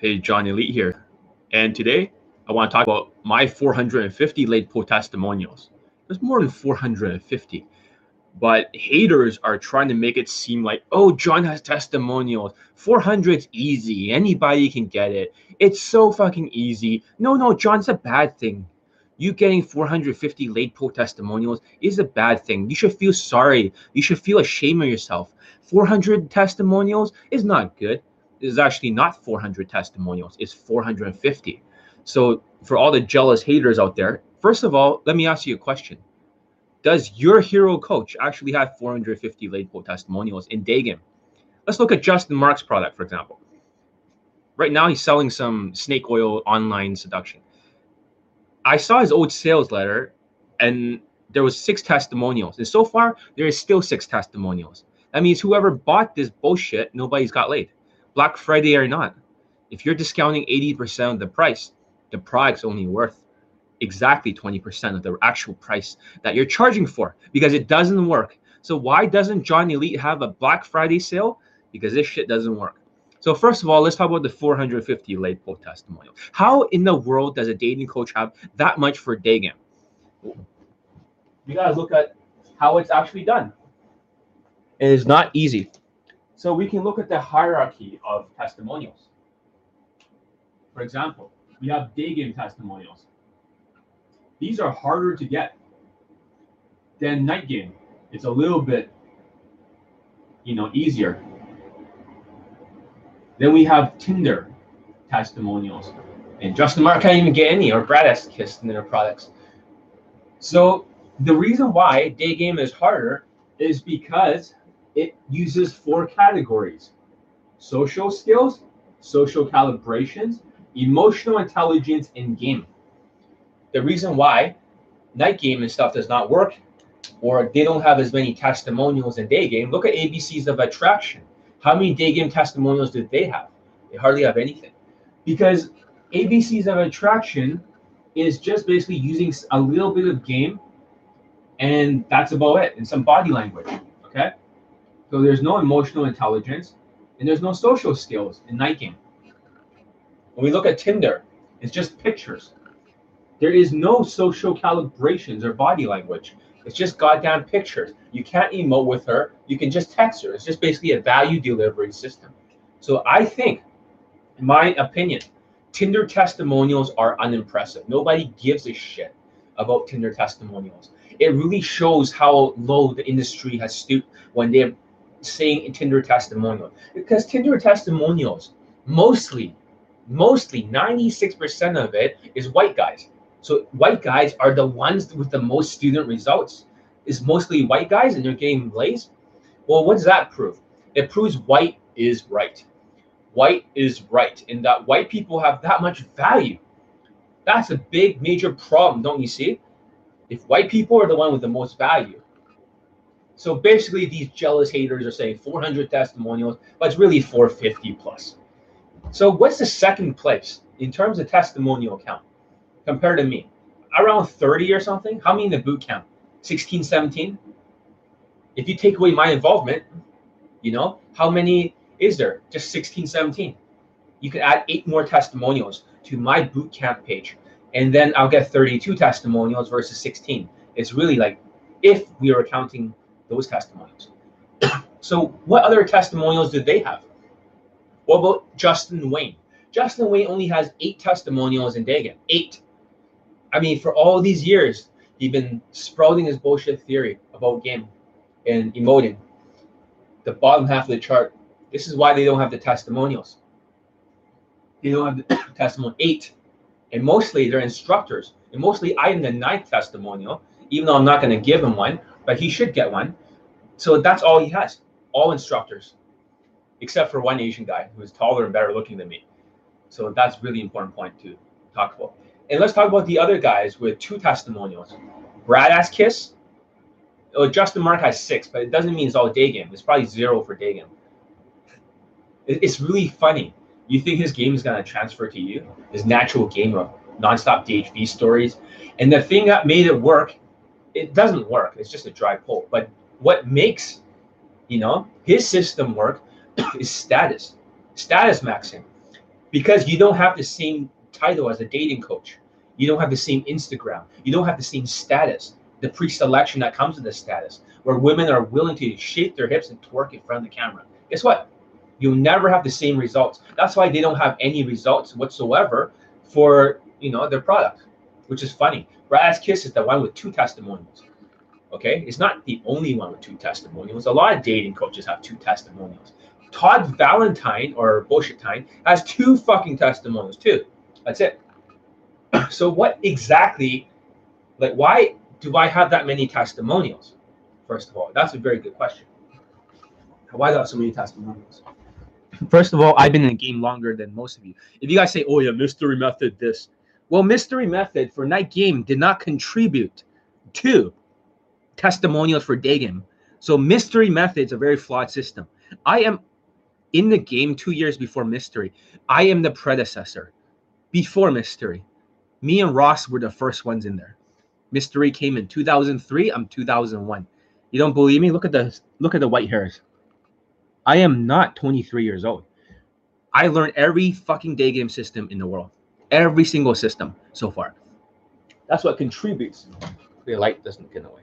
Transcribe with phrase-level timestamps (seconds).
[0.00, 1.04] Hey, John Elite here.
[1.52, 2.10] And today
[2.48, 5.72] I want to talk about my 450 late post testimonials.
[6.08, 7.66] There's more than 450.
[8.40, 12.54] But haters are trying to make it seem like, oh, John has testimonials.
[12.78, 14.10] 400's easy.
[14.10, 15.34] Anybody can get it.
[15.58, 17.04] It's so fucking easy.
[17.18, 18.66] No, no, John's a bad thing.
[19.18, 22.70] You getting 450 late post testimonials is a bad thing.
[22.70, 23.74] You should feel sorry.
[23.92, 25.30] You should feel ashamed of yourself.
[25.60, 28.00] 400 testimonials is not good
[28.40, 31.62] is actually not 400 testimonials, it's 450.
[32.04, 35.54] So for all the jealous haters out there, first of all, let me ask you
[35.54, 35.98] a question.
[36.82, 41.00] Does your hero coach actually have 450 late post testimonials in game?
[41.66, 43.38] Let's look at Justin Marc's product, for example.
[44.56, 47.40] Right now, he's selling some snake oil online seduction.
[48.64, 50.14] I saw his old sales letter,
[50.58, 54.84] and there was six testimonials, and so far there is still six testimonials.
[55.12, 57.70] That means whoever bought this bullshit, nobody's got laid.
[58.20, 59.16] Black Friday or not,
[59.70, 61.72] if you're discounting 80% of the price,
[62.10, 63.24] the product's only worth
[63.80, 68.36] exactly 20% of the actual price that you're charging for because it doesn't work.
[68.60, 71.40] So why doesn't John Elite have a Black Friday sale?
[71.72, 72.76] Because this shit doesn't work.
[73.20, 76.14] So first of all, let's talk about the 450 late post testimonial.
[76.32, 79.52] How in the world does a dating coach have that much for game?
[80.22, 82.14] You guys look at
[82.58, 83.54] how it's actually done.
[84.78, 85.70] It is not easy.
[86.40, 89.10] So we can look at the hierarchy of testimonials.
[90.72, 93.04] For example, we have day game testimonials.
[94.38, 95.54] These are harder to get
[96.98, 97.74] than night game.
[98.10, 98.90] It's a little bit,
[100.44, 101.22] you know, easier.
[103.36, 104.50] Then we have Tinder
[105.10, 105.92] testimonials.
[106.40, 109.28] And Justin Marc can't even get any, or Brad has kissed in their products.
[110.38, 110.86] So
[111.18, 113.26] the reason why day game is harder
[113.58, 114.54] is because
[115.00, 116.90] it uses four categories
[117.58, 118.62] social skills,
[119.00, 120.40] social calibrations,
[120.74, 122.66] emotional intelligence, and game.
[123.72, 124.56] The reason why
[125.14, 126.54] night game and stuff does not work,
[127.20, 131.22] or they don't have as many testimonials in day game, look at ABCs of attraction.
[131.60, 133.48] How many day game testimonials did they have?
[133.90, 134.72] They hardly have anything.
[135.24, 135.70] Because
[136.14, 137.62] ABCs of attraction
[138.14, 140.58] is just basically using a little bit of game,
[141.58, 143.68] and that's about it, and some body language.
[144.06, 144.32] Okay.
[145.10, 146.74] So there's no emotional intelligence
[147.18, 148.80] and there's no social skills in night.
[148.80, 151.24] When we look at Tinder,
[151.60, 152.54] it's just pictures.
[153.40, 156.36] There is no social calibrations or body language.
[156.64, 157.92] It's just goddamn pictures.
[158.12, 159.32] You can't emote with her.
[159.46, 160.32] You can just text her.
[160.32, 162.32] It's just basically a value delivery system.
[162.80, 163.62] So I think,
[164.38, 165.22] in my opinion,
[165.72, 167.88] Tinder testimonials are unimpressive.
[167.88, 169.14] Nobody gives a shit
[169.56, 170.90] about Tinder testimonials.
[171.18, 174.72] It really shows how low the industry has stooped when they're
[175.20, 178.54] saying Tinder testimonial because Tinder testimonials
[178.86, 179.56] mostly,
[180.08, 183.08] mostly 96% of it is white guys.
[183.42, 186.66] So white guys are the ones with the most student results.
[187.06, 189.10] Is mostly white guys and they're getting lays.
[189.66, 190.58] Well, what does that prove?
[190.94, 192.62] It proves white is right.
[193.32, 196.58] White is right, and that white people have that much value.
[197.46, 199.60] That's a big major problem, don't you see?
[200.28, 202.19] If white people are the one with the most value,
[203.40, 208.36] so basically, these jealous haters are saying 400 testimonials, but it's really 450 plus.
[209.12, 212.20] So what's the second place in terms of testimonial count
[212.84, 213.48] compared to me?
[213.98, 215.22] Around 30 or something?
[215.24, 216.04] How many in the boot camp?
[216.42, 217.38] 16, 17?
[218.56, 219.84] If you take away my involvement,
[220.60, 222.42] you know, how many is there?
[222.50, 223.56] Just 16, 17.
[224.20, 227.38] You could add eight more testimonials to my boot camp page,
[227.72, 230.46] and then I'll get 32 testimonials versus 16.
[230.76, 231.40] It's really like
[231.80, 232.92] if we are counting
[233.30, 234.10] those testimonials.
[235.00, 237.02] so, what other testimonials did they have?
[238.04, 239.36] What about Justin Wayne?
[239.70, 242.18] Justin Wayne only has eight testimonials in day game.
[242.28, 242.60] Eight.
[243.52, 247.88] I mean, for all these years, he's been sprouting his bullshit theory about game
[248.46, 249.16] and emoting.
[250.24, 251.34] The bottom half of the chart.
[251.72, 253.38] This is why they don't have the testimonials.
[254.82, 256.32] They don't have the testimonial eight.
[256.92, 258.34] And mostly they're instructors.
[258.52, 261.76] And mostly I am the ninth testimonial, even though I'm not going to give him
[261.76, 262.00] one
[262.30, 263.14] but he should get one.
[263.80, 264.82] So that's all he has.
[265.12, 265.94] All instructors,
[266.82, 269.24] except for one Asian guy who is taller and better looking than me.
[269.88, 271.34] So that's really important point to
[271.74, 272.12] talk about.
[272.50, 274.94] And let's talk about the other guys with two testimonials.
[275.46, 276.34] Brad has Kiss.
[277.34, 279.70] Oh, Justin Marc has six, but it doesn't mean it's all day game.
[279.72, 280.86] It's probably zero for day game.
[282.46, 283.54] It's really funny.
[283.88, 285.66] You think his game is going to transfer to you?
[285.90, 288.58] His natural game of nonstop DHV stories.
[288.98, 290.36] And the thing that made it work
[290.94, 291.76] it doesn't work.
[291.78, 292.66] It's just a dry pull.
[292.70, 292.90] But
[293.20, 294.00] what makes,
[294.68, 296.22] you know, his system work
[296.78, 297.54] is status,
[297.94, 298.82] status maxing.
[299.50, 302.38] because you don't have the same title as a dating coach.
[302.76, 304.04] You don't have the same Instagram.
[304.24, 308.28] You don't have the same status, the pre-selection that comes with the status, where women
[308.28, 310.84] are willing to shake their hips and twerk in front of the camera.
[311.10, 311.48] Guess what?
[311.98, 313.40] You'll never have the same results.
[313.56, 315.92] That's why they don't have any results whatsoever
[316.22, 317.82] for you know their product,
[318.28, 318.88] which is funny.
[319.08, 321.02] Brad's Kiss is the one with two testimonials.
[321.72, 324.06] Okay, it's not the only one with two testimonials.
[324.06, 326.12] A lot of dating coaches have two testimonials.
[326.50, 330.64] Todd Valentine or Bullshit Time has two fucking testimonials too.
[331.04, 331.40] That's it.
[332.50, 333.90] So what exactly,
[334.58, 337.14] like, why do I have that many testimonials?
[337.66, 339.06] First of all, that's a very good question.
[340.32, 341.62] Why do I have so many testimonials?
[342.48, 344.54] First of all, I've been in the game longer than most of you.
[344.80, 346.68] If you guys say, "Oh yeah, mystery method," this,
[347.08, 350.04] well, mystery method for night game did not contribute
[350.54, 350.92] to
[351.80, 353.02] testimonials for day game.
[353.38, 355.46] So mystery method's a very flawed system.
[355.86, 356.20] I am
[356.92, 358.72] in the game two years before mystery.
[359.08, 360.32] I am the predecessor
[360.90, 361.82] before mystery.
[362.42, 364.18] Me and Ross were the first ones in there.
[364.72, 366.30] Mystery came in 2003.
[366.30, 367.26] I'm 2001.
[367.70, 368.30] You don't believe me?
[368.30, 369.80] Look at the look at the white hairs.
[370.84, 372.44] I am not 23 years old.
[373.32, 375.70] I learned every fucking day game system in the world.
[376.10, 377.74] Every single system so far.
[378.68, 379.68] That's what contributes.
[380.26, 381.22] The light doesn't get away.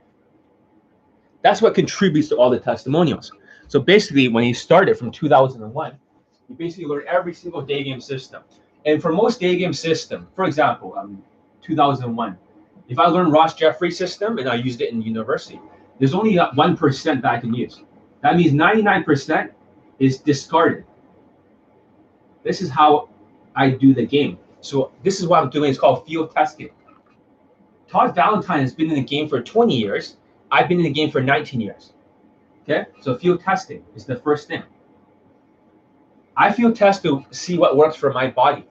[1.48, 3.32] That's what contributes to all the testimonials.
[3.70, 5.98] So basically, when he started from 2001,
[6.50, 8.44] you basically learn every single day game system.
[8.86, 11.24] And for most day game system, for example, um,
[11.62, 12.38] 2001,
[12.90, 15.62] if I learned Ross Jeffries system and I used it in university,
[16.00, 17.82] there's only 1% that I can use.
[18.24, 19.50] That means 99%
[20.00, 20.84] is discarded.
[22.44, 23.08] This is how
[23.56, 24.38] I do the game.
[24.60, 25.70] So this is what I'm doing.
[25.70, 26.72] It's called field testing.
[27.88, 30.18] Todd Valentine has been in the game for 20 years.
[30.52, 31.94] I've been in the game for 19 years.
[32.64, 34.64] Okay, so field testing is the first thing.
[36.36, 38.66] I field test to see what works for my body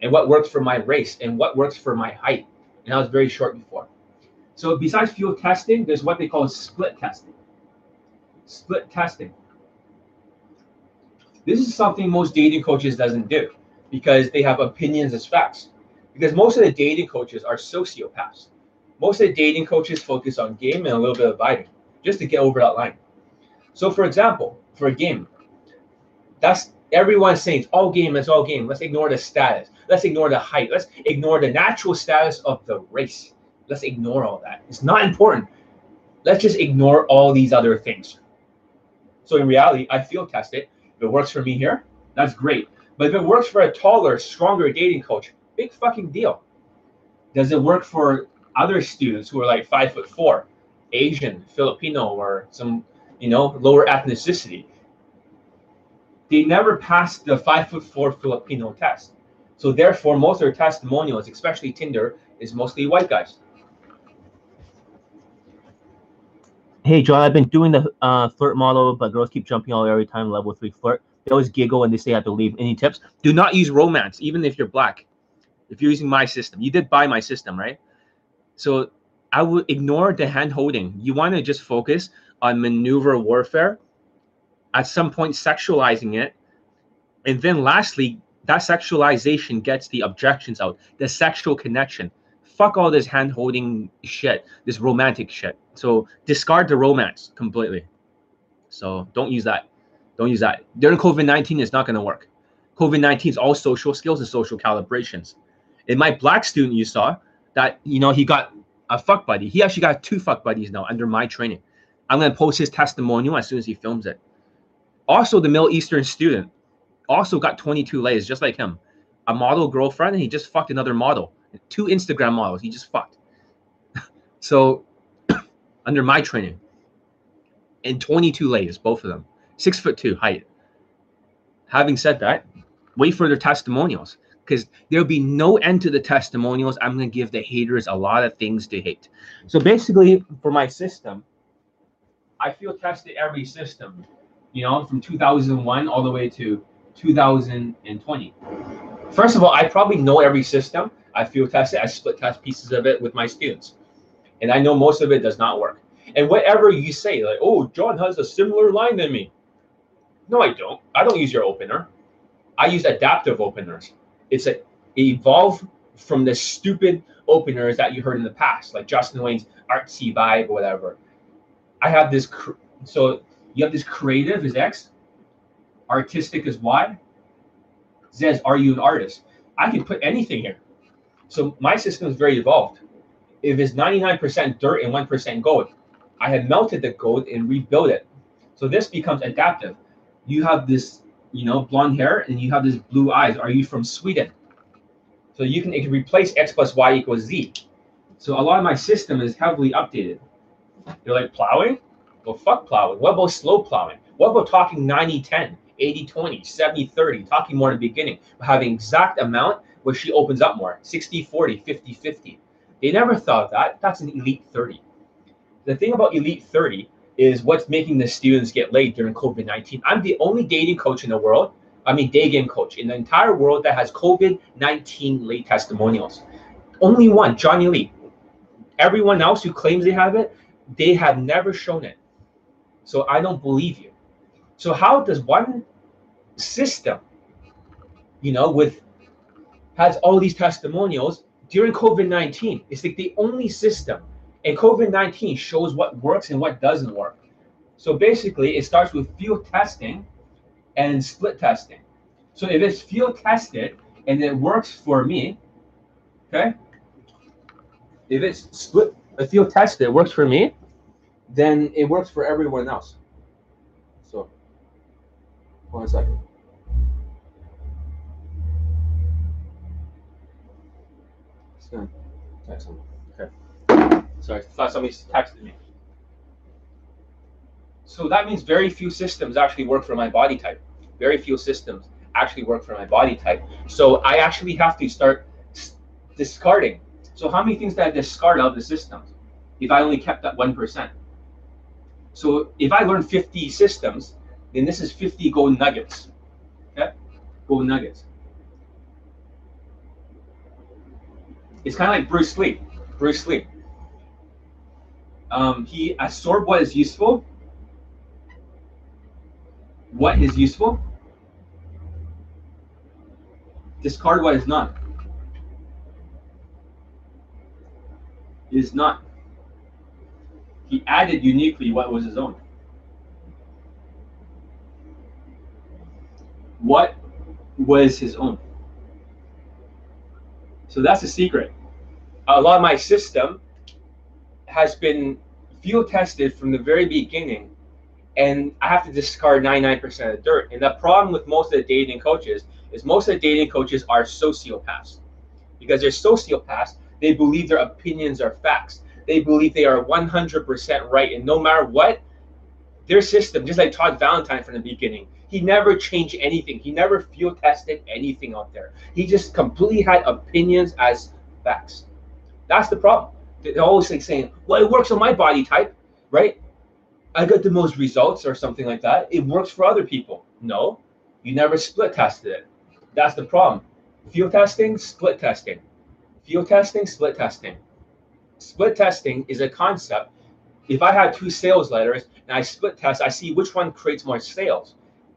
[0.00, 2.46] and what works for my race and what works for my height.
[2.84, 3.88] And I was very short before.
[4.54, 7.34] So besides field testing, there's what they call split testing.
[8.46, 9.34] Split testing.
[11.44, 13.50] This is something most dating coaches doesn't do
[13.90, 15.68] because they have opinions as facts.
[16.12, 18.48] Because most of the dating coaches are sociopaths.
[19.00, 21.68] Most of the dating coaches focus on game and a little bit of biting
[22.04, 22.94] just to get over that line.
[23.72, 25.26] So, for example, for a game,
[26.40, 28.66] that's everyone saying it's all game, it's all game.
[28.66, 29.70] Let's ignore the status.
[29.88, 30.70] Let's ignore the height.
[30.70, 33.34] Let's ignore the natural status of the race.
[33.68, 34.64] Let's ignore all that.
[34.68, 35.46] It's not important.
[36.24, 38.20] Let's just ignore all these other things.
[39.24, 40.68] So in reality, I feel test it.
[40.96, 42.68] If it works for me here, that's great.
[42.98, 46.42] But if it works for a taller, stronger dating coach, big fucking deal.
[47.34, 48.26] Does it work for
[48.56, 50.46] other students who are like five foot four,
[50.92, 52.84] Asian, Filipino, or some
[53.20, 54.64] you know, lower ethnicity.
[56.30, 59.12] They never passed the five foot four Filipino test.
[59.56, 63.36] So therefore, most of their testimonials, especially Tinder, is mostly white guys.
[66.82, 70.06] Hey John, I've been doing the uh, flirt model, but girls keep jumping all every
[70.06, 71.02] time level three flirt.
[71.24, 72.56] They always giggle and they say I have to leave.
[72.58, 73.00] Any tips?
[73.22, 75.04] Do not use romance, even if you're black.
[75.68, 77.78] If you're using my system, you did buy my system, right?
[78.60, 78.90] So
[79.32, 80.92] I would ignore the hand holding.
[80.98, 82.10] You want to just focus
[82.42, 83.78] on maneuver warfare,
[84.74, 86.34] at some point sexualizing it,
[87.24, 92.10] and then lastly, that sexualization gets the objections out, the sexual connection.
[92.42, 95.56] Fuck all this hand holding shit, this romantic shit.
[95.74, 97.86] So discard the romance completely.
[98.68, 99.68] So don't use that.
[100.18, 100.64] Don't use that.
[100.78, 102.28] During COVID 19, it's not going to work.
[102.76, 105.36] COVID 19 is all social skills and social calibrations.
[105.88, 107.16] In my black student, you saw
[107.54, 108.52] that, you know, he got
[108.88, 109.48] a fuck buddy.
[109.48, 111.62] He actually got two fuck buddies now under my training.
[112.08, 114.20] I'm going to post his testimonial as soon as he films it.
[115.08, 116.50] Also, the Middle Eastern student
[117.08, 118.78] also got 22 layers, just like him.
[119.26, 121.32] A model girlfriend, and he just fucked another model.
[121.68, 123.18] Two Instagram models, he just fucked.
[124.40, 124.84] so,
[125.86, 126.58] under my training,
[127.84, 129.24] and 22 layers, both of them,
[129.56, 130.46] six foot two height.
[131.66, 132.46] Having said that,
[132.96, 134.18] wait for their testimonials
[134.50, 136.76] because there'll be no end to the testimonials.
[136.82, 139.08] I'm going to give the haters a lot of things to hate.
[139.46, 141.22] So basically, for my system,
[142.40, 144.04] I feel tested every system,
[144.52, 146.64] you know, from 2001 all the way to
[146.96, 148.34] 2020.
[149.12, 150.90] First of all, I probably know every system.
[151.14, 151.78] I feel tested.
[151.80, 153.74] I split test pieces of it with my students,
[154.42, 155.80] and I know most of it does not work.
[156.16, 159.32] And whatever you say, like, "Oh, John has a similar line than me,"
[160.28, 160.80] no, I don't.
[160.94, 161.88] I don't use your opener.
[162.58, 163.92] I use adaptive openers.
[164.30, 164.60] It's a
[164.98, 170.14] evolve from the stupid openers that you heard in the past, like Justin Wayne's artsy
[170.14, 170.96] vibe or whatever.
[171.82, 172.28] I have this.
[172.84, 173.22] So
[173.54, 174.90] you have this creative is X,
[175.88, 176.98] artistic is Y,
[178.10, 179.22] says, Are you an artist?
[179.58, 180.58] I can put anything here.
[181.28, 182.80] So my system is very evolved.
[183.42, 185.68] If it's 99% dirt and 1% gold,
[186.20, 188.06] I have melted the gold and rebuilt it.
[188.54, 189.76] So this becomes adaptive.
[190.26, 193.36] You have this, you know, blonde hair and you have these blue eyes.
[193.36, 194.30] Are you from Sweden?
[195.36, 197.52] So you can, it can replace X plus Y equals Z.
[198.18, 200.20] So a lot of my system is heavily updated.
[201.04, 201.78] You're like plowing?
[202.24, 202.98] Well, fuck plowing.
[202.98, 203.98] What about slow plowing?
[204.16, 208.46] What about talking 90 10, 80 20, 70 30, talking more in the beginning, but
[208.46, 212.40] having exact amount where she opens up more 60 40, 50 50.
[212.82, 213.80] They never thought that.
[213.80, 214.82] That's an elite 30.
[215.64, 219.82] The thing about elite 30 is what's making the students get laid during COVID 19.
[219.84, 221.52] I'm the only dating coach in the world,
[221.86, 226.22] I mean, day game coach in the entire world that has COVID 19 late testimonials.
[226.80, 227.92] Only one, John Elite.
[228.78, 230.34] Everyone else who claims they have it,
[230.76, 231.98] they have never shown it.
[232.84, 233.92] So I don't believe you.
[234.56, 235.64] So how does one
[236.36, 237.00] system,
[238.20, 238.82] you know, with
[239.74, 242.62] has all these testimonials during COVID 19?
[242.70, 244.02] It's like the only system.
[244.44, 247.18] And COVID 19 shows what works and what doesn't work.
[247.76, 250.06] So basically, it starts with field testing
[250.76, 251.80] and split testing.
[252.34, 255.38] So if it's field tested and it works for me,
[256.28, 256.54] okay,
[258.08, 260.54] if it's split a field tested, it works for me,
[261.28, 262.96] then it works for everyone else.
[264.02, 264.28] So,
[265.70, 266.18] one second.
[273.14, 273.32] Okay.
[274.20, 275.54] Sorry, thought somebody texted me.
[277.84, 280.62] So that means very few systems actually work for my body type.
[280.98, 283.42] Very few systems actually work for my body type.
[283.66, 285.26] So I actually have to start
[286.16, 286.80] discarding.
[287.14, 289.14] So how many things did I discard out of the systems
[289.58, 290.90] if I only kept that 1%?
[292.12, 294.14] So if I learn 50 systems,
[294.54, 296.10] then this is 50 gold nuggets.
[296.76, 296.92] Okay?
[297.48, 298.04] Gold nuggets.
[301.64, 302.60] It's kind of like Bruce Lee.
[302.98, 303.46] Bruce Lee.
[305.30, 307.24] Um, he absorbed what is useful.
[309.92, 310.80] What is useful?
[313.82, 314.76] Discard what is not.
[318.50, 319.02] Is not.
[320.68, 322.34] He added uniquely what was his own.
[326.58, 326.96] What
[327.56, 328.38] was his own?
[330.68, 331.52] So that's the secret.
[332.28, 333.40] A lot of my system
[334.50, 335.18] has been
[335.62, 337.50] field tested from the very beginning,
[338.16, 340.52] and I have to discard 99% of the dirt.
[340.52, 343.84] And the problem with most of the dating coaches is most of the dating coaches
[343.88, 345.00] are sociopaths.
[345.58, 348.80] Because they're sociopaths, they believe their opinions are facts
[349.10, 351.12] they believe they are 100% right.
[351.12, 352.00] And no matter what,
[352.86, 356.60] their system, just like Todd Valentine from the beginning, he never changed anything.
[356.60, 358.72] He never field tested anything out there.
[358.94, 361.86] He just completely had opinions as facts.
[362.48, 363.12] That's the problem.
[363.42, 365.74] They're always like saying, well, it works on my body type,
[366.10, 366.40] right?
[367.14, 369.08] I got the most results or something like that.
[369.10, 370.26] It works for other people.
[370.40, 370.80] No,
[371.22, 372.46] you never split tested it.
[372.94, 373.64] That's the problem.
[374.10, 375.60] Field testing, split testing.
[376.24, 377.56] Field testing, split testing
[378.42, 380.10] split testing is a concept.
[380.68, 384.04] If I have two sales letters and I split test, I see which one creates
[384.04, 384.74] more sales.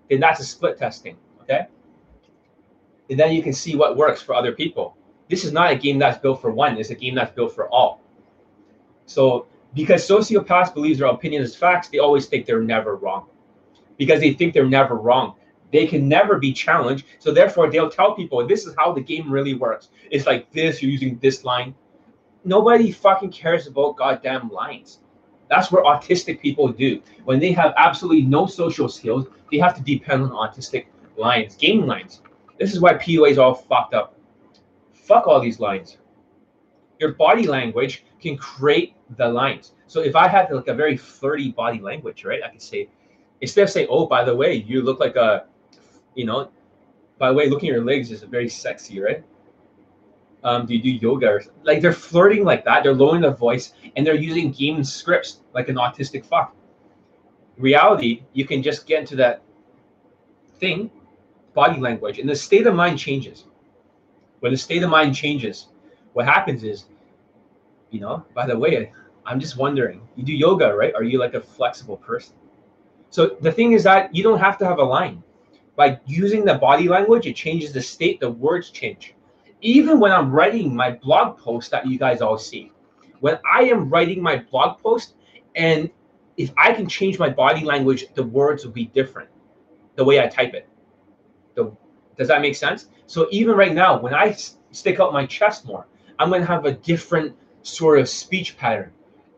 [0.09, 1.17] Then that's a split testing.
[1.41, 1.67] Okay.
[3.09, 4.97] And then you can see what works for other people.
[5.29, 7.69] This is not a game that's built for one, it's a game that's built for
[7.69, 8.01] all.
[9.05, 13.27] So because sociopaths believe their opinion is facts, they always think they're never wrong.
[13.97, 15.35] Because they think they're never wrong.
[15.71, 17.05] They can never be challenged.
[17.19, 19.89] So therefore they'll tell people this is how the game really works.
[20.11, 21.73] It's like this, you're using this line,
[22.43, 24.99] nobody fucking cares about goddamn lines.
[25.49, 27.01] That's what autistic people do.
[27.25, 30.85] When they have absolutely no social skills, they have to depend on autistic
[31.17, 32.21] lines, game lines.
[32.59, 34.15] This is why PUA is all fucked up.
[34.93, 35.97] Fuck all these lines.
[36.99, 39.73] Your body language can create the lines.
[39.87, 42.89] So if I had like a very flirty body language, right, I could say,
[43.41, 45.45] instead of saying, "Oh, by the way, you look like a,"
[46.15, 46.49] you know,
[47.19, 49.23] by the way, looking at your legs is very sexy, right?
[50.43, 53.73] um, do you do yoga or like they're flirting like that they're lowering their voice
[53.95, 56.55] and they're using game scripts like an autistic fuck
[57.57, 59.41] reality you can just get into that
[60.59, 60.89] thing
[61.53, 63.45] body language and the state of mind changes
[64.41, 65.67] when the state of mind changes
[66.13, 66.85] what happens is
[67.93, 68.25] you know?
[68.33, 68.91] By the way
[69.25, 70.93] i'm just wondering you do yoga right?
[70.95, 72.35] Are you like a flexible person?
[73.09, 75.23] So the thing is that you don't have to have a line.
[75.75, 79.15] By using the body language it changes the state the words change.
[79.61, 82.71] Even when I'm writing my blog post that you guys all see,
[83.21, 85.15] when I am writing my blog post,
[85.55, 85.89] and
[86.35, 89.29] if I can change my body language, the words will be different.
[89.95, 90.67] The way I type it,
[91.55, 91.71] the
[92.17, 92.89] Does that make sense?
[93.05, 94.35] So even right now, when I
[94.71, 95.87] stick out my chest more,
[96.19, 98.91] I'm going to have a different sort of speech pattern.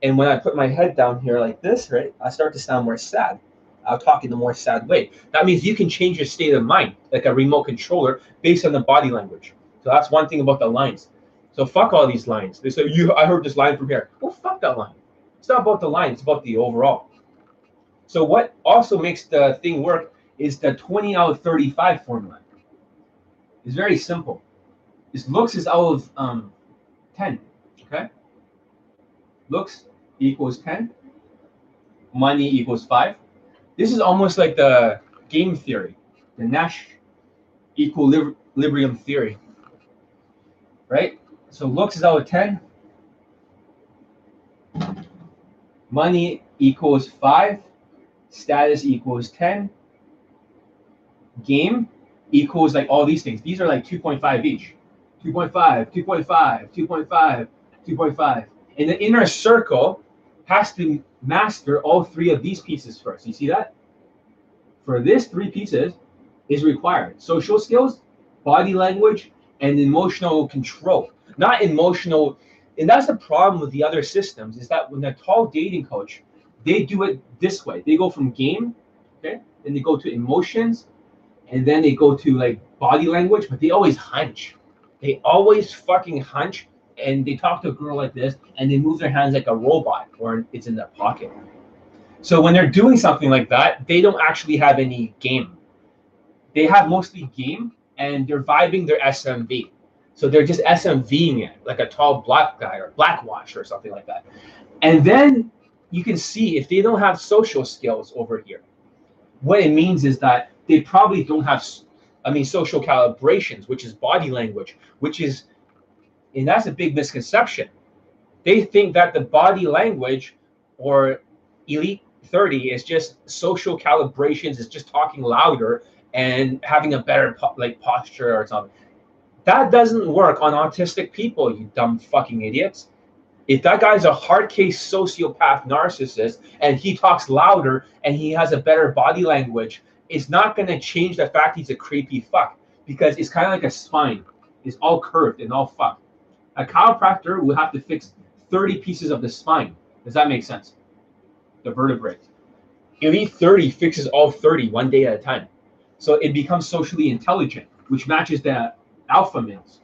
[0.04, 2.86] And when I put my head down here like this, right, I start to sound
[2.86, 3.40] more sad.
[3.88, 5.12] I'll talk in a more sad way.
[5.32, 8.72] That means you can change your state of mind, like a remote controller, based on
[8.72, 9.54] the body language.
[9.84, 11.10] So that's one thing about the lines.
[11.54, 12.60] So fuck all these lines.
[12.60, 13.14] They say you.
[13.14, 14.10] I heard this line from here.
[14.20, 14.96] Well, fuck that line.
[15.40, 16.12] It's not about the line.
[16.12, 17.10] It's about the overall.
[18.08, 22.40] So what also makes the thing work is the 20 out of 35 formula.
[23.66, 24.42] It's very simple.
[25.14, 26.52] This looks is out of um,
[27.16, 27.40] 10.
[27.86, 28.10] Okay.
[29.50, 29.86] Looks
[30.20, 30.92] equals 10.
[32.14, 33.16] Money equals 5.
[33.78, 35.98] This is almost like the game theory,
[36.38, 36.88] the Nash
[37.78, 39.38] equilibrium theory.
[40.88, 41.20] Right?
[41.50, 42.60] So looks is out of 10.
[45.92, 47.60] Money equals 5.
[48.30, 49.70] Status equals 10.
[51.44, 51.90] Game
[52.32, 53.42] equals like all these things.
[53.42, 54.76] These are like 2.5 each.
[55.24, 55.52] 2.5,
[55.94, 56.28] 2.5,
[56.74, 57.48] 2.5,
[57.86, 58.48] 2.5.
[58.78, 60.02] And the inner circle
[60.46, 63.26] has to master all three of these pieces first.
[63.26, 63.74] You see that?
[64.86, 65.94] For this, three pieces
[66.50, 67.22] is required.
[67.22, 68.02] Social skills,
[68.44, 72.38] body language, and emotional control not emotional.
[72.78, 76.24] And that's the problem with the other systems is that when tall dating coach,
[76.64, 77.84] they do it this way.
[77.86, 78.76] They go from game,
[79.20, 80.88] okay, then they go to emotions,
[81.50, 84.56] and then they go to like body language, but they always hunch.
[85.02, 86.68] They always fucking hunch
[87.04, 89.56] and they talk to a girl like this and they move their hands like a
[89.56, 91.32] robot or it's in their pocket.
[92.22, 95.58] So when they're doing something like that, they don't actually have any game.
[96.54, 99.72] They have mostly game and they're vibing their SMV.
[100.14, 103.92] So they're just SMVing it like a tall black guy or black watch or something
[103.92, 104.26] like that.
[104.82, 105.52] And then
[105.92, 108.62] you can see if they don't have social skills over here,
[109.42, 111.66] what it means is that they probably don't have,
[112.24, 115.44] I mean, social calibrations, which is body language, which is,
[116.36, 117.70] and that's a big misconception.
[118.44, 120.36] They think that the body language
[120.78, 121.22] or
[121.68, 127.80] elite 30 is just social calibrations, is just talking louder and having a better like
[127.80, 128.72] posture or something.
[129.46, 132.88] That doesn't work on autistic people, you dumb fucking idiots.
[133.48, 138.54] If that guy's a hard case sociopath narcissist and he talks louder and he has
[138.54, 142.58] a better body language, it's not going to change the fact he's a creepy fuck
[142.88, 144.26] because it's kind of like a spine.
[144.64, 146.05] It's all curved and all fucked.
[146.58, 148.14] A chiropractor will have to fix
[148.50, 149.76] 30 pieces of the spine.
[150.04, 150.74] Does that make sense?
[151.64, 152.18] The vertebrae.
[153.02, 155.48] Elite 30 fixes all 30 one day at a time.
[155.98, 158.74] So it becomes socially intelligent, which matches the
[159.10, 159.82] alpha males.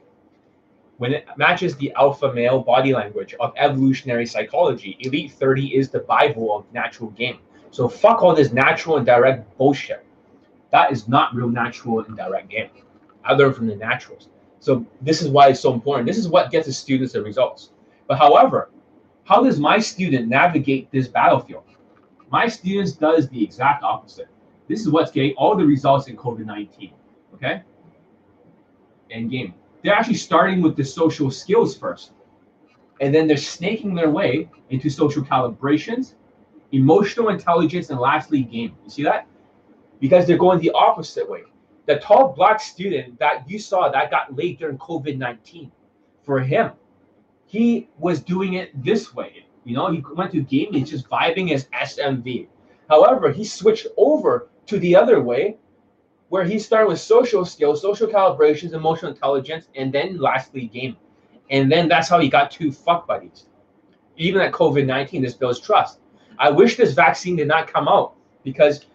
[0.98, 6.00] When it matches the alpha male body language of evolutionary psychology, Elite 30 is the
[6.00, 7.38] Bible of natural game.
[7.70, 10.04] So fuck all this natural and direct bullshit.
[10.70, 12.70] That is not real natural and direct game.
[13.24, 14.28] I learned from the naturals.
[14.62, 16.06] So this is why it's so important.
[16.06, 17.72] This is what gets the students the results.
[18.06, 18.70] But however,
[19.24, 21.64] how does my student navigate this battlefield?
[22.30, 24.28] My students does the exact opposite.
[24.68, 26.92] This is what's getting all the results in COVID-19.
[27.34, 27.62] Okay
[29.12, 29.54] end game.
[29.82, 32.12] They're actually starting with the social skills first.
[33.00, 36.14] And then they're snaking their way into social calibrations,
[36.72, 38.76] emotional intelligence, and lastly, game.
[38.84, 39.26] You see that?
[40.00, 41.42] Because they're going the opposite way.
[41.86, 45.70] The tall black student that you saw that got laid during COVID 19,
[46.24, 46.72] for him,
[47.46, 49.44] he was doing it this way.
[49.64, 52.48] You know, he went to he's just vibing his SMV.
[52.88, 55.56] However, he switched over to the other way
[56.28, 60.96] where he started with social skills, social calibrations, emotional intelligence, and then lastly, game.
[61.50, 63.46] And then that's how he got two fuck buddies.
[64.16, 65.98] Even at COVID 19, this builds trust.
[66.38, 68.14] I wish this vaccine did not come out
[68.44, 68.86] because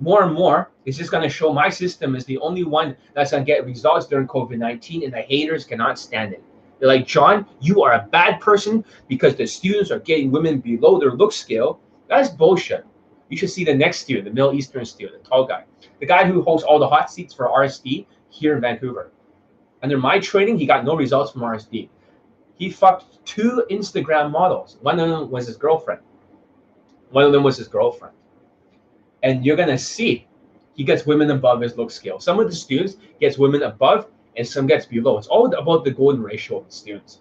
[0.00, 3.30] more and more, it's just going to show my system is the only one that's
[3.30, 6.42] going to get results during COVID 19, and the haters cannot stand it.
[6.80, 10.98] They're like, John, you are a bad person because the students are getting women below
[10.98, 11.78] their look scale.
[12.08, 12.84] That's bullshit.
[13.28, 15.62] You should see the next student, the Middle Eastern student, the tall guy
[16.00, 19.12] the guy who holds all the hot seats for RSD here in Vancouver.
[19.82, 21.88] Under my training, he got no results from RSD.
[22.56, 24.78] He fucked two Instagram models.
[24.80, 26.00] One of them was his girlfriend.
[27.10, 28.14] One of them was his girlfriend.
[29.22, 30.26] And you're gonna see
[30.80, 32.18] he gets women above his look scale.
[32.18, 34.06] Some of the students gets women above
[34.38, 35.18] and some gets below.
[35.18, 37.20] It's all about the golden ratio of the students.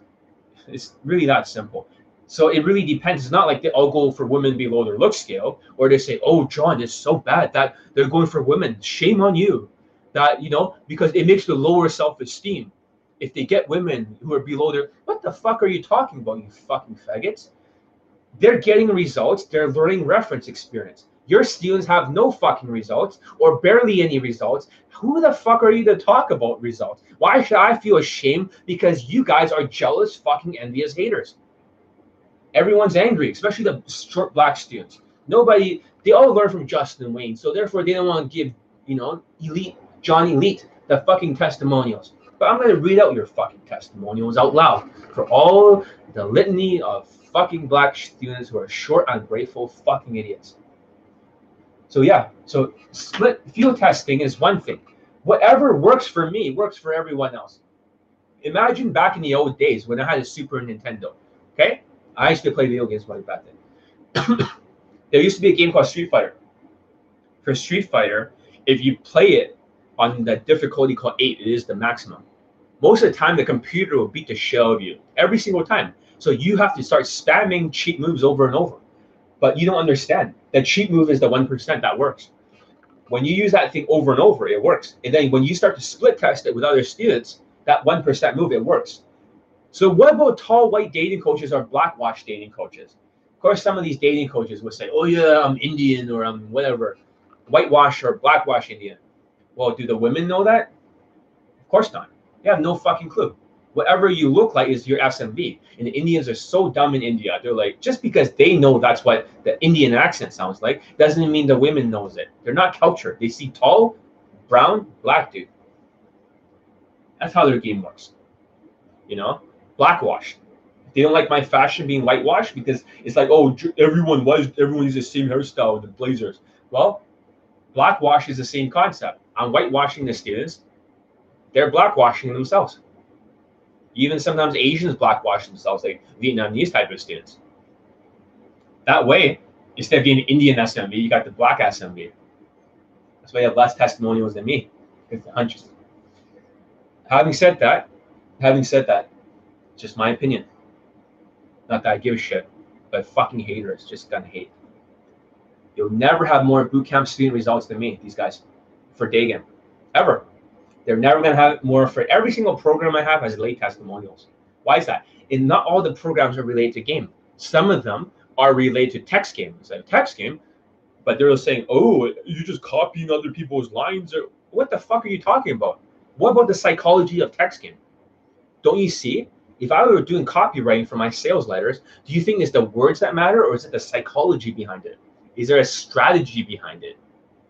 [0.70, 1.86] It's really that simple.
[2.28, 3.24] So it really depends.
[3.24, 6.22] It's not like they all go for women below their look scale, or they say,
[6.24, 9.68] "Oh, John, it's so bad that they're going for women." Shame on you,
[10.14, 12.72] that you know, because it makes the lower self-esteem.
[13.20, 16.38] If they get women who are below their, what the fuck are you talking about,
[16.38, 17.50] you fucking faggots?
[18.40, 19.44] They're getting results.
[19.44, 21.10] They're learning reference experience.
[21.30, 24.68] Your students have no fucking results or barely any results.
[24.90, 27.04] Who the fuck are you to talk about results?
[27.20, 28.50] Why should I feel ashamed?
[28.66, 31.36] Because you guys are jealous, fucking envious haters.
[32.56, 35.02] Everyone's angry, especially the short black students.
[35.28, 38.52] Nobody, they all learn from Justin Wayne, so therefore they don't want to give,
[38.88, 42.14] you know, elite John Elite the fucking testimonials.
[42.40, 46.82] But I'm going to read out your fucking testimonials out loud for all the litany
[46.82, 50.56] of fucking black students who are short, ungrateful fucking idiots.
[51.90, 54.80] So yeah, so split field testing is one thing.
[55.24, 57.60] Whatever works for me works for everyone else.
[58.44, 61.14] Imagine back in the old days when I had a Super Nintendo.
[61.54, 61.82] Okay,
[62.16, 64.38] I used to play video games way back then.
[65.12, 66.36] there used to be a game called Street Fighter.
[67.44, 68.34] For Street Fighter,
[68.68, 69.58] if you play it
[69.98, 72.24] on the difficulty called eight, it is the maximum.
[72.82, 75.94] Most of the time, the computer will beat the shell of you every single time.
[76.20, 78.78] So you have to start spamming cheat moves over and over.
[79.40, 82.32] But you don't understand that cheat move is the one percent that works.
[83.10, 84.96] When you use that thing over and over, it works.
[85.04, 88.38] And then when you start to split test it with other students, that one percent
[88.38, 89.04] move, it works.
[89.72, 92.98] So what about tall white dating coaches or blackwash dating coaches?
[93.36, 96.52] Of course, some of these dating coaches will say, "Oh yeah, I'm Indian or I'm
[96.52, 96.98] whatever,
[97.48, 98.98] whitewash or blackwash Indian."
[99.56, 100.72] Well, do the women know that?
[101.62, 102.10] Of course not.
[102.44, 103.36] They have no fucking clue.
[103.74, 105.60] Whatever you look like is your SMV.
[105.78, 107.40] And the Indians are so dumb in India.
[107.42, 111.48] They're like, just because they know that's what the Indian accent sounds like, doesn't mean
[111.48, 112.30] the women knows it.
[112.44, 113.18] They're not cultured.
[113.20, 113.96] They see tall,
[114.48, 115.48] brown, black dude.
[117.20, 118.14] That's how their game works.
[119.08, 119.42] You know,
[119.78, 120.38] blackwash.
[120.94, 125.06] They don't like my fashion being whitewashed because it's like, oh, everyone was everyone uses
[125.06, 126.40] the same hairstyle with the blazers.
[126.72, 127.04] Well,
[127.74, 129.22] blackwash is the same concept.
[129.36, 130.62] I'm whitewashing the students,
[131.54, 132.80] they're blackwashing themselves.
[134.00, 137.38] Even sometimes Asians blackwash themselves, like Vietnamese type of students.
[138.88, 139.42] That way,
[139.76, 142.14] instead of being Indian SMV, you got the black SMV.
[143.20, 144.70] That's why you have less testimonials than me.
[145.10, 145.66] It's hunches.
[147.10, 147.90] Having said that,
[148.40, 149.10] having said that,
[149.76, 150.46] just my opinion.
[151.70, 152.48] Not that I give a shit,
[152.92, 154.50] but fucking haters just gonna hate.
[155.76, 158.44] You'll never have more boot camp student results than me, these guys
[158.96, 159.44] for day game,
[159.94, 160.24] ever.
[160.90, 164.30] They're never going to have more for every single program I have has late testimonials.
[164.64, 165.06] Why is that?
[165.30, 167.10] And not all the programs are related to game.
[167.38, 169.54] Some of them are related to text game.
[169.60, 170.40] It's a text game,
[171.06, 175.10] but they're saying, "Oh, you're just copying other people's lines." Or what the fuck are
[175.10, 175.80] you talking about?
[176.18, 177.78] What about the psychology of text game?
[178.64, 179.30] Don't you see?
[179.60, 183.00] If I were doing copywriting for my sales letters, do you think it's the words
[183.02, 184.98] that matter, or is it the psychology behind it?
[185.36, 186.98] Is there a strategy behind it?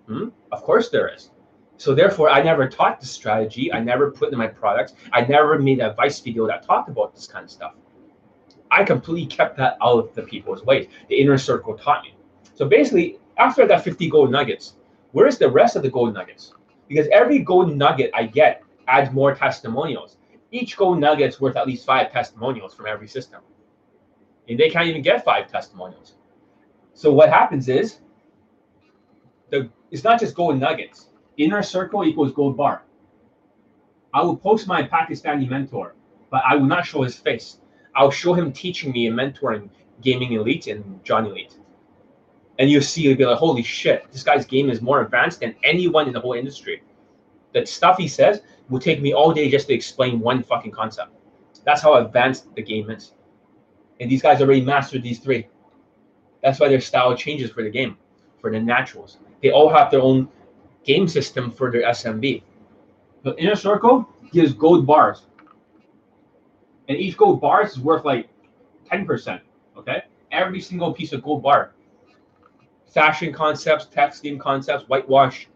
[0.07, 0.27] Hmm?
[0.51, 1.31] Of course there is.
[1.79, 3.71] So therefore, I never taught this strategy.
[3.71, 4.95] I never put in my products.
[5.13, 7.73] I never made an advice video that talked about this kind of stuff.
[8.69, 10.89] I completely kept that out of the people's ways.
[11.07, 12.15] The inner circle taught me.
[12.53, 14.73] So basically, after that 50 gold nuggets,
[15.13, 16.51] where's the rest of the gold nuggets?
[16.89, 20.17] Because every gold nugget I get adds more testimonials.
[20.51, 23.39] Each gold nugget's worth at least five testimonials from every system.
[24.49, 26.15] And they can't even get five testimonials.
[26.93, 27.99] So what happens is
[29.49, 31.05] the it's not just gold nuggets
[31.39, 32.83] inner circle equals gold bar.
[34.13, 35.95] I will post my Pakistani mentor,
[36.29, 37.59] but I will not show his face.
[37.95, 39.69] I'll show him teaching me and mentoring
[40.01, 41.57] gaming elite and John Elite.
[42.57, 45.55] And you'll see, you'll be like, holy shit, this guy's game is more advanced than
[45.63, 46.83] anyone in the whole industry.
[47.53, 51.11] The stuff he says will take me all day just to explain one fucking concept.
[51.63, 53.13] That's how advanced the game is.
[53.99, 55.47] And these guys already mastered these three.
[56.41, 57.97] That's why their style changes for the game,
[58.39, 59.17] for the naturals.
[59.41, 60.29] They all have their own
[60.89, 62.41] game system for their SMV.
[63.23, 65.27] The inner circle gives gold bars.
[66.87, 68.27] And each gold bar is worth like
[68.91, 69.39] 10%.
[69.77, 70.01] Okay?
[70.31, 71.73] Every single piece of gold bar.
[72.87, 75.47] Fashion concepts, text game concepts, whitewash,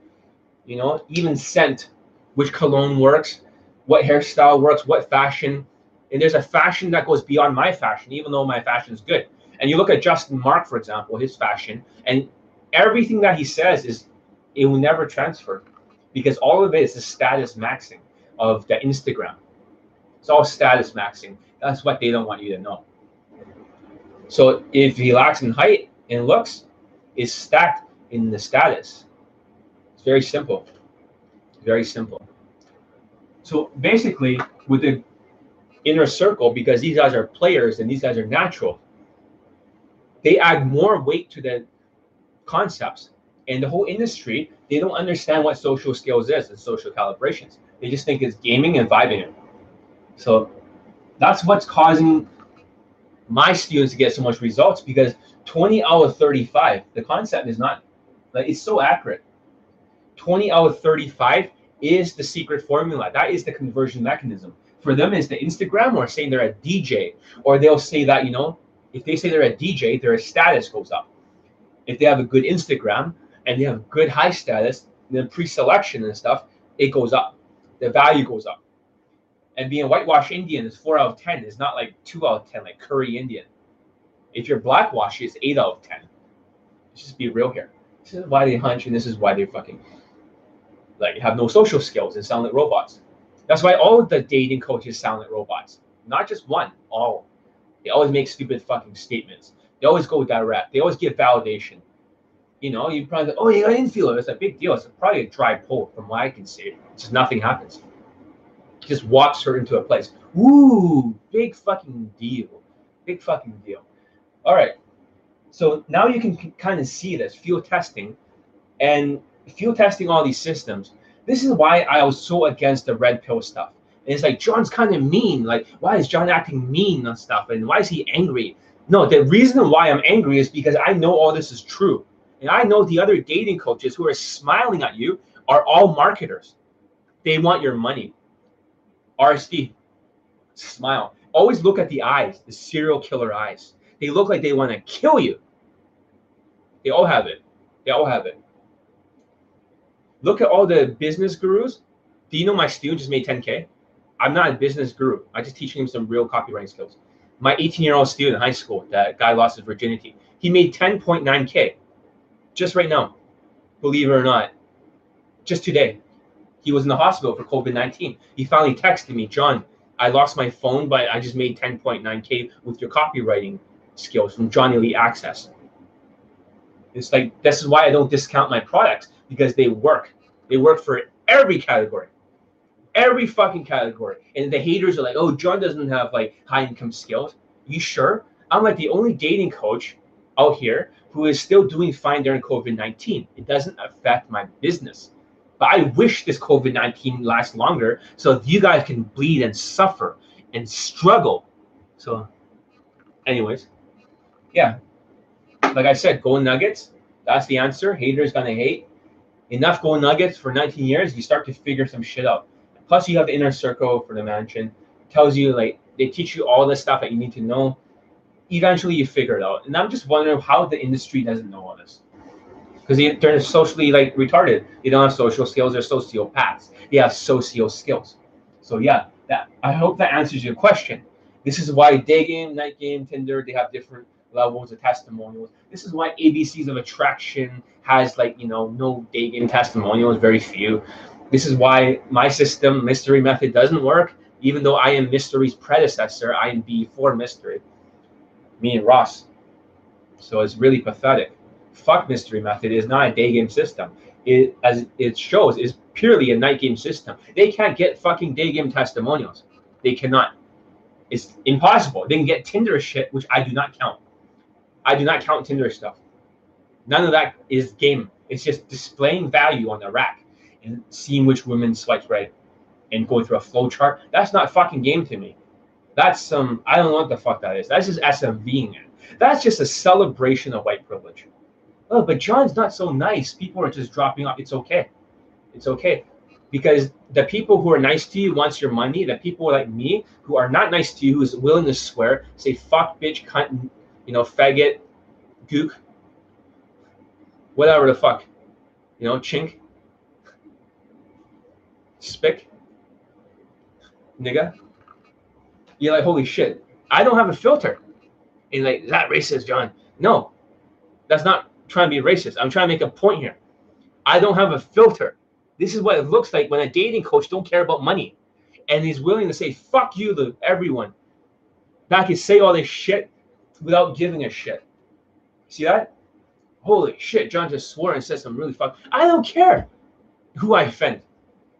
[0.65, 1.89] you know, even scent,
[2.35, 3.41] which cologne works,
[3.87, 5.65] what hairstyle works, what fashion.
[6.11, 9.25] And there's a fashion that goes beyond my fashion, even though my fashion is good.
[9.59, 12.29] And you look at Justin Marc, for example, his fashion, and
[12.71, 14.09] everything that he says is
[14.55, 15.63] it will never transfer
[16.13, 17.99] because all of it is the status maxing
[18.39, 19.35] of the Instagram.
[20.19, 21.37] It's all status maxing.
[21.61, 22.83] That's what they don't want you to know.
[24.27, 26.65] So if he lacks in height and looks,
[27.15, 29.05] is stacked in the status.
[29.93, 30.67] It's very simple.
[31.63, 32.27] Very simple.
[33.43, 35.03] So basically, with the
[35.85, 38.79] inner circle, because these guys are players and these guys are natural,
[40.23, 41.65] they add more weight to the
[42.45, 43.09] concepts
[43.47, 47.57] and the whole industry, they don't understand what social skills is and social calibrations.
[47.81, 49.33] They just think it's gaming and vibing.
[50.15, 50.49] So
[51.19, 52.27] that's what's causing
[53.27, 57.57] my students to get so much results because 20 out of 35, the concept is
[57.57, 57.83] not
[58.33, 59.23] Like it's so accurate.
[60.15, 61.49] 20 out of 35
[61.81, 63.11] is the secret formula.
[63.13, 64.53] That is the conversion mechanism.
[64.81, 68.31] For them, is the Instagram or saying they're a DJ, or they'll say that, you
[68.31, 68.59] know,
[68.91, 71.09] if they say they're a DJ, their status goes up.
[71.87, 73.13] If they have a good Instagram
[73.45, 76.45] and they have good high status, then pre-selection and stuff,
[76.77, 77.37] it goes up.
[77.79, 78.63] The value goes up.
[79.57, 81.43] And being whitewash Indian is four out of ten.
[81.43, 83.45] It's not like two out of ten, like curry Indian.
[84.33, 85.99] If you're blackwash, it's eight out of ten.
[86.91, 87.71] Let's just be real here.
[88.03, 89.79] This is why they hunch, and this is why they fucking
[90.99, 93.01] like have no social skills and sound like robots.
[93.47, 95.81] That's why all of the dating coaches sound like robots.
[96.07, 97.27] Not just one, all.
[97.83, 99.53] They always make stupid fucking statements.
[99.81, 100.73] They always go direct.
[100.73, 101.81] They always give validation.
[102.63, 104.17] You know, you probably oh, yeah, I didn't feel it.
[104.17, 104.73] It's a big deal.
[104.73, 106.77] It's probably a dry pull from what I can see.
[106.95, 107.81] Just nothing happens.
[108.79, 110.11] Just walks her into a place.
[110.39, 112.61] Ooh, big fucking deal.
[113.05, 113.83] Big fucking deal.
[114.45, 114.75] All right.
[115.51, 118.15] So now you can kind of see this field testing
[118.79, 119.19] and
[119.57, 120.93] field testing all these systems.
[121.25, 123.71] This is why I was so against the red pill stuff.
[124.05, 125.43] And it's like John's kind of mean.
[125.43, 127.49] Like, why is John acting mean and stuff?
[127.49, 128.55] And why is he angry?
[128.87, 132.05] No, the reason why I'm angry is because I know all this is true.
[132.43, 136.55] And I know the other dating coaches who are smiling at you are all marketers.
[137.23, 138.13] They want your money.
[139.17, 139.71] RSD,
[140.53, 141.15] smile.
[141.31, 143.75] Always look at the eyes, the serial killer eyes.
[144.01, 145.39] They look like they want to kill you.
[146.83, 147.41] They all have it.
[147.85, 148.37] They all have it.
[150.21, 151.79] Look at all the business gurus.
[152.29, 153.67] Do you know my student just made 10K?
[154.19, 155.21] I'm not a business guru.
[155.33, 156.97] I'm just teaching him some real copywriting skills.
[157.39, 160.17] My 18 year old student in high school, that guy lost his virginity.
[160.39, 161.75] He made 10.9K
[162.53, 163.15] just right now,
[163.81, 164.51] believe it or not,
[165.45, 165.99] just today.
[166.61, 168.17] He was in the hospital for COVID 19.
[168.35, 169.65] He finally texted me, John,
[169.99, 173.59] I lost my phone, but I just made 10.9K with your copywriting
[173.95, 175.49] skills from John Elite Access.
[176.93, 180.13] It's like, this is why I don't discount my products because they work.
[180.49, 182.07] They work for every category,
[182.95, 184.17] every fucking category.
[184.35, 187.35] And the haters are like, oh, John doesn't have like high income skills.
[187.65, 188.25] You sure?
[188.51, 189.97] I'm like the only dating coach
[190.37, 193.27] out here who is still doing fine during COVID 19.
[193.37, 195.11] It doesn't affect my business.
[195.59, 200.17] But I wish this COVID 19 lasts longer so you guys can bleed and suffer
[200.53, 201.45] and struggle.
[201.97, 202.27] So,
[203.27, 203.67] anyways,
[204.53, 204.79] yeah.
[205.61, 206.91] Like I said, Golden Nuggets,
[207.25, 207.93] that's the answer.
[207.93, 208.87] Haters gonna hate.
[209.51, 212.47] Enough Golden Nuggets for 19 years, you start to figure some shit out.
[212.87, 214.67] Plus, you have the inner circle for the mansion.
[215.01, 217.77] It tells you like they teach you all the stuff that you need to know
[218.53, 219.65] eventually you figure it out.
[219.65, 222.01] And I'm just wondering how the industry doesn't know all this.
[222.75, 224.65] Because they, they're socially like retarded.
[224.83, 225.73] They don't have social skills.
[225.73, 226.71] They're sociopaths.
[226.91, 228.17] They have socio skills.
[228.61, 231.03] So yeah, that I hope that answers your question.
[231.43, 235.49] This is why day game, night game, Tinder, they have different levels of testimonials.
[235.71, 240.39] This is why ABCs of attraction has like, you know, no day game testimonials, very
[240.39, 240.81] few.
[241.31, 244.13] This is why my system, mystery method, doesn't work.
[244.41, 247.61] Even though I am mystery's predecessor, I am before mystery
[248.63, 249.25] me and Ross.
[250.17, 251.37] So it's really pathetic.
[251.73, 253.91] Fuck Mystery Method is not a day game system.
[254.25, 257.17] It as it shows is purely a night game system.
[257.35, 259.43] They can't get fucking day game testimonials.
[259.83, 260.35] They cannot.
[261.11, 262.05] It's impossible.
[262.07, 263.99] They can get Tinder shit, which I do not count.
[264.85, 265.99] I do not count Tinder stuff.
[266.87, 268.09] None of that is game.
[268.29, 270.23] It's just displaying value on the rack
[270.63, 272.33] and seeing which women swipe right
[272.91, 274.01] and going through a flow chart.
[274.11, 275.35] That's not fucking game to me.
[275.95, 277.67] That's some, I don't know what the fuck that is.
[277.67, 279.17] That's just SMVing it.
[279.19, 281.27] That's just a celebration of white privilege.
[281.91, 283.33] Oh, but John's not so nice.
[283.33, 284.39] People are just dropping off.
[284.39, 284.89] It's okay.
[285.53, 286.05] It's okay.
[286.49, 289.05] Because the people who are nice to you wants your money.
[289.05, 292.55] The people like me who are not nice to you, who's willing to swear, say
[292.55, 293.69] fuck, bitch, cunt,
[294.07, 294.79] you know, faggot,
[295.47, 295.71] gook,
[297.55, 298.25] whatever the fuck,
[298.99, 299.59] you know, chink,
[301.99, 302.47] spick,
[304.19, 304.53] nigga
[305.83, 307.79] you're like, holy shit, I don't have a filter.
[308.53, 309.71] And like, that racist, John?
[309.99, 310.31] No,
[311.07, 312.37] that's not trying to be racist.
[312.39, 313.37] I'm trying to make a point here.
[314.05, 315.17] I don't have a filter.
[315.59, 318.15] This is what it looks like when a dating coach don't care about money,
[318.69, 320.93] and he's willing to say "fuck you" to everyone.
[321.89, 323.09] Back can say all this shit
[323.61, 324.63] without giving a shit.
[325.47, 325.93] See that?
[326.61, 327.29] Holy shit!
[327.29, 328.77] John just swore and said some really fuck.
[328.91, 329.67] I don't care
[330.37, 331.01] who I offend.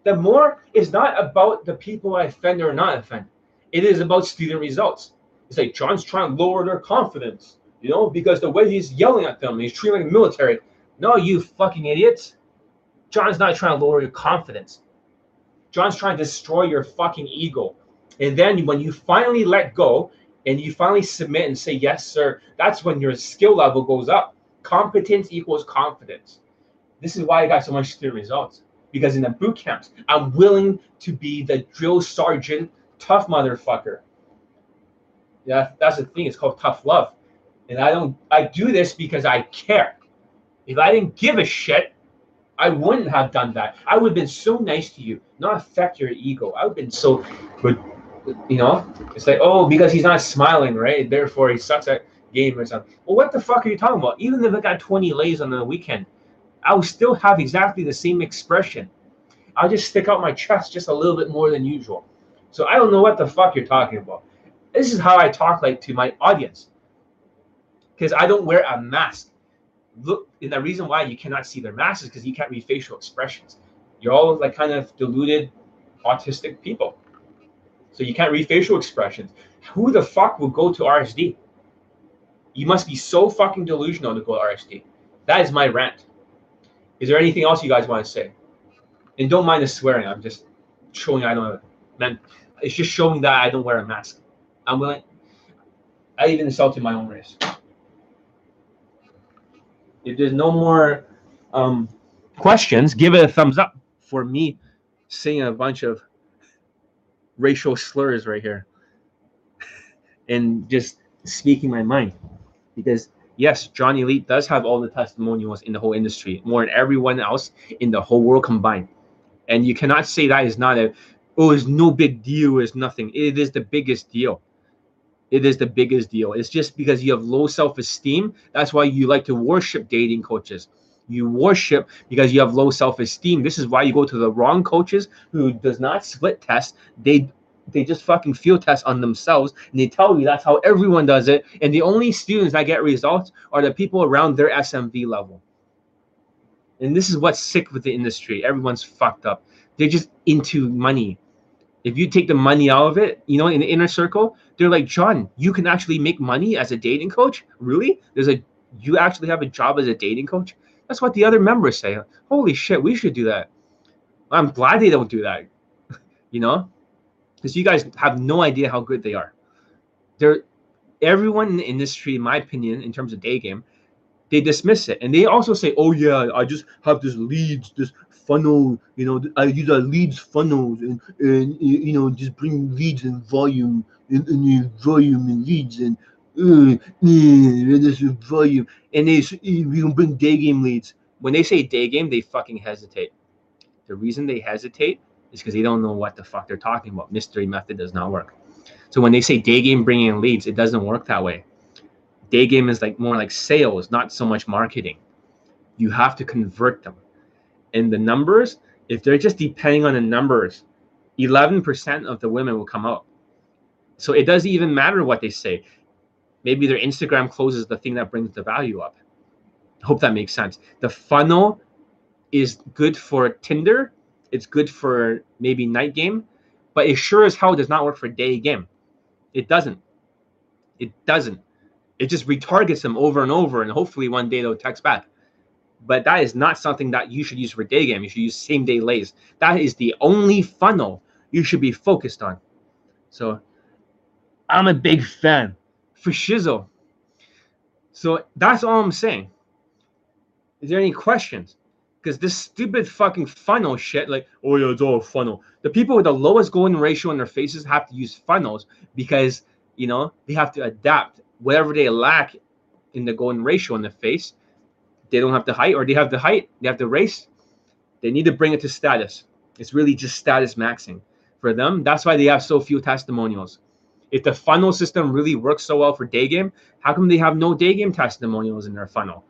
[0.03, 3.25] The more is not about the people I offend or not offend.
[3.73, 5.13] It is about student results.
[5.49, 9.25] It's like John's trying to lower their confidence, you know, because the way he's yelling
[9.25, 10.59] at them, he's treating like military.
[10.99, 12.37] No, you fucking idiots.
[13.09, 14.83] John's not trying to lower your confidence.
[15.71, 17.75] John's trying to destroy your fucking ego.
[18.19, 20.11] And then when you finally let go
[20.45, 24.35] and you finally submit and say, yes, sir, that's when your skill level goes up.
[24.61, 26.41] Competence equals confidence.
[27.01, 28.61] This is why I got so much student results.
[28.91, 32.71] Because in the boot camps, I'm willing to be the drill sergeant,
[33.03, 33.99] tough motherfucker.
[35.45, 36.25] Yeah, that's the thing.
[36.25, 37.13] It's called tough love.
[37.69, 39.97] And I don't I do this because I care.
[40.67, 41.93] If I didn't give a shit,
[42.57, 43.75] I wouldn't have done that.
[43.85, 46.51] I would have been so nice to you, not affect your ego.
[46.51, 47.25] I would have been so
[47.61, 47.77] good,
[48.47, 48.93] you know?
[49.15, 51.09] It's like, oh, because he's not smiling, right?
[51.09, 52.95] Therefore he sucks at game or something.
[53.05, 54.19] Well, what the fuck are you talking about?
[54.19, 56.05] Even if I got 20 lays on the weekend,
[56.63, 58.89] I will still have exactly the same expression.
[59.57, 62.07] I'll just stick out my chest just a little bit more than usual.
[62.53, 64.23] So I don't know what the fuck you're talking about.
[64.73, 66.69] This is how I talk like to my audience.
[67.95, 69.31] Because I don't wear a mask.
[70.01, 72.63] Look and the reason why you cannot see their masks is because you can't read
[72.63, 73.57] facial expressions.
[73.99, 75.51] You're all like kind of deluded
[76.05, 76.97] autistic people.
[77.91, 79.31] So you can't read facial expressions.
[79.73, 81.35] Who the fuck will go to rsd
[82.55, 84.83] you must be so fucking delusional to go to rsd
[85.25, 86.05] that is my rant.
[86.99, 88.31] Is there anything else you guys want to say?
[89.19, 90.07] And don't mind the swearing.
[90.07, 90.45] I'm just
[90.91, 91.59] showing i don't know.
[91.97, 92.19] man
[92.63, 94.19] it's just showing that i don't wear a mask
[94.65, 95.03] i'm willing
[96.17, 97.37] i even insulted my own race
[100.05, 101.05] if there's no more
[101.53, 101.87] um,
[102.37, 104.59] questions, give it a thumbs up for me
[105.07, 106.01] saying a bunch of
[107.37, 108.65] racial slurs right here
[110.29, 112.13] and just speaking my mind.
[112.75, 116.73] Because yes, Johnny Elite does have all the testimonials in the whole industry, more than
[116.73, 118.87] everyone else in the whole world combined.
[119.47, 120.93] And you cannot say that is not a
[121.37, 123.11] oh, it's no big deal, it's nothing.
[123.13, 124.41] It is the biggest deal
[125.33, 126.33] it is the biggest deal.
[126.33, 128.35] It's just because you have low self esteem.
[128.51, 130.67] That's why you like to worship dating coaches.
[131.07, 133.41] You worship because you have low self esteem.
[133.41, 136.75] This is why you go to the wrong coaches who does not split test.
[137.01, 137.31] They
[137.67, 141.27] they just fucking field test on themselves and they tell you that's how everyone does
[141.27, 141.45] it.
[141.63, 145.41] And the only students that get results are the people around their SMV level.
[146.79, 148.45] And this is what's sick with the industry.
[148.45, 149.43] Everyone's fucked up.
[149.77, 151.17] They're just into money
[151.83, 154.69] if you take the money out of it, you know, in the inner circle, they're
[154.69, 157.45] like, John, you can actually make money as a dating coach.
[157.59, 157.99] Really?
[158.13, 158.41] There's a
[158.79, 160.55] you actually have a job as a dating coach.
[160.87, 161.97] That's what the other members say.
[162.29, 163.49] Holy shit, we should do that.
[164.31, 165.45] I'm glad they don't do that.
[166.31, 166.69] you know,
[167.35, 169.33] because you guys have no idea how good they are.
[170.17, 170.43] They're
[171.01, 173.63] everyone in the industry, in my opinion, in terms of day game,
[174.29, 177.91] they dismiss it and they also say, "Oh yeah, I just have this leads, this
[178.27, 178.79] funnel.
[178.95, 183.23] You know, I use our leads funnels and, and you know just bring leads and
[183.23, 185.97] volume and, and volume and leads and
[186.39, 190.93] uh, uh, this volume and they we can bring day game leads.
[191.19, 193.11] When they say day game, they fucking hesitate.
[193.87, 194.99] The reason they hesitate
[195.31, 197.11] is because they don't know what the fuck they're talking about.
[197.11, 198.35] Mystery method does not work.
[198.89, 201.45] So when they say day game bringing in leads, it doesn't work that way.
[202.29, 204.97] Day game is like more like sales, not so much marketing.
[205.77, 206.95] You have to convert them
[207.73, 208.59] in the numbers,
[208.89, 210.63] if they're just depending on the numbers,
[211.19, 213.05] 11% of the women will come out.
[213.97, 215.63] So it doesn't even matter what they say.
[216.43, 218.97] Maybe their Instagram closes the thing that brings the value up.
[219.83, 220.59] Hope that makes sense.
[220.79, 221.61] The funnel
[222.31, 223.93] is good for Tinder.
[224.31, 226.25] It's good for maybe night game,
[226.73, 228.67] but it sure as hell does not work for day game.
[229.33, 229.79] It doesn't.
[230.79, 231.39] It doesn't.
[231.99, 235.05] It just retargets them over and over, and hopefully one day they'll text back
[235.85, 238.03] but that is not something that you should use for day game.
[238.03, 239.13] You should use same day lays.
[239.39, 242.37] That is the only funnel you should be focused on.
[243.09, 243.39] So
[244.49, 245.55] I'm a big fan
[245.93, 246.67] for Shizzle.
[247.91, 249.29] So that's all I'm saying.
[250.61, 251.57] Is there any questions?
[252.01, 255.41] Because this stupid fucking funnel shit, like, oh yeah, it's all funnel.
[255.61, 258.65] The people with the lowest golden ratio in their faces have to use funnels
[258.95, 259.43] because
[259.75, 262.35] you know they have to adapt whatever they lack
[262.93, 264.33] in the golden ratio in the face
[265.13, 267.27] they don't have the height or they have the height, they have the race,
[268.01, 269.25] they need to bring it to status.
[269.59, 271.01] It's really just status maxing
[271.39, 271.83] for them.
[271.83, 273.59] That's why they have so few testimonials.
[274.11, 277.37] If the funnel system really works so well for day game, how come they have
[277.37, 279.23] no day game testimonials in their funnel?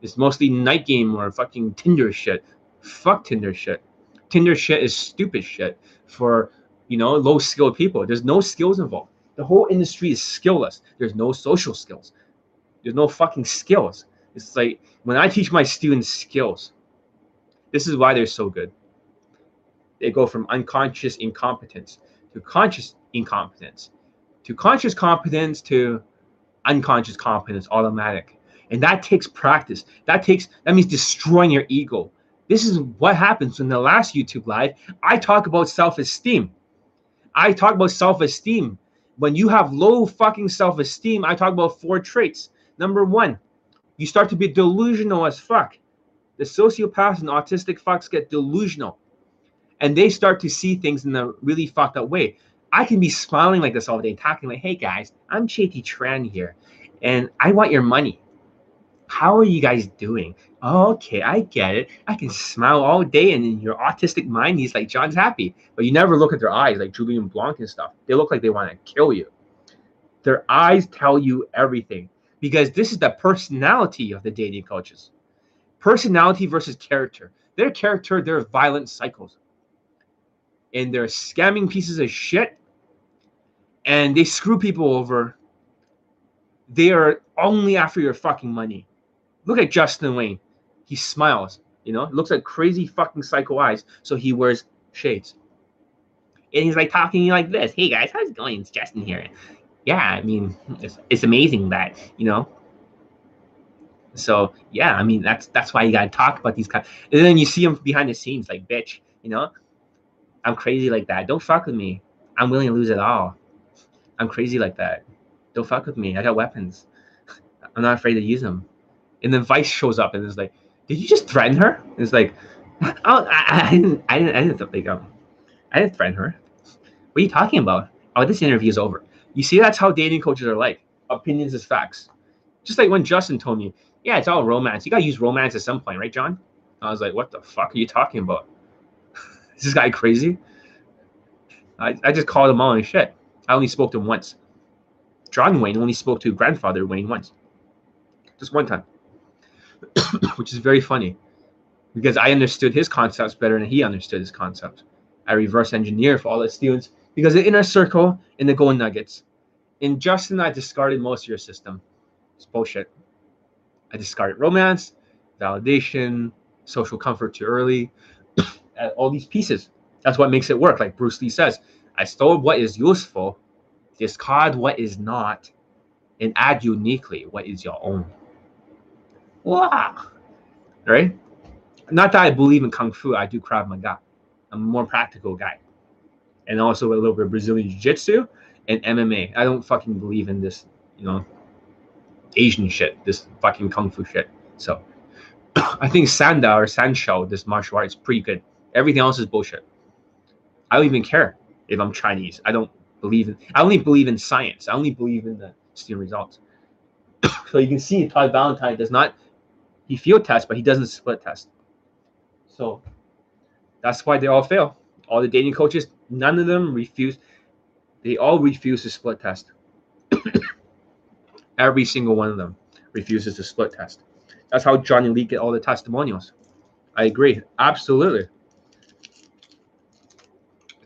[0.00, 2.44] It's mostly night game or fucking Tinder shit.
[2.80, 3.82] Fuck Tinder shit.
[4.28, 5.76] Tinder shit is stupid shit
[6.06, 6.52] for
[6.86, 8.06] you know low skilled people.
[8.06, 9.10] There's no skills involved.
[9.34, 10.82] The whole industry is skillless.
[10.98, 12.12] There's no social skills.
[12.84, 14.06] There's no fucking skills.
[14.36, 16.72] It's like when I teach my students skills,
[17.72, 18.70] this is why they're so good.
[20.00, 21.98] They go from unconscious incompetence
[22.34, 23.90] to conscious incompetence
[24.46, 26.00] to conscious competence to
[26.66, 28.38] unconscious competence automatic.
[28.70, 29.84] And that takes practice.
[30.04, 32.12] That takes that means destroying your ego.
[32.48, 34.74] This is what happens in the last YouTube live.
[35.02, 36.52] I talk about self-esteem.
[37.34, 38.78] I talk about self-esteem.
[39.16, 42.50] When you have low fucking self-esteem, I talk about four traits.
[42.78, 43.36] Number one,
[43.96, 45.78] you start to be delusional as fuck.
[46.36, 48.98] The sociopaths and autistic fucks get delusional
[49.80, 52.36] and they start to see things in a really fucked up way.
[52.72, 56.30] I can be smiling like this all day, talking like, hey guys, I'm JT Tran
[56.30, 56.56] here,
[57.02, 58.20] and I want your money.
[59.08, 60.34] How are you guys doing?
[60.62, 61.90] Okay, I get it.
[62.08, 65.54] I can smile all day, and in your autistic mind, he's like, John's happy.
[65.76, 67.92] But you never look at their eyes like Julien Blanc and stuff.
[68.06, 69.30] They look like they want to kill you.
[70.24, 72.08] Their eyes tell you everything
[72.40, 75.10] because this is the personality of the dating coaches.
[75.78, 77.32] Personality versus character.
[77.56, 79.38] Their character, they're violent cycles
[80.74, 82.58] and they're scamming pieces of shit
[83.86, 85.36] and they screw people over.
[86.68, 88.86] They are only after your fucking money.
[89.44, 90.40] Look at Justin Wayne.
[90.84, 93.84] He smiles, you know, looks like crazy fucking psycho eyes.
[94.02, 95.36] So he wears shades.
[96.52, 97.72] And he's like talking like this.
[97.72, 98.60] Hey guys, how's it going?
[98.60, 99.28] It's Justin here.
[99.86, 102.48] Yeah, I mean, it's, it's amazing that, you know.
[104.14, 106.84] So yeah, I mean that's that's why you gotta talk about these kind.
[107.12, 109.50] And then you see them behind the scenes, like bitch, you know.
[110.44, 111.26] I'm crazy like that.
[111.26, 112.02] Don't fuck with me.
[112.38, 113.36] I'm willing to lose it all.
[114.18, 115.04] I'm crazy like that.
[115.54, 116.16] Don't fuck with me.
[116.16, 116.86] I got weapons.
[117.76, 118.64] I'm not afraid to use them.
[119.22, 120.52] And then Vice shows up and is like,
[120.88, 122.34] "Did you just threaten her?" And it's like,
[122.82, 124.04] "Oh, I, I, didn't.
[124.08, 124.36] I didn't.
[124.36, 125.06] I didn't think um,
[125.72, 126.34] I didn't threaten her.
[127.12, 127.88] What are you talking about?
[128.14, 129.02] Oh, this interview is over.
[129.36, 130.80] You see, that's how dating coaches are like.
[131.10, 132.08] Opinions is facts.
[132.64, 133.72] Just like when Justin told me,
[134.02, 134.84] "Yeah, it's all romance.
[134.84, 136.38] You gotta use romance at some point, right, John?"
[136.80, 138.48] I was like, "What the fuck are you talking about?"
[139.56, 140.38] Is this guy crazy?
[141.78, 143.14] I, I just called him all and shit.
[143.46, 144.36] I only spoke to him once.
[145.30, 147.32] John Wayne only spoke to grandfather Wayne once.
[148.38, 148.84] Just one time.
[150.36, 151.14] Which is very funny.
[151.94, 154.84] Because I understood his concepts better than he understood his concepts.
[155.26, 159.24] I reverse engineer for all the students because the inner circle and the golden nuggets.
[159.80, 161.82] In Justin, I discarded most of your system.
[162.36, 162.92] It's bullshit.
[163.92, 164.94] I discarded romance,
[165.40, 166.30] validation,
[166.66, 167.90] social comfort too early,
[168.96, 169.70] all these pieces.
[170.02, 170.78] That's what makes it work.
[170.78, 171.58] Like Bruce Lee says,
[171.96, 173.38] I stole what is useful,
[173.98, 175.50] discard what is not,
[176.20, 178.04] and add uniquely what is your own.
[179.42, 180.08] Wow.
[180.86, 181.16] Right?
[181.90, 183.98] Not that I believe in Kung Fu, I do Krav Maga.
[184.52, 185.58] I'm a more practical guy.
[186.48, 188.26] And also a little bit of Brazilian Jiu Jitsu
[188.68, 189.32] and MMA.
[189.36, 190.66] I don't fucking believe in this,
[190.98, 191.24] you know,
[192.36, 194.28] Asian shit, this fucking Kung Fu shit.
[194.56, 194.82] So
[195.56, 198.42] I think Sanda or Sanshou, this martial art, is pretty good.
[198.74, 199.64] Everything else is bullshit.
[200.70, 201.36] I don't even care
[201.68, 202.40] if I'm Chinese.
[202.44, 202.70] I don't
[203.00, 203.36] believe in.
[203.54, 204.68] I only believe in science.
[204.68, 206.40] I only believe in the student results.
[207.50, 209.14] so you can see Todd Valentine does not.
[209.88, 211.48] He field tests, but he doesn't split test.
[212.48, 212.82] So
[213.82, 214.76] that's why they all fail.
[215.08, 217.18] All the dating coaches, none of them refuse.
[218.02, 219.52] They all refuse to split test.
[221.58, 222.56] Every single one of them
[222.92, 224.02] refuses to split test.
[224.50, 226.32] That's how John Elite get all the testimonials.
[226.96, 227.42] I agree.
[227.58, 228.28] Absolutely.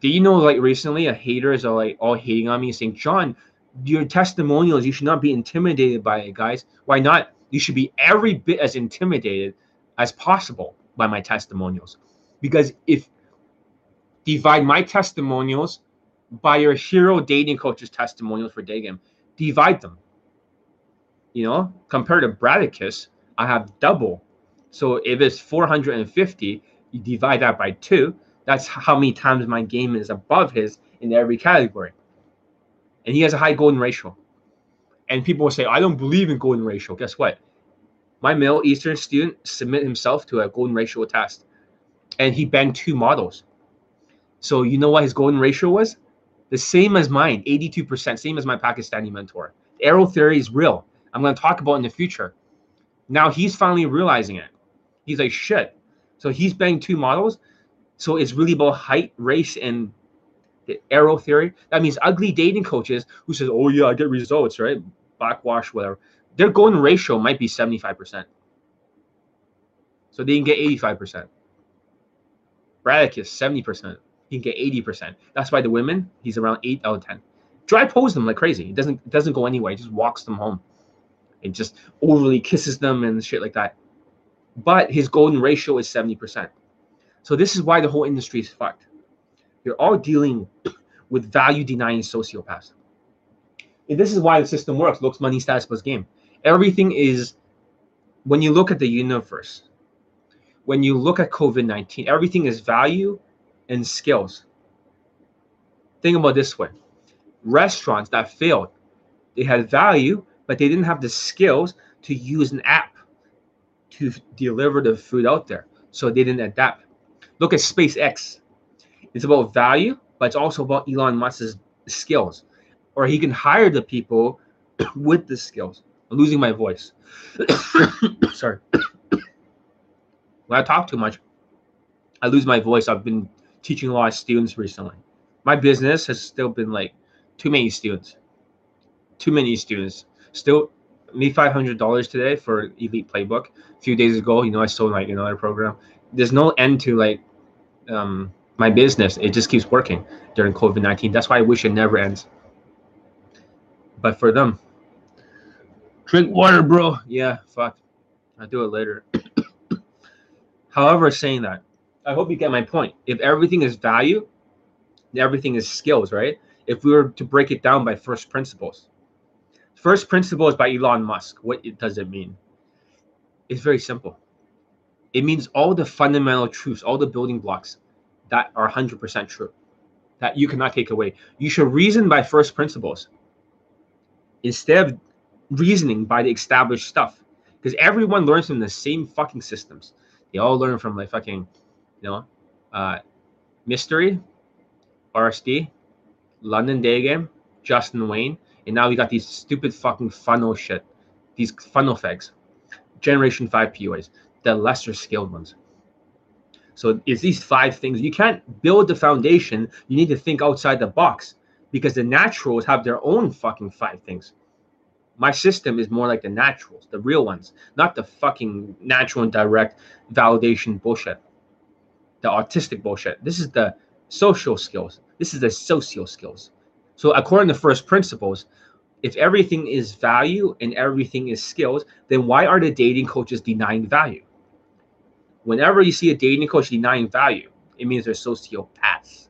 [0.00, 3.36] Do you know like recently a haters are like all hating on me saying, John,
[3.84, 6.64] your testimonials, you should not be intimidated by it, guys.
[6.86, 7.32] Why not?
[7.50, 9.54] You should be every bit as intimidated
[9.98, 11.98] as possible by my testimonials.
[12.40, 13.08] Because if
[14.36, 15.80] divide my testimonials
[16.42, 18.98] by your hero dating coach's testimonials for dating,
[19.36, 19.98] divide them.
[21.32, 23.08] You know, compared to Bradicus,
[23.38, 24.22] I have double.
[24.70, 26.62] So if it's 450,
[26.92, 28.14] you divide that by two,
[28.44, 31.92] that's how many times my game is above his in every category.
[33.06, 34.16] And he has a high golden ratio.
[35.08, 36.94] And people will say, I don't believe in golden ratio.
[36.94, 37.38] Guess what?
[38.20, 41.46] My Middle Eastern student submit himself to a golden ratio test.
[42.18, 43.44] And he banged two models.
[44.40, 45.96] So you know what his golden ratio was?
[46.50, 49.54] The same as mine, 82%, same as my Pakistani mentor.
[49.82, 50.84] Arrow theory is real.
[51.14, 52.34] I'm going to talk about in the future.
[53.08, 54.50] Now he's finally realizing it.
[55.04, 55.76] He's like, shit.
[56.18, 57.38] So he's banged two models.
[57.96, 59.92] So it's really about height, race, and
[60.66, 61.52] the arrow theory.
[61.70, 64.82] That means ugly dating coaches who says, "Oh yeah, I get results, right?
[65.18, 65.98] Backwash, whatever."
[66.36, 68.26] Their golden ratio might be seventy-five percent,
[70.10, 71.28] so they can get eighty-five percent.
[72.84, 73.98] Bradicus seventy percent,
[74.30, 75.16] he can get eighty percent.
[75.34, 77.20] That's why the women, he's around eight out of ten.
[77.66, 78.70] Dry pose them like crazy.
[78.70, 79.72] It doesn't doesn't go anywhere.
[79.72, 80.60] He just walks them home.
[81.42, 83.76] It just overly kisses them and shit like that.
[84.56, 86.50] But his golden ratio is seventy percent.
[87.22, 88.86] So this is why the whole industry is fucked.
[89.64, 90.48] You're all dealing
[91.10, 92.72] with value denying sociopaths.
[93.88, 96.06] And this is why the system works looks, money, status plus game.
[96.44, 97.34] Everything is,
[98.24, 99.64] when you look at the universe,
[100.64, 103.18] when you look at COVID 19, everything is value
[103.70, 104.44] and skills.
[106.02, 106.68] Think about this way
[107.42, 108.68] restaurants that failed,
[109.34, 112.96] they had value, but they didn't have the skills to use an app
[113.90, 115.66] to deliver the food out there.
[115.90, 116.84] So they didn't adapt.
[117.38, 118.40] Look at SpaceX.
[119.14, 122.44] It's about value, but it's also about Elon Musk's skills.
[122.94, 124.40] Or he can hire the people
[124.96, 125.82] with the skills.
[126.10, 126.92] I'm losing my voice.
[128.32, 128.58] Sorry.
[130.46, 131.20] when I talk too much,
[132.22, 132.88] I lose my voice.
[132.88, 133.28] I've been
[133.62, 134.96] teaching a lot of students recently.
[135.44, 136.92] My business has still been like
[137.38, 138.16] too many students.
[139.18, 140.06] Too many students.
[140.32, 140.70] Still
[141.14, 143.46] me five hundred dollars today for Elite Playbook.
[143.46, 145.76] A few days ago, you know, I sold like another program.
[146.12, 147.20] There's no end to like
[147.88, 149.16] um, my business.
[149.18, 150.04] It just keeps working
[150.34, 151.12] during COVID nineteen.
[151.12, 152.26] That's why I wish it never ends.
[154.00, 154.58] But for them,
[156.04, 156.96] drink water, bro.
[157.06, 157.78] Yeah, fuck.
[158.38, 159.04] I'll do it later.
[160.70, 161.62] However, saying that,
[162.10, 162.92] I hope you get my point.
[163.06, 164.26] If everything is value,
[165.16, 166.38] everything is skills, right?
[166.66, 168.88] If we were to break it down by first principles,
[169.76, 171.38] first principle is by Elon Musk.
[171.42, 172.36] What does it mean?
[173.48, 174.18] It's very simple.
[175.12, 177.76] It means all the fundamental truths, all the building blocks
[178.28, 179.52] that are 100% true,
[180.18, 181.14] that you cannot take away.
[181.38, 183.06] You should reason by first principles
[184.42, 184.98] instead of
[185.50, 187.22] reasoning by the established stuff.
[187.62, 189.92] Because everyone learns from the same fucking systems.
[190.32, 191.46] They all learn from like fucking,
[192.08, 192.24] know,
[192.72, 192.98] uh,
[193.66, 194.20] Mystery,
[195.14, 195.70] RSD,
[196.40, 197.28] London Day Game,
[197.62, 200.84] Justin Wayne, and now we got these stupid fucking funnel shit,
[201.36, 202.30] these funnel fags,
[203.00, 204.10] Generation 5 PUAs,
[204.42, 205.54] the lesser skilled ones.
[206.74, 208.00] So it's these five things.
[208.00, 209.68] You can't build the foundation.
[209.88, 211.34] You need to think outside the box
[211.72, 214.32] because the naturals have their own fucking five things.
[215.18, 219.32] My system is more like the naturals, the real ones, not the fucking natural and
[219.32, 219.78] direct
[220.14, 221.20] validation bullshit,
[222.20, 223.22] the autistic bullshit.
[223.24, 223.74] This is the
[224.08, 225.00] social skills.
[225.18, 226.50] This is the social skills.
[226.96, 228.46] So according to first principles,
[229.02, 233.86] if everything is value and everything is skills, then why are the dating coaches denying
[233.86, 234.24] value?
[235.44, 239.28] Whenever you see a dating coach denying value, it means they're sociopaths.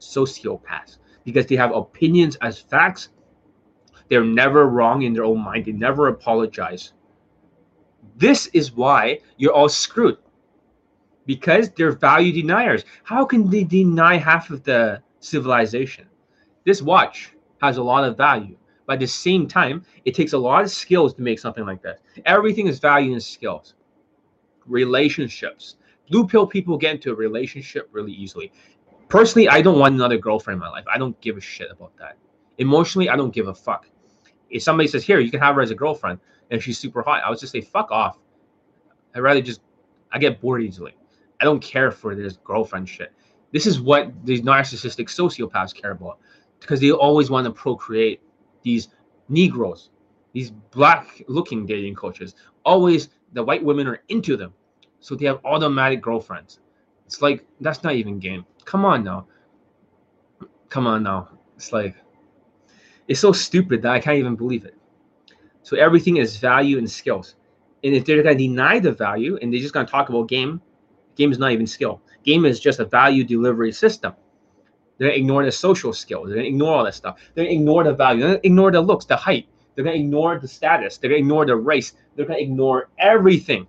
[0.00, 0.98] Sociopaths.
[1.24, 3.10] Because they have opinions as facts
[4.12, 5.64] they're never wrong in their own mind.
[5.64, 6.92] They never apologize.
[8.16, 10.18] This is why you're all screwed
[11.26, 12.84] because they're value deniers.
[13.04, 16.06] How can they deny half of the civilization?
[16.64, 18.56] This watch has a lot of value,
[18.86, 21.82] but at the same time, it takes a lot of skills to make something like
[21.82, 22.00] that.
[22.26, 23.74] Everything is value and skills.
[24.66, 25.76] Relationships.
[26.10, 28.52] Blue pill people get into a relationship really easily.
[29.08, 30.84] Personally, I don't want another girlfriend in my life.
[30.92, 32.16] I don't give a shit about that.
[32.58, 33.86] Emotionally, I don't give a fuck
[34.52, 36.20] if somebody says, "Here, you can have her as a girlfriend,"
[36.50, 38.18] and she's super hot, I would just say, "Fuck off."
[39.14, 39.62] I'd rather just
[40.12, 40.94] I get bored easily.
[41.42, 43.12] I don't care for this girlfriend shit.
[43.50, 46.20] This is what these narcissistic sociopaths care about
[46.60, 48.22] because they always want to procreate
[48.62, 48.90] these
[49.28, 49.90] Negroes,
[50.32, 52.36] these black-looking dating coaches.
[52.64, 54.54] Always the white women are into them,
[55.00, 56.60] so they have automatic girlfriends.
[57.06, 58.46] It's like that's not even game.
[58.64, 59.26] Come on now.
[60.68, 61.28] Come on now.
[61.56, 61.96] It's like
[63.08, 64.76] it's so stupid that I can't even believe it.
[65.62, 67.34] So everything is value and skills.
[67.82, 70.28] And if they're going to deny the value and they're just going to talk about
[70.28, 70.60] game,
[71.16, 72.00] game is not even skill.
[72.24, 74.14] Game is just a value delivery system.
[74.98, 76.28] They're ignore the social skills.
[76.28, 77.18] They're to ignore all that stuff.
[77.34, 78.22] They're to ignore the value.
[78.22, 79.48] They're to ignore the looks, the height.
[79.74, 80.98] They're going to ignore the status.
[80.98, 81.94] They're going to ignore the race.
[82.14, 83.66] They're to ignore everything.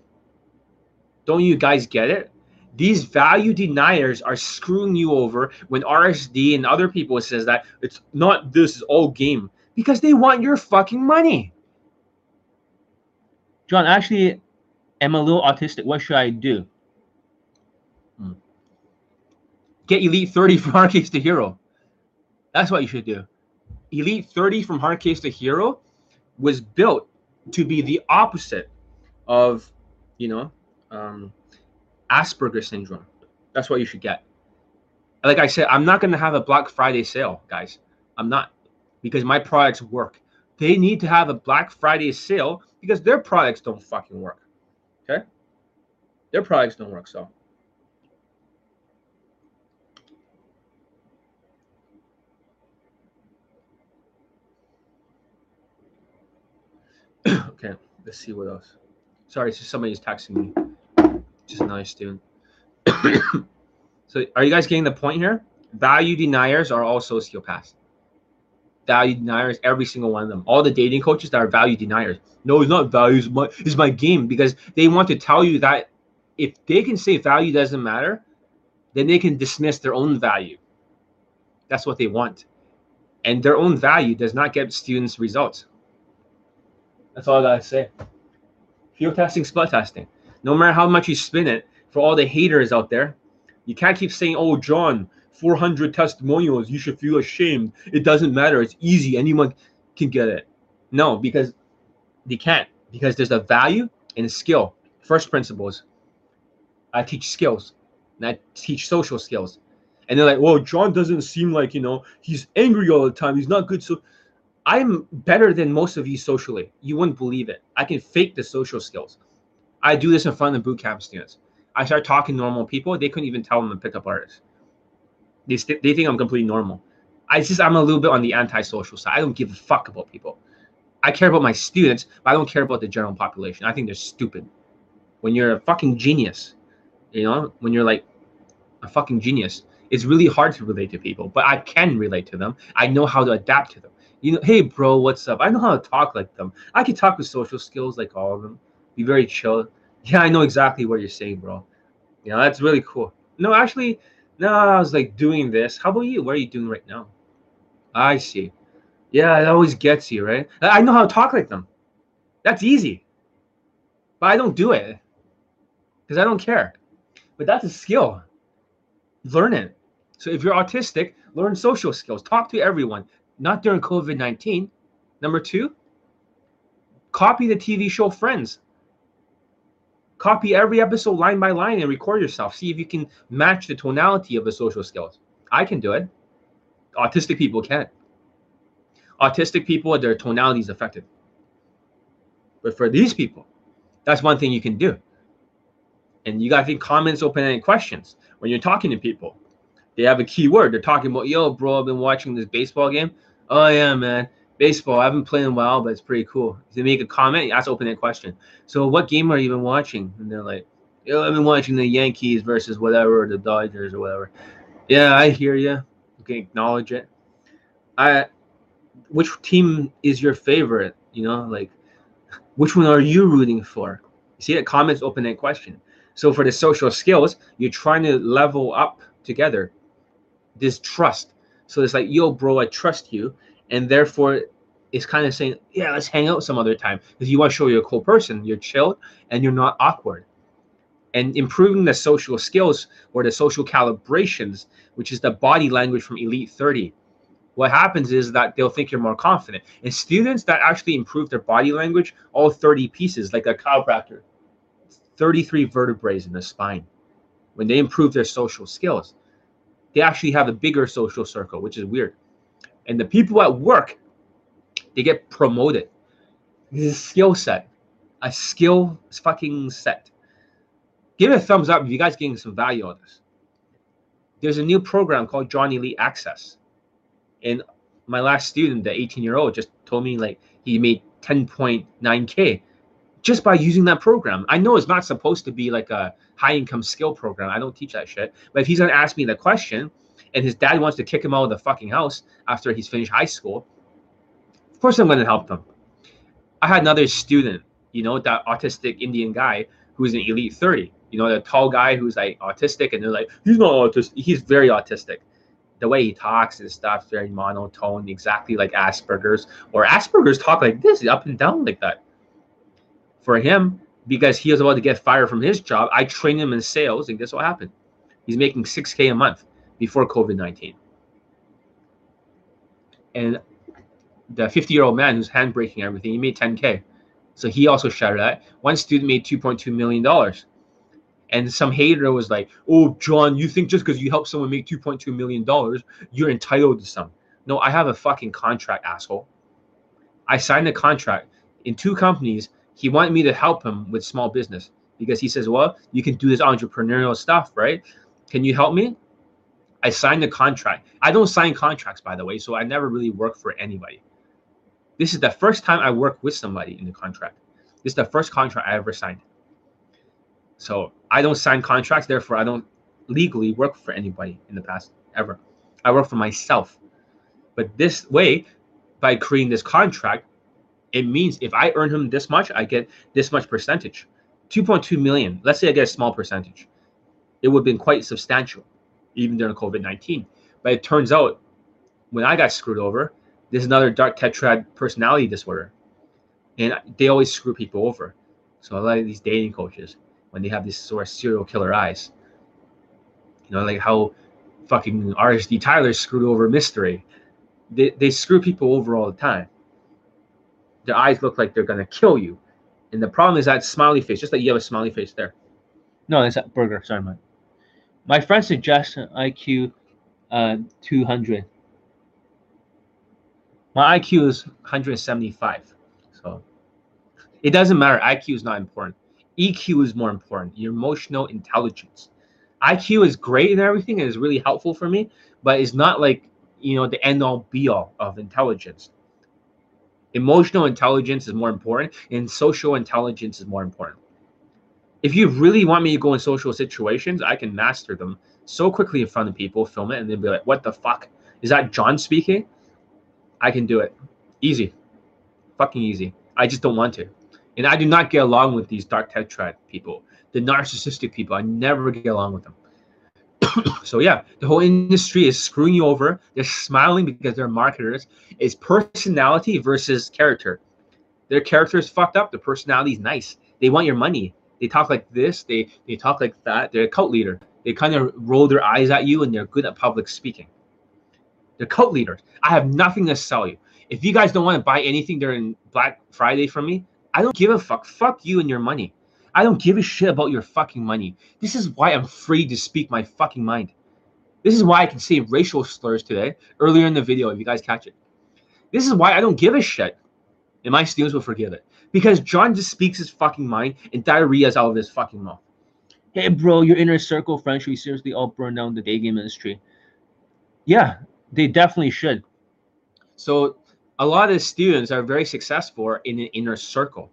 [1.25, 2.33] Don't you guys get it?
[2.75, 8.01] these value deniers are screwing you over when RSD and other people says that it's
[8.13, 11.53] not this is all game because they want your fucking money.
[13.67, 14.41] John, actually,
[15.01, 15.85] I'm a little autistic.
[15.85, 16.65] What should I do?
[18.17, 18.33] Hmm.
[19.87, 21.59] Get Elite 30 from Hard Case to Hero.
[22.53, 23.25] That's what you should do.
[23.91, 25.79] Elite 30 from Hard Case to Hero
[26.37, 27.07] was built
[27.51, 28.69] to be the opposite
[29.27, 29.71] of,
[30.17, 30.51] you know,
[30.91, 31.33] um,
[32.09, 33.05] Asperger syndrome.
[33.53, 34.23] That's what you should get.
[35.23, 37.79] Like I said, I'm not going to have a Black Friday sale, guys.
[38.17, 38.51] I'm not
[39.01, 40.19] because my products work.
[40.57, 44.39] They need to have a Black Friday sale because their products don't fucking work.
[45.09, 45.23] Okay?
[46.31, 47.07] Their products don't work.
[47.07, 47.29] So.
[57.27, 57.73] Okay,
[58.05, 58.77] let's see what else.
[59.27, 60.53] Sorry, so somebody's texting me
[61.47, 62.19] just nice, dude.
[64.07, 65.43] so, are you guys getting the point here?
[65.73, 67.73] Value deniers are all sociopaths.
[68.85, 70.43] Value deniers, every single one of them.
[70.45, 72.17] All the dating coaches that are value deniers.
[72.43, 73.17] No, it's not value.
[73.17, 75.89] It's my, it's my game because they want to tell you that
[76.37, 78.21] if they can say value doesn't matter,
[78.93, 80.57] then they can dismiss their own value.
[81.69, 82.45] That's what they want.
[83.25, 85.65] And their own value does not get students results.
[87.13, 87.89] That's all I gotta say.
[88.95, 90.07] Field testing, split testing.
[90.43, 93.15] No matter how much you spin it, for all the haters out there,
[93.65, 96.69] you can't keep saying, "Oh, John, 400 testimonials.
[96.69, 98.61] You should feel ashamed." It doesn't matter.
[98.61, 99.17] It's easy.
[99.17, 99.53] Anyone
[99.95, 100.47] can get it.
[100.91, 101.53] No, because
[102.25, 102.67] they can't.
[102.91, 104.75] Because there's a value and a skill.
[105.01, 105.83] First principles.
[106.93, 107.73] I teach skills,
[108.17, 109.59] and I teach social skills.
[110.09, 113.35] And they're like, "Well, John doesn't seem like you know he's angry all the time.
[113.35, 114.01] He's not good." So,
[114.65, 116.71] I'm better than most of you socially.
[116.81, 117.63] You wouldn't believe it.
[117.75, 119.17] I can fake the social skills.
[119.81, 121.37] I do this in front of boot camp students.
[121.75, 122.97] I start talking normal people.
[122.97, 124.41] They couldn't even tell them to pick up artist.
[125.47, 126.81] They st- they think I'm completely normal.
[127.29, 129.13] I just I'm a little bit on the antisocial side.
[129.15, 130.37] I don't give a fuck about people.
[131.03, 133.65] I care about my students, but I don't care about the general population.
[133.65, 134.47] I think they're stupid.
[135.19, 136.55] When you're a fucking genius,
[137.11, 138.05] you know, when you're like
[138.83, 142.37] a fucking genius, it's really hard to relate to people, but I can relate to
[142.37, 142.55] them.
[142.75, 143.91] I know how to adapt to them.
[144.23, 145.39] You know, hey bro, what's up?
[145.41, 146.53] I know how to talk like them.
[146.73, 148.57] I can talk with social skills like all of them.
[148.95, 149.67] Be very chill.
[150.05, 151.65] Yeah, I know exactly what you're saying, bro.
[152.25, 153.13] You know, that's really cool.
[153.37, 154.01] No, actually,
[154.37, 155.77] no, I was like doing this.
[155.77, 156.21] How about you?
[156.21, 157.07] What are you doing right now?
[157.95, 158.51] I see.
[159.11, 160.45] Yeah, it always gets you, right?
[160.61, 161.67] I know how to talk like them.
[162.43, 163.05] That's easy.
[164.19, 164.99] But I don't do it
[166.01, 166.73] because I don't care.
[167.37, 168.21] But that's a skill.
[169.23, 169.77] Learn it.
[170.17, 172.21] So if you're autistic, learn social skills.
[172.21, 173.05] Talk to everyone,
[173.39, 174.69] not during COVID 19.
[175.21, 175.73] Number two,
[177.11, 178.59] copy the TV show Friends.
[180.17, 182.55] Copy every episode line by line and record yourself.
[182.55, 185.19] See if you can match the tonality of the social skills.
[185.51, 186.07] I can do it.
[186.97, 187.89] Autistic people can't.
[189.21, 191.03] Autistic people, their tonality is affected.
[192.61, 193.45] But for these people,
[194.05, 194.97] that's one thing you can do.
[196.25, 199.37] And you got to think comments, open ended questions when you're talking to people.
[199.95, 200.73] They have a key word.
[200.73, 203.11] They're talking about, yo, bro, I've been watching this baseball game.
[203.49, 204.27] Oh, yeah, man.
[204.57, 204.99] Baseball.
[204.99, 206.57] I've been playing well, but it's pretty cool.
[206.73, 208.35] They make a comment, ask open ended question.
[208.65, 210.13] So, what game are you been watching?
[210.19, 210.65] And they're like,
[211.05, 214.31] yo, I've been watching the Yankees versus whatever, the Dodgers or whatever.
[214.87, 215.81] Yeah, I hear you.
[216.17, 217.07] You can acknowledge it.
[217.97, 218.25] I
[219.09, 220.95] which team is your favorite?
[221.13, 221.71] You know, like
[222.55, 224.01] which one are you rooting for?
[224.37, 225.79] You see, that comments open that question.
[226.15, 229.71] So for the social skills, you're trying to level up together
[230.55, 231.33] this trust.
[231.67, 233.33] So it's like, yo, bro, I trust you,
[233.69, 234.41] and therefore
[234.91, 237.55] it's kind of saying, yeah, let's hang out some other time because you want to
[237.55, 238.97] show you're a cool person, you're chilled,
[239.31, 240.25] and you're not awkward.
[241.15, 246.17] And improving the social skills or the social calibrations, which is the body language from
[246.17, 246.93] Elite 30
[247.55, 249.63] what happens is that they'll think you're more confident.
[249.83, 254.21] And students that actually improve their body language, all 30 pieces, like a chiropractor,
[255.17, 256.85] 33 vertebrae in the spine,
[257.53, 259.13] when they improve their social skills,
[259.93, 262.15] they actually have a bigger social circle, which is weird.
[262.87, 263.97] And the people at work,
[264.95, 265.89] they get promoted.
[266.71, 267.69] This is a skill set,
[268.21, 270.09] a skill fucking set.
[271.17, 273.21] Give it a thumbs up if you guys getting some value on this.
[274.41, 276.57] There's a new program called John Elite Access
[277.43, 277.61] and
[278.07, 282.61] my last student, the 18 year old, just told me like he made 10.9k
[283.23, 284.45] just by using that program.
[284.49, 287.49] I know it's not supposed to be like a high income skill program.
[287.49, 288.35] I don't teach that shit.
[288.51, 289.89] But if he's gonna ask me the question,
[290.35, 293.11] and his dad wants to kick him out of the fucking house after he's finished
[293.11, 293.65] high school,
[294.71, 295.63] of course I'm gonna help them.
[296.61, 297.63] I had another student,
[297.93, 300.91] you know, that autistic Indian guy who's an elite 30.
[301.11, 304.13] You know, the tall guy who's like autistic, and they're like, he's not autistic.
[304.15, 305.17] He's very autistic
[305.79, 309.47] the way he talks and stuff very monotone, exactly like Asperger's.
[309.73, 312.03] Or Asperger's talk like this, up and down like that.
[313.23, 316.53] For him, because he was about to get fired from his job, I trained him
[316.53, 317.71] in sales, and guess what happened?
[318.25, 319.45] He's making 6K a month
[319.79, 320.75] before COVID 19.
[323.15, 323.39] And
[324.29, 326.83] the 50 year old man who's handbraking everything, he made 10K.
[327.35, 328.43] So he also shouted that.
[328.61, 330.33] One student made $2.2 million.
[331.31, 334.67] And some hater was like, "Oh, John, you think just because you help someone make
[334.67, 337.11] 2.2 million dollars, you're entitled to some?"
[337.47, 339.27] No, I have a fucking contract, asshole.
[340.27, 341.29] I signed a contract
[341.65, 342.49] in two companies.
[342.75, 346.15] He wanted me to help him with small business because he says, "Well, you can
[346.15, 347.83] do this entrepreneurial stuff, right?
[348.29, 348.97] Can you help me?"
[349.83, 350.87] I signed the contract.
[351.01, 354.01] I don't sign contracts, by the way, so I never really work for anybody.
[354.97, 357.37] This is the first time I work with somebody in the contract.
[357.83, 359.19] This is the first contract I ever signed.
[360.57, 362.65] So I don't sign contracts, therefore I don't
[363.07, 365.39] legally work for anybody in the past ever.
[365.83, 366.79] I work for myself.
[367.55, 368.45] But this way,
[369.01, 370.25] by creating this contract,
[370.93, 374.07] it means if I earn him this much, I get this much percentage.
[374.49, 375.41] 2.2 million.
[375.43, 376.67] Let's say I get a small percentage.
[377.41, 378.63] It would have been quite substantial,
[379.15, 380.25] even during COVID 19.
[380.61, 381.41] But it turns out
[382.11, 383.11] when I got screwed over,
[383.49, 385.73] there's another dark tetrad personality disorder.
[386.59, 388.13] And they always screw people over.
[388.61, 389.97] So a lot of these dating coaches,
[390.29, 392.11] when they have these sort of serial killer eyes.
[393.47, 394.13] You know, like how
[394.67, 397.03] fucking RSD Tyler screwed over Mystery.
[397.71, 399.49] They, they screw people over all the time.
[400.85, 402.37] Their eyes look like they're gonna kill you.
[402.91, 405.33] And the problem is that smiley face, just like you have a smiley face there.
[406.07, 406.81] No, it's that burger.
[406.83, 407.17] Sorry, man.
[408.05, 409.71] My friend suggests IQ
[410.31, 411.45] uh, 200.
[413.75, 415.73] My IQ is 175.
[416.21, 416.43] So
[417.41, 417.99] it doesn't matter.
[418.03, 418.95] IQ is not important.
[419.39, 420.57] EQ is more important.
[420.57, 422.09] Your emotional intelligence.
[422.61, 425.09] IQ is great and everything and is really helpful for me,
[425.43, 426.23] but it's not like
[426.61, 428.91] you know the end all be all of intelligence.
[430.13, 433.99] Emotional intelligence is more important, and social intelligence is more important.
[435.01, 438.71] If you really want me to go in social situations, I can master them so
[438.71, 441.09] quickly in front of people, film it, and then be like, "What the fuck
[441.41, 441.71] is that?
[441.71, 442.45] John speaking?"
[443.41, 443.93] I can do it,
[444.39, 444.73] easy,
[445.57, 446.13] fucking easy.
[446.37, 447.09] I just don't want to.
[447.57, 451.35] And I do not get along with these dark tetrad people, the narcissistic people.
[451.35, 452.55] I never get along with them.
[453.83, 456.19] so yeah, the whole industry is screwing you over.
[456.35, 458.07] They're smiling because they're marketers.
[458.39, 460.59] It's personality versus character.
[461.29, 462.31] Their character is fucked up.
[462.31, 463.37] Their personality is nice.
[463.61, 464.33] They want your money.
[464.59, 465.43] They talk like this.
[465.43, 466.71] They they talk like that.
[466.71, 467.39] They're a cult leader.
[467.65, 470.47] They kind of roll their eyes at you and they're good at public speaking.
[471.57, 472.19] They're cult leaders.
[472.41, 473.57] I have nothing to sell you.
[473.89, 477.35] If you guys don't want to buy anything during Black Friday from me, I don't
[477.35, 477.85] give a fuck.
[477.85, 478.93] Fuck you and your money.
[479.35, 481.15] I don't give a shit about your fucking money.
[481.39, 483.71] This is why I'm free to speak my fucking mind.
[484.43, 487.45] This is why I can say racial slurs today, earlier in the video, if you
[487.45, 487.95] guys catch it.
[488.71, 489.97] This is why I don't give a shit.
[490.65, 491.65] And my students will forgive it.
[491.91, 495.39] Because John just speaks his fucking mind and diarrhea's out of his fucking mouth.
[496.13, 499.17] Hey bro, your inner circle friends should be seriously all burn down the day game
[499.17, 499.59] industry.
[500.65, 500.97] Yeah,
[501.31, 502.23] they definitely should.
[503.15, 503.57] So
[503.99, 507.11] a lot of the students are very successful in an inner circle.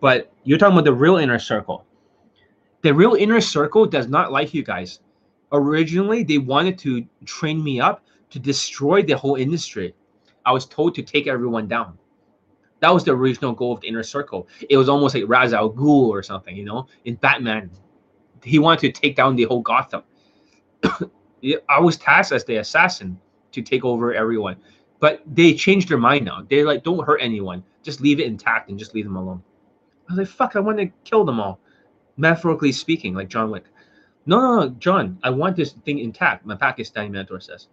[0.00, 1.84] But you're talking about the real inner circle.
[2.82, 5.00] The real inner circle does not like you guys.
[5.52, 9.94] Originally, they wanted to train me up to destroy the whole industry.
[10.46, 11.98] I was told to take everyone down.
[12.80, 14.48] That was the original goal of the inner circle.
[14.70, 17.70] It was almost like Ra's al Ghul or something, you know, in Batman.
[18.42, 20.02] He wanted to take down the whole Gotham.
[20.82, 23.20] I was tasked as the assassin
[23.52, 24.56] to take over everyone.
[24.98, 26.46] But they changed their mind now.
[26.48, 27.64] They're like, don't hurt anyone.
[27.82, 29.42] Just leave it intact and just leave them alone.
[30.10, 31.60] I was like, fuck, I want to kill them all.
[32.16, 33.64] Metaphorically speaking, like John Wick.
[34.26, 37.68] No, no, no, John, I want this thing intact, my Pakistani mentor says.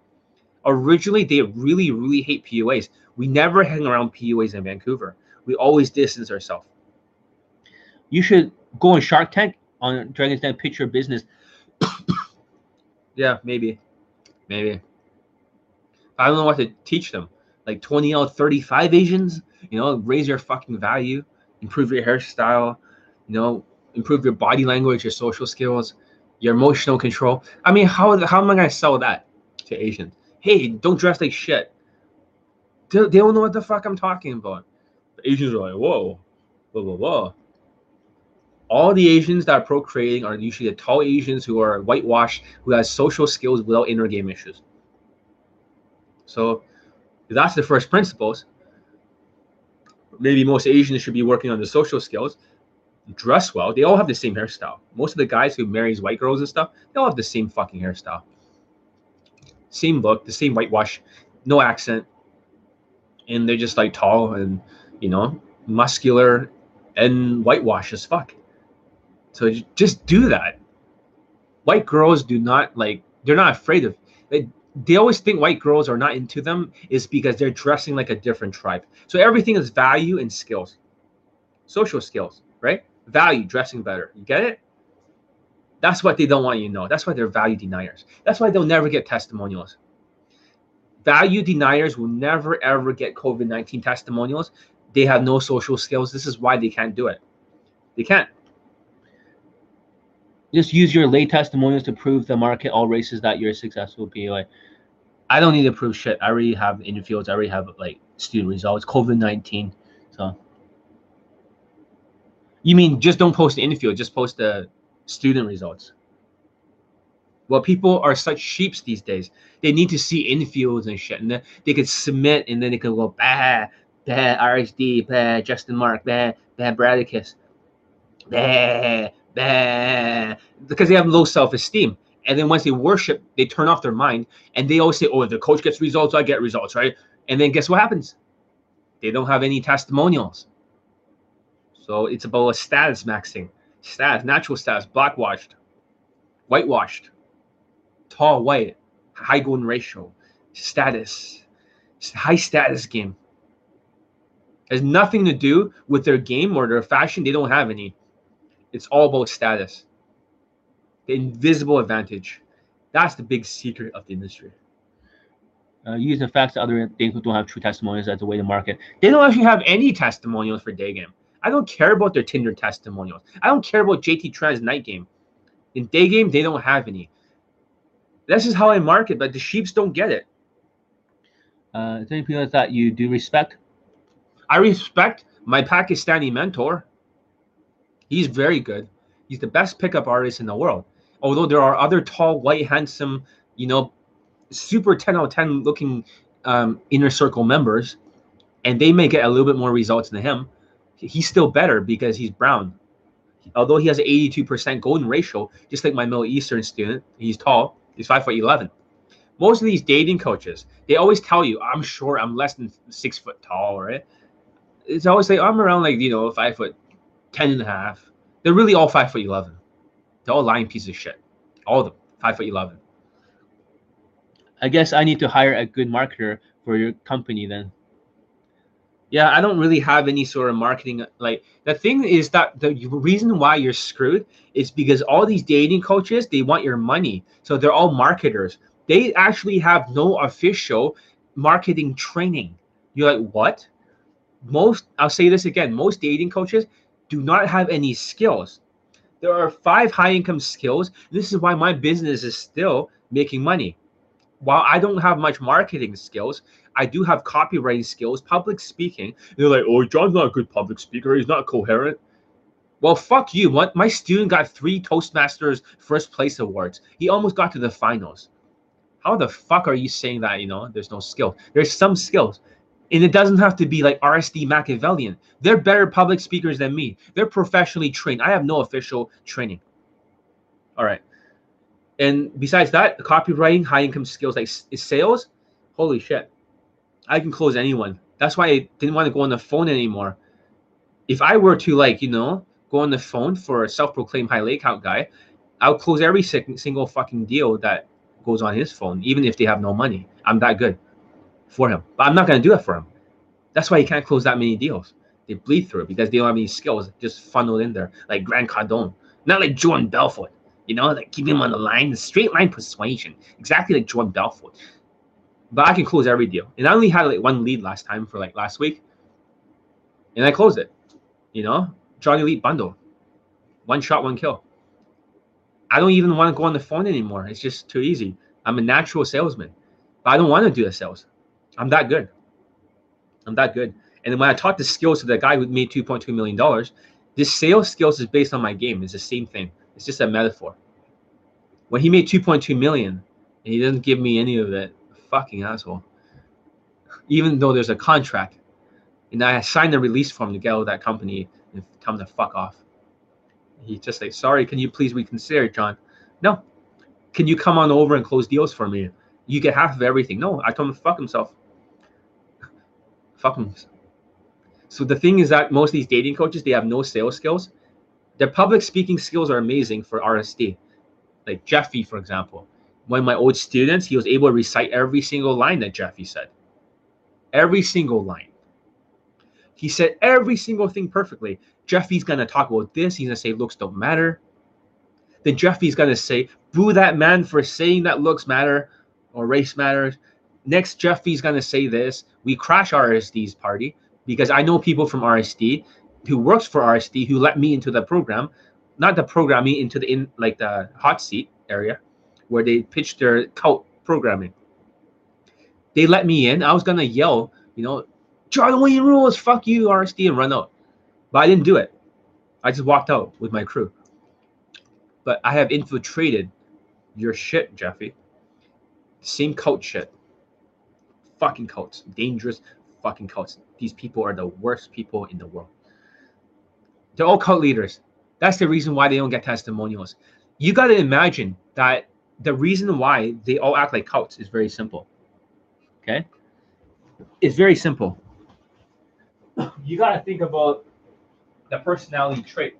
[0.66, 2.90] Originally, they really, really hate PUAs.
[3.16, 5.16] We never hang around PUAs in Vancouver.
[5.46, 6.68] We always distance ourselves.
[8.10, 11.24] You should go on Shark Tank on Dragon's Den Picture Business.
[13.16, 13.80] yeah, maybe.
[14.48, 14.80] Maybe.
[16.20, 17.30] I don't know what to teach them.
[17.66, 21.24] Like 20 out 35 Asians, you know, raise your fucking value,
[21.62, 22.78] improve your hairstyle,
[23.28, 25.96] you know, improve your body language, your social skills,
[26.40, 27.44] your emotional control.
[27.66, 29.28] I mean, how, how am I to sell that
[29.66, 30.16] to Asians?
[30.40, 31.74] Hey, don't dress like shit.
[32.90, 34.66] They, they don't know what the fuck I'm talking about.
[35.18, 36.20] The Asians are like, whoa,
[36.72, 37.34] whoa, whoa, whoa.
[38.70, 42.72] All the Asians that are procreating are usually the tall Asians who are whitewashed, who
[42.72, 44.62] has social skills without inner game issues.
[46.26, 46.64] So
[47.30, 48.46] that's the first principles.
[50.20, 52.38] Maybe most Asians should be working on the social skills.
[53.16, 53.74] Dress well.
[53.74, 54.80] They all have the same hairstyle.
[54.96, 57.48] Most of the guys who marries white girls and stuff, they all have the same
[57.50, 58.24] fucking hairstyle.
[59.70, 61.02] Same look, the same whitewash,
[61.46, 62.06] no accent.
[63.30, 64.62] And they're just like tall and,
[65.00, 66.52] you know, muscular
[66.96, 68.34] and whitewash as fuck.
[69.32, 70.60] So just do that.
[71.64, 73.96] White girls do not like, they're not afraid of,
[74.30, 74.50] they,
[74.86, 78.16] they always think white girls are not into them is because they're dressing like a
[78.16, 78.86] different tribe.
[79.08, 80.78] So everything is value and skills,
[81.66, 82.84] social skills, right?
[83.08, 84.12] Value, dressing better.
[84.14, 84.60] You get it?
[85.80, 86.88] That's what they don't want you to know.
[86.88, 88.06] That's why they're value deniers.
[88.24, 89.78] That's why they'll never get testimonials.
[91.06, 94.52] Value deniers will never ever get COVID 19 testimonials.
[94.94, 96.12] They have no social skills.
[96.12, 97.20] This is why they can't do it.
[97.96, 98.30] They can't.
[100.54, 104.08] Just use your lay testimonials to prove the market all races that you're a successful
[104.08, 104.46] PUA.
[105.30, 106.18] I don't need to prove shit.
[106.22, 107.30] I already have interviews.
[107.30, 108.86] I already have like student results.
[108.86, 109.74] COVID nineteen.
[110.12, 110.38] So
[112.64, 114.70] you mean just don't post the interview, just post the
[115.06, 115.94] student results.
[117.50, 119.32] Well, people are such sheeps these days.
[119.62, 122.78] They need to see infields and shit, and then they could submit, and then they
[122.78, 123.68] could go bah,
[124.06, 127.36] bah, RSD, bah, Justin Marc, bah, bah, Bradicus,
[128.30, 130.36] bah, bah,
[130.68, 131.98] because they have low self esteem.
[132.28, 135.22] And then once they worship, they turn off their mind and they always say, Oh,
[135.22, 136.96] if the coach gets results, I get results, right?
[137.30, 138.16] And then guess what happens?
[139.02, 140.48] They don't have any testimonials.
[141.74, 143.50] So it's about a status maxing.
[143.82, 145.56] status, natural stats, blackwashed,
[146.48, 147.12] whitewashed,
[148.10, 148.76] tall, white,
[149.14, 150.12] high golden ratio,
[150.54, 151.46] status,
[152.14, 153.16] high status game.
[154.70, 157.24] Has nothing to do with their game or their fashion.
[157.24, 157.96] They don't have any.
[158.74, 159.87] It's all about status.
[161.08, 162.42] The invisible advantage.
[162.92, 164.52] That's the big secret of the industry.
[165.88, 168.44] Uh, use the facts that other things don't have true testimonials as a way to
[168.44, 168.78] market.
[169.02, 171.14] They don't actually have any testimonials for day game.
[171.44, 173.22] I don't care about their Tinder testimonials.
[173.42, 175.08] I don't care about JT Tran's night game.
[175.76, 177.10] In day game, they don't have any.
[178.28, 180.28] This is how I market, but the sheeps don't get it.
[181.74, 183.56] Uh, is there any people that you do respect?
[184.50, 186.86] I respect my Pakistani mentor.
[188.10, 188.90] He's very good.
[189.30, 190.84] He's the best pickup artist in the world.
[191.22, 193.24] Although there are other tall, white, handsome,
[193.56, 193.92] you know,
[194.52, 196.06] super 10 out of 10 looking
[196.46, 197.98] um, inner circle members,
[198.66, 200.50] and they may get a little bit more results than him.
[200.96, 202.74] He's still better because he's brown.
[203.56, 207.78] Although he has an 82% golden ratio, just like my Middle Eastern student, he's tall.
[207.96, 208.70] He's five foot 11.
[209.40, 213.18] Most of these dating coaches, they always tell you, I'm short, I'm less than six
[213.18, 214.04] foot tall, right?
[214.86, 216.76] It's always like, I'm around like, you know, five foot
[217.34, 218.04] 10 and a half.
[218.44, 219.56] They're really all five foot 11.
[220.28, 221.22] They're all lying pieces of shit.
[221.66, 222.78] All of them, five foot 11.
[224.62, 227.72] I guess I need to hire a good marketer for your company then.
[229.10, 231.06] Yeah, I don't really have any sort of marketing.
[231.20, 235.82] Like the thing is that the reason why you're screwed is because all these dating
[235.82, 238.58] coaches they want your money, so they're all marketers.
[238.88, 240.98] They actually have no official
[241.36, 242.58] marketing training.
[242.96, 243.66] You're like, what?
[244.44, 245.74] Most I'll say this again.
[245.74, 246.66] Most dating coaches
[247.08, 248.60] do not have any skills.
[249.22, 250.92] There are five high income skills.
[251.12, 253.78] This is why my business is still making money
[254.40, 256.42] while I don't have much marketing skills,
[256.76, 259.14] I do have copywriting skills, public speaking.
[259.36, 261.16] They're like, oh, John's not a good public speaker.
[261.16, 262.00] He's not coherent.
[262.82, 263.50] Well, fuck you.
[263.74, 266.82] My student got three Toastmasters first place awards.
[267.00, 268.30] He almost got to the finals.
[269.00, 270.40] How the fuck are you saying that?
[270.40, 271.36] You know, there's no skill.
[271.54, 272.42] There's some skills.
[272.92, 275.18] And it doesn't have to be like RSD Machiavellian.
[275.42, 276.98] They're better public speakers than me.
[277.16, 278.22] They're professionally trained.
[278.22, 279.60] I have no official training.
[280.78, 281.02] All right.
[282.00, 285.28] And besides that, copywriting, high income skills like sales,
[285.76, 286.32] holy shit,
[287.08, 288.00] I can close anyone.
[288.20, 290.18] That's why I didn't want to go on the phone anymore.
[291.08, 294.42] If I were to like, you know, go on the phone for a self-proclaimed high
[294.42, 295.10] lake count guy,
[295.60, 297.88] I'll close every single fucking deal that
[298.24, 300.08] goes on his phone, even if they have no money.
[300.26, 300.78] I'm that good
[301.48, 302.86] for him, but I'm not gonna do it for him.
[303.54, 304.94] That's why he can't close that many deals.
[305.28, 308.50] They bleed through because they don't have any skills just funneled in there, like Grant
[308.50, 308.94] Cardone,
[309.26, 310.32] not like Jordan Belfort.
[310.68, 314.12] You know, like keep him on the line, the straight line persuasion, exactly like Jordan
[314.12, 314.56] Belfort.
[315.52, 318.06] But I can close every deal, and I only had like one lead last time
[318.06, 318.84] for like last week,
[320.16, 320.72] and I closed it.
[321.34, 322.76] You know, Johnny Elite bundle,
[323.66, 324.44] one shot, one kill.
[325.72, 327.28] I don't even want to go on the phone anymore.
[327.28, 328.16] It's just too easy.
[328.46, 329.52] I'm a natural salesman,
[330.04, 331.06] but I don't want to do the sales.
[331.58, 332.10] I'm that good.
[333.26, 333.74] I'm that good.
[334.04, 336.66] And then when I taught the skills to the guy who made $2.2 million,
[337.16, 338.84] this sales skills is based on my game.
[338.84, 339.52] It's the same thing.
[339.76, 340.56] It's just a metaphor.
[341.70, 343.04] When he made 2.2 million
[343.46, 344.76] and he doesn't give me any of it,
[345.10, 345.84] fucking asshole.
[347.10, 348.40] Even though there's a contract,
[349.12, 352.06] and I signed a release form to get out of that company and come to
[352.06, 352.56] fuck off.
[353.62, 355.78] He just like, sorry, can you please reconsider, John?
[356.22, 356.44] No.
[357.14, 358.90] Can you come on over and close deals for me?
[359.26, 360.20] You get half of everything.
[360.20, 361.34] No, I told him to fuck himself.
[363.18, 363.54] Fuck him.
[364.70, 367.50] So the thing is that most of these dating coaches, they have no sales skills
[368.18, 370.58] their public speaking skills are amazing for RSD.
[371.26, 372.48] Like Jeffy, for example.
[372.88, 376.06] One of my old students, he was able to recite every single line that Jeffy
[376.06, 376.30] said.
[377.34, 378.30] Every single line.
[379.56, 381.40] He said every single thing perfectly.
[381.66, 382.96] Jeffy's gonna talk about this.
[382.96, 384.22] He's gonna say looks don't matter.
[385.24, 388.70] Then Jeffy's gonna say, boo that man for saying that looks matter
[389.14, 389.98] or race matters.
[390.46, 392.06] Next, Jeffy's gonna say this.
[392.28, 393.74] We crash RSD's party
[394.06, 395.64] because I know people from RSD
[396.10, 398.30] who works for RSD who let me into the program,
[398.78, 401.80] not the programming into the in like the hot seat area
[402.28, 404.34] where they pitch their cult programming.
[405.74, 406.44] They let me in.
[406.44, 407.86] I was gonna yell, you know,
[408.30, 410.52] Jordan Wayne rules, fuck you, RSD, and run out.
[411.14, 411.74] But I didn't do it.
[412.44, 413.72] I just walked out with my crew.
[415.06, 416.30] But I have infiltrated
[416.98, 417.96] your shit, Jeffy.
[419.00, 419.94] Same cult shit.
[421.20, 421.84] Fucking cults.
[421.96, 422.42] Dangerous
[422.82, 423.40] fucking cults.
[423.58, 425.50] These people are the worst people in the world.
[426.96, 427.82] They're all cult leaders.
[428.20, 429.96] That's the reason why they don't get testimonials.
[430.38, 431.88] You got to imagine that
[432.22, 434.88] the reason why they all act like cults is very simple.
[435.84, 436.08] Okay?
[437.22, 438.00] It's very simple.
[439.64, 440.66] You got to think about
[441.52, 442.58] the personality trait.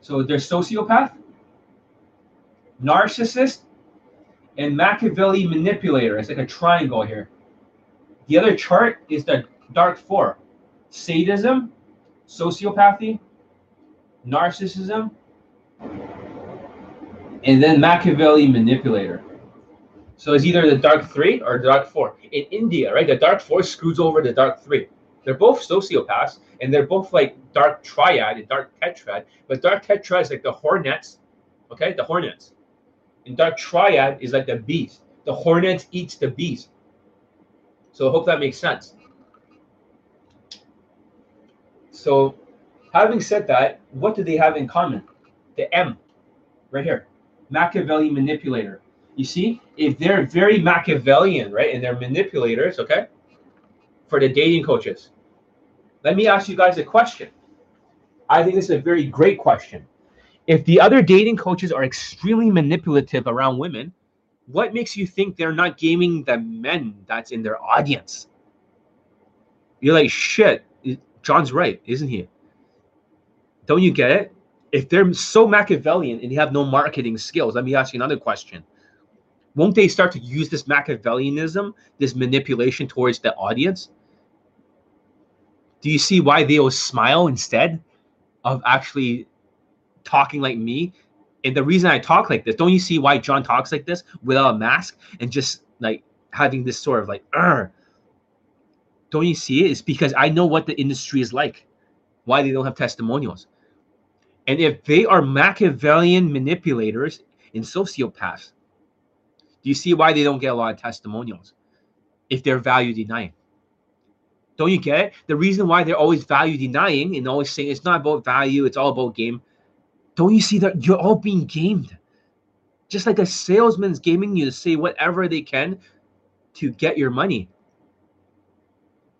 [0.00, 1.12] So they're sociopath,
[2.82, 3.60] narcissist,
[4.58, 6.18] and Machiavelli manipulator.
[6.18, 7.28] It's like a triangle here.
[8.26, 10.38] The other chart is the dark four
[10.90, 11.72] sadism,
[12.28, 13.18] sociopathy,
[14.26, 15.10] narcissism,
[17.44, 19.22] and then Machiavelli manipulator.
[20.16, 22.16] So it's either the dark three or the dark four.
[22.30, 24.88] In India, right, the dark four screws over the dark three.
[25.24, 29.24] They're both sociopaths and they're both like dark triad and dark tetrad.
[29.48, 31.18] But dark tetrad is like the hornets,
[31.72, 32.52] okay, the hornets.
[33.26, 35.02] And dark triad is like the beast.
[35.24, 36.70] The hornet eats the beast.
[37.92, 38.94] So I hope that makes sense.
[41.90, 42.34] So,
[42.92, 45.04] having said that, what do they have in common?
[45.56, 45.98] The M,
[46.70, 47.06] right here,
[47.50, 48.80] Machiavelli manipulator.
[49.14, 53.06] You see, if they're very Machiavellian, right, and they're manipulators, okay,
[54.08, 55.10] for the dating coaches,
[56.02, 57.28] let me ask you guys a question.
[58.28, 59.86] I think this is a very great question.
[60.46, 63.92] If the other dating coaches are extremely manipulative around women,
[64.46, 68.26] what makes you think they're not gaming the men that's in their audience?
[69.80, 70.64] You're like, shit,
[71.22, 72.28] John's right, isn't he?
[73.66, 74.34] Don't you get it?
[74.72, 78.16] If they're so Machiavellian and they have no marketing skills, let me ask you another
[78.16, 78.64] question.
[79.54, 83.90] Won't they start to use this Machiavellianism, this manipulation towards the audience?
[85.82, 87.82] Do you see why they will smile instead
[88.44, 89.26] of actually
[90.04, 90.92] talking like me?
[91.44, 94.04] And the reason I talk like this, don't you see why John talks like this
[94.22, 97.24] without a mask and just like having this sort of like,
[99.10, 99.70] don't you see it?
[99.70, 101.66] It's because I know what the industry is like,
[102.24, 103.48] why they don't have testimonials.
[104.46, 107.22] And if they are Machiavellian manipulators
[107.54, 108.52] and sociopaths,
[109.62, 111.54] do you see why they don't get a lot of testimonials
[112.30, 113.32] if they're value denying?
[114.56, 115.12] Don't you get it?
[115.26, 118.76] The reason why they're always value denying and always saying it's not about value, it's
[118.76, 119.42] all about game.
[120.14, 121.96] Don't you see that you're all being gamed?
[122.88, 125.78] Just like a salesman's gaming you to say whatever they can
[126.54, 127.48] to get your money.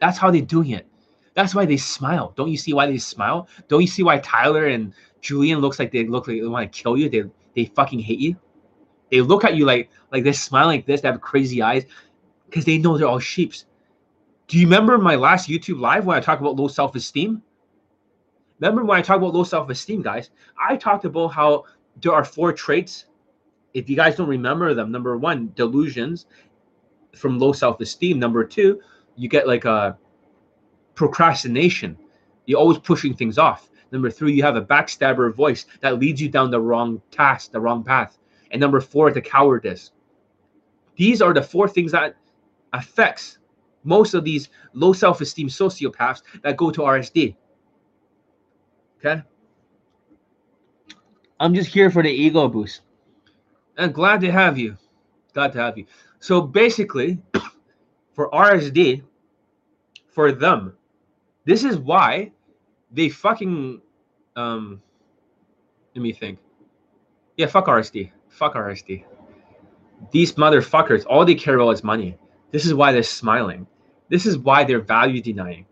[0.01, 0.87] That's how they're doing it.
[1.35, 2.35] That's why they smile.
[2.37, 3.49] Don't you see why they smile?
[3.69, 6.83] Don't you see why Tyler and Julien looks like they look like they want to
[6.83, 7.09] kill you?
[7.09, 7.25] They
[7.55, 8.37] they fucking hate you.
[9.11, 11.01] They look at you like like they smile like this.
[11.01, 11.85] They have crazy eyes
[12.47, 13.65] because they know they're all sheeps.
[14.49, 17.43] Do you remember my last YouTube live when I talked about low self esteem?
[18.63, 20.31] Remember when I talked about low self esteem, guys?
[20.57, 21.65] I talked about how
[22.01, 23.07] there are four traits.
[23.75, 26.27] If you guys don't remember them, number one, delusions
[27.17, 28.21] from low self esteem.
[28.21, 28.81] Number two,
[29.17, 29.99] you get like a
[30.95, 31.99] procrastination.
[32.47, 33.69] You're always pushing things off.
[33.91, 37.59] Number three, you have a backstabber voice that leads you down the wrong task, the
[37.59, 38.17] wrong path.
[38.53, 39.91] And number four, the cowardice.
[40.95, 42.15] These are the four things that
[42.73, 43.39] affects
[43.83, 47.35] most of these low self-esteem sociopaths that go to RSD.
[49.05, 49.23] Okay.
[51.41, 52.83] I'm just here for the ego boost.
[53.77, 54.77] And glad to have you.
[55.35, 55.87] Glad to have you.
[56.21, 57.19] So basically,
[58.15, 59.03] for RSD,
[60.07, 60.75] for them,
[61.45, 62.31] this is why
[62.93, 63.81] they fucking
[64.37, 64.81] um
[65.95, 66.39] let me think.
[67.37, 68.13] Yeah, fuck RSD.
[68.29, 69.05] Fuck RSD.
[70.11, 72.17] These motherfuckers, all they care about is money.
[72.51, 73.67] This is why they're smiling.
[74.09, 75.67] This is why they're value denying.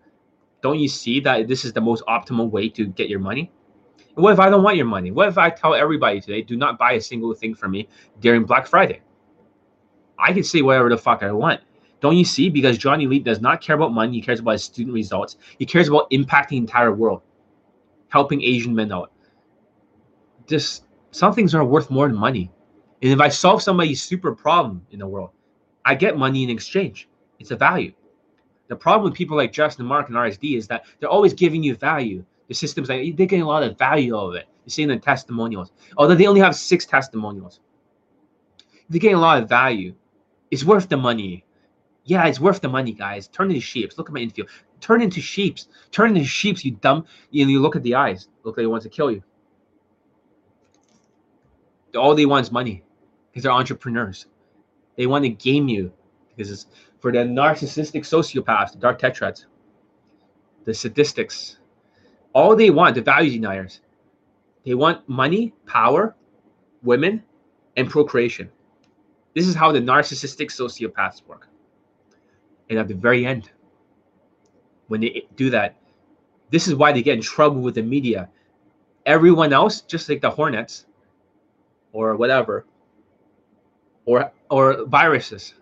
[0.63, 3.51] Don't you see that this is the most optimal way to get your money?
[4.17, 5.11] And What if I don't want your money?
[5.11, 7.89] What if I tell everybody today, do not buy a single thing from me
[8.21, 9.01] during Black Friday?
[10.19, 11.61] I can say whatever the fuck I want.
[12.01, 12.49] Don't you see?
[12.49, 14.15] Because John Elite does not care about money.
[14.15, 15.37] He cares about his student results.
[15.59, 17.23] He cares about impacting the entire world,
[18.09, 19.13] helping Asian men out.
[20.47, 22.51] Just some things are worth more than money.
[23.03, 25.31] And if I solve somebody's super problem in the world,
[25.85, 27.09] I get money in exchange.
[27.39, 27.93] It's a value.
[28.71, 31.75] The problem with people like Justin Marc and RSD is that they're always giving you
[31.75, 32.25] value.
[32.47, 34.47] The system's like they're getting a lot of value out of it.
[34.65, 35.73] You're seeing the testimonials.
[35.97, 37.59] Although they only have six testimonials.
[38.89, 39.97] They're getting a lot of value.
[40.53, 41.45] It's worth the money.
[42.05, 43.27] Yeah, it's worth the money, guys.
[43.27, 43.99] Turn into sheeps.
[43.99, 44.49] Look at my infield.
[44.81, 45.67] Turn into sheeps.
[45.91, 47.07] Turn into sheeps, you dumb.
[47.33, 48.29] You, know, you look at the eyes.
[48.45, 49.21] Look like he wants to kill you.
[51.97, 52.85] All they want is money
[53.33, 54.27] because they're entrepreneurs.
[54.97, 55.93] They want to game you
[56.37, 56.67] because it's
[57.01, 59.47] for the narcissistic sociopaths, the dark tetrads,
[60.65, 61.57] the sadistics.
[62.33, 63.81] All they want, the value deniers,
[64.65, 66.15] they want money, power,
[66.83, 67.25] women,
[67.77, 68.51] and procreation.
[69.35, 71.49] This is how the narcissistic sociopaths work.
[72.69, 73.51] And at the very end,
[74.89, 75.77] when they do that,
[76.51, 78.29] this is why they get in trouble with the media.
[79.07, 80.87] Everyone else, just like the Hornets
[81.93, 82.67] or whatever,
[84.05, 85.55] or or viruses,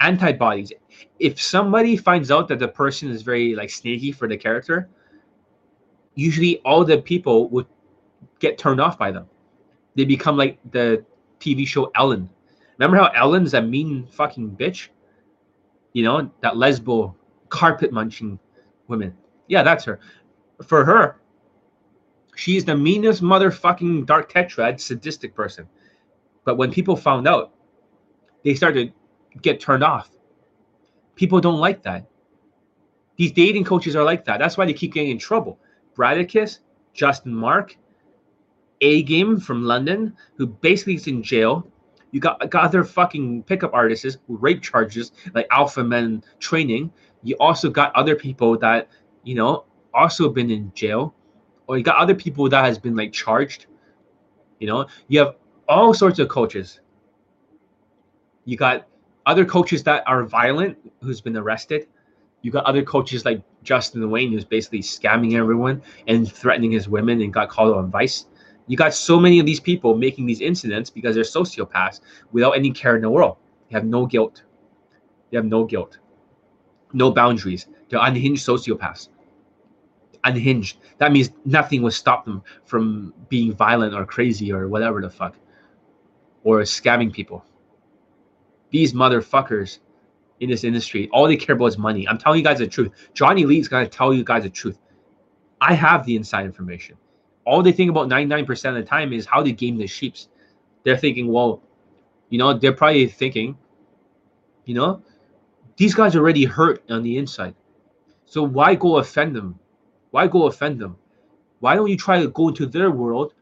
[0.00, 0.72] antibodies.
[1.18, 4.88] If somebody finds out that the person is very like sneaky for the character,
[6.14, 7.66] usually all the people would
[8.38, 9.26] get turned off by them.
[9.94, 11.04] They become like the
[11.40, 12.28] TV show Ellen.
[12.78, 14.88] Remember how Ellen's a mean fucking bitch?
[15.92, 17.14] You know, that lesbo
[17.48, 18.38] carpet munching
[18.88, 19.14] woman.
[19.46, 20.00] Yeah, that's her.
[20.66, 21.20] For her,
[22.34, 25.68] she's the meanest motherfucking dark tetrad sadistic person.
[26.44, 27.52] But when people found out,
[28.44, 28.92] they started
[29.42, 30.10] get turned off.
[31.16, 32.06] People don't like that.
[33.16, 34.38] These dating coaches are like that.
[34.38, 35.58] That's why they keep getting in trouble.
[35.94, 36.60] Bradicus,
[36.92, 37.76] Justin Marc,
[38.80, 41.66] A Game from London, who basically is in jail.
[42.10, 46.92] You got, got other fucking pickup artists with rape charges, like Alpha Men Training.
[47.22, 48.88] You also got other people that,
[49.22, 51.14] you know, also been in jail.
[51.66, 53.66] Or you got other people that has been like charged.
[54.58, 55.36] You know, you have
[55.68, 56.80] all sorts of coaches.
[58.44, 58.86] You got
[59.26, 61.86] other coaches that are violent who's been arrested.
[62.42, 67.22] You got other coaches like Justin Wayne who's basically scamming everyone and threatening his women
[67.22, 68.26] and got called on vice.
[68.66, 72.00] You got so many of these people making these incidents because they're sociopaths
[72.32, 73.36] without any care in the world.
[73.68, 74.42] They have no guilt.
[75.30, 75.98] They have no guilt,
[76.92, 77.66] no boundaries.
[77.88, 79.08] They're unhinged sociopaths.
[80.22, 80.78] Unhinged.
[80.98, 85.36] That means nothing will stop them from being violent or crazy or whatever the fuck,
[86.44, 87.44] or scamming people
[88.74, 89.78] these motherfuckers
[90.40, 92.08] in this industry, all they care about is money.
[92.08, 92.90] I'm telling you guys the truth.
[93.14, 94.80] John Elite's gonna tell you guys the truth.
[95.60, 96.96] I have the inside information.
[97.46, 100.28] All they think about 99% of the time is how to game the sheeps.
[100.82, 101.62] They're thinking, well,
[102.30, 103.56] you know, they're probably thinking,
[104.64, 105.00] you know,
[105.76, 107.54] these guys already hurt on the inside.
[108.26, 109.56] So why go offend them?
[110.10, 110.96] Why go offend them?
[111.60, 113.34] Why don't you try to go into their world,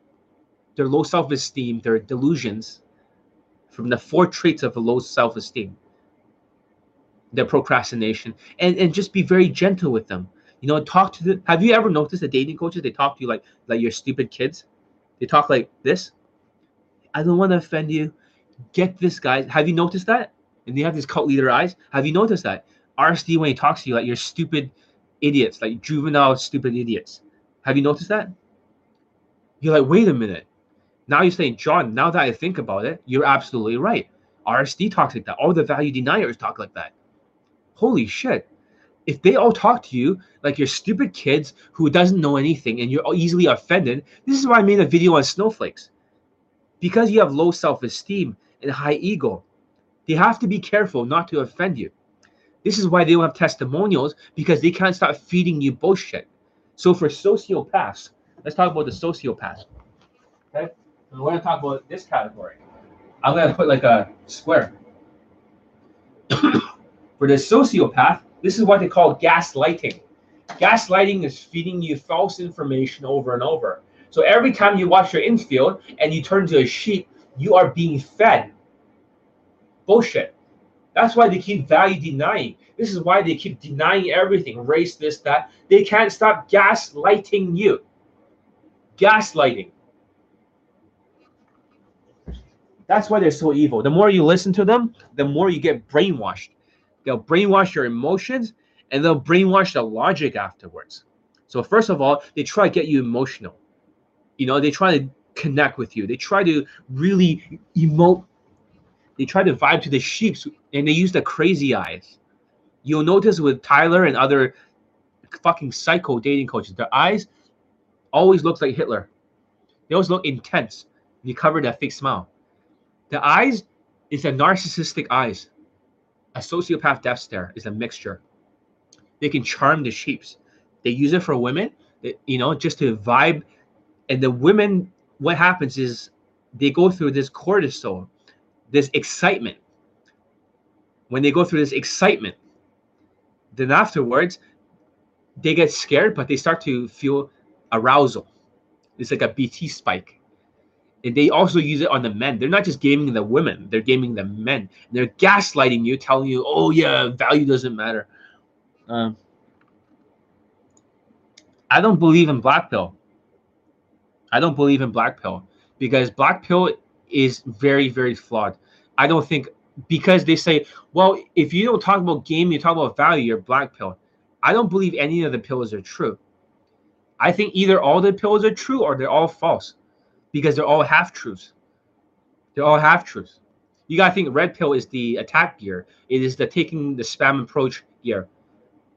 [0.76, 2.81] their low self-esteem, their delusions,
[3.72, 5.76] from the four traits of a low self-esteem
[7.32, 10.28] their procrastination and and just be very gentle with them.
[10.60, 13.22] You know talk to them have you ever noticed the dating coaches they talk to
[13.22, 14.64] you like like your stupid kids?
[15.18, 16.12] They talk like this.
[17.14, 18.12] I don't want to offend you.
[18.72, 19.42] Get this guy.
[19.48, 20.32] Have you noticed that?
[20.66, 21.74] And they have these cult leader eyes.
[21.90, 22.66] Have you noticed that?
[22.98, 24.70] Rsd when he talks to you like you're stupid
[25.22, 27.22] idiots like juvenile stupid idiots.
[27.62, 28.28] Have you noticed that?
[29.60, 30.46] You're like wait a minute
[31.12, 34.08] now you're saying, John, now that I think about it, you're absolutely right.
[34.46, 35.36] RSD talks like that.
[35.36, 36.94] All the value deniers talk like that.
[37.74, 38.48] Holy shit.
[39.06, 42.90] If they all talk to you like you're stupid kids who doesn't know anything and
[42.90, 45.90] you're easily offended, this is why I made a video on snowflakes.
[46.80, 49.44] Because you have low self-esteem and high ego,
[50.08, 51.90] they have to be careful not to offend you.
[52.64, 56.26] This is why they don't have testimonials because they can't stop feeding you bullshit.
[56.76, 58.10] So for sociopaths,
[58.44, 59.66] let's talk about the sociopaths.
[60.54, 60.72] Okay?
[61.12, 62.56] We're going to talk about this category.
[63.22, 64.72] I'm going to put like a square.
[66.30, 70.00] For the sociopath, this is what they call gaslighting.
[70.48, 73.82] Gaslighting is feeding you false information over and over.
[74.10, 77.70] So every time you watch your infield and you turn to a sheep, you are
[77.70, 78.52] being fed
[79.86, 80.34] bullshit.
[80.94, 82.56] That's why they keep value denying.
[82.76, 85.50] This is why they keep denying everything, race, this, that.
[85.70, 87.80] They can't stop gaslighting you.
[88.98, 89.70] Gaslighting.
[92.86, 93.82] That's why they're so evil.
[93.82, 96.50] The more you listen to them, the more you get brainwashed.
[97.04, 98.54] They'll brainwash your emotions
[98.90, 101.04] and they'll brainwash the logic afterwards.
[101.48, 103.56] So, first of all, they try to get you emotional.
[104.38, 106.06] You know, they try to connect with you.
[106.06, 108.24] They try to really emote.
[109.18, 112.18] They try to vibe to the sheeps and they use the crazy eyes.
[112.82, 114.54] You'll notice with Tyler and other
[115.42, 117.26] fucking psycho dating coaches, their eyes
[118.12, 119.09] always look like Hitler.
[119.88, 120.86] They always look intense.
[121.22, 122.28] You cover that fake smile.
[123.12, 123.64] The eyes
[124.10, 125.51] is a narcissistic eyes.
[126.34, 128.22] A sociopath death stare is a mixture.
[129.20, 130.39] They can charm the sheeps.
[130.82, 131.72] They use it for women,
[132.05, 133.43] eh, you know, just to vibe.
[134.09, 136.09] And the women, what happens is
[136.55, 138.09] they go through this cortisol,
[138.70, 139.59] this excitement.
[141.09, 142.36] When they go through this excitement,
[143.55, 144.39] then afterwards,
[145.36, 147.30] they get scared, but they start to feel
[147.72, 148.26] arousal.
[148.97, 150.22] It's like a BT spike
[151.02, 152.38] they also use it on the men.
[152.38, 154.68] They're not just gaming the women; they're gaming the men.
[154.92, 158.06] They're gaslighting you, telling you, "Oh yeah, value doesn't matter."
[158.88, 159.16] Um,
[161.70, 162.94] I don't believe in black pill.
[164.30, 165.46] I don't believe in black pill
[165.78, 166.70] because black pill
[167.10, 168.56] is very, very flawed.
[168.98, 169.48] I don't think
[169.88, 173.38] because they say, well, if you don't talk about game, you talk about value, you're
[173.38, 173.98] black pill.
[174.42, 176.18] I don't believe any of the pills are true.
[177.20, 179.74] I think either all the pills are true or they're all false
[180.32, 181.52] because they're all half truths.
[182.54, 183.40] They're all half truths.
[183.86, 185.86] You gotta think red pill is the attack gear.
[186.09, 188.28] It is the taking the spam approach gear.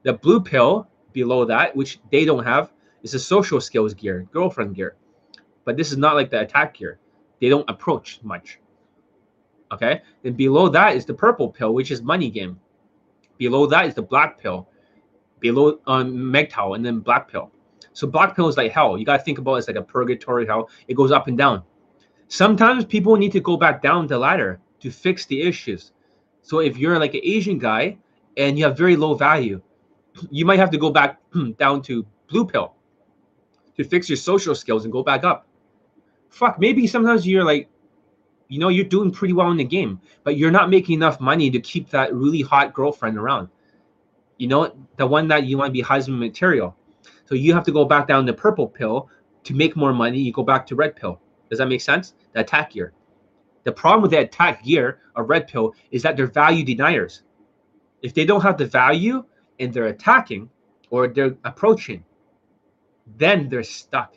[0.02, 2.72] The blue pill below that, which they don't have,
[3.02, 4.96] is the social skills gear, girlfriend gear.
[5.64, 6.98] but this is not like the attack gear.
[7.40, 8.60] They don't approach much.
[9.72, 10.00] Okay.
[10.22, 12.58] Then below that is the purple pill, which is money game.
[13.36, 14.68] Below that is the black pill.
[15.40, 17.50] Below um, MGTOW and then black pill.
[17.96, 18.98] So black pill is like hell.
[18.98, 20.68] You gotta think about it as like a purgatory hell.
[20.86, 21.62] It goes up and down.
[22.28, 25.92] Sometimes people need to go back down the ladder to fix the issues.
[26.42, 27.96] So if you're like an Asian guy
[28.36, 29.62] and you have very low value,
[30.30, 31.18] you might have to go back
[31.58, 32.74] down to blue pill
[33.78, 35.46] to fix your social skills and go back up.
[36.28, 37.66] Fuck, maybe sometimes you're like,
[38.48, 41.48] you know, you're doing pretty well in the game, but you're not making enough money
[41.48, 43.48] to keep that really hot girlfriend around.
[44.36, 46.76] You know, the one that you want to be husband material.
[47.26, 49.10] So you have to go back down the purple pill
[49.44, 50.18] to make more money.
[50.18, 51.20] You go back to red pill.
[51.50, 52.14] Does that make sense?
[52.32, 52.92] The attack gear.
[53.64, 57.22] The problem with the attack gear of red pill is that they're value deniers.
[58.02, 59.24] If they don't have the value
[59.58, 60.48] and they're attacking
[60.90, 62.04] or they're approaching,
[63.16, 64.16] then they're stuck.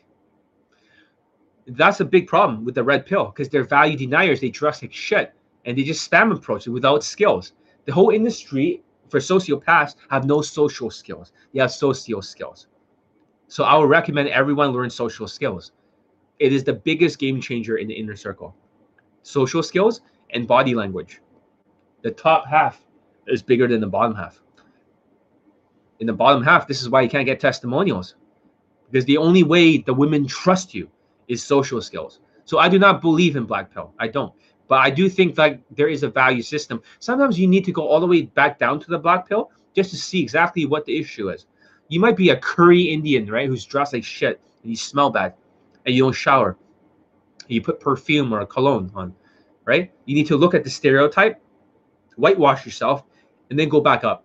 [1.66, 4.40] That's a big problem with the red pill because they're value deniers.
[4.40, 5.34] They dress like shit
[5.64, 7.52] and they just spam approach without skills.
[7.86, 11.32] The whole industry for sociopaths have no social skills.
[11.52, 12.68] They have socio skills.
[13.50, 15.72] So I would recommend everyone learn social skills.
[16.38, 18.54] It is the biggest game changer in the inner circle.
[19.24, 20.02] Social skills
[20.32, 21.20] and body language.
[22.02, 22.80] The top half
[23.26, 24.40] is bigger than the bottom half.
[25.98, 28.14] In the bottom half, this is why you can't get testimonials
[28.88, 30.88] because the only way the women trust you
[31.26, 32.20] is social skills.
[32.44, 33.92] So I do not believe in black pill.
[33.98, 34.32] I don't.
[34.68, 36.80] But I do think that there is a value system.
[37.00, 39.90] Sometimes you need to go all the way back down to the black pill just
[39.90, 41.46] to see exactly what the issue is.
[41.90, 45.34] You might be a curry Indian, right, who's dressed like shit and you smell bad
[45.84, 46.56] and you don't shower.
[47.48, 49.12] You put perfume or a cologne on,
[49.64, 49.92] right?
[50.04, 51.42] You need to look at the stereotype,
[52.16, 53.02] whitewash yourself,
[53.50, 54.24] and then go back up.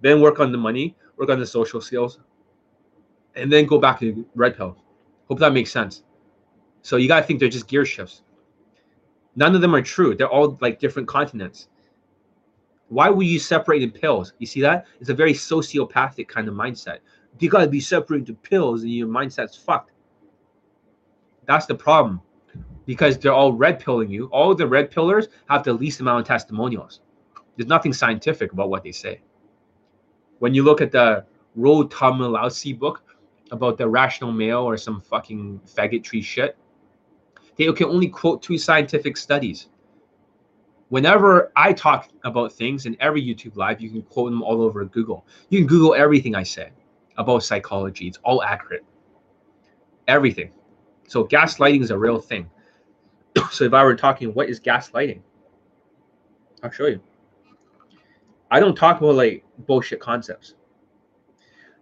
[0.00, 2.20] Then work on the money, work on the social skills,
[3.34, 4.78] and then go back to red pill.
[5.28, 6.04] Hope that makes sense.
[6.80, 8.22] So you gotta think they're just gear shifts.
[9.36, 10.14] None of them are true.
[10.14, 11.68] They're all like different continents.
[12.88, 14.32] Why would you separate in pills?
[14.38, 14.86] You see that?
[15.00, 16.98] It's a very sociopathic kind of mindset.
[17.38, 19.92] You gotta be separated into pills and your mindset's fucked.
[21.46, 22.20] That's the problem.
[22.86, 24.26] Because they're all red pilling you.
[24.26, 27.00] All the red pillars have the least amount of testimonials.
[27.56, 29.20] There's nothing scientific about what they say.
[30.38, 31.24] When you look at the
[31.54, 33.02] Rollo Tomassi book,
[33.50, 36.56] about the rational male or some fucking faggotry shit.
[37.56, 39.68] They can only quote two scientific studies.
[40.88, 44.84] Whenever I talk about things in every YouTube live, you can quote them all over
[44.84, 45.26] Google.
[45.48, 46.70] You can Google everything I say
[47.16, 48.06] about psychology.
[48.06, 48.84] It's all accurate.
[50.06, 50.52] Everything.
[51.08, 52.50] So gaslighting is a real thing.
[53.50, 55.20] so if I were talking, what is gaslighting?
[56.62, 57.00] I'll show you.
[58.50, 60.54] I don't talk about like bullshit concepts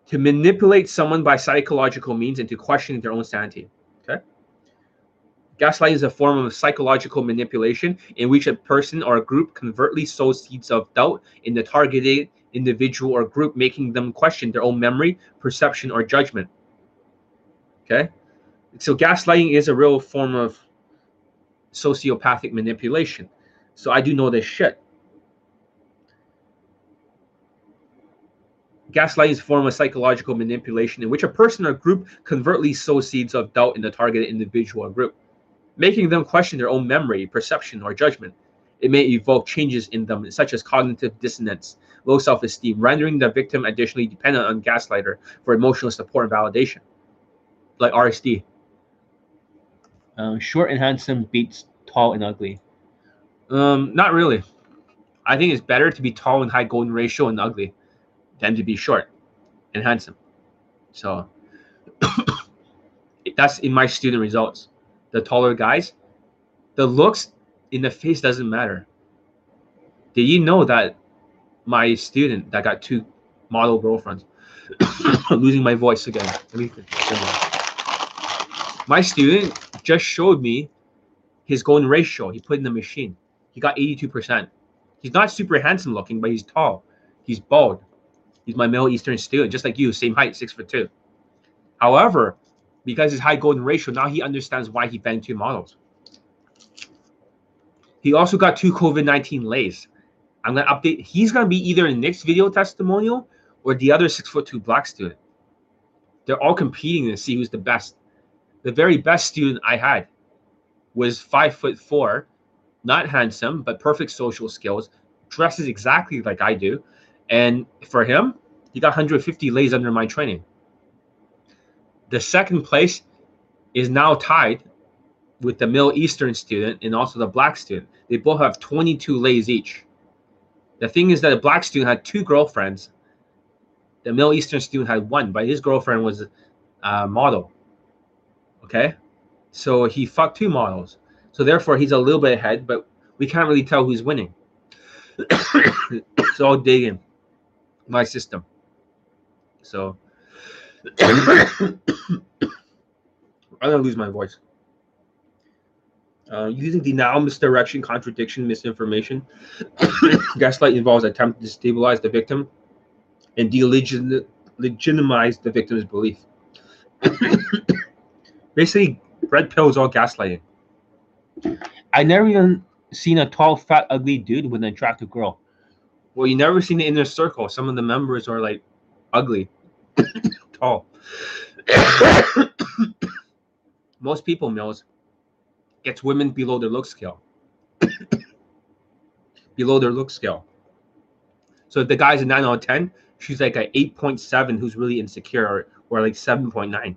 [0.06, 3.68] to manipulate someone by psychological means into questioning their own sanity.
[5.58, 10.06] Gaslighting is a form of psychological manipulation in which a person or a group covertly
[10.06, 14.78] sows seeds of doubt in the targeted individual or group, making them question their own
[14.78, 16.48] memory, perception, or judgment.
[17.84, 18.08] Okay.
[18.78, 20.58] So gaslighting is a real form of
[21.72, 23.28] sociopathic manipulation.
[23.74, 24.80] So I do know this shit.
[28.92, 33.08] Gaslighting is a form of psychological manipulation in which a person or group covertly sows
[33.08, 35.14] seeds of doubt in the targeted individual or group,
[35.76, 38.34] making them question their own memory, perception, or judgment.
[38.80, 43.30] It may evoke changes in them, such as cognitive dissonance, low self esteem, rendering the
[43.30, 46.80] victim additionally dependent on gaslighter for emotional support and validation,
[47.78, 48.42] like RSD.
[50.18, 52.60] Um, short and handsome beats tall and ugly.
[53.50, 54.42] Um, not really.
[55.24, 57.72] I think it's better to be tall and high golden ratio and ugly
[58.40, 59.08] than to be short
[59.74, 60.16] and handsome.
[60.90, 61.28] So
[63.36, 64.68] that's in my student results.
[65.12, 65.92] The taller guys,
[66.74, 67.32] the looks
[67.70, 68.86] in the face doesn't matter.
[70.14, 70.96] Did you know that
[71.64, 73.04] my student that got two
[73.50, 74.24] model girlfriends,
[75.30, 76.26] losing my voice again.
[78.88, 80.68] My student just showed me
[81.44, 82.30] his golden ratio.
[82.30, 83.16] He put in the machine.
[83.52, 84.48] He got 82%.
[85.02, 86.84] He's not super handsome looking, but he's tall.
[87.24, 87.84] He's bald.
[88.46, 90.88] He's my Middle Eastern student, just like you, same height, six foot two.
[91.78, 92.36] However,
[92.84, 95.76] because his high golden ratio, now he understands why he banged two models.
[98.00, 99.88] He also got two COVID 19 lays.
[100.44, 101.00] I'm gonna update.
[101.04, 103.28] He's gonna be either in the next video testimonial
[103.62, 105.18] or the other six foot two black student.
[106.26, 107.96] They're all competing to see who's the best.
[108.62, 110.08] The very best student I had
[110.94, 112.26] was five foot four,
[112.84, 114.90] not handsome, but perfect social skills,
[115.28, 116.82] dresses exactly like I do,
[117.30, 118.34] and for him,
[118.72, 120.44] he got 150 lays under my training.
[122.12, 123.00] The second place
[123.72, 124.62] is now tied
[125.40, 127.88] with the Middle Eastern student and also the black student.
[128.10, 129.86] They both have 22 lays each.
[130.78, 132.90] The thing is that the black student had two girlfriends.
[134.04, 136.24] The Middle Eastern student had one, but his girlfriend was
[136.82, 137.50] a model.
[138.62, 138.94] Okay,
[139.50, 140.98] so he fucked two models.
[141.30, 142.86] So therefore, he's a little bit ahead, but
[143.16, 144.34] we can't really tell who's winning.
[145.18, 147.00] it's all digging
[147.88, 148.44] my system.
[149.62, 149.96] So
[151.00, 151.80] I'm
[153.60, 154.38] gonna lose my voice.
[156.32, 159.26] Uh, using denial, misdirection, contradiction, misinformation.
[160.38, 162.48] Gaslight involves attempt to destabilize the victim
[163.36, 166.18] and delegitimize the victim's belief.
[168.54, 170.40] Basically, red pill is all gaslighting.
[171.92, 175.38] I never even seen a tall, fat, ugly dude with an attractive girl.
[176.14, 177.48] Well, you never seen the inner circle.
[177.48, 178.62] Some of the members are like
[179.12, 179.48] ugly,
[180.52, 180.86] tall.
[181.68, 182.48] Oh.
[184.00, 184.84] Most people, Mills,
[185.84, 187.20] gets women below their look scale.
[189.56, 190.44] below their look scale.
[191.68, 195.00] So if the guy's a 9 out of 10, she's like a 8.7 who's really
[195.00, 196.96] insecure or, or like 7.9.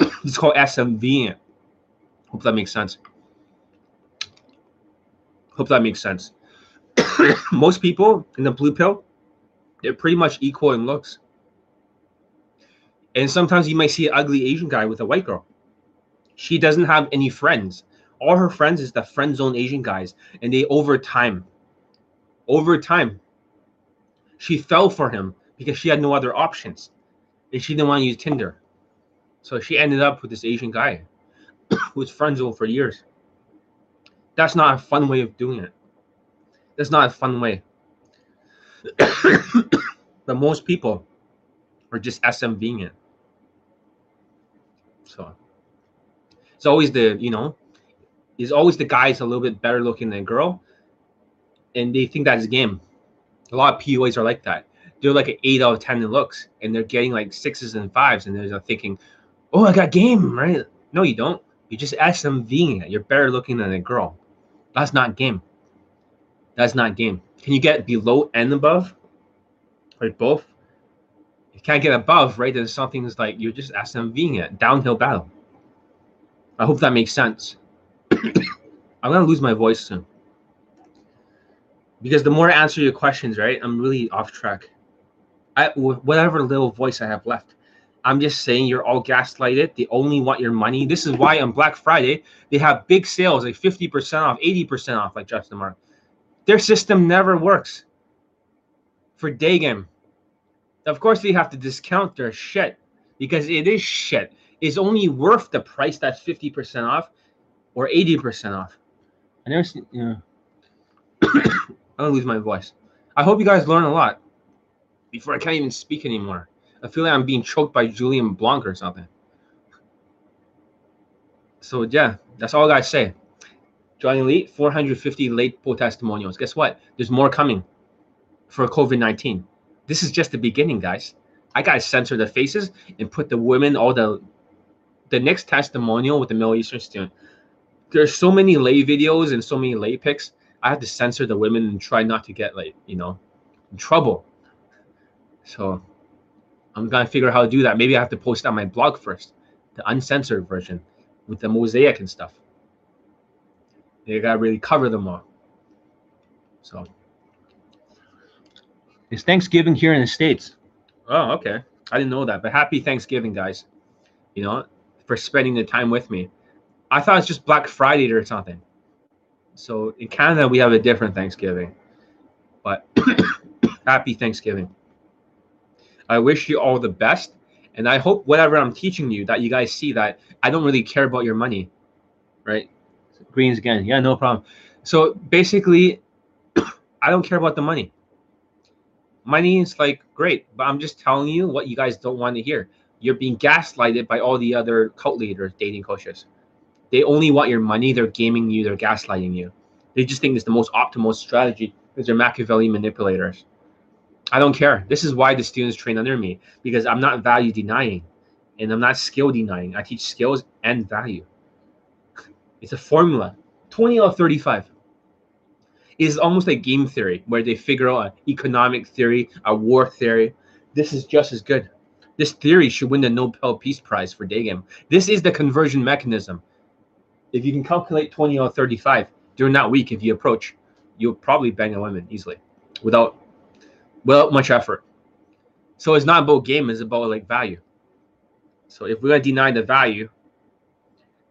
[0.24, 1.34] it's called SMV.
[2.28, 2.98] Hope that makes sense.
[5.50, 6.32] Hope that makes sense.
[7.52, 9.04] Most people in the blue pill,
[9.82, 11.18] they're pretty much equal in looks.
[13.18, 15.44] And sometimes you might see an ugly Asian guy with a white girl.
[16.36, 17.82] She doesn't have any friends.
[18.20, 20.14] All her friends is the friend zone Asian guys.
[20.40, 21.44] And they over time,
[22.46, 23.18] over time,
[24.38, 26.92] she fell for him because she had no other options.
[27.52, 28.62] And she didn't want to use Tinder.
[29.42, 31.02] So she ended up with this Asian guy
[31.70, 33.02] who was friend zone for years.
[34.36, 35.72] That's not a fun way of doing it.
[36.76, 37.64] That's not a fun way.
[38.96, 41.04] but most people
[41.90, 42.92] are just SMVing it.
[45.08, 45.34] So
[46.54, 47.56] it's always the, you know,
[48.36, 50.62] is always the guy's a little bit better looking than girl.
[51.74, 52.80] And they think that's game.
[53.50, 54.66] A lot of PUAs are like that.
[55.00, 57.92] They're like an eight out of ten in looks, and they're getting like sixes and
[57.92, 58.98] fives, and they're thinking,
[59.52, 61.40] "Oh, I got game, right?" No, you don't.
[61.68, 62.90] You just SMVing it.
[62.90, 64.18] You're better looking than a girl.
[64.74, 65.40] That's not game.
[66.56, 67.22] That's not game.
[67.40, 68.94] Can you get below and above?
[70.00, 70.44] Right, both.
[71.58, 72.54] You can't get above, right?
[72.54, 74.60] There's something that's like you're just SMVing it.
[74.60, 75.28] Downhill battle.
[76.56, 77.56] I hope that makes sense.
[78.12, 78.32] I'm
[79.02, 80.06] gonna lose my voice soon.
[82.00, 84.70] Because the more I answer your questions, right, I'm really off track.
[85.56, 87.56] I whatever little voice I have left.
[88.04, 89.74] I'm just saying you're all gaslighted.
[89.74, 90.86] They only want your money.
[90.86, 92.22] This is why on Black Friday
[92.52, 95.76] they have big sales, like 50% off, 80% off, like Justin Marc.
[96.46, 97.84] Their system never works
[99.16, 99.88] for day game.
[100.86, 102.78] Of course, they have to discount their shit
[103.18, 104.32] because it is shit.
[104.60, 107.10] It's only worth the price that's 50% off
[107.74, 108.76] or 80% off.
[109.46, 110.22] I never seen, you know.
[111.98, 112.72] I'm gonna lose my voice.
[113.16, 114.20] I hope you guys learn a lot
[115.10, 116.48] before I can't even speak anymore.
[116.82, 119.06] I feel like I'm being choked by Julien Blanc or something.
[121.60, 123.14] So yeah, that's all I gotta say.
[123.98, 126.36] John Elite, 450 late poll testimonials.
[126.36, 126.80] Guess what?
[126.96, 127.64] There's more coming
[128.46, 129.42] for COVID-19.
[129.88, 131.14] This is just the beginning, guys.
[131.54, 132.70] I gotta censor the faces
[133.00, 134.20] and put the women, all the
[135.08, 137.10] the next testimonial with the Middle Eastern student.
[137.90, 140.32] There's so many lay videos and so many lay pics.
[140.62, 143.18] I have to censor the women and try not to get like, you know,
[143.72, 144.26] in trouble.
[145.44, 145.82] So
[146.74, 147.78] I'm gonna figure out how to do that.
[147.78, 149.32] Maybe I have to post on my blog first,
[149.74, 150.82] the uncensored version
[151.26, 152.34] with the mosaic and stuff.
[154.04, 155.24] You gotta really cover them all.
[156.60, 156.84] So
[159.10, 160.56] it's Thanksgiving here in the States.
[161.08, 161.62] Oh, okay.
[161.90, 162.42] I didn't know that.
[162.42, 163.64] But happy Thanksgiving, guys.
[164.34, 164.66] You know,
[165.06, 166.30] for spending the time with me.
[166.90, 168.60] I thought it's just Black Friday or something.
[169.54, 171.74] So in Canada, we have a different Thanksgiving.
[172.62, 172.86] But
[173.86, 174.74] happy Thanksgiving.
[176.08, 177.34] I wish you all the best.
[177.74, 180.82] And I hope whatever I'm teaching you that you guys see that I don't really
[180.82, 181.70] care about your money.
[182.44, 182.70] Right?
[183.32, 183.84] Greens again.
[183.84, 184.44] Yeah, no problem.
[184.82, 186.02] So basically,
[187.02, 187.92] I don't care about the money.
[189.28, 192.40] Money is like great, but I'm just telling you what you guys don't want to
[192.40, 192.70] hear.
[193.00, 196.24] You're being gaslighted by all the other cult leaders, dating coaches.
[196.90, 197.92] They only want your money.
[197.92, 198.64] They're gaming you.
[198.64, 199.52] They're gaslighting you.
[199.92, 203.44] They just think it's the most optimal strategy because they're Machiavelli manipulators.
[204.32, 204.86] I don't care.
[204.88, 208.04] This is why the students train under me because I'm not value denying
[208.58, 209.76] and I'm not skill denying.
[209.76, 211.26] I teach skills and value.
[212.62, 213.36] It's a formula
[213.68, 214.70] 20 out of 35.
[215.98, 220.34] It's almost like game theory where they figure out an economic theory, a war theory.
[220.74, 221.68] This is just as good.
[222.16, 224.64] This theory should win the Nobel Peace Prize for day game.
[224.88, 226.42] This is the conversion mechanism.
[227.32, 230.56] if you can calculate 20 or 35 during that week, if you approach,
[230.96, 232.36] you'll probably bang a woman easily
[232.82, 233.16] without
[234.04, 234.84] without much effort.
[235.76, 237.60] So it's not about game, it's about like value.
[238.68, 240.08] So if we're gonna deny the value,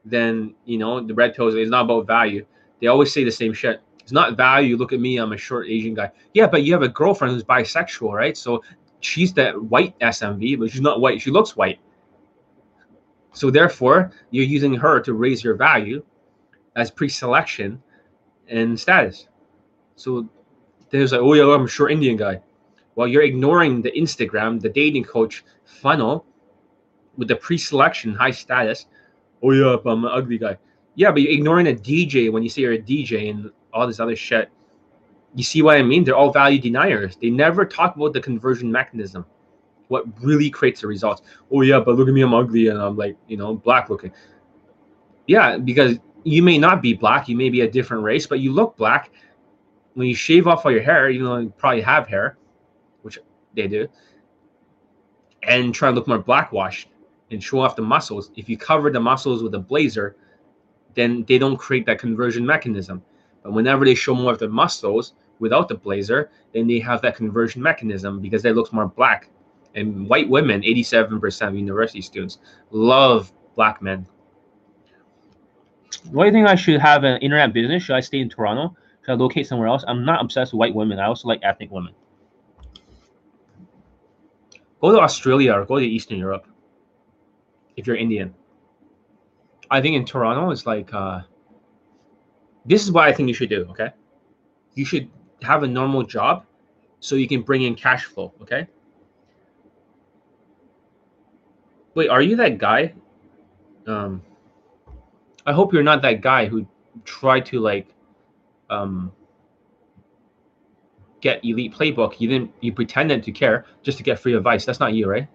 [0.05, 2.45] then you know the red pills is not about value.
[2.79, 3.81] They always say the same shit.
[4.07, 4.77] It's not value.
[4.77, 6.09] Look at me, I'm a short Asian guy.
[6.33, 8.37] Yeah, but you have a girlfriend who's bisexual, right?
[8.37, 8.63] So
[9.01, 11.21] she's that white SMV, but she's not white.
[11.21, 11.79] She looks white.
[13.33, 16.05] So therefore, you're using her to raise your value
[16.77, 17.83] as pre-selection
[18.47, 19.27] and status.
[19.97, 20.29] So
[20.89, 22.41] there's like, oh yeah, I'm a short Indian guy.
[22.95, 26.25] Well, you're ignoring the Instagram, the dating coach funnel
[27.17, 28.85] with the pre-selection high status.
[29.43, 30.57] Oh yeah, I'm an ugly guy.
[30.95, 33.99] Yeah, but you're ignoring a DJ when you say you're a DJ and all this
[33.99, 34.49] other shit.
[35.35, 36.03] You see what I mean?
[36.03, 37.15] They're all value deniers.
[37.15, 39.25] They never talk about the conversion mechanism.
[39.87, 41.21] What really creates the results.
[41.51, 44.11] Oh yeah, but look at me, I'm ugly and I'm like, you know, black looking.
[45.27, 48.51] Yeah, because you may not be black, you may be a different race, but you
[48.51, 49.11] look black.
[49.93, 52.37] When you shave off all your hair, even though you probably have hair,
[53.01, 53.17] which
[53.55, 53.87] they do,
[55.43, 56.89] and try to look more blackwashed
[57.31, 58.31] and show off the muscles.
[58.35, 60.15] If you cover the muscles with a blazer,
[60.93, 63.01] then they don't create that conversion mechanism.
[63.47, 67.15] But whenever they show more of the muscles without the blazer, then they have that
[67.15, 69.29] conversion mechanism because they look more black.
[69.73, 72.39] And white women, 87% of university students,
[72.71, 74.05] love black men.
[76.11, 77.83] What do you think I should have an internet business?
[77.83, 78.75] Should I stay in Toronto?
[79.05, 79.85] Should I locate somewhere else?
[79.87, 80.99] I'm not obsessed with white women.
[80.99, 81.93] I also like ethnic women.
[84.81, 86.47] Go to Australia or go to Eastern Europe
[87.77, 88.35] if you're Indian.
[89.71, 91.21] I think in Toronto it's like uh,
[92.67, 93.65] this is what I think you should do.
[93.71, 93.89] Okay,
[94.75, 95.09] you should
[95.41, 96.45] have a normal job
[96.99, 98.33] so you can bring in cash flow.
[98.41, 98.67] Okay.
[101.95, 102.93] Wait, are you that guy?
[103.87, 104.21] Um,
[105.45, 106.67] I hope you're not that guy who
[107.05, 107.87] tried to like
[108.69, 109.11] um,
[111.21, 112.19] get elite playbook.
[112.19, 112.51] You didn't.
[112.61, 114.65] You pretended to care just to get free advice.
[114.65, 115.27] That's not you, right?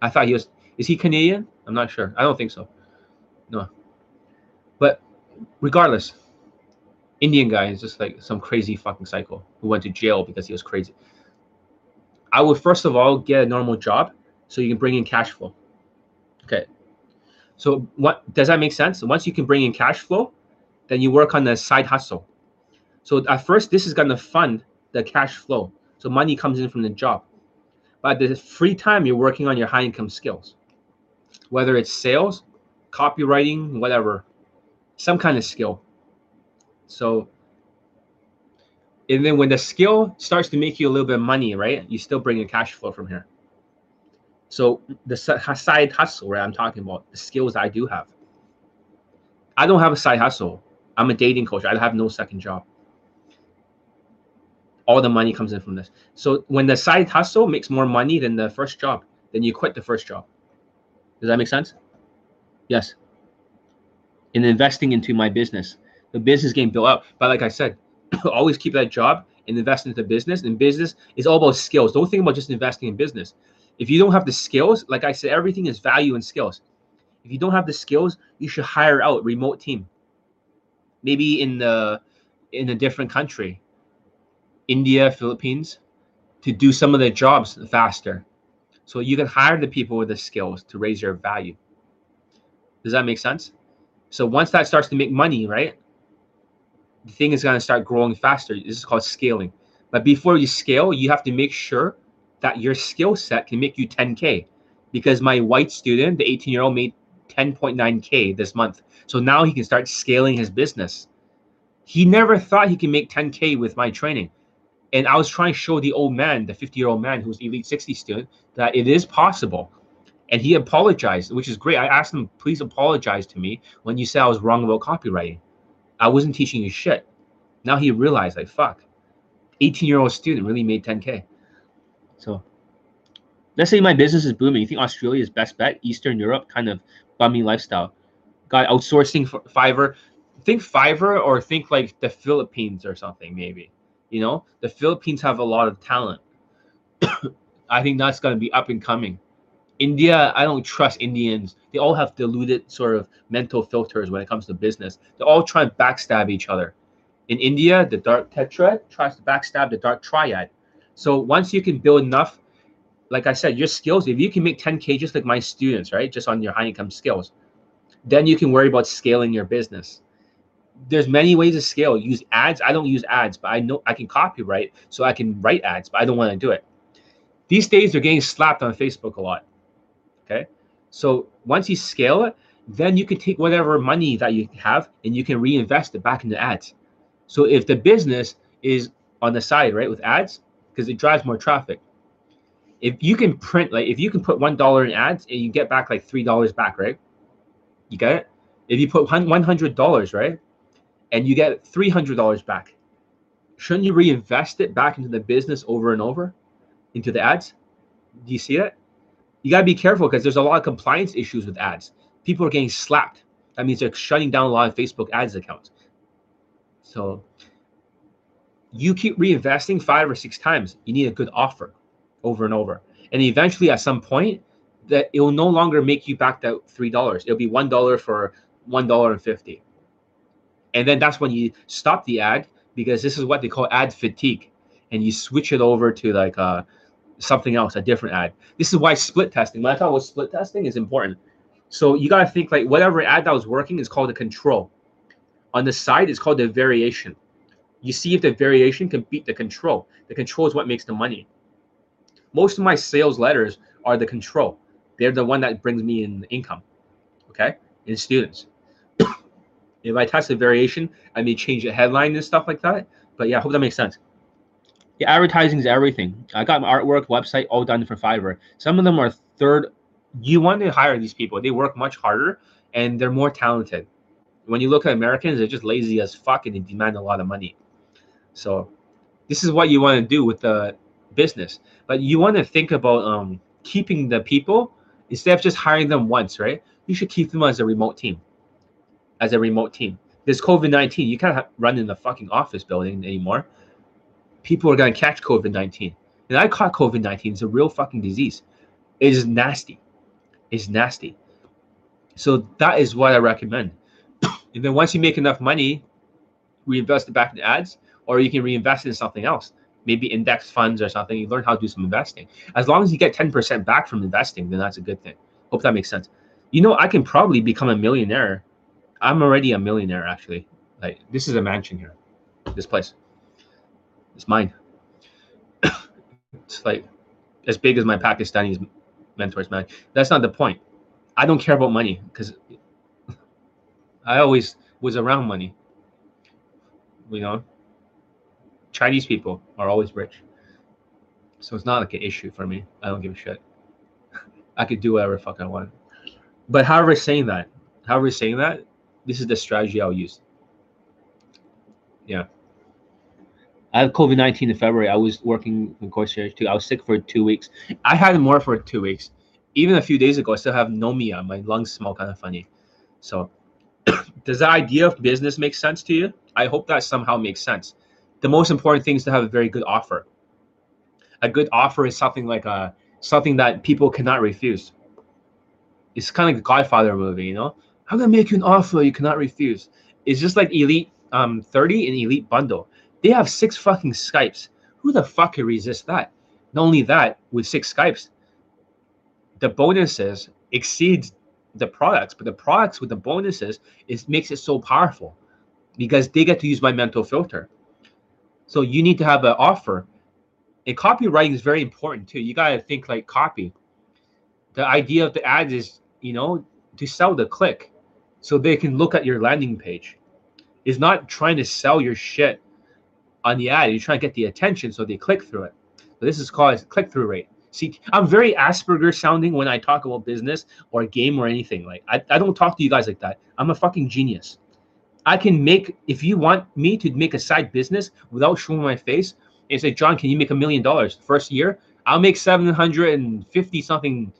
[0.00, 0.48] I thought he was.
[0.78, 1.46] Is he Canadian?
[1.66, 2.14] I'm not sure.
[2.16, 2.68] I don't think so.
[3.50, 3.68] No.
[4.78, 5.02] But
[5.60, 6.14] regardless,
[7.22, 10.52] Indian guy is just like some crazy fucking psycho who went to jail because he
[10.52, 10.92] was crazy.
[12.32, 14.12] I would first of all get a normal job
[14.48, 15.54] so you can bring in cash flow.
[16.42, 16.66] Okay.
[17.56, 19.04] So what does that make sense?
[19.04, 20.32] Once you can bring in cash flow,
[20.88, 22.26] then you work on the side hustle.
[23.04, 25.72] So at first, this is gonna fund the cash flow.
[25.98, 27.22] So money comes in from the job.
[28.02, 30.56] But the free time, you're working on your high income skills,
[31.50, 32.42] whether it's sales,
[32.90, 34.24] copywriting, whatever,
[34.96, 35.80] some kind of skill.
[36.92, 37.28] So,
[39.08, 41.88] and then when the skill starts to make you a little bit of money, right?
[41.88, 43.26] You still bring in cash flow from here.
[44.50, 46.42] So the side hustle, right?
[46.42, 48.08] I'm talking about the skills I do have.
[49.56, 50.62] I don't have a side hustle.
[50.98, 51.64] I'm a dating coach.
[51.64, 52.64] I have no second job.
[54.86, 55.90] All the money comes in from this.
[56.14, 59.74] So when the side hustle makes more money than the first job, then you quit
[59.74, 60.26] the first job.
[61.20, 61.74] Does that make sense?
[62.68, 62.94] Yes.
[64.34, 65.78] In investing into my business,
[66.12, 67.04] the business getting built up.
[67.18, 67.76] But like I said,
[68.24, 70.42] always keep that job and invest into business.
[70.42, 71.92] And business is all about skills.
[71.92, 73.34] Don't think about just investing in business.
[73.78, 76.60] If you don't have the skills, like I said, everything is value and skills.
[77.24, 79.88] If you don't have the skills, you should hire out remote team.
[81.02, 82.00] Maybe in the
[82.52, 83.60] in a different country,
[84.68, 85.78] India, Philippines,
[86.42, 88.24] to do some of the jobs faster.
[88.84, 91.56] So you can hire the people with the skills to raise your value.
[92.82, 93.52] Does that make sense?
[94.10, 95.76] So once that starts to make money, right?
[97.04, 98.54] The thing is going to start growing faster.
[98.54, 99.52] This is called scaling.
[99.90, 101.96] But before you scale, you have to make sure
[102.40, 104.46] that your skill set can make you 10K.
[104.92, 106.94] Because my white student, the 18 year old, made
[107.28, 108.82] 10.9K this month.
[109.06, 111.08] So now he can start scaling his business.
[111.84, 114.30] He never thought he can make 10K with my training.
[114.92, 117.38] And I was trying to show the old man, the 50 year old man who's
[117.40, 119.72] Elite 60 student, that it is possible.
[120.28, 121.76] And he apologized, which is great.
[121.76, 125.40] I asked him, please apologize to me when you said I was wrong about copywriting.
[126.00, 127.06] I wasn't teaching you shit.
[127.64, 128.82] Now he realized, like, fuck,
[129.60, 131.24] 18 year old student really made 10K.
[132.18, 132.42] So
[133.56, 134.62] let's say my business is booming.
[134.62, 135.78] You think Australia is best bet?
[135.82, 136.80] Eastern Europe, kind of
[137.18, 137.94] bummy lifestyle.
[138.48, 139.94] Got outsourcing for Fiverr.
[140.44, 143.70] Think Fiverr or think like the Philippines or something, maybe.
[144.10, 146.20] You know, the Philippines have a lot of talent.
[147.70, 149.18] I think that's going to be up and coming.
[149.82, 151.56] India, I don't trust Indians.
[151.72, 155.00] They all have diluted sort of mental filters when it comes to business.
[155.18, 156.74] They all try and backstab each other.
[157.26, 160.50] In India, the dark tetrad tries to backstab the dark triad.
[160.94, 162.38] So once you can build enough,
[163.10, 166.12] like I said, your skills, if you can make 10K just like my students, right?
[166.12, 167.32] Just on your high income skills,
[168.04, 170.02] then you can worry about scaling your business.
[170.88, 171.96] There's many ways to scale.
[171.98, 172.60] Use ads.
[172.64, 175.88] I don't use ads, but I know I can copyright, so I can write ads,
[175.88, 176.64] but I don't want to do it.
[177.48, 179.44] These days they're getting slapped on Facebook a lot.
[180.32, 180.46] Okay.
[180.90, 182.36] So once you scale it,
[182.68, 186.24] then you can take whatever money that you have and you can reinvest it back
[186.24, 186.74] into ads.
[187.26, 188.90] So if the business is
[189.20, 190.40] on the side, right, with ads,
[190.70, 191.80] because it drives more traffic.
[192.80, 195.50] If you can print like if you can put one dollar in ads and you
[195.50, 196.98] get back like three dollars back, right?
[197.88, 198.28] You get it?
[198.68, 200.38] If you put one hundred dollars, right,
[201.12, 202.74] and you get three hundred dollars back,
[203.56, 206.34] shouldn't you reinvest it back into the business over and over,
[206.94, 207.54] into the ads?
[208.26, 208.74] Do you see it?
[209.42, 211.92] You gotta be careful because there's a lot of compliance issues with ads.
[212.24, 213.24] People are getting slapped.
[213.56, 215.72] That means they're shutting down a lot of Facebook ads accounts.
[216.82, 217.24] So
[218.72, 220.76] you keep reinvesting five or six times.
[220.84, 221.74] You need a good offer
[222.22, 222.82] over and over.
[223.12, 224.42] And eventually at some point
[224.88, 227.24] that it will no longer make you back that three dollars.
[227.24, 228.32] It'll be one dollar for
[228.64, 229.62] one dollar and fifty.
[230.74, 233.92] And then that's when you stop the ad because this is what they call ad
[233.92, 234.50] fatigue.
[234.90, 236.62] And you switch it over to like uh,
[237.22, 238.32] something else, a different ad.
[238.58, 239.62] This is why split testing.
[239.62, 241.18] When I talk about split testing is important.
[241.68, 244.70] So you gotta think like whatever ad that was working is called a control.
[245.54, 247.14] On the side, it's called the variation.
[247.80, 249.88] You see if the variation can beat the control.
[250.08, 251.26] The control is what makes the money.
[252.32, 254.58] Most of my sales letters are the control.
[254.98, 256.62] They're the one that brings me in income.
[257.30, 258.46] Okay, in students.
[259.82, 262.86] if I test the variation, I may change the headline and stuff like that.
[263.16, 263.98] But yeah, I hope that makes sense.
[265.02, 266.24] Yeah, advertising is everything.
[266.32, 268.36] I got my artwork website all done for Fiverr.
[268.58, 269.72] Some of them are third.
[270.20, 271.42] You want to hire these people.
[271.42, 272.38] They work much harder
[272.72, 273.88] and they're more talented.
[274.46, 277.18] When you look at Americans, they're just lazy as fuck and they demand a lot
[277.18, 277.56] of money.
[278.32, 278.70] So
[279.28, 280.76] this is what you want to do with the
[281.16, 281.58] business.
[281.88, 284.72] But you want to think about um, keeping the people
[285.10, 286.62] instead of just hiring them once, right?
[286.86, 288.20] You should keep them as a remote team.
[289.20, 289.98] As a remote team.
[290.26, 291.08] This COVID 19.
[291.08, 293.48] You can't run in the fucking office building anymore.
[294.42, 295.94] People are going to catch COVID 19.
[296.28, 297.32] And I caught COVID 19.
[297.32, 298.42] It's a real fucking disease.
[299.00, 299.80] It is nasty.
[300.50, 301.16] It's nasty.
[302.14, 303.72] So that is what I recommend.
[304.22, 305.84] and then once you make enough money,
[306.66, 309.52] reinvest it back in ads, or you can reinvest it in something else
[309.86, 311.16] maybe index funds or something.
[311.16, 312.28] You learn how to do some investing.
[312.54, 315.14] As long as you get 10% back from investing, then that's a good thing.
[315.50, 316.08] Hope that makes sense.
[316.50, 318.44] You know, I can probably become a millionaire.
[319.00, 320.46] I'm already a millionaire, actually.
[320.80, 321.94] Like, this is a mansion here,
[322.54, 322.94] this place.
[324.14, 324.52] It's mine.
[326.34, 326.86] it's like
[327.46, 328.66] as big as my Pakistani
[329.16, 329.66] mentors, man.
[329.92, 330.60] That's not the point.
[331.16, 332.34] I don't care about money because
[334.04, 335.54] I always was around money.
[337.10, 337.44] You know,
[338.72, 340.22] Chinese people are always rich.
[341.40, 342.64] So it's not like an issue for me.
[342.82, 343.42] I don't give a shit.
[344.56, 345.70] I could do whatever fuck I want.
[346.48, 347.48] But however saying that,
[347.86, 348.64] however saying that,
[349.06, 350.20] this is the strategy I'll use.
[352.06, 352.24] Yeah.
[353.74, 354.88] I had COVID 19 in February.
[354.88, 356.46] I was working in concierge too.
[356.46, 357.50] I was sick for two weeks.
[357.84, 359.10] I had more for two weeks.
[359.54, 361.22] Even a few days ago, I still have pneumonia.
[361.22, 362.46] My lungs smell kind of funny.
[363.00, 363.30] So,
[364.24, 366.12] does the idea of business make sense to you?
[366.36, 367.74] I hope that somehow makes sense
[368.22, 370.06] the most important thing is to have a very good offer.
[371.20, 372.70] A good offer is something like a uh,
[373.00, 374.72] something that people cannot refuse.
[375.94, 377.56] It's kind of like the Godfather movie, you know.
[377.88, 379.68] I'm gonna make you an offer you cannot refuse.
[380.06, 382.68] It's just like Elite um 30 and Elite Bundle.
[383.02, 384.48] They have six fucking Skypes.
[384.78, 386.12] Who the fuck can resist that?
[386.52, 388.10] Not only that, with six Skypes,
[389.40, 391.12] the bonuses exceeds
[391.56, 395.16] the products, but the products with the bonuses is makes it so powerful
[395.76, 397.48] because they get to use my mental filter.
[398.46, 399.86] So you need to have an offer.
[400.66, 402.20] And copywriting is very important too.
[402.20, 403.52] You got to think like copy.
[404.54, 406.44] The idea of the ads is, you know,
[406.76, 407.72] to sell the click
[408.20, 409.98] so they can look at your landing page.
[410.64, 412.40] Is not trying to sell your shit
[413.24, 413.70] on the ad.
[413.70, 415.54] You're trying to get the attention so they click through it.
[415.78, 417.28] So this is called click through rate.
[417.52, 421.64] See, I'm very Asperger sounding when I talk about business or game or anything.
[421.64, 423.18] Like I, I don't talk to you guys like that.
[423.38, 424.38] I'm a fucking genius.
[425.04, 428.76] I can make if you want me to make a side business without showing my
[428.76, 429.14] face
[429.50, 431.58] and say, John, can you make a million dollars first year?
[431.84, 434.12] I'll make seven hundred and fifty something,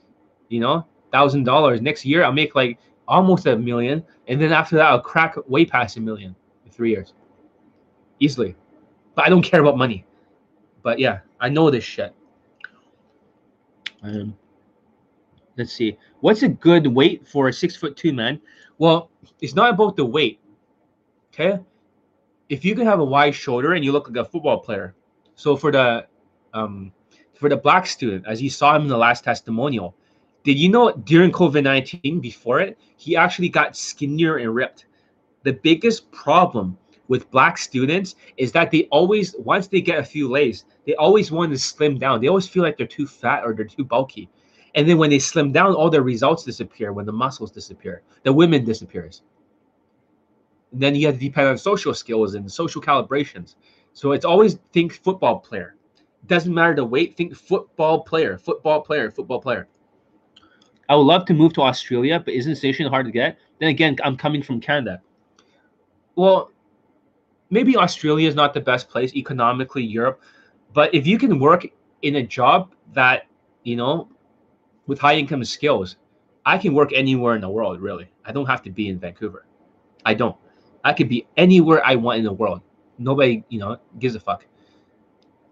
[0.49, 1.81] you know, thousand dollars.
[1.81, 4.03] Next year I'll make like almost a million.
[4.27, 6.35] And then after that I'll crack way past a million
[6.65, 7.13] in three years.
[8.19, 8.55] Easily.
[9.15, 10.05] But I don't care about money.
[10.81, 12.13] But yeah, I know this shit.
[14.01, 14.35] Um,
[15.57, 15.97] let's see.
[16.19, 18.41] What's a good weight for a six foot two man?
[18.77, 19.09] Well,
[19.39, 20.39] it's not about the weight
[21.33, 21.59] Okay.
[22.49, 24.95] If you can have a wide shoulder and you look like a football player.
[25.35, 26.05] So for the
[26.53, 26.91] um
[27.33, 29.95] for the black student, as you saw him in the last testimonial,
[30.43, 34.85] Did you know during COVID 19, before it, he actually got skinnier and ripped?
[35.43, 36.77] The biggest problem
[37.07, 41.31] with black students is that they always, once they get a few lays, they always
[41.31, 42.21] want to slim down.
[42.21, 44.29] They always feel like they're too fat or they're too bulky.
[44.75, 48.01] And then when they slim down, all their results disappear when the muscles disappear.
[48.23, 49.21] The women disappears.
[50.71, 53.55] And then you have to depend on social skills and social calibrations.
[53.93, 55.75] So it's always think football player.
[56.25, 59.67] Doesn't matter the weight, think football player, football player, football player.
[60.89, 63.37] I would love to move to Australia, but isn't station hard to get?
[63.59, 65.01] Then again, I'm coming from Canada.
[66.15, 66.51] Well,
[67.53, 70.19] maybe Australia is not the best place economically, Europe,
[70.73, 71.67] but if you can work
[72.01, 73.27] in a job that,
[73.61, 74.09] you know,
[74.87, 75.97] with high income skills,
[76.45, 78.09] I can work anywhere in the world, really.
[78.25, 79.45] I don't have to be in Vancouver.
[80.03, 80.35] I don't.
[80.83, 82.61] I could be anywhere I want in the world.
[82.97, 84.45] Nobody, you know, gives a fuck.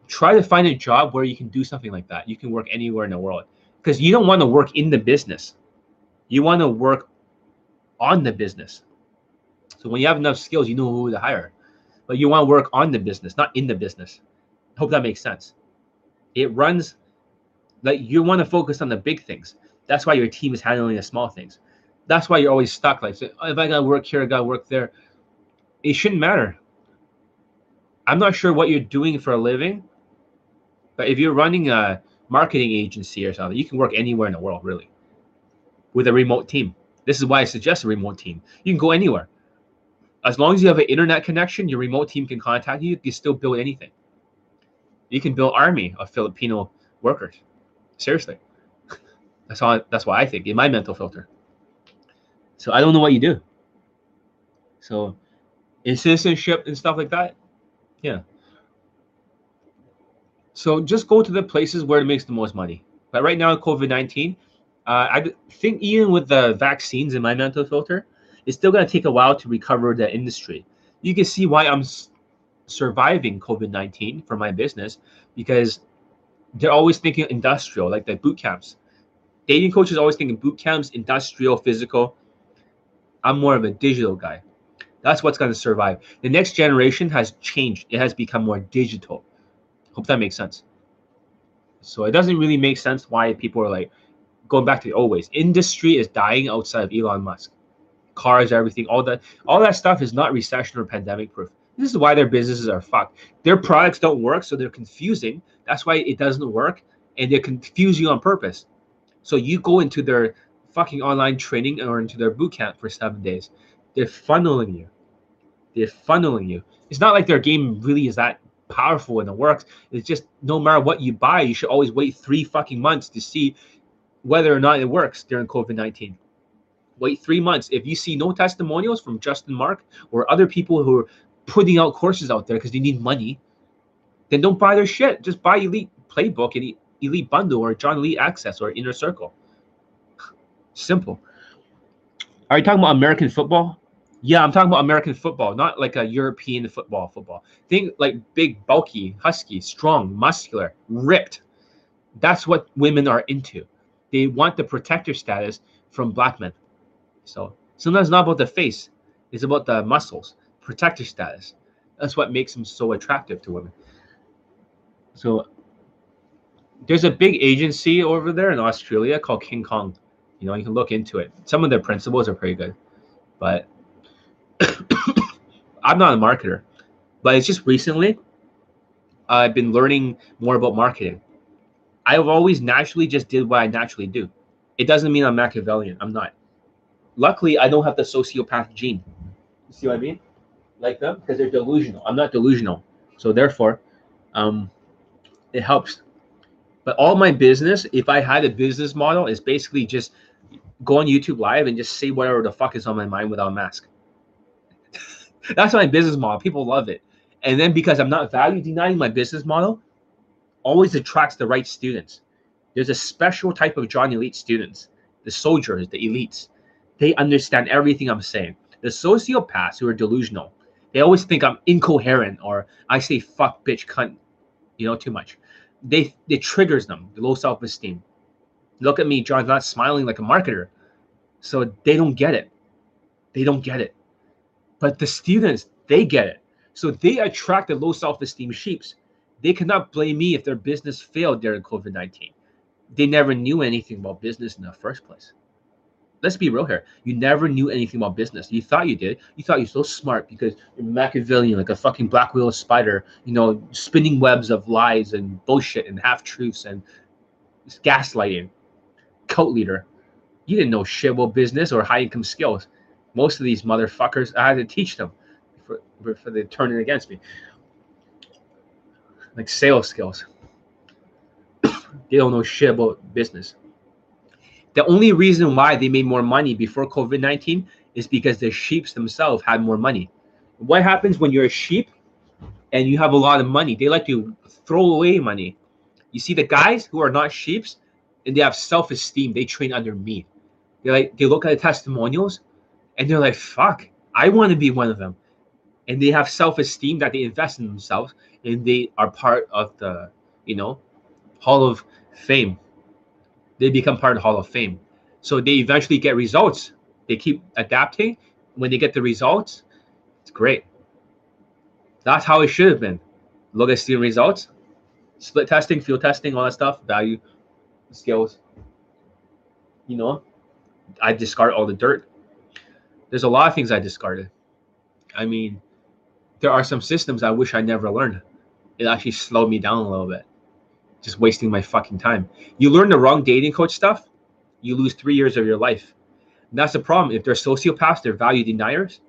[0.07, 2.27] Try to find a job where you can do something like that.
[2.27, 3.43] You can work anywhere in the world
[3.77, 5.55] because you don't want to work in the business.
[6.29, 7.09] You want to work
[7.99, 8.83] on the business.
[9.77, 11.53] So when you have enough skills, you know who to hire.
[12.11, 14.19] But you want to work on the business, not in the business.
[14.77, 15.53] Hope that makes sense.
[16.35, 16.97] It runs
[17.83, 19.55] like you want to focus on the big things.
[19.88, 21.59] That's why your team is handling the small things.
[22.07, 23.01] That's why you're always stuck.
[23.01, 24.91] Like, if I gotta work here, I gotta work there.
[25.83, 26.59] It shouldn't matter.
[28.05, 29.81] I'm not sure what you're doing for a living,
[30.97, 34.39] but if you're running a marketing agency or something, you can work anywhere in the
[34.39, 34.89] world, really,
[35.93, 36.75] with a remote team.
[37.05, 38.41] This is why I suggest a remote team.
[38.65, 39.29] You can go anywhere.
[40.23, 42.91] As long as you have an internet connection, your remote team can contact you.
[42.91, 43.91] You can still build anything.
[45.10, 46.72] You can build army of Filipino
[47.02, 47.35] workers.
[47.98, 48.38] Seriously.
[49.48, 51.27] That's all that's why I think in my mental filter.
[52.57, 53.41] So I don't know what you do.
[54.80, 55.18] So
[55.84, 57.35] in citizenship and stuff like that,
[58.02, 58.22] yeah.
[60.53, 62.84] So just go to the places where it makes the most money.
[63.11, 64.35] But right now, COVID 19,
[64.88, 68.06] uh, I think even with the vaccines in my mental filter,
[68.45, 70.65] it's still going to take a while to recover the industry.
[71.01, 71.84] You can see why I'm
[72.68, 74.99] surviving COVID 19 for my business
[75.35, 75.81] because
[76.53, 78.77] they're always thinking industrial, like the boot camps.
[79.47, 82.15] Dating coaches always thinking boot camps, industrial, physical.
[83.23, 84.41] I'm more of a digital guy.
[85.01, 85.99] That's what's going to survive.
[86.22, 87.88] The next generation has changed.
[87.89, 89.23] It has become more digital.
[89.93, 90.63] Hope that makes sense.
[91.81, 93.91] So it doesn't really make sense why people are like
[94.47, 95.30] going back to the old ways.
[95.34, 97.51] Industry is dying outside of Elon Musk.
[98.22, 101.49] Cars, everything, all that, all that stuff is not recession or pandemic proof.
[101.76, 103.18] This is why their businesses are fucked.
[103.41, 105.41] Their products don't work, so they're confusing.
[105.65, 106.84] That's why it doesn't work,
[107.18, 108.68] and they confuse you on purpose.
[109.23, 110.35] So you go into their
[110.72, 113.49] fucking online training or into their boot camp for seven days.
[113.95, 114.88] They're funneling you.
[115.76, 116.64] They're funneling you.
[116.91, 118.39] It's not like their game really is that
[118.69, 119.65] powerful and it works.
[119.91, 123.19] It's just no matter what you buy, you should always wait three fucking months to
[123.19, 123.56] see
[124.22, 126.18] whether or not it works during COVID 19.
[127.01, 127.67] Wait three months.
[127.71, 131.07] If you see no testimonials from Justin Marc or other people who are
[131.47, 133.39] putting out courses out there because they need money,
[134.29, 135.23] then don't buy their shit.
[135.23, 139.33] Just buy Elite Playbook and Elite Bundle or John Elite Access or Inner Circle.
[140.75, 141.19] Simple.
[142.51, 143.81] Are you talking about American football?
[144.21, 147.07] Yeah, I'm talking about American football, not like a European football.
[147.07, 147.43] Football.
[147.67, 151.41] Think like big, bulky, husky, strong, muscular, ripped.
[152.19, 153.65] That's what women are into.
[154.11, 156.53] They want the protector status from black men.
[157.31, 158.89] So sometimes it's not about the face;
[159.31, 161.55] it's about the muscles, protector status.
[161.97, 163.71] That's what makes them so attractive to women.
[165.13, 165.47] So
[166.87, 169.97] there's a big agency over there in Australia called King Kong.
[170.39, 171.31] You know, you can look into it.
[171.45, 172.75] Some of their principles are pretty good,
[173.39, 173.65] but
[175.83, 176.63] I'm not a marketer.
[177.21, 178.19] But it's just recently
[179.29, 181.21] I've been learning more about marketing.
[182.05, 184.29] I've always naturally just did what I naturally do.
[184.77, 185.97] It doesn't mean I'm Machiavellian.
[186.01, 186.33] I'm not.
[187.15, 189.03] Luckily, I don't have the sociopath gene.
[189.67, 190.19] You see what I mean?
[190.79, 192.01] Like them because they're delusional.
[192.05, 192.83] I'm not delusional,
[193.17, 193.81] so therefore,
[194.33, 194.69] um,
[195.53, 196.01] it helps.
[196.83, 200.13] But all my business, if I had a business model, is basically just
[200.83, 203.49] go on YouTube live and just say whatever the fuck is on my mind without
[203.49, 203.88] a mask.
[205.55, 206.39] That's my business model.
[206.39, 207.03] People love it.
[207.43, 209.79] And then because I'm not value denying my business model,
[210.63, 212.21] always attracts the right students.
[212.73, 214.89] There's a special type of John Elite students,
[215.23, 216.49] the soldiers, the elites.
[217.01, 218.55] They understand everything I'm saying.
[218.81, 220.53] The sociopaths who are delusional,
[220.93, 224.15] they always think I'm incoherent or I say fuck, bitch, cunt,
[224.77, 225.39] you know, too much.
[225.81, 228.03] They it triggers them, the low self-esteem.
[228.81, 230.67] Look at me, John's not smiling like a marketer.
[231.39, 232.51] So they don't get it.
[233.33, 233.95] They don't get it.
[234.79, 236.43] But the students, they get it.
[236.75, 238.95] So they attract the low self-esteem sheeps.
[239.41, 242.33] They cannot blame me if their business failed during COVID-19.
[242.95, 245.33] they never knew anything about business in the first place.
[246.22, 246.85] Let's be real here.
[247.03, 248.52] You never knew anything about business.
[248.52, 249.18] You thought you did.
[249.35, 253.34] You thought you're so smart because you're Machiavellian, like a fucking black widow spider, you
[253.34, 256.84] know, spinning webs of lies and bullshit and half truths and
[257.84, 258.49] gaslighting.
[259.27, 259.85] Cult leader.
[260.45, 262.68] You didn't know shit about business or high income skills.
[263.15, 265.11] Most of these motherfuckers, I had to teach them
[265.65, 265.81] for,
[266.15, 267.19] for they turning against me.
[269.35, 270.26] Like sales skills.
[271.64, 273.56] they don't know shit about business.
[274.73, 278.93] The only reason why they made more money before COVID 19 is because the sheeps
[278.93, 280.10] themselves had more money.
[280.57, 281.89] What happens when you're a sheep
[282.72, 283.76] and you have a lot of money?
[283.76, 284.35] They like to
[284.65, 285.57] throw away money.
[286.11, 287.77] You see, the guys who are not sheeps
[288.26, 290.26] and they have self esteem, they train under me.
[290.84, 292.39] They like they look at the testimonials
[292.98, 295.15] and they're like, fuck, I want to be one of them.
[295.88, 298.14] And they have self esteem that they invest in themselves
[298.45, 300.11] and they are part of the,
[300.45, 300.80] you know,
[301.39, 301.84] Hall of
[302.14, 302.57] Fame
[303.61, 304.79] they become part of the Hall of Fame.
[305.21, 306.73] So they eventually get results.
[307.07, 308.17] They keep adapting.
[308.55, 309.63] When they get the results,
[310.23, 310.65] it's great.
[312.03, 312.99] That's how it should have been.
[313.53, 314.47] Look at student results,
[315.19, 317.19] split testing, field testing, all that stuff, value,
[317.91, 318.39] skills.
[319.85, 320.23] You know,
[320.99, 322.09] I discard all the dirt.
[323.11, 324.31] There's a lot of things I discarded.
[325.15, 325.61] I mean,
[326.39, 328.23] there are some systems I wish I never learned.
[328.79, 330.25] It actually slowed me down a little bit
[331.01, 332.29] just wasting my fucking time.
[332.57, 334.07] You learn the wrong dating coach stuff,
[334.61, 335.93] you lose three years of your life.
[336.49, 337.15] And that's the problem.
[337.15, 339.01] If they're sociopaths, they're value deniers,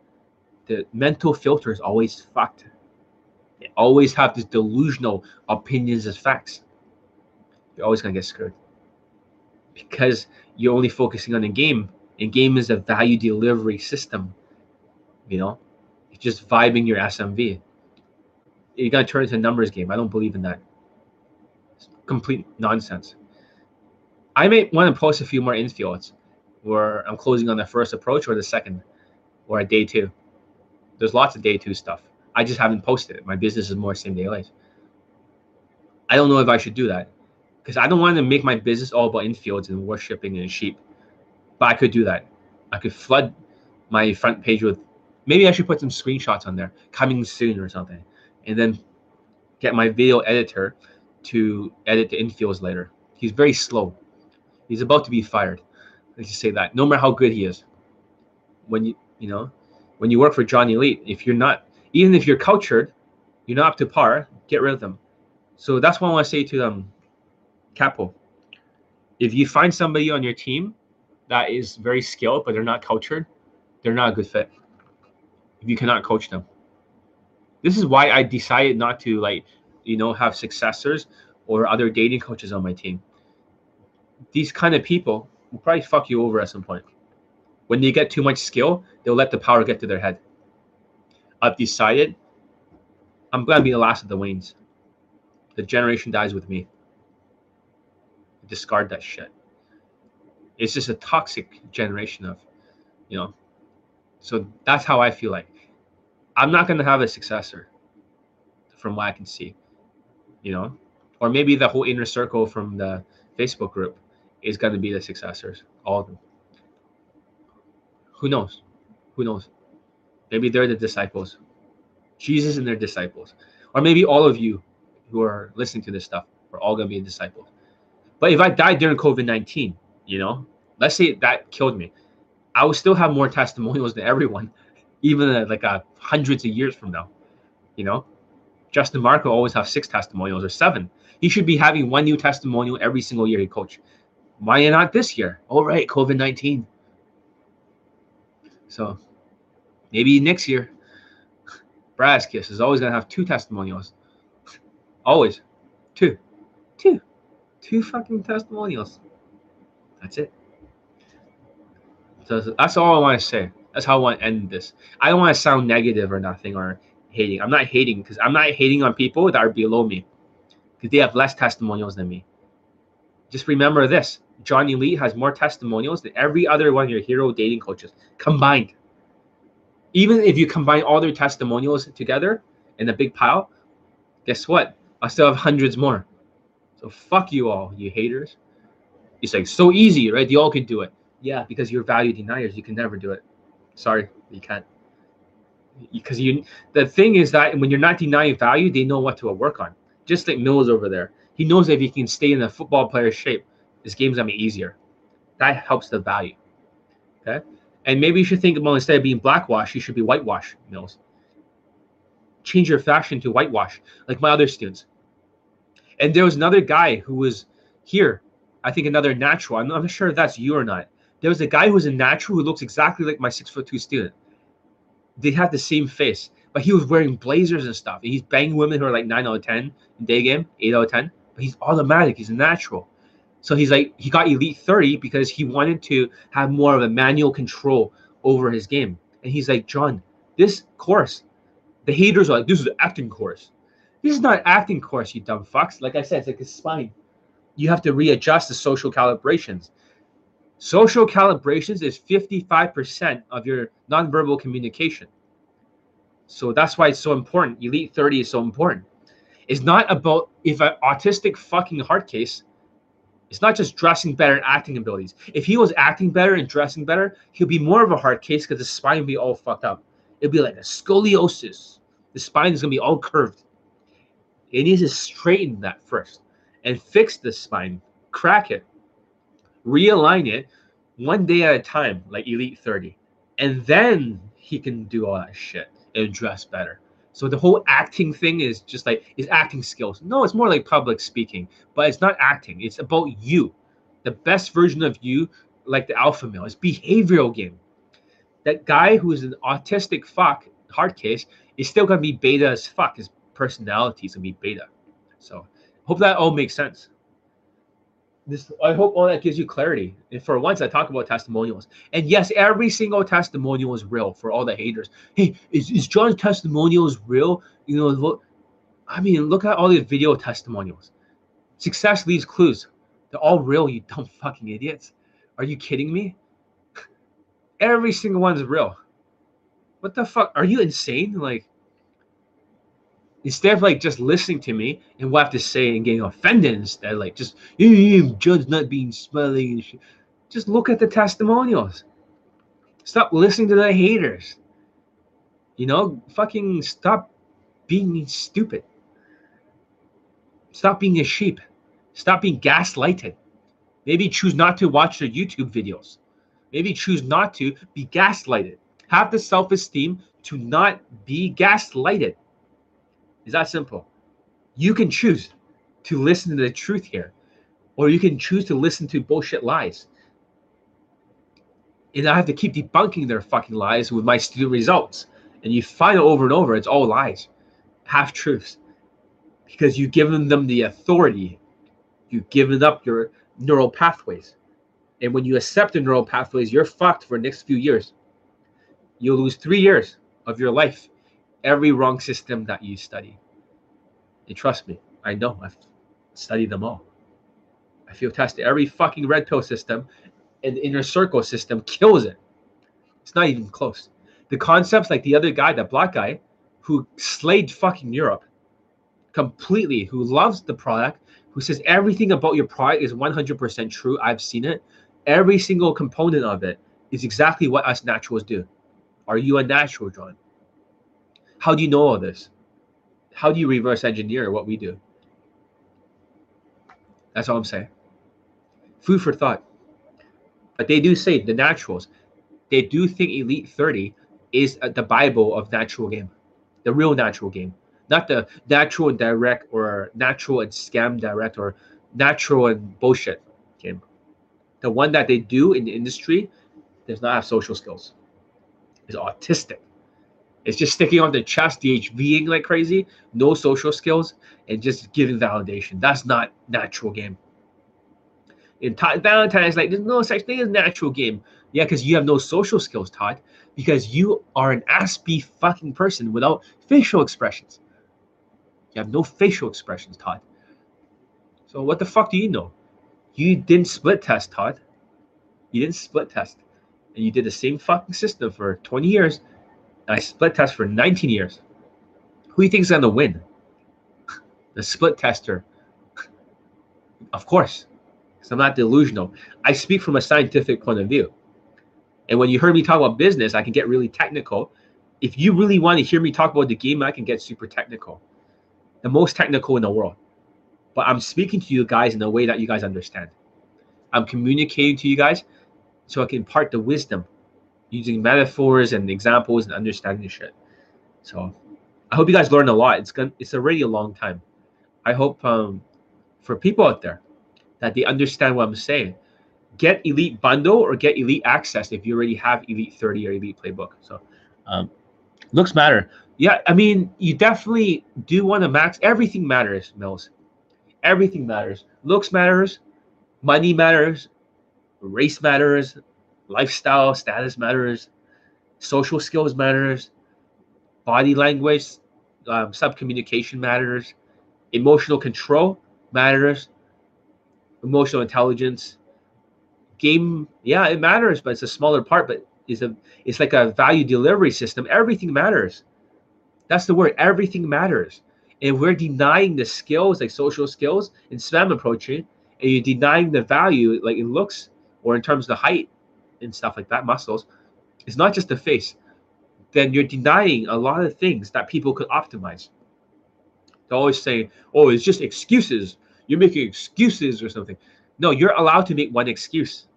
[0.66, 2.66] the mental filter is always fucked.
[3.60, 6.62] They always have these delusional opinions as facts.
[7.76, 8.52] You're always gonna get screwed.
[9.74, 11.88] Because you're only focusing on the game,
[12.20, 14.34] and game is a value delivery system.
[15.28, 15.58] You know,
[16.10, 17.60] it's just vibing your SMV.
[18.76, 19.90] You're gonna turn into a numbers game.
[19.90, 20.60] I don't believe in that
[22.12, 23.16] complete nonsense.
[24.36, 26.12] I may want to post a few more infields
[26.62, 28.82] where I'm closing on the first approach or the second
[29.48, 30.10] or a day two.
[30.98, 32.02] There's lots of day two stuff.
[32.34, 33.26] I just haven't posted it.
[33.26, 34.48] My business is more same day life.
[36.08, 37.08] I don't know if I should do that
[37.62, 40.78] because I don't want to make my business all about infields and worshipping and sheep.
[41.58, 42.26] But I could do that.
[42.72, 43.34] I could flood
[43.90, 44.78] my front page with
[45.26, 48.04] maybe I should put some screenshots on there coming soon or something.
[48.46, 48.78] And then
[49.60, 50.74] get my video editor
[51.24, 52.90] to edit the infields later.
[53.14, 53.94] He's very slow.
[54.68, 55.60] He's about to be fired.
[56.16, 56.74] Let's just say that.
[56.74, 57.64] No matter how good he is,
[58.66, 59.50] when you you know,
[59.98, 62.92] when you work for John Elite, if you're not even if you're cultured,
[63.46, 64.98] you're not up to par, get rid of them.
[65.56, 66.92] So that's what I want to say to them, um,
[67.74, 68.14] Capo.
[69.20, 70.74] If you find somebody on your team
[71.28, 73.26] that is very skilled but they're not cultured,
[73.82, 74.50] they're not a good fit.
[75.60, 76.44] If you cannot coach them.
[77.62, 79.44] This is why I decided not to like
[79.84, 81.06] you know, have successors
[81.46, 83.02] or other dating coaches on my team.
[84.32, 86.84] These kind of people will probably fuck you over at some point.
[87.66, 90.18] When they get too much skill, they'll let the power get to their head.
[91.40, 92.14] I've decided
[93.32, 94.54] I'm gonna be the last of the Waynes.
[95.56, 96.68] The generation dies with me.
[98.48, 99.28] Discard that shit.
[100.58, 102.38] It's just a toxic generation of,
[103.08, 103.34] you know.
[104.20, 105.48] So that's how I feel like.
[106.36, 107.68] I'm not gonna have a successor,
[108.76, 109.56] from what I can see
[110.42, 110.76] you know,
[111.20, 113.04] or maybe the whole inner circle from the
[113.38, 113.96] Facebook group
[114.42, 116.18] is going to be the successors, all of them.
[118.12, 118.62] Who knows?
[119.16, 119.48] Who knows?
[120.30, 121.38] Maybe they're the disciples,
[122.18, 123.34] Jesus and their disciples,
[123.74, 124.62] or maybe all of you
[125.10, 127.48] who are listening to this stuff are all going to be disciples.
[128.18, 130.46] But if I died during COVID 19, you know,
[130.78, 131.92] let's say that killed me,
[132.54, 134.50] I would still have more testimonials than everyone,
[135.02, 137.10] even uh, like uh, hundreds of years from now,
[137.76, 138.06] you know,
[138.72, 140.90] Justin Marco always have six testimonials or seven.
[141.20, 143.78] He should be having one new testimonial every single year he coach.
[144.38, 145.40] Why not this year?
[145.48, 146.66] All right, COVID 19.
[148.66, 148.98] So
[149.92, 150.70] maybe next year,
[152.30, 153.92] Kiss is always going to have two testimonials.
[155.04, 155.42] Always.
[155.94, 156.18] Two.
[156.78, 157.00] Two.
[157.60, 158.98] Two fucking testimonials.
[160.00, 160.32] That's it.
[162.24, 163.50] So that's all I want to say.
[163.72, 164.72] That's how I want to end this.
[165.00, 166.80] I don't want to sound negative or nothing or
[167.12, 167.40] hating.
[167.40, 170.04] I'm not hating because I'm not hating on people that are below me
[170.76, 172.24] because they have less testimonials than me.
[173.30, 177.32] Just remember this John Elite has more testimonials than every other one of your hero
[177.32, 178.72] dating coaches combined.
[179.92, 182.42] Even if you combine all their testimonials together
[182.78, 183.50] in a big pile,
[184.26, 184.76] guess what?
[185.02, 186.06] I still have hundreds more.
[186.80, 188.36] So fuck you all, you haters.
[189.20, 190.28] It's like so easy, right?
[190.28, 190.92] You all can do it.
[191.20, 192.56] Yeah, because you're value deniers.
[192.56, 193.22] You can never do it.
[193.74, 194.64] Sorry, you can't
[195.92, 199.32] because you the thing is that when you're not denying value, they know what to
[199.32, 199.74] work on.
[200.04, 203.14] Just like Mills over there, he knows if he can stay in a football player's
[203.14, 203.44] shape
[203.82, 204.76] this game's gonna be easier.
[205.38, 206.34] That helps the value.
[207.26, 207.44] Okay.
[207.84, 210.98] And maybe you should think about instead of being blackwash, you should be whitewash mills.
[212.44, 214.86] Change your fashion to whitewash, like my other students.
[216.00, 217.46] And there was another guy who was
[217.84, 218.22] here,
[218.64, 219.58] I think another natural.
[219.58, 220.88] I'm not sure if that's you or not.
[221.20, 223.66] There was a guy who was a natural who looks exactly like my six foot
[223.66, 224.14] two student.
[225.18, 228.00] They have the same face, but he was wearing blazers and stuff.
[228.02, 230.84] He's banging women who are like nine out of ten in day game, eight out
[230.84, 231.10] of ten.
[231.34, 232.16] But he's automatic.
[232.16, 232.88] He's natural.
[233.40, 236.88] So he's like he got elite 30 because he wanted to have more of a
[236.88, 237.92] manual control
[238.24, 238.98] over his game.
[239.22, 240.02] And he's like, John,
[240.38, 241.24] this course,
[241.84, 243.50] the haters are like, this is an acting course.
[244.02, 245.80] This is not acting course, you dumb fucks.
[245.80, 246.92] Like I said, it's like a spine.
[247.56, 249.70] You have to readjust the social calibrations.
[250.62, 255.08] Social calibrations is 55% of your nonverbal communication.
[256.28, 257.58] So that's why it's so important.
[257.60, 258.84] Elite 30 is so important.
[259.48, 262.44] It's not about if an autistic fucking heart case
[263.28, 265.16] it's not just dressing better and acting abilities.
[265.34, 268.46] If he was acting better and dressing better, he'll be more of a hard case
[268.46, 269.82] because the spine will be all fucked up.
[270.20, 271.80] It'll be like a scoliosis.
[272.12, 273.42] The spine is gonna be all curved.
[274.52, 276.20] It needs to straighten that first
[276.64, 277.82] and fix the spine,
[278.12, 278.64] crack it,
[279.66, 280.48] realign it
[280.96, 282.96] one day at a time, like Elite 30.
[283.38, 286.80] And then he can do all that shit and dress better.
[287.12, 290.00] So the whole acting thing is just like is acting skills.
[290.02, 292.62] No, it's more like public speaking, but it's not acting.
[292.62, 293.54] It's about you,
[294.02, 295.28] the best version of you,
[295.64, 296.44] like the alpha male.
[296.44, 297.58] It's behavioral game.
[298.44, 301.26] That guy who is an autistic fuck hard case
[301.58, 302.96] is still gonna be beta as fuck.
[302.96, 304.66] His personality is gonna be beta.
[305.18, 305.46] So
[305.84, 306.88] hope that all makes sense
[308.26, 309.96] this I hope all that gives you clarity.
[310.12, 311.68] And for once, I talk about testimonials.
[311.92, 314.90] And yes, every single testimonial is real for all the haters.
[315.14, 317.42] Hey, is, is John's testimonials real?
[317.66, 318.24] You know, look,
[318.86, 320.92] I mean, look at all these video testimonials.
[321.58, 322.68] Success leaves clues.
[323.10, 324.92] They're all real, you dumb fucking idiots.
[325.38, 326.16] Are you kidding me?
[327.60, 328.76] Every single one's real.
[329.80, 330.32] What the fuck?
[330.36, 331.14] Are you insane?
[331.14, 331.48] Like,
[333.24, 336.02] instead of like just listening to me and what I have to say and getting
[336.02, 339.80] offended instead, like just you judge not being smelly and shit.
[340.28, 341.84] Just look at the testimonials.
[342.84, 344.36] Stop listening to the haters.
[345.56, 347.10] You know, fucking stop
[347.66, 348.64] being stupid.
[350.52, 351.40] Stop being a sheep.
[351.94, 353.14] Stop being gaslighted.
[353.86, 355.98] Maybe choose not to watch the YouTube videos.
[356.52, 358.58] Maybe choose not to be gaslighted.
[358.88, 362.14] Have the self esteem to not be gaslighted.
[363.24, 363.86] It's that simple.
[364.56, 365.30] You can choose
[365.84, 367.12] to listen to the truth here,
[367.76, 369.88] or you can choose to listen to bullshit lies.
[371.94, 375.06] And I have to keep debunking their fucking lies with my student results.
[375.44, 377.28] And you find it over and over, it's all lies,
[377.84, 378.58] half truths.
[379.46, 381.38] Because you've given them the authority,
[382.08, 384.36] you've given up your neural pathways.
[385.02, 387.92] And when you accept the neural pathways, you're fucked for the next few years.
[388.98, 389.96] You'll lose three years
[390.26, 390.88] of your life
[391.44, 393.18] every wrong system that you study.
[394.28, 395.38] And trust me, I know.
[395.42, 395.56] I've
[396.14, 396.84] studied them all.
[397.88, 398.44] I feel tested.
[398.44, 399.86] Every fucking red pill system
[400.44, 402.16] and inner circle system kills it.
[403.02, 403.90] It's not even close.
[404.28, 406.20] The concepts like the other guy, that black guy,
[406.60, 408.24] who slayed fucking Europe
[409.12, 411.00] completely, who loves the product,
[411.32, 413.98] who says everything about your product is 100% true.
[414.00, 414.62] I've seen it.
[415.06, 416.58] Every single component of it
[416.92, 418.46] is exactly what us naturals do.
[419.08, 420.16] Are you a natural, John?
[421.42, 422.28] How do you know all this?
[423.14, 424.80] How do you reverse engineer what we do?
[427.16, 427.66] That's all I'm saying.
[428.80, 429.42] Food for thought.
[430.56, 431.88] But they do say the naturals,
[432.48, 433.92] they do think Elite 30
[434.30, 436.08] is uh, the Bible of natural game,
[436.62, 437.52] the real natural game,
[437.90, 441.56] not the natural and direct or natural and scam direct or
[441.92, 443.20] natural and bullshit
[443.58, 443.82] game.
[444.60, 446.30] The one that they do in the industry
[446.86, 447.94] does not have social skills.
[448.86, 449.58] Is autistic.
[450.44, 454.14] It's just sticking on the chest, DHVing like crazy, no social skills,
[454.48, 455.80] and just giving validation.
[455.80, 457.16] That's not natural game.
[458.60, 461.22] In Todd Valentine's like, there's no such thing as natural game.
[461.52, 463.20] Yeah, because you have no social skills, Todd,
[463.54, 467.60] because you are an aspy fucking person without facial expressions.
[468.72, 470.20] You have no facial expressions, Todd.
[471.46, 472.52] So what the fuck do you know?
[473.14, 474.60] You didn't split test, Todd.
[475.50, 476.38] You didn't split test.
[476.96, 479.20] And you did the same fucking system for 20 years
[479.92, 481.40] I split test for 19 years.
[482.28, 483.20] Who do you think is going to win?
[484.54, 485.44] The split tester.
[487.12, 487.66] Of course,
[488.18, 489.14] because I'm not delusional.
[489.44, 491.12] I speak from a scientific point of view.
[492.10, 494.52] And when you heard me talk about business, I can get really technical.
[495.00, 497.46] If you really want to hear me talk about the game, I can get super
[497.46, 498.02] technical.
[498.82, 499.96] The most technical in the world.
[500.74, 503.08] But I'm speaking to you guys in a way that you guys understand.
[503.92, 505.24] I'm communicating to you guys
[505.86, 507.06] so I can impart the wisdom
[507.72, 510.34] using metaphors and examples and understanding shit.
[511.02, 511.34] So
[511.90, 512.78] I hope you guys learned a lot.
[512.78, 514.20] It's gonna it's already a long time.
[514.84, 515.62] I hope um,
[516.20, 517.00] for people out there
[517.60, 518.94] that they understand what I'm saying.
[519.58, 523.38] Get Elite Bundle or get Elite Access if you already have Elite 30 or Elite
[523.42, 523.70] Playbook.
[523.80, 524.00] So
[524.46, 524.70] um,
[525.32, 525.90] looks matter.
[526.18, 528.78] Yeah, I mean, you definitely do want to max.
[528.82, 530.10] Everything matters, Mills.
[530.82, 531.64] Everything matters.
[531.84, 532.60] Looks matters.
[533.22, 534.08] Money matters.
[534.80, 535.76] Race matters.
[536.32, 537.90] Lifestyle status matters.
[538.58, 539.90] Social skills matters.
[540.84, 541.66] Body language,
[542.26, 543.94] um, sub communication matters.
[544.52, 545.60] Emotional control
[545.92, 546.48] matters.
[547.62, 548.78] Emotional intelligence.
[549.78, 552.08] Game, yeah, it matters, but it's a smaller part.
[552.08, 554.66] But it's a, it's like a value delivery system.
[554.70, 555.64] Everything matters.
[556.48, 556.94] That's the word.
[556.98, 558.02] Everything matters.
[558.40, 562.06] And we're denying the skills, like social skills and SPAM approaching,
[562.40, 564.50] and you're denying the value, like in looks
[564.82, 565.68] or in terms of the height
[566.22, 567.26] and stuff like that, muscles.
[567.86, 568.76] It's not just the face.
[569.52, 572.48] Then you're denying a lot of things that people could optimize.
[573.68, 575.76] They always say, "Oh, it's just excuses.
[576.06, 577.56] You're making excuses or something."
[577.98, 579.68] No, you're allowed to make one excuse,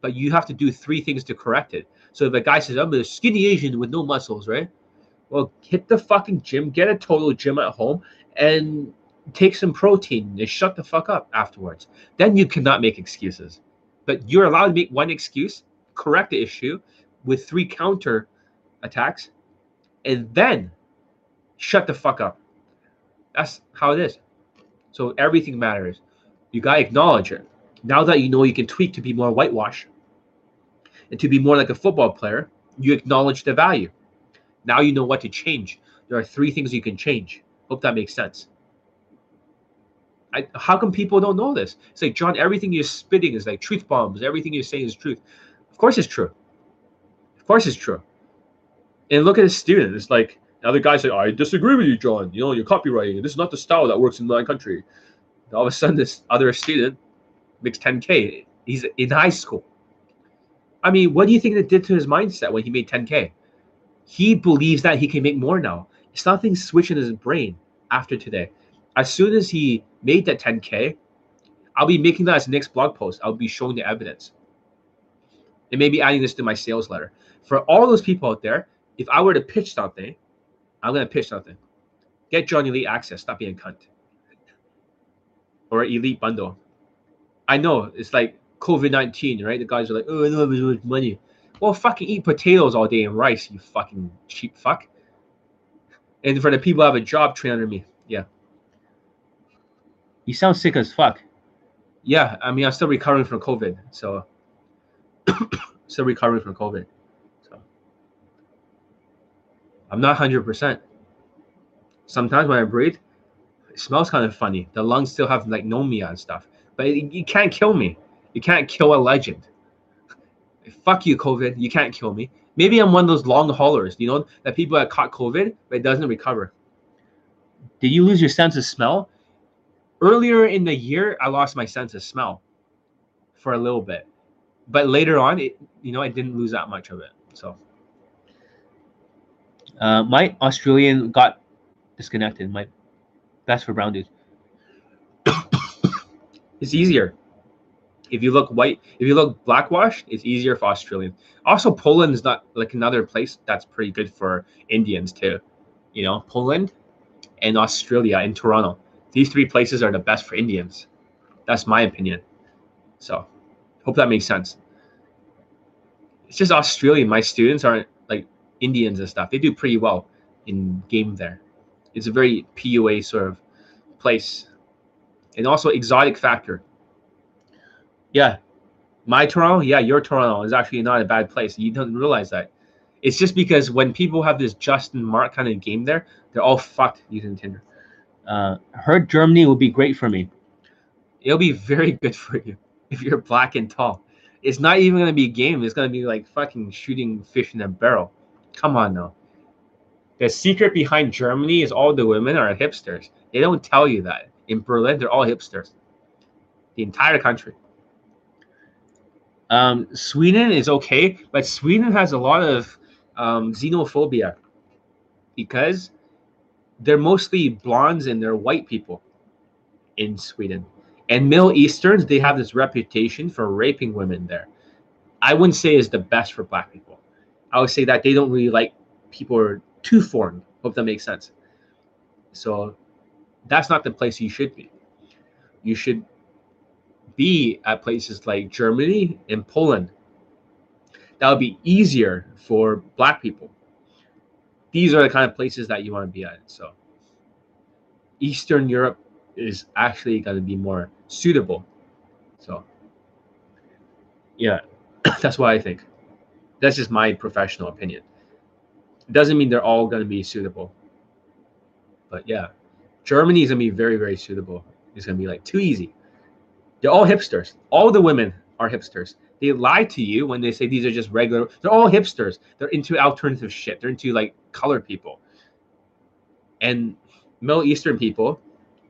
[0.00, 1.86] but you have to do three things to correct it.
[2.12, 4.68] So if a guy says, "I'm a skinny Asian with no muscles," right?
[5.28, 8.02] Well, hit the fucking gym, get a total gym at home,
[8.36, 8.92] and
[9.32, 11.88] take some protein and shut the fuck up afterwards.
[12.16, 13.60] Then you cannot make excuses.
[14.06, 15.62] But you're allowed to make one excuse,
[16.00, 16.80] correct the issue
[17.24, 18.26] with three counter
[18.82, 19.30] attacks,
[20.06, 20.70] and then
[21.58, 22.40] shut the fuck up.
[23.34, 24.18] That's how it is.
[24.92, 26.00] So everything matters.
[26.52, 27.46] You gotta acknowledge it.
[27.84, 29.86] Now that you know you can tweak to be more whitewash
[31.10, 32.48] and to be more like a football player,
[32.78, 33.90] you acknowledge the value.
[34.64, 35.80] Now you know what to change.
[36.08, 37.42] There are three things you can change.
[37.68, 38.48] Hope that makes sense.
[40.32, 41.76] I, how come people don't know this?
[41.90, 44.22] It's like John, everything you're spitting is like truth bombs.
[44.22, 45.20] Everything you're saying is truth.
[45.80, 46.30] Course, it's true.
[47.38, 48.02] Of course, it's true.
[49.10, 49.96] And look at the student.
[49.96, 52.30] It's like the guy say, "I disagree with you, John.
[52.32, 53.22] You know, you're copywriting.
[53.22, 54.84] This is not the style that works in my country."
[55.46, 56.98] And all of a sudden, this other student
[57.62, 58.46] makes 10k.
[58.66, 59.64] He's in high school.
[60.84, 63.32] I mean, what do you think that did to his mindset when he made 10k?
[64.10, 65.86] he believes that he can make more now.
[66.14, 67.56] Something switched in his brain
[67.92, 68.50] after today.
[68.96, 70.96] As soon as he made that 10K,
[71.76, 73.20] I'll be making that as next blog post.
[73.22, 74.32] I'll be showing the evidence.
[75.72, 77.12] And maybe adding this to my sales letter.
[77.44, 78.68] For all those people out there,
[78.98, 80.14] if I were to pitch something,
[80.82, 81.56] I'm going to pitch something.
[82.30, 83.20] Get John Elite access.
[83.20, 83.76] Stop being a cunt.
[85.70, 86.58] Or Elite bundle.
[87.48, 89.58] I know it's like COVID 19, right?
[89.58, 91.18] The guys are like, oh, I don't have as much money.
[91.60, 94.86] Well, fucking eat potatoes all day and rice, you fucking cheap fuck.
[96.24, 98.24] And for the people who have a job train under me, yeah.
[100.24, 101.22] You sound sick as fuck.
[102.02, 104.24] Yeah, I mean, I'm still recovering from COVID, so
[105.86, 106.86] still recovering from COVID.
[107.48, 107.60] So
[109.90, 110.80] I'm not hundred percent.
[112.06, 112.96] Sometimes when I breathe,
[113.70, 114.68] it smells kind of funny.
[114.72, 117.96] The lungs still have like pneumonia and stuff, but it, you can't kill me.
[118.32, 119.46] You can't kill a legend
[120.84, 121.54] fuck you, COVID.
[121.56, 122.30] You can't kill me.
[122.56, 125.76] Maybe I'm one of those long haulers, you know, that people that caught COVID, but
[125.76, 126.52] it doesn't recover.
[127.80, 129.08] Did you lose your sense of smell?
[130.00, 132.42] Earlier in the year, I lost my sense of smell
[133.34, 134.06] for a little bit.
[134.70, 137.10] But later on, it you know, I didn't lose that much of it.
[137.34, 137.56] So
[139.80, 141.40] uh, my Australian got
[141.96, 142.50] disconnected.
[142.50, 142.66] My
[143.46, 144.08] that's for brown dudes.
[146.60, 147.14] it's easier
[148.10, 151.16] if you look white, if you look blackwashed, it's easier for Australians.
[151.46, 155.38] Also, Poland is not like another place that's pretty good for Indians too.
[155.92, 156.72] You know, Poland
[157.42, 158.78] and Australia and Toronto.
[159.12, 160.88] These three places are the best for Indians.
[161.46, 162.20] That's my opinion.
[162.98, 163.26] So,
[163.84, 164.58] hope that makes sense.
[166.28, 167.08] It's just Australian.
[167.08, 168.26] My students aren't like
[168.60, 169.30] Indians and stuff.
[169.30, 170.06] They do pretty well
[170.46, 171.40] in game there.
[171.94, 173.40] It's a very PUA sort of
[173.98, 174.48] place,
[175.36, 176.62] and also exotic factor
[178.12, 178.38] yeah,
[179.06, 181.58] my Toronto, yeah, your Toronto is actually not a bad place.
[181.58, 182.50] You don't realize that.
[183.02, 186.58] It's just because when people have this Justin Marc kind of game there, they're all
[186.58, 187.62] fucked using Tinder.
[188.28, 190.28] Uh, heard Germany will be great for me.
[191.22, 192.56] It'll be very good for you
[192.90, 194.04] if you're black and tall.
[194.42, 195.62] It's not even gonna be a game.
[195.62, 198.12] It's gonna be like fucking shooting fish in a barrel.
[198.54, 199.14] Come on now.
[200.18, 203.10] The secret behind Germany is all the women are hipsters.
[203.32, 204.28] They don't tell you that.
[204.48, 205.72] In Berlin, they're all hipsters.
[206.76, 207.54] The entire country.
[209.48, 212.76] Um, Sweden is okay, but Sweden has a lot of
[213.16, 214.36] um, xenophobia
[215.36, 215.90] because
[216.80, 219.02] they're mostly blondes and they're white people
[219.96, 220.64] in Sweden.
[221.10, 224.48] And Middle Easterns, they have this reputation for raping women there.
[225.20, 227.00] I wouldn't say is the best for black people.
[227.52, 228.72] I would say that they don't really like
[229.10, 230.40] people who are too foreign.
[230.62, 231.32] Hope that makes sense.
[232.32, 232.76] So
[233.48, 234.70] that's not the place you should be.
[235.64, 236.04] You should
[237.16, 239.90] be at places like Germany and Poland.
[241.18, 243.50] That would be easier for black people.
[244.70, 246.38] These are the kind of places that you want to be at.
[246.46, 246.70] So
[248.20, 248.98] Eastern Europe
[249.36, 251.64] is actually going to be more suitable.
[252.38, 252.64] So
[254.36, 254.60] yeah,
[255.20, 255.84] that's what I think.
[256.60, 258.02] That's just my professional opinion.
[259.08, 260.72] It doesn't mean they're all going to be suitable.
[262.10, 262.48] But yeah,
[263.04, 264.64] Germany is going to be very, very suitable.
[264.94, 265.94] It's going to be like too easy.
[266.80, 267.54] They're all hipsters.
[267.70, 269.16] All the women are hipsters.
[269.40, 271.48] They lie to you when they say these are just regular.
[271.62, 272.38] They're all hipsters.
[272.58, 273.80] They're into alternative shit.
[273.80, 275.20] They're into like colored people.
[276.60, 276.96] And
[277.40, 278.40] Middle Eastern people,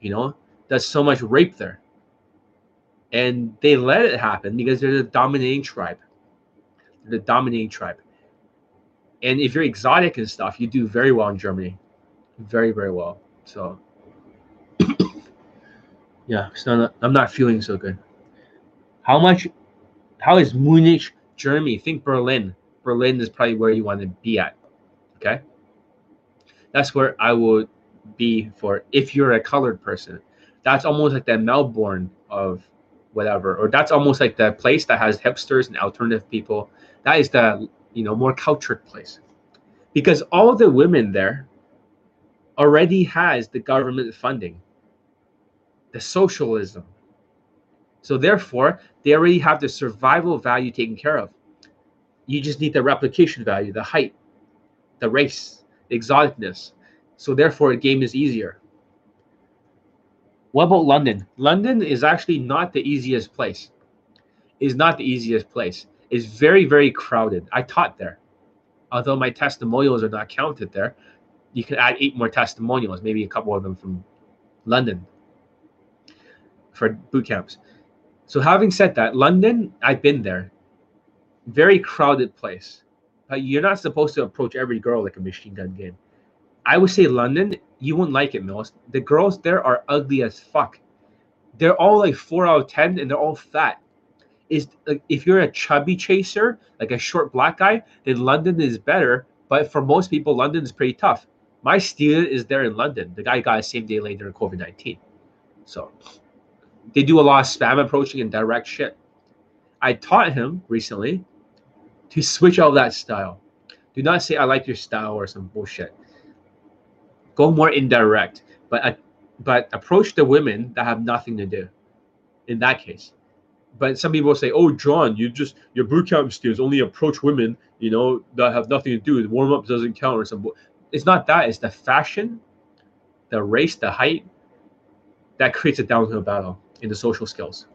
[0.01, 0.35] you know,
[0.68, 1.81] there's so much rape there.
[3.12, 5.98] And they let it happen because they're the dominating tribe.
[7.02, 7.97] They're the dominating tribe.
[9.22, 11.77] And if you're exotic and stuff, you do very well in Germany.
[12.39, 13.20] Very, very well.
[13.44, 13.78] So
[16.27, 17.98] yeah, not, I'm not feeling so good.
[19.02, 19.48] How much?
[20.18, 21.78] How is Munich, Germany?
[21.78, 22.55] Think Berlin.
[22.82, 24.56] Berlin is probably where you want to be at.
[25.16, 25.40] Okay,
[26.72, 27.68] that's where I would
[28.16, 30.20] be for if you're a colored person.
[30.64, 32.62] That's almost like the Melbourne of
[33.12, 36.70] whatever, or that's almost like the place that has hipsters and alternative people.
[37.05, 39.20] That is the you know more cultured place,
[39.94, 41.48] because all the women there
[42.59, 44.60] already has the government funding
[45.93, 46.85] the socialism.
[48.02, 51.31] So therefore, they already have the survival value taken care of.
[52.27, 54.14] You just need the replication value, the height,
[55.01, 56.72] the race, the exoticness.
[57.20, 58.56] So therefore, a game is easier.
[60.52, 61.26] What about London?
[61.36, 63.72] London is actually not the easiest place.
[64.59, 65.86] Is not the easiest place.
[66.09, 67.47] It's very, very crowded.
[67.52, 68.20] I taught there.
[68.90, 70.97] Although my testimonials are not counted there,
[71.52, 74.02] you can add eight more testimonials, maybe a couple of them from
[74.64, 75.06] London
[76.72, 77.59] for boot camps.
[78.24, 80.52] So having said that, London, I've been there.
[81.48, 82.82] Very crowded place.
[83.28, 85.98] But you're not supposed to approach every girl like a machine gun game.
[86.66, 88.73] I would say London, you won't like it, Mills.
[88.91, 90.78] The girls there are ugly as fuck.
[91.59, 93.81] They're all like four out of ten and they're all fat.
[94.49, 98.78] Is like if you're a chubby chaser, like a short black guy, then London is
[98.78, 99.27] better.
[99.49, 101.27] But for most people, London is pretty tough.
[101.62, 103.12] My student is there in London.
[103.15, 104.99] The guy got a same day later in COVID 19.
[105.65, 105.93] So
[106.95, 108.97] they do a lot of spam approaching and direct shit.
[109.82, 111.24] I taught him recently
[112.11, 113.41] to switch out that style.
[113.95, 115.95] Do not say I like your style or some bullshit.
[117.41, 118.93] Go more indirect, but uh,
[119.39, 121.71] but approach the women that have nothing to do.
[122.49, 123.15] In that case,
[123.79, 127.57] but some people say, "Oh, John, you just your boot camp students only approach women,
[127.79, 129.23] you know, that have nothing to do.
[129.23, 130.47] The warm up doesn't count or some."
[130.93, 131.49] It's not that.
[131.49, 132.41] It's the fashion,
[133.31, 134.27] the race, the height
[135.39, 137.69] that creates a downhill battle in the social skills.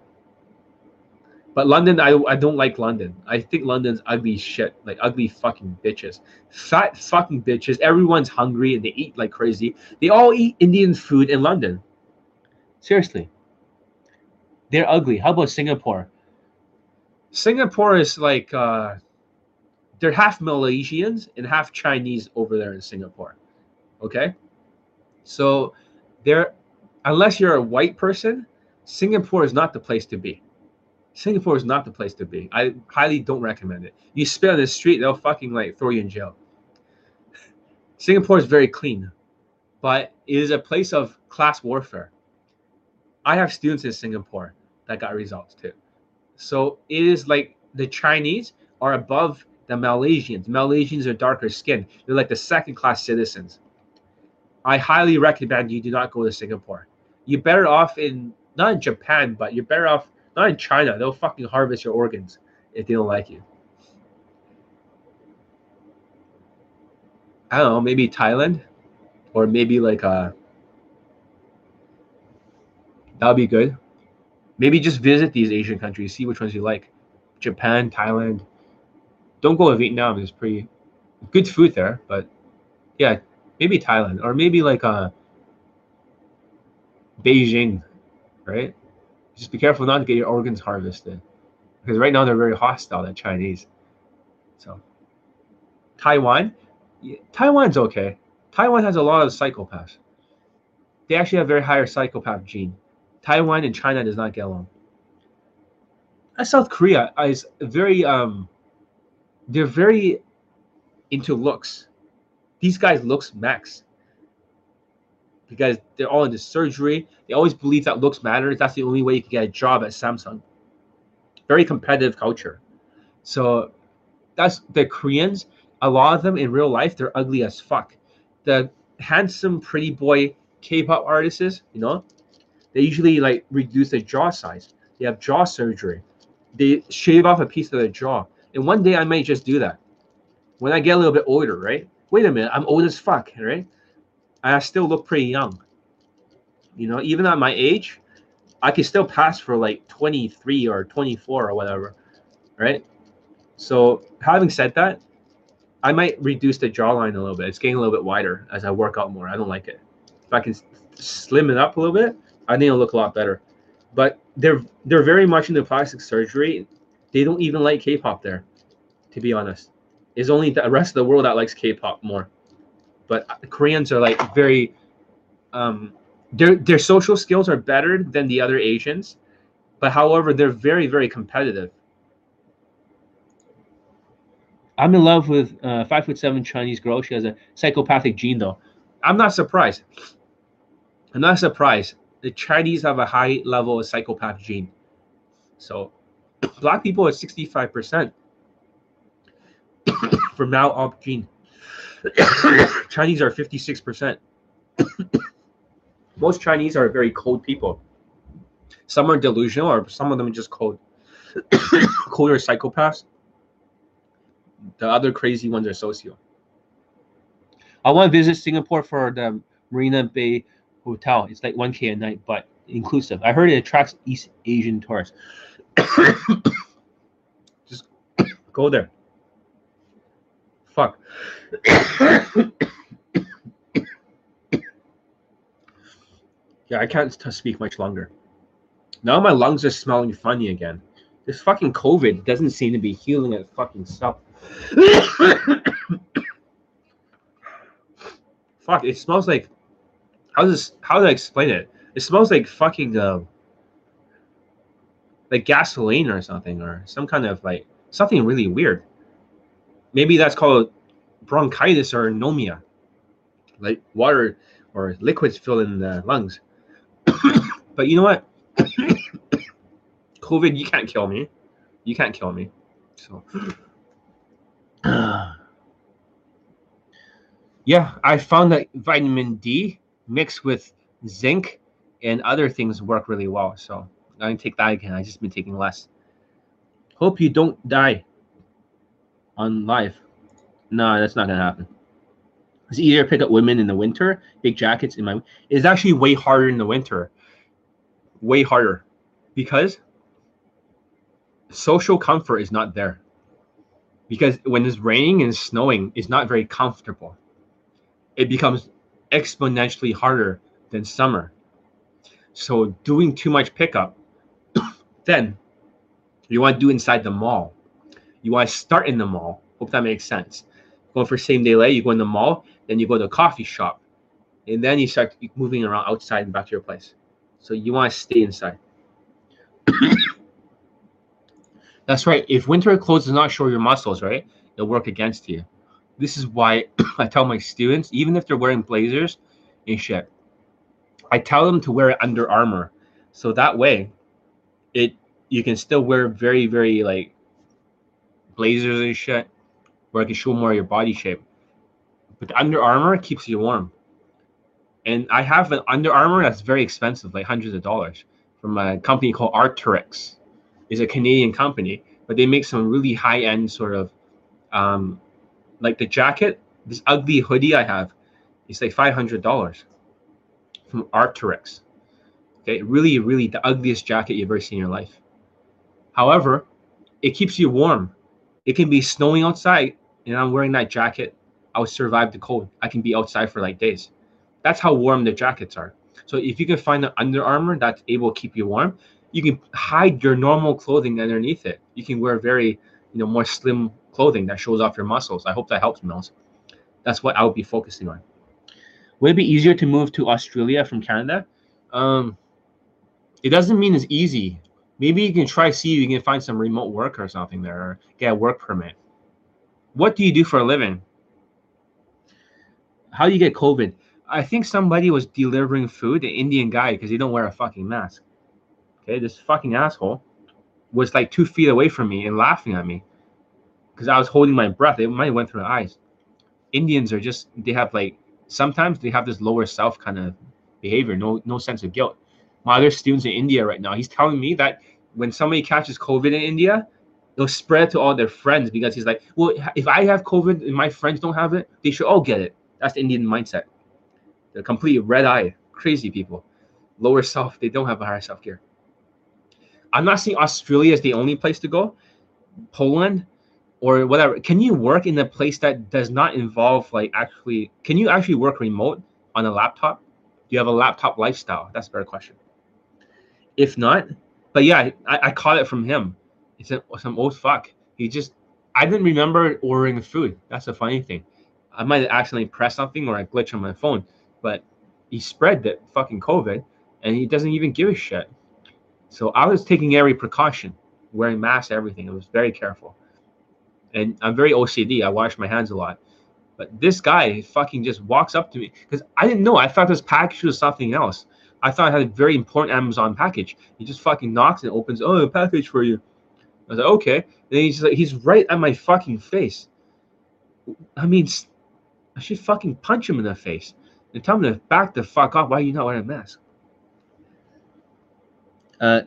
[1.56, 3.16] But London, I, I don't like London.
[3.26, 6.20] I think London's ugly shit, like ugly fucking bitches,
[6.50, 7.80] fat fucking bitches.
[7.80, 9.74] Everyone's hungry and they eat like crazy.
[10.02, 11.82] They all eat Indian food in London.
[12.82, 13.30] Seriously,
[14.70, 15.18] they're ugly.
[15.18, 16.10] How about Singapore?
[17.32, 18.96] Singapore is like uh,
[20.00, 23.38] they're half Malaysians and half Chinese over there in Singapore.
[24.02, 24.36] Okay,
[25.24, 25.74] so
[26.26, 26.54] they're
[27.06, 28.46] unless you're a white person,
[28.84, 30.42] Singapore is not the place to be.
[31.16, 32.50] Singapore is not the place to be.
[32.52, 33.96] I highly don't recommend it.
[34.14, 36.36] You spit on the street, they'll fucking like throw you in jail.
[37.98, 39.10] Singapore is very clean,
[39.82, 42.12] but it is a place of class warfare.
[43.26, 44.54] I have students in Singapore
[44.88, 45.72] that got results too.
[46.36, 48.52] So it is like the Chinese
[48.82, 50.50] are above the Malaysians.
[50.50, 51.86] Malaysians are darker skinned.
[52.06, 53.62] They're like the second class citizens.
[54.66, 56.88] I highly recommend you do not go to Singapore.
[57.24, 60.98] You're better off in not in Japan, but you're better off not in China.
[60.98, 62.40] They'll fucking harvest your organs
[62.74, 63.44] if they don't like you.
[67.52, 68.62] I don't know, maybe Thailand,
[69.34, 70.32] or maybe like uh
[73.20, 73.78] that would be good.
[74.58, 76.92] Maybe just visit these Asian countries, see which ones you like.
[77.40, 78.46] Japan, Thailand.
[79.42, 80.20] Don't go to Vietnam.
[80.20, 80.68] It's pretty
[81.32, 82.28] good food there, but
[82.98, 83.20] yeah,
[83.60, 85.10] maybe Thailand or maybe like uh
[87.24, 87.84] Beijing
[88.46, 88.76] right?
[89.36, 91.22] Just be careful not to get your organs harvested,
[91.84, 93.04] because right now they're very hostile.
[93.04, 93.68] The Chinese.
[94.58, 94.82] So,
[95.98, 96.56] Taiwan,
[97.02, 98.18] yeah, Taiwan's okay.
[98.52, 99.98] Taiwan has a lot of psychopaths.
[101.08, 102.76] They actually have a very higher psychopath gene.
[103.22, 104.68] Taiwan and China does not get along.
[106.38, 108.48] Uh, South Korea is very um
[109.48, 110.22] they're very
[111.12, 111.88] into looks.
[112.60, 113.84] These guys looks max
[115.48, 117.08] because they're all into surgery.
[117.28, 118.58] They always believe that looks matters.
[118.58, 120.42] That's the only way you can get a job at Samsung.
[121.48, 122.60] Very competitive culture.
[123.24, 123.72] So
[124.36, 125.48] that's the Koreans.
[125.82, 127.96] A lot of them in real life, they're ugly as fuck.
[128.44, 128.70] The
[129.00, 132.04] handsome, pretty boy K-pop artists, you know,
[132.74, 134.74] they usually like reduce their jaw size.
[135.00, 136.02] They have jaw surgery.
[136.56, 138.26] They shave off a piece of their jaw.
[138.54, 139.80] And one day I might just do that.
[140.60, 141.88] When I get a little bit older, right?
[142.12, 143.68] Wait a minute, I'm old as fuck, right?
[144.46, 145.60] I still look pretty young.
[146.76, 148.00] You know, even at my age,
[148.62, 151.96] I can still pass for like 23 or 24 or whatever,
[152.58, 152.86] right?
[153.58, 155.02] So, having said that,
[155.84, 157.48] I might reduce the jawline a little bit.
[157.48, 159.30] It's getting a little bit wider as I work out more.
[159.30, 159.80] I don't like it.
[160.26, 160.56] If I can
[160.96, 162.16] slim it up a little bit,
[162.48, 163.42] I think it'll look a lot better.
[163.94, 166.68] But they're they're very much into plastic surgery.
[167.12, 168.44] They don't even like K-pop there,
[169.12, 169.72] to be honest.
[170.16, 172.30] It's only the rest of the world that likes K-pop more.
[173.08, 174.74] But Koreans are like very
[175.54, 175.94] um
[176.34, 179.18] their their social skills are better than the other Asians,
[179.80, 181.72] but however, they're very, very competitive.
[184.78, 187.02] I'm in love with a five foot seven Chinese girl.
[187.02, 188.58] She has a psychopathic gene, though.
[189.04, 189.84] I'm not surprised.
[191.14, 191.96] I'm not surprised.
[192.22, 194.70] The Chinese have a high level of psychopath gene.
[195.58, 195.92] So,
[196.60, 198.12] black people are 65%
[200.36, 201.28] for mal gene.
[202.90, 204.18] Chinese are 56%.
[206.18, 207.82] Most Chinese are very cold people.
[208.88, 210.80] Some are delusional, or some of them are just cold.
[212.10, 213.06] Colder psychopaths
[214.78, 216.18] the other crazy ones are socio.
[217.84, 219.42] I want to visit Singapore for the
[219.72, 220.46] Marina Bay
[220.84, 221.28] Hotel.
[221.30, 223.22] It's like 1K a night, but inclusive.
[223.24, 225.16] I heard it attracts East Asian tourists.
[227.68, 227.88] Just
[228.54, 228.90] go there.
[230.76, 231.00] Fuck.
[236.68, 238.12] yeah, I can't speak much longer.
[239.02, 240.82] Now my lungs are smelling funny again.
[241.26, 244.18] This fucking COVID doesn't seem to be healing it fucking stuff.
[248.60, 248.84] Fuck!
[248.84, 249.48] It smells like.
[250.34, 251.70] How does how do I explain it?
[251.96, 253.22] It smells like fucking uh,
[255.32, 258.84] like gasoline or something, or some kind of like something really weird.
[259.96, 260.72] Maybe that's called
[261.22, 262.62] bronchitis or pneumonia,
[263.60, 264.38] like water
[264.74, 266.42] or liquids filling the lungs.
[267.76, 268.28] but you know what?
[270.20, 271.30] COVID, you can't kill me.
[271.86, 272.52] You can't kill me.
[272.98, 273.24] So.
[277.64, 280.74] yeah, I found that vitamin D mixed with
[281.08, 281.62] zinc
[282.04, 283.56] and other things work really well.
[283.56, 283.88] So
[284.20, 284.92] I can take that again.
[284.92, 285.88] I just been taking less.
[286.96, 288.04] Hope you don't die
[289.38, 289.96] on live.
[290.72, 291.68] No, that's not gonna happen.
[292.70, 294.22] It's easier to pick up women in the winter.
[294.42, 295.22] Big jackets in my.
[295.50, 297.12] It's actually way harder in the winter.
[298.22, 298.86] Way harder,
[299.36, 299.80] because
[301.50, 303.02] social comfort is not there
[304.08, 307.18] because when it's raining and snowing, it's not very comfortable.
[308.16, 308.70] It becomes
[309.12, 310.40] exponentially harder
[310.70, 311.32] than summer.
[312.34, 313.98] So doing too much pickup,
[315.06, 315.38] then
[316.28, 317.55] you want to do inside the mall.
[318.26, 319.44] You want to start in the mall.
[319.60, 320.46] Hope that makes sense.
[320.96, 323.08] Going for same day lay, you go in the mall, then you go to a
[323.08, 323.80] coffee shop,
[324.48, 326.96] and then you start moving around outside and back to your place.
[327.38, 328.58] So you want to stay inside.
[331.86, 332.26] That's right.
[332.28, 334.26] If winter clothes does not show your muscles, right,
[334.56, 335.46] it'll work against you.
[336.00, 336.66] This is why
[336.98, 339.20] I tell my students, even if they're wearing blazers
[339.68, 340.12] and shit,
[341.12, 342.72] I tell them to wear Under Armour,
[343.12, 343.92] so that way,
[344.74, 344.96] it
[345.30, 347.15] you can still wear very very like
[348.36, 349.28] blazers and shit,
[349.92, 351.22] where I can show more of your body shape.
[352.20, 353.72] But the Under Armour keeps you warm.
[354.86, 358.06] And I have an Under Armour that's very expensive, like hundreds of dollars,
[358.42, 360.18] from a company called Arc'teryx
[360.70, 363.92] It's a Canadian company, but they make some really high end sort of,
[364.54, 365.02] um,
[365.60, 366.40] like the jacket.
[366.68, 367.94] This ugly hoodie I have,
[368.48, 369.66] it's like five hundred dollars
[370.70, 371.62] from Arc'teryx.
[372.42, 375.00] Okay, really, really the ugliest jacket you've ever seen in your life.
[375.94, 376.46] However,
[377.02, 377.96] it keeps you warm.
[378.46, 381.16] It can be snowing outside, and I'm wearing that jacket.
[381.56, 382.50] I'll survive the cold.
[382.62, 383.92] I can be outside for like days.
[384.44, 385.74] That's how warm the jackets are.
[386.06, 388.78] So if you can find an Under Armour that's able to keep you warm,
[389.12, 391.60] you can hide your normal clothing underneath it.
[391.74, 392.60] You can wear very,
[392.94, 395.26] you know, more slim clothing that shows off your muscles.
[395.26, 396.12] I hope that helps, Mills.
[396.84, 398.02] That's what I would be focusing on.
[399.00, 401.26] Would it be easier to move to Australia from Canada?
[401.72, 402.18] Um,
[403.24, 404.40] It doesn't mean it's easy.
[404.80, 407.58] Maybe you can try see if you can find some remote work or something there,
[407.58, 408.74] or get a work permit.
[409.74, 410.82] What do you do for a living?
[412.92, 413.74] How do you get COVID?
[414.08, 417.68] I think somebody was delivering food, an Indian guy, because he don't wear a fucking
[417.68, 418.04] mask.
[418.84, 420.04] Okay, this fucking asshole
[420.72, 422.84] was like two feet away from me and laughing at me
[423.74, 424.80] because I was holding my breath.
[424.80, 425.78] It might have went through the eyes.
[426.52, 427.98] Indians are just they have like
[428.28, 430.16] sometimes they have this lower self kind of
[430.62, 431.98] behavior, no no sense of guilt.
[432.46, 434.62] My other students in India right now, he's telling me that
[434.94, 436.68] when somebody catches COVID in India,
[437.16, 440.54] they'll spread to all their friends because he's like, well, if I have COVID and
[440.54, 442.36] my friends don't have it, they should all get it.
[442.60, 443.44] That's the Indian mindset.
[444.34, 446.24] They're complete red eye, crazy people.
[446.80, 448.42] Lower self, they don't have a higher self care.
[449.74, 451.76] I'm not saying Australia is the only place to go,
[452.52, 453.06] Poland
[453.60, 454.20] or whatever.
[454.20, 457.52] Can you work in a place that does not involve like actually?
[457.64, 458.82] Can you actually work remote
[459.16, 459.80] on a laptop?
[459.80, 461.50] Do you have a laptop lifestyle?
[461.54, 462.16] That's a better question.
[463.38, 463.88] If not,
[464.34, 465.96] but yeah, I, I caught it from him.
[466.40, 467.52] It's a, oh, some old fuck.
[467.78, 468.14] He just,
[468.56, 470.20] I didn't remember ordering the food.
[470.30, 471.04] That's the funny thing.
[471.54, 473.86] I might have accidentally pressed something or I glitched on my phone,
[474.22, 474.44] but
[474.90, 476.44] he spread the fucking COVID
[476.84, 478.10] and he doesn't even give a shit.
[478.90, 480.54] So I was taking every precaution,
[480.94, 481.90] wearing masks, everything.
[481.90, 482.76] I was very careful.
[483.74, 484.84] And I'm very OCD.
[484.84, 485.80] I wash my hands a lot.
[486.38, 489.38] But this guy fucking just walks up to me because I didn't know.
[489.38, 491.06] I thought this package was something else.
[491.46, 493.38] I thought I had a very important Amazon package.
[493.60, 495.80] He just fucking knocks and opens, oh, a package for you.
[496.50, 496.96] I was like, okay.
[496.96, 499.48] And he's like, he's right at my fucking face.
[500.76, 501.08] I mean,
[501.96, 503.54] I should fucking punch him in the face
[503.94, 505.30] and tell him to back the fuck off.
[505.30, 506.20] Why are you not wearing a mask?
[508.60, 508.82] Uh,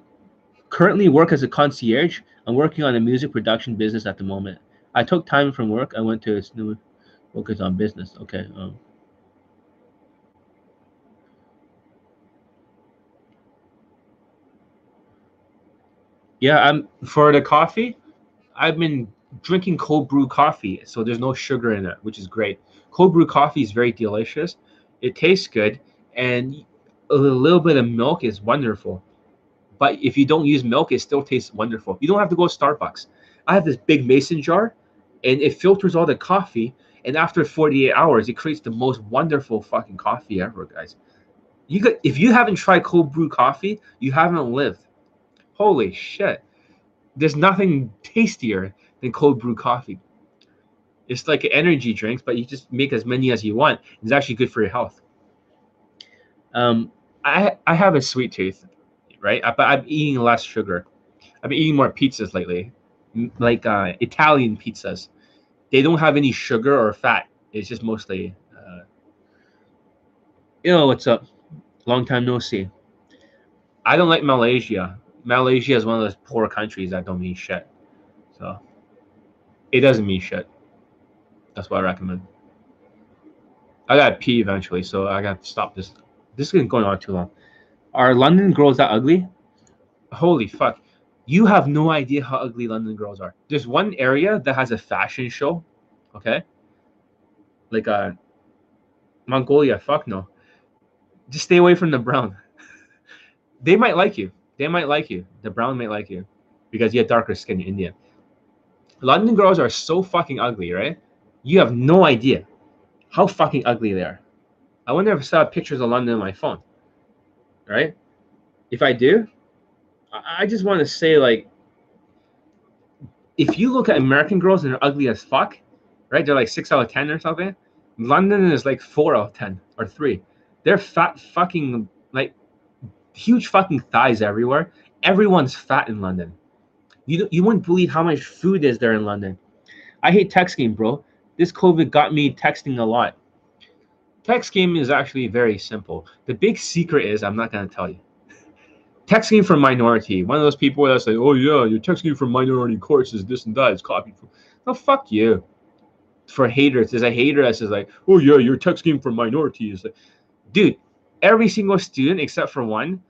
[0.69, 2.23] currently work as a concierge.
[2.49, 4.59] I'm working on a music production business at the moment.
[4.97, 5.93] I took time from work.
[5.97, 6.43] I went to
[7.33, 8.17] focus on business.
[8.21, 8.49] Okay.
[8.57, 8.81] Um,
[16.41, 17.97] yeah, I'm for the coffee.
[18.57, 19.09] I've been
[19.43, 22.61] drinking cold brew coffee, so there's no sugar in it, which is great.
[22.91, 24.57] Cold brew coffee is very delicious.
[25.01, 25.81] It tastes good,
[26.15, 26.65] and
[27.11, 29.03] a little bit of milk is wonderful.
[29.79, 31.97] But if you don't use milk, it still tastes wonderful.
[32.01, 33.07] You don't have to go to Starbucks.
[33.47, 34.75] I have this big mason jar
[35.25, 36.75] and it filters all the coffee.
[37.05, 40.97] And after 48 hours, it creates the most wonderful fucking coffee ever, guys.
[41.69, 44.88] You could, if you haven't tried cold brew coffee, you haven't lived.
[45.59, 46.43] Holy shit.
[47.17, 50.01] There's nothing tastier than cold brew coffee.
[51.09, 53.81] It's like energy drink, but you just make as many as you want.
[54.03, 55.01] It's actually good for your health.
[56.55, 56.93] Um,
[57.25, 58.67] I I have a sweet tooth
[59.21, 59.43] right?
[59.57, 60.87] But I'm eating less sugar.
[61.43, 62.73] I've been eating more pizzas lately,
[63.39, 65.09] like uh, Italian pizzas.
[65.71, 67.29] They don't have any sugar or fat.
[67.53, 68.81] It's just mostly, uh,
[70.65, 71.27] you know, what's up?
[71.87, 72.69] Long time no see.
[73.85, 74.99] I don't like Malaysia.
[75.29, 77.69] Malaysia is one of those poor countries that don't mean shit.
[78.39, 78.59] So
[79.73, 80.49] it doesn't mean shit.
[81.55, 82.23] That's what I recommend.
[83.91, 85.93] I gotta pee eventually, so I gotta stop this.
[86.37, 87.31] This is going on too long.
[87.93, 89.29] Are London girls that ugly?
[90.13, 90.81] Holy fuck.
[91.27, 93.35] You have no idea how ugly London girls are.
[93.51, 95.63] There's one area that has a fashion show,
[96.15, 96.43] okay?
[97.69, 98.13] Like uh
[99.27, 100.27] Mongolia, fuck no.
[101.29, 102.35] Just stay away from the brown.
[103.63, 104.33] they might like you.
[104.59, 105.25] They might like you.
[105.43, 106.27] The brown might like you
[106.71, 107.95] because you have darker skin in India.
[109.01, 110.99] London girls are so fucking ugly, right?
[111.45, 112.47] You have no idea
[113.11, 114.21] how fucking ugly they are.
[114.87, 116.61] I wonder if I saw pictures of London on my phone
[117.69, 117.95] right?
[118.71, 119.29] If I do,
[120.13, 121.49] I just want to say like,
[123.37, 125.59] if you look at American girls and they're ugly as fuck,
[126.11, 126.27] right?
[126.27, 127.55] They're like six out of ten or something.
[127.99, 130.23] London is like four out of ten or three.
[130.65, 132.35] They're fat fucking like
[133.19, 134.73] huge fucking thighs everywhere.
[135.03, 136.33] Everyone's fat in London.
[137.07, 139.39] You you wouldn't believe how much food is there in London.
[140.03, 141.05] I hate texting, bro.
[141.37, 143.17] This COVID got me texting a lot.
[144.23, 146.07] Text game is actually very simple.
[146.27, 147.99] The big secret is I'm not to tell you.
[149.07, 150.23] Texting from minority.
[150.23, 153.55] One of those people that say, "Oh yeah, you're texting from minority courses, this and
[153.55, 154.29] that is copied from."
[154.67, 155.43] No, fuck you.
[156.27, 159.87] For haters, there's a hater that says like, "Oh yeah, you're texting from minorities."
[160.53, 160.77] Dude,
[161.23, 163.03] every single student except for one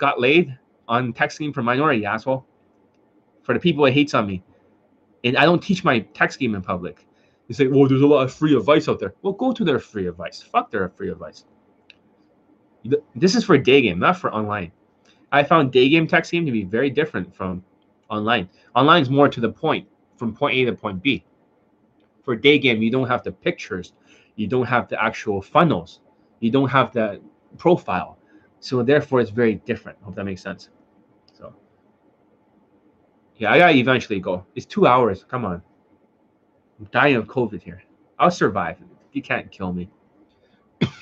[0.00, 0.58] got laid
[0.88, 2.44] on texting for minority asshole.
[3.42, 4.42] For the people that hates on me,
[5.24, 7.06] and I don't teach my text game in public.
[7.48, 9.14] You say, well, there's a lot of free advice out there.
[9.22, 10.42] Well, go to their free advice.
[10.42, 11.44] Fuck their free advice.
[13.14, 14.72] This is for day game, not for online.
[15.32, 17.64] I found day game text game to be very different from
[18.08, 18.48] online.
[18.76, 21.24] Online is more to the point, from point A to point B.
[22.22, 23.94] For day game, you don't have the pictures,
[24.36, 26.00] you don't have the actual funnels,
[26.40, 27.20] you don't have the
[27.58, 28.18] profile.
[28.60, 29.98] So therefore, it's very different.
[30.02, 30.68] Hope that makes sense.
[31.32, 31.54] So
[33.36, 34.44] yeah, I gotta eventually go.
[34.54, 35.24] It's two hours.
[35.24, 35.62] Come on.
[36.78, 37.82] I'm dying of COVID here.
[38.18, 38.76] I'll survive.
[39.12, 39.88] You can't kill me.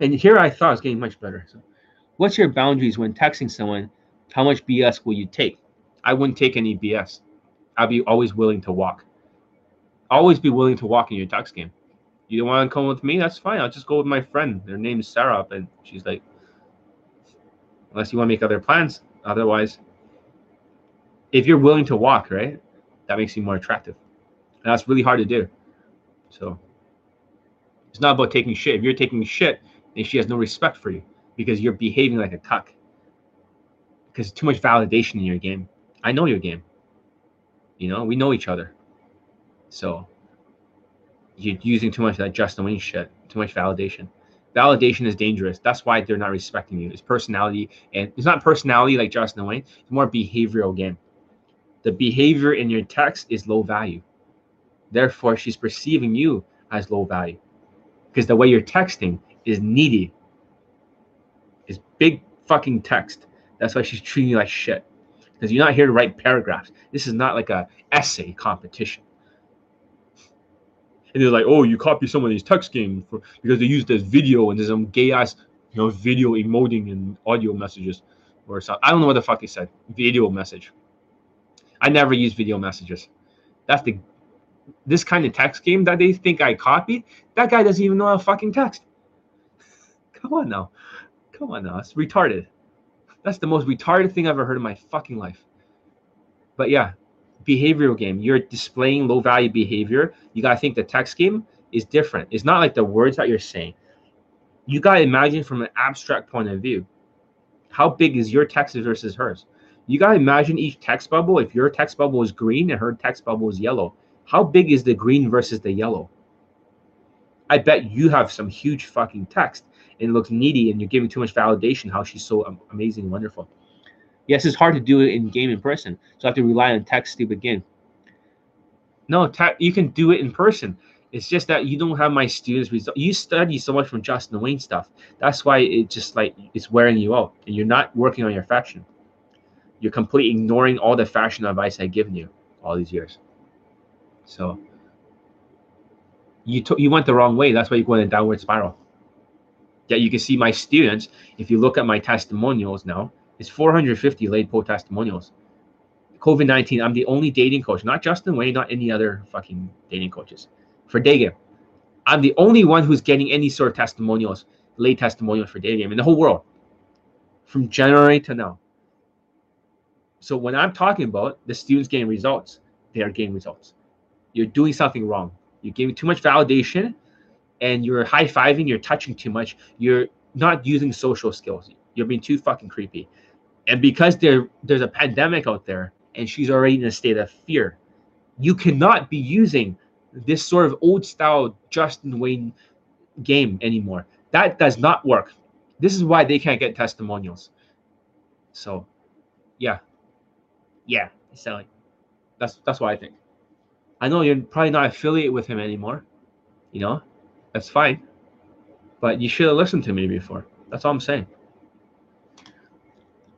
[0.00, 1.46] and here I thought I was getting much better.
[1.52, 1.62] So,
[2.16, 3.90] what's your boundaries when texting someone?
[4.32, 5.58] How much BS will you take?
[6.02, 7.20] I wouldn't take any BS.
[7.76, 9.04] I'd be always willing to walk.
[10.10, 11.70] Always be willing to walk in your text game.
[12.30, 13.18] You don't want to come with me?
[13.18, 13.60] That's fine.
[13.60, 14.62] I'll just go with my friend.
[14.64, 16.22] Their name is Sarah, and she's like,
[17.90, 19.02] unless you want to make other plans.
[19.24, 19.80] Otherwise,
[21.32, 22.60] if you're willing to walk, right,
[23.08, 23.96] that makes you more attractive.
[24.62, 25.48] And that's really hard to do.
[26.28, 26.56] So
[27.88, 28.76] it's not about taking shit.
[28.76, 29.60] If you're taking shit,
[29.96, 31.02] then she has no respect for you
[31.36, 32.72] because you're behaving like a cuck.
[34.12, 35.68] Because too much validation in your game.
[36.04, 36.62] I know your game.
[37.78, 38.72] You know, we know each other.
[39.68, 40.06] So
[41.44, 44.08] you're using too much of that Justin Wayne shit, too much validation.
[44.54, 45.58] Validation is dangerous.
[45.58, 46.90] That's why they're not respecting you.
[46.90, 49.64] It's personality, and it's not personality like Justin Wayne.
[49.80, 50.98] It's more behavioral game.
[51.82, 54.02] The behavior in your text is low value.
[54.90, 57.38] Therefore, she's perceiving you as low value
[58.12, 60.12] because the way you're texting is needy.
[61.68, 63.26] Is big fucking text.
[63.60, 64.84] That's why she's treating you like shit.
[65.32, 66.72] Because you're not here to write paragraphs.
[66.92, 69.04] This is not like a essay competition.
[71.12, 74.02] And they're like, oh, you copy of these text games for, because they use this
[74.02, 75.36] video and there's some gay ass,
[75.72, 78.02] you know, video emoting and audio messages
[78.46, 78.80] or something.
[78.82, 79.68] I don't know what the fuck he said.
[79.96, 80.72] Video message.
[81.80, 83.08] I never use video messages.
[83.66, 83.98] That's the
[84.86, 87.04] this kind of text game that they think I copied.
[87.34, 88.84] That guy doesn't even know how to fucking text.
[90.12, 90.70] Come on now.
[91.32, 91.78] Come on now.
[91.78, 92.46] It's retarded.
[93.24, 95.44] That's the most retarded thing I've ever heard in my fucking life.
[96.56, 96.92] But yeah,
[97.50, 98.20] behavioral game.
[98.20, 100.14] You're displaying low value behavior.
[100.32, 102.28] You gotta think the text game is different.
[102.30, 103.74] It's not like the words that you're saying.
[104.66, 106.86] You gotta imagine from an abstract point of view.
[107.70, 109.46] How big is your text versus hers?
[109.86, 111.38] You gotta imagine each text bubble.
[111.38, 113.94] If your text bubble is green and her text bubble is yellow,
[114.24, 116.08] how big is the green versus the yellow?
[117.48, 119.64] I bet you have some huge fucking text
[119.98, 123.48] and it looks needy and you're giving too much validation how she's so amazing wonderful.
[124.30, 125.98] Yes, it's hard to do it in game in person.
[126.18, 127.64] So I have to rely on text to begin.
[129.08, 130.78] No, te- you can do it in person.
[131.10, 132.70] It's just that you don't have my students.
[132.94, 134.88] You study so much from Justin Wayne stuff.
[135.18, 138.44] That's why it just like it's wearing you out, and you're not working on your
[138.44, 138.86] fashion.
[139.80, 142.28] You're completely ignoring all the fashion advice I've given you
[142.62, 143.18] all these years.
[144.26, 144.60] So
[146.44, 147.50] you took you went the wrong way.
[147.50, 148.78] That's why you go in a downward spiral.
[149.88, 151.08] Yeah, you can see my students.
[151.36, 153.10] If you look at my testimonials now,
[153.40, 155.32] it's 450 LadyPo testimonials.
[156.20, 160.10] COVID 19, I'm the only dating coach, not Justin Wayne, not any other fucking dating
[160.10, 160.48] coaches.
[160.86, 161.32] For day game,
[162.06, 164.44] I'm the only one who's getting any sort of testimonials,
[164.76, 166.42] late testimonials for day game in the whole world
[167.46, 168.58] from January to now.
[170.20, 172.60] So when I'm talking about the students getting results,
[172.94, 173.72] they are getting results.
[174.34, 175.32] You're doing something wrong.
[175.62, 176.94] You're giving too much validation
[177.62, 181.70] and you're high fiving, you're touching too much, you're not using social skills.
[181.94, 183.08] You're being too fucking creepy
[183.70, 187.30] and because there there's a pandemic out there and she's already in a state of
[187.30, 187.78] fear
[188.38, 189.78] you cannot be using
[190.12, 192.52] this sort of old style justin wayne
[193.22, 194.06] game anymore.
[194.32, 195.34] That does not work.
[195.78, 197.50] This is why they can't get testimonials.
[198.52, 198.86] So
[199.58, 199.78] yeah.
[200.86, 201.62] Yeah so
[202.38, 203.14] that's that's what i think.
[204.00, 206.04] I know you're probably not affiliated with him anymore
[206.72, 207.02] you know?
[207.52, 208.02] That's fine.
[209.00, 210.46] But you should have listened to me before.
[210.70, 211.26] That's all i'm saying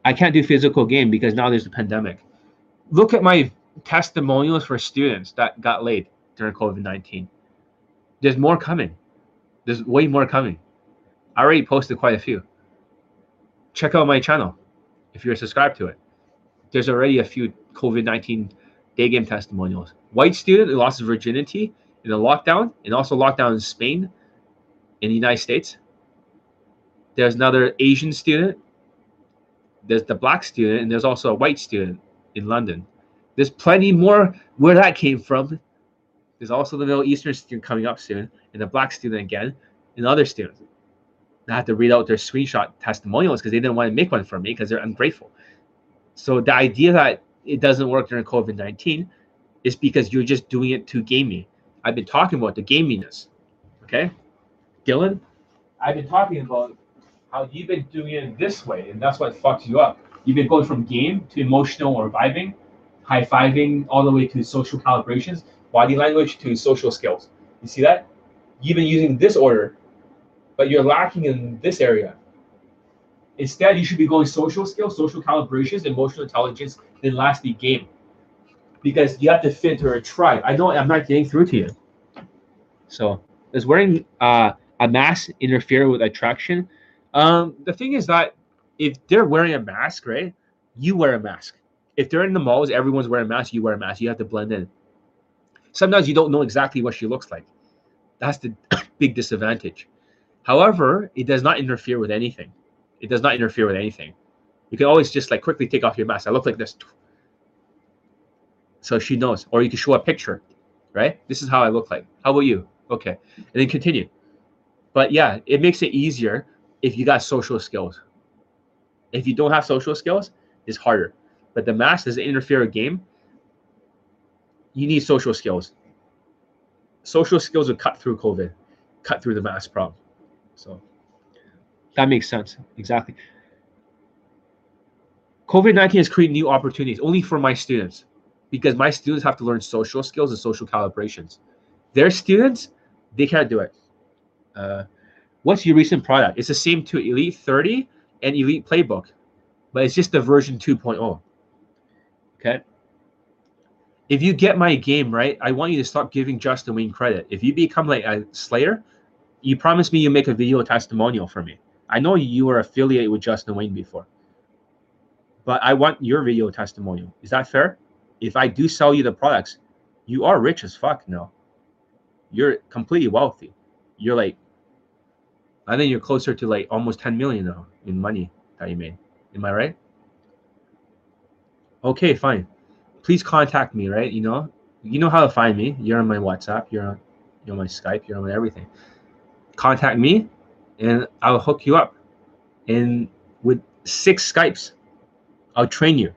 [0.04, 2.18] I can't do physical game because now there's a pandemic.
[2.90, 3.50] Look at my
[3.84, 7.28] testimonials for students that got laid during COVID 19.
[8.20, 8.96] There's more coming.
[9.64, 10.58] There's way more coming.
[11.36, 12.42] I already posted quite a few.
[13.74, 14.56] Check out my channel
[15.14, 15.98] if you're subscribed to it.
[16.72, 18.50] There's already a few COVID 19
[18.96, 19.94] day game testimonials.
[20.12, 21.72] White student who lost his virginity
[22.04, 24.10] in a lockdown and also lockdown in Spain
[25.00, 25.76] in the United States.
[27.16, 28.58] There's another Asian student
[29.86, 32.00] there's the black student and there's also a white student
[32.34, 32.86] in London.
[33.36, 35.58] There's plenty more where that came from.
[36.38, 39.54] There's also the Middle Eastern student coming up soon, and the black student again,
[39.96, 40.60] and other students.
[41.48, 44.24] I had to read out their screenshot testimonials because they didn't want to make one
[44.24, 45.30] for me because they're ungrateful.
[46.14, 49.10] So the idea that it doesn't work during COVID 19
[49.64, 51.48] is because you're just doing it to game me.
[51.84, 53.28] I've been talking about the gaminess.
[53.84, 54.10] Okay?
[54.86, 55.20] Dylan,
[55.80, 56.76] I've been talking about
[57.32, 59.98] how you've been doing it this way, and that's what fucks you up.
[60.24, 62.54] You've been going from game to emotional or vibing,
[63.02, 67.30] high fiving, all the way to social calibrations, body language to social skills.
[67.62, 68.06] You see that?
[68.60, 69.76] You've been using this order,
[70.56, 72.14] but you're lacking in this area.
[73.38, 77.88] Instead, you should be going social skills, social calibrations, emotional intelligence, then lastly, game.
[78.82, 80.42] Because you have to fit into a tribe.
[80.44, 81.76] I know I'm not getting through to you.
[82.88, 86.68] So, does wearing uh, a mask interfere with attraction?
[87.14, 88.34] Um, the thing is that
[88.78, 90.34] if they're wearing a mask, right,
[90.76, 91.56] you wear a mask.
[91.96, 94.00] If they're in the malls, everyone's wearing a mask, you wear a mask.
[94.00, 94.68] You have to blend in.
[95.72, 97.44] Sometimes you don't know exactly what she looks like.
[98.18, 98.54] That's the
[98.98, 99.88] big disadvantage.
[100.44, 102.52] However, it does not interfere with anything.
[103.00, 104.14] It does not interfere with anything.
[104.70, 106.26] You can always just like quickly take off your mask.
[106.26, 106.76] I look like this.
[108.80, 109.46] So she knows.
[109.50, 110.42] Or you can show a picture,
[110.92, 111.20] right?
[111.28, 112.06] This is how I look like.
[112.24, 112.66] How about you?
[112.90, 113.18] Okay.
[113.36, 114.08] And then continue.
[114.92, 116.46] But yeah, it makes it easier
[116.82, 118.00] if you got social skills.
[119.12, 120.32] If you don't have social skills,
[120.66, 121.14] it's harder.
[121.54, 123.02] But the mask doesn't interfere with game.
[124.74, 125.72] You need social skills.
[127.04, 128.52] Social skills will cut through COVID,
[129.02, 129.94] cut through the mask problem.
[130.54, 130.80] So
[131.96, 132.56] that makes sense.
[132.76, 133.14] Exactly.
[135.48, 138.06] COVID 19 has created new opportunities only for my students
[138.50, 141.38] because my students have to learn social skills and social calibrations.
[141.92, 142.70] Their students,
[143.16, 143.74] they can't do it.
[144.56, 144.84] Uh,
[145.42, 146.38] what's your recent product?
[146.38, 147.88] It's the same to Elite 30
[148.22, 149.06] and Elite Playbook,
[149.72, 151.20] but it's just the version 2.0.
[152.38, 152.60] Okay.
[154.08, 157.26] If you get my game right, I want you to stop giving Justin Wayne credit.
[157.30, 158.82] If you become like a Slayer,
[159.40, 161.58] you promise me you make a video testimonial for me.
[161.88, 164.06] I know you were affiliated with Justin Wayne before,
[165.44, 167.14] but I want your video testimonial.
[167.22, 167.78] Is that fair?
[168.20, 169.58] If I do sell you the products,
[170.06, 171.30] you are rich as fuck now.
[172.30, 173.52] You're completely wealthy.
[173.98, 174.36] You're like,
[175.66, 178.96] I think you're closer to like almost 10 million now in money that you made.
[179.34, 179.76] Am I right?
[181.84, 182.46] Okay, fine.
[183.02, 184.10] Please contact me, right?
[184.10, 184.52] You know,
[184.82, 185.76] you know how to find me.
[185.80, 186.66] You're on my WhatsApp.
[186.70, 187.00] You're on,
[187.44, 188.06] you're on my Skype.
[188.06, 188.66] You're on everything.
[189.56, 190.28] Contact me
[190.78, 191.94] and I'll hook you up.
[192.68, 193.08] And
[193.42, 194.72] with six Skypes,
[195.56, 196.14] I'll train you.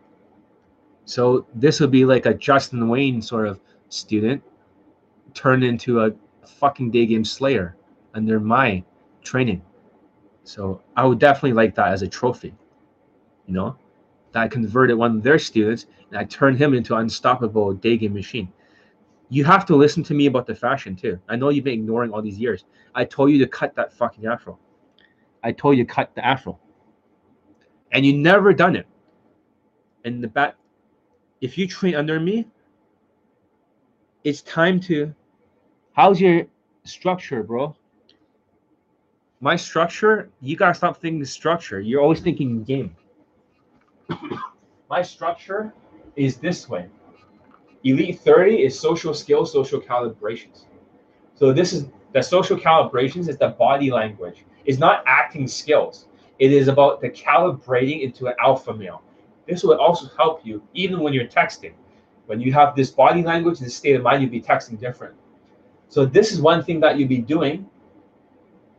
[1.06, 3.60] So this will be like a Justin Wayne sort of
[3.90, 4.42] student
[5.34, 6.12] turned into a
[6.48, 7.76] fucking day game slayer
[8.14, 8.84] under my
[9.26, 9.61] training.
[10.43, 12.56] So I would definitely like that as a trophy.
[13.47, 13.77] You know,
[14.31, 17.97] that I converted one of their students and I turned him into an unstoppable day
[17.97, 18.52] game machine.
[19.30, 21.19] You have to listen to me about the fashion too.
[21.27, 22.65] I know you've been ignoring all these years.
[22.93, 24.60] I told you to cut that fucking afro.
[25.43, 26.60] I told you to cut the afro.
[27.91, 28.88] And you never done it.
[30.03, 30.56] And the bat
[31.41, 32.47] if you train under me,
[34.23, 35.14] it's time to
[35.93, 36.45] how's your
[36.84, 37.76] structure, bro?
[39.41, 41.82] My structure, you gotta stop thinking structure.
[41.82, 42.95] You're always thinking game.
[44.90, 45.74] My structure
[46.16, 46.88] is this way.
[47.84, 50.66] Elite 30 is social skills, social calibrations.
[51.36, 54.45] So this is the social calibrations is the body language.
[54.64, 56.07] It's not acting skills.
[56.40, 59.03] It is about the calibrating into an alpha male.
[59.48, 61.74] This will also help you even when you're texting.
[62.26, 65.14] When you have this body language and state of mind, you'll be texting different.
[65.90, 67.70] So this is one thing that you'll be doing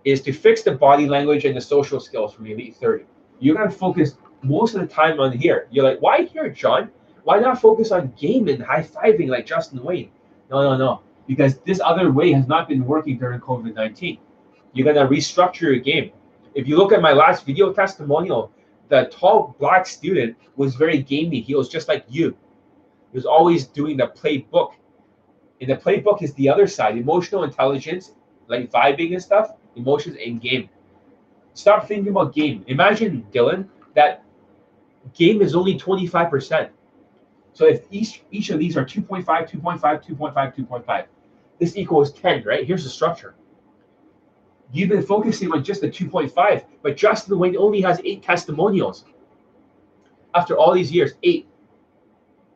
[0.06, 3.04] is to fix the body language and the social skills from Elite 30.
[3.40, 5.66] You're gonna focus most of the time on here.
[5.70, 6.90] You're like, why here, John?
[7.24, 10.10] Why not focus on game and high fiving like Justin Wayne?
[10.48, 11.02] No, no, no.
[11.26, 14.18] Because this other way has not been working during COVID 19.
[14.72, 16.12] You're going to restructure your game.
[16.54, 18.52] If you look at my last video testimonial,
[18.88, 21.40] the tall black student was very gamey.
[21.40, 22.36] He was just like you.
[23.10, 24.74] He was always doing the playbook.
[25.60, 28.12] And the playbook is the other side emotional intelligence,
[28.46, 30.68] like vibing and stuff, emotions in game.
[31.54, 32.64] Stop thinking about game.
[32.66, 34.24] Imagine, Dylan, that
[35.14, 36.70] game is only 25%.
[37.52, 41.06] So if each each of these are 2.5, 2.5, 2.5, 2.5,
[41.58, 42.66] this equals 10, right?
[42.66, 43.34] Here's the structure.
[44.72, 49.04] You've been focusing on just the 2.5, but Justin Wayne only has eight testimonials.
[50.34, 51.48] After all these years, eight.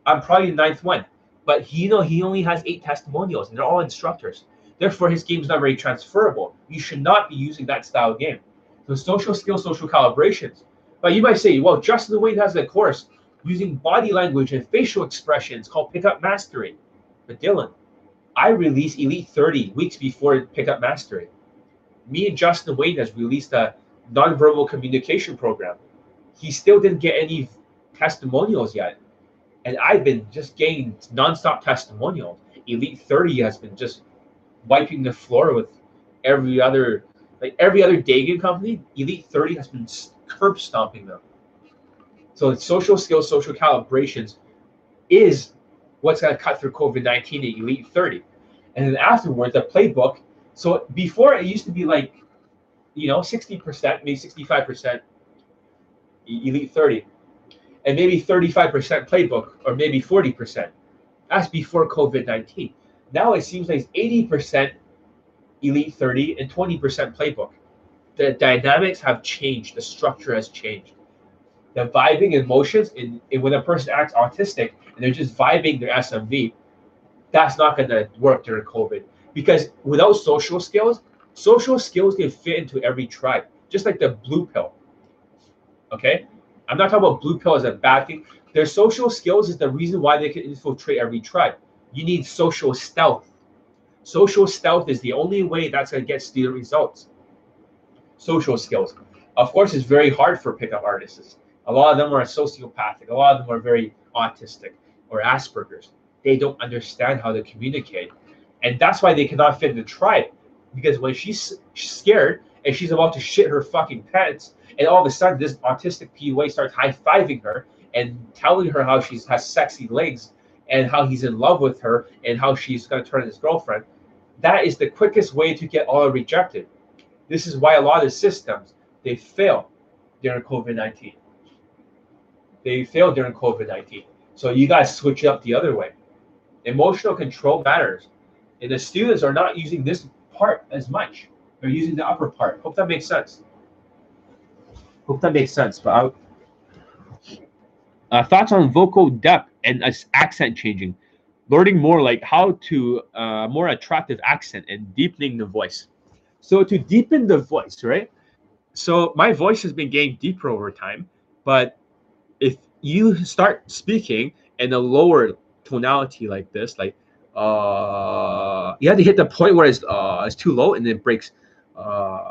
[0.04, 1.06] I'm probably the ninth one,
[1.46, 4.44] but he, you know he only has eight testimonials, and they're all instructors.
[4.80, 6.56] Therefore, his game is not very transferable.
[6.68, 8.40] You should not be using that style game.
[8.88, 10.64] So social skills, social calibrations.
[11.02, 13.06] But you might say, well, Justin Wayne has a course
[13.44, 16.76] using body language and facial expressions called Pickup Mastery.
[17.26, 17.72] But Dylan,
[18.36, 21.28] I released Elite 30 weeks before Pickup Mastery.
[22.08, 23.74] Me and Justin Wayne has released a
[24.12, 25.76] nonverbal communication program.
[26.38, 27.50] He still didn't get any
[27.94, 28.98] testimonials yet.
[29.66, 32.38] And I've been just getting nonstop testimonials.
[32.66, 34.02] Elite 30 has been just
[34.66, 35.68] wiping the floor with
[36.24, 37.04] every other
[37.40, 39.86] like every other day game company, Elite 30 has been
[40.26, 41.20] curb stomping them.
[42.34, 44.36] So social skills, social calibrations
[45.08, 45.54] is
[46.00, 48.22] what's going to cut through COVID 19 at Elite 30.
[48.76, 50.18] And then afterwards, the playbook.
[50.54, 52.14] So before it used to be like,
[52.94, 55.00] you know, 60%, maybe 65%.
[56.28, 57.06] E- Elite 30,
[57.86, 60.70] and maybe 35% playbook, or maybe 40%.
[61.28, 62.74] That's before COVID 19.
[63.12, 64.72] Now it seems like it's 80%
[65.62, 67.50] Elite 30 and 20% playbook.
[68.16, 70.92] The dynamics have changed, the structure has changed.
[71.74, 75.94] The vibing emotions, in, in when a person acts autistic and they're just vibing their
[75.96, 76.52] SMV,
[77.32, 79.04] that's not going to work during COVID
[79.34, 81.02] because without social skills,
[81.34, 84.72] social skills can fit into every tribe, just like the blue pill.
[85.92, 86.26] Okay,
[86.68, 88.24] I'm not talking about blue pill as a bad thing.
[88.52, 91.54] Their social skills is the reason why they can infiltrate every tribe.
[91.92, 93.30] You need social stealth.
[94.02, 97.08] Social stealth is the only way that's going to get student results.
[98.16, 98.94] Social skills.
[99.36, 101.38] Of course, it's very hard for pickup artists.
[101.66, 103.10] A lot of them are sociopathic.
[103.10, 104.72] A lot of them are very autistic
[105.08, 105.92] or Asperger's.
[106.24, 108.10] They don't understand how to communicate.
[108.62, 110.26] And that's why they cannot fit in the tribe.
[110.74, 115.06] Because when she's scared and she's about to shit her fucking pants, and all of
[115.06, 119.48] a sudden this autistic PUA starts high fiving her and telling her how she has
[119.48, 120.32] sexy legs
[120.70, 123.84] and how he's in love with her and how she's going to turn his girlfriend,
[124.40, 126.66] that is the quickest way to get all rejected.
[127.28, 129.70] This is why a lot of systems they fail
[130.22, 131.14] during COVID nineteen.
[132.64, 134.04] They fail during COVID nineteen.
[134.34, 135.92] So you guys switch it up the other way.
[136.64, 138.08] Emotional control matters,
[138.62, 141.28] and the students are not using this part as much.
[141.60, 142.60] They're using the upper part.
[142.62, 143.42] Hope that makes sense.
[145.06, 145.78] Hope that makes sense.
[145.78, 146.14] But
[148.10, 150.94] I, uh, thoughts on vocal depth and uh, accent changing,
[151.48, 155.88] learning more like how to uh, more attractive accent and deepening the voice.
[156.40, 158.10] So to deepen the voice, right?
[158.72, 161.08] So my voice has been getting deeper over time,
[161.44, 161.76] but
[162.40, 165.32] if you start speaking in a lower
[165.64, 166.96] tonality like this, like
[167.36, 170.96] uh, you have to hit the point where it's uh, it's too low and then
[170.96, 171.32] it breaks.
[171.76, 172.29] Uh,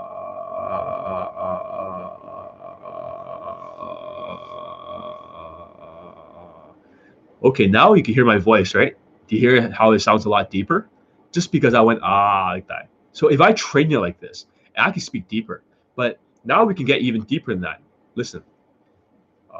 [7.43, 8.95] okay, now you can hear my voice, right?
[9.27, 10.89] Do you hear how it sounds a lot deeper?
[11.31, 12.89] Just because I went ah like that.
[13.11, 15.63] So if I train you like this, I can speak deeper.
[15.95, 17.81] But now we can get even deeper than that.
[18.15, 18.43] Listen.
[19.53, 19.57] Uh,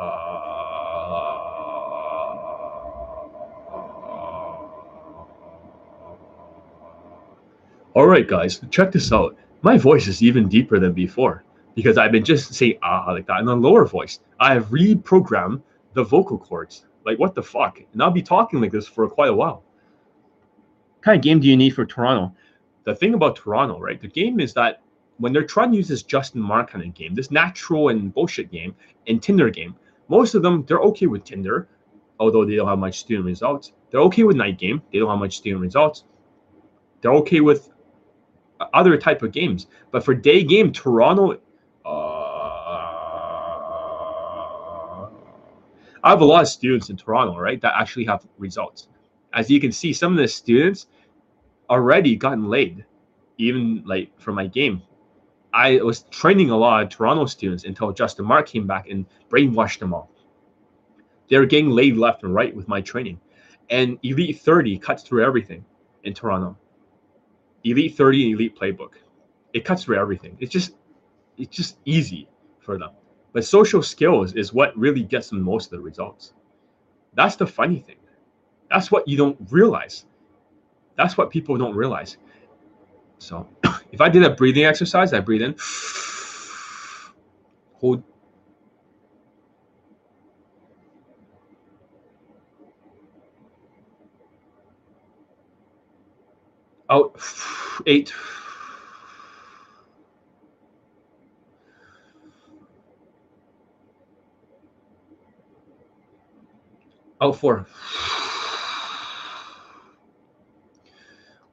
[7.93, 9.35] all right, guys, check this out.
[9.61, 11.43] My voice is even deeper than before
[11.75, 14.19] because I've been just saying ah like that in a lower voice.
[14.39, 15.61] I have reprogrammed
[15.93, 17.79] the vocal cords like, what the fuck?
[17.93, 19.63] And I'll be talking like this for quite a while.
[20.95, 22.35] What kind of game do you need for Toronto?
[22.83, 23.99] The thing about Toronto, right?
[23.99, 24.81] The game is that
[25.17, 28.51] when they're trying to use this Justin Marc kind of game, this natural and bullshit
[28.51, 28.75] game
[29.07, 29.75] and Tinder game,
[30.07, 31.67] most of them, they're okay with Tinder,
[32.19, 33.73] although they don't have much student results.
[33.89, 34.81] They're okay with night game.
[34.91, 36.03] They don't have much student results.
[37.01, 37.69] They're okay with
[38.73, 39.67] other type of games.
[39.91, 41.39] But for day game, Toronto
[46.03, 48.87] I have a lot of students in Toronto, right, that actually have results.
[49.33, 50.87] As you can see, some of the students
[51.69, 52.85] already gotten laid,
[53.37, 54.81] even like for my game.
[55.53, 59.79] I was training a lot of Toronto students until Justin Marc came back and brainwashed
[59.79, 60.11] them all.
[61.29, 63.19] They're getting laid left and right with my training.
[63.69, 65.65] And Elite 30 cuts through everything
[66.03, 66.57] in Toronto.
[67.63, 68.93] Elite 30 and Elite Playbook.
[69.53, 70.37] It cuts through everything.
[70.39, 70.75] It's just
[71.37, 72.27] it's just easy
[72.59, 72.91] for them.
[73.33, 76.33] But social skills is what really gets them most of the results.
[77.13, 77.97] That's the funny thing.
[78.69, 80.05] That's what you don't realize.
[80.95, 82.17] That's what people don't realize.
[83.19, 83.47] So
[83.91, 85.55] if I did a breathing exercise, I breathe in,
[87.73, 88.03] hold.
[96.89, 97.19] Out,
[97.85, 98.13] eight.
[107.21, 107.65] Oh, four.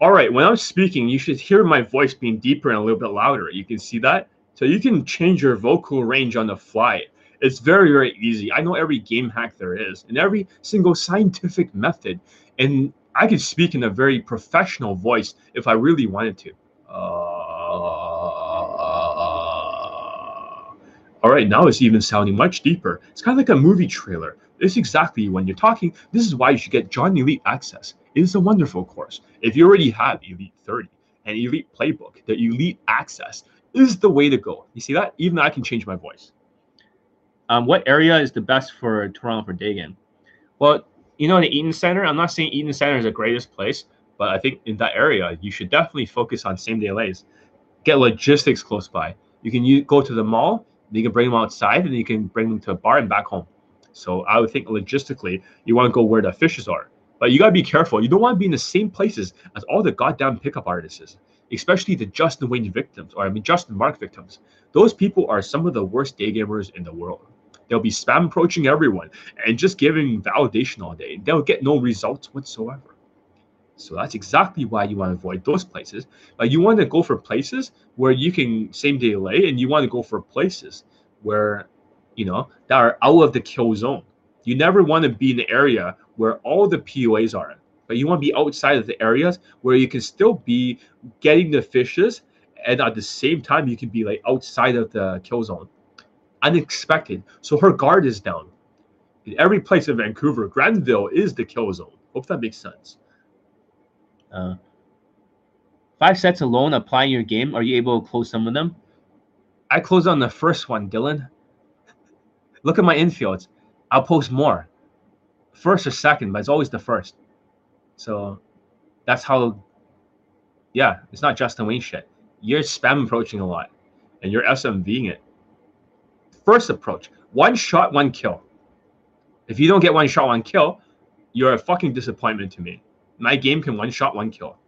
[0.01, 2.99] All right, when I'm speaking, you should hear my voice being deeper and a little
[2.99, 3.51] bit louder.
[3.51, 4.29] You can see that?
[4.55, 7.05] So you can change your vocal range on the fly.
[7.41, 8.53] It's very, very easy.
[8.53, 12.21] I know every game hack there is and every single scientific method.
[12.59, 16.53] And I could speak in a very professional voice if I really wanted to.
[16.89, 17.36] Uh,
[21.27, 23.01] all right, now it's even sounding much deeper.
[23.11, 24.37] It's kind of like a movie trailer.
[24.61, 25.93] This exactly when you're talking.
[26.13, 27.95] This is why you should get John Elite Access.
[28.15, 29.23] It is a wonderful course.
[29.43, 30.89] If you already have Elite 30
[31.25, 33.43] and Elite Playbook, the Elite Access
[33.75, 34.67] is the way to go.
[34.75, 35.15] You see that?
[35.19, 36.31] Even I can change my voice.
[37.49, 39.97] Um, what area is the best for Toronto for day game?
[40.61, 40.87] Well,
[41.19, 42.05] you know, the Eaton Center.
[42.05, 45.37] I'm not saying Eaton Center is the greatest place, but I think in that area
[45.41, 47.25] you should definitely focus on same day lays.
[47.83, 49.17] Get logistics close by.
[49.43, 52.27] You can use, go to the mall You can bring them outside and you can
[52.27, 53.47] bring them to a bar and back home.
[53.93, 56.91] So I would think logistically, you want to go where the fishes are.
[57.19, 58.03] But you gotta be careful.
[58.03, 61.17] You don't want to be in the same places as all the goddamn pickup artists,
[61.51, 64.41] especially the Justin Wayne victims, or I mean Justin Marc victims.
[64.73, 67.27] Those people are some of the worst day gamers in the world.
[67.69, 69.11] They'll be spam approaching everyone
[69.47, 71.19] and just giving validation all day.
[71.25, 72.96] They'll get no results whatsoever.
[73.77, 76.07] So that's exactly why you want to avoid those places.
[76.39, 79.69] But you want to go for places where you can same day lay, and you
[79.69, 80.85] want to go for places
[81.23, 81.69] where,
[82.15, 84.03] you know, that are out of the kill zone.
[84.45, 87.57] You never want to be in the area where all the PUAs are,
[87.87, 90.79] but you want to be outside of the areas where you can still be
[91.21, 92.23] getting the fishes,
[92.67, 95.69] and at the same time you can be like outside of the kill zone.
[96.43, 97.23] Unexpected.
[97.41, 98.49] So her guard is down.
[99.27, 101.97] In every place in Vancouver, Granville is the kill zone.
[102.15, 102.99] Hope that makes sense.
[104.33, 104.55] Uh,
[105.99, 107.55] five sets alone applying your game.
[107.55, 108.77] Are you able to close some of them?
[109.71, 111.29] I closed on the first one, Dylan.
[112.63, 113.49] Look at my infields.
[113.91, 114.69] I'll post more.
[115.53, 117.17] First or second, but it's always the first.
[117.97, 118.41] So
[119.07, 119.63] that's how,
[120.73, 122.09] yeah, it's not Justin Wayne shit.
[122.41, 123.71] You're spam approaching a lot
[124.23, 125.23] and you're SMVing it.
[126.45, 128.43] First approach one shot, one kill.
[129.49, 130.81] If you don't get one shot, one kill,
[131.33, 132.83] you're a fucking disappointment to me
[133.19, 134.59] my game can one shot, one kill.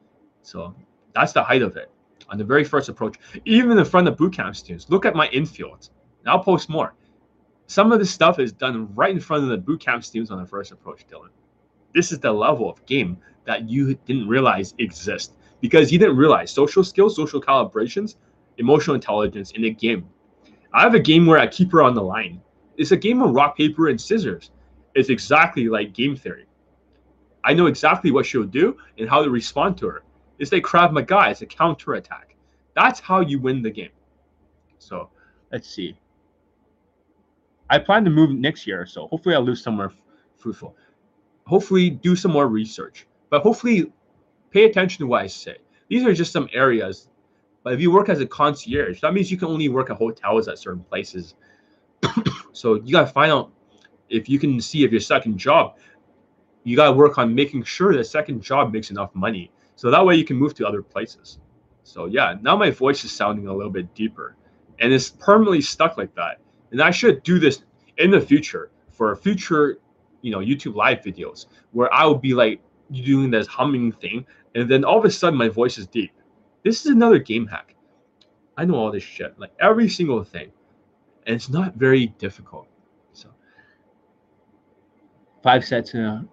[0.42, 0.74] So
[1.14, 1.90] that's the height of it.
[2.30, 5.90] On the very first approach, even in front of bootcamp students, look at my infield.
[6.20, 6.94] And I'll post more.
[7.66, 10.46] Some of this stuff is done right in front of the bootcamp students on the
[10.46, 11.28] first approach, Dylan.
[11.94, 16.50] This is the level of game that you didn't realize exist because you didn't realize
[16.50, 18.16] social skills, social calibrations,
[18.58, 20.08] emotional intelligence in a game.
[20.72, 22.40] I have a game where I keep her on the line.
[22.76, 24.50] It's a game of rock, paper, and scissors.
[24.94, 26.46] It's exactly like game theory.
[27.48, 30.02] I know exactly what she'll do and how to respond to her.
[30.38, 32.36] It's like Krav Maga, it's a counter attack.
[32.74, 33.88] That's how you win the game.
[34.78, 35.08] So
[35.50, 35.98] let's see.
[37.70, 39.92] I plan to move next year, so hopefully I'll lose somewhere
[40.36, 40.76] fruitful.
[41.46, 43.90] Hopefully, do some more research, but hopefully,
[44.50, 45.56] pay attention to what I say.
[45.88, 47.08] These are just some areas.
[47.62, 50.48] But if you work as a concierge, that means you can only work at hotels
[50.48, 51.34] at certain places.
[52.52, 53.50] so you gotta find out
[54.10, 55.78] if you can see if your second job
[56.64, 59.50] you got to work on making sure the second job makes enough money.
[59.76, 61.38] So that way you can move to other places.
[61.84, 64.36] So yeah now my voice is sounding a little bit deeper.
[64.80, 66.40] And it's permanently stuck like that.
[66.70, 67.62] And i should do this
[67.96, 69.78] in the future for future
[70.20, 72.60] you know youtube live videos where i will be like
[72.92, 74.26] doing this humming thing.
[74.54, 76.12] And then all of a sudden my voice is deep.
[76.64, 77.74] This is another game hack.
[78.56, 80.50] I know all this shit like every single thing.
[81.26, 82.66] And it's not very difficult.
[83.12, 83.28] So.
[85.42, 86.26] Five sets in a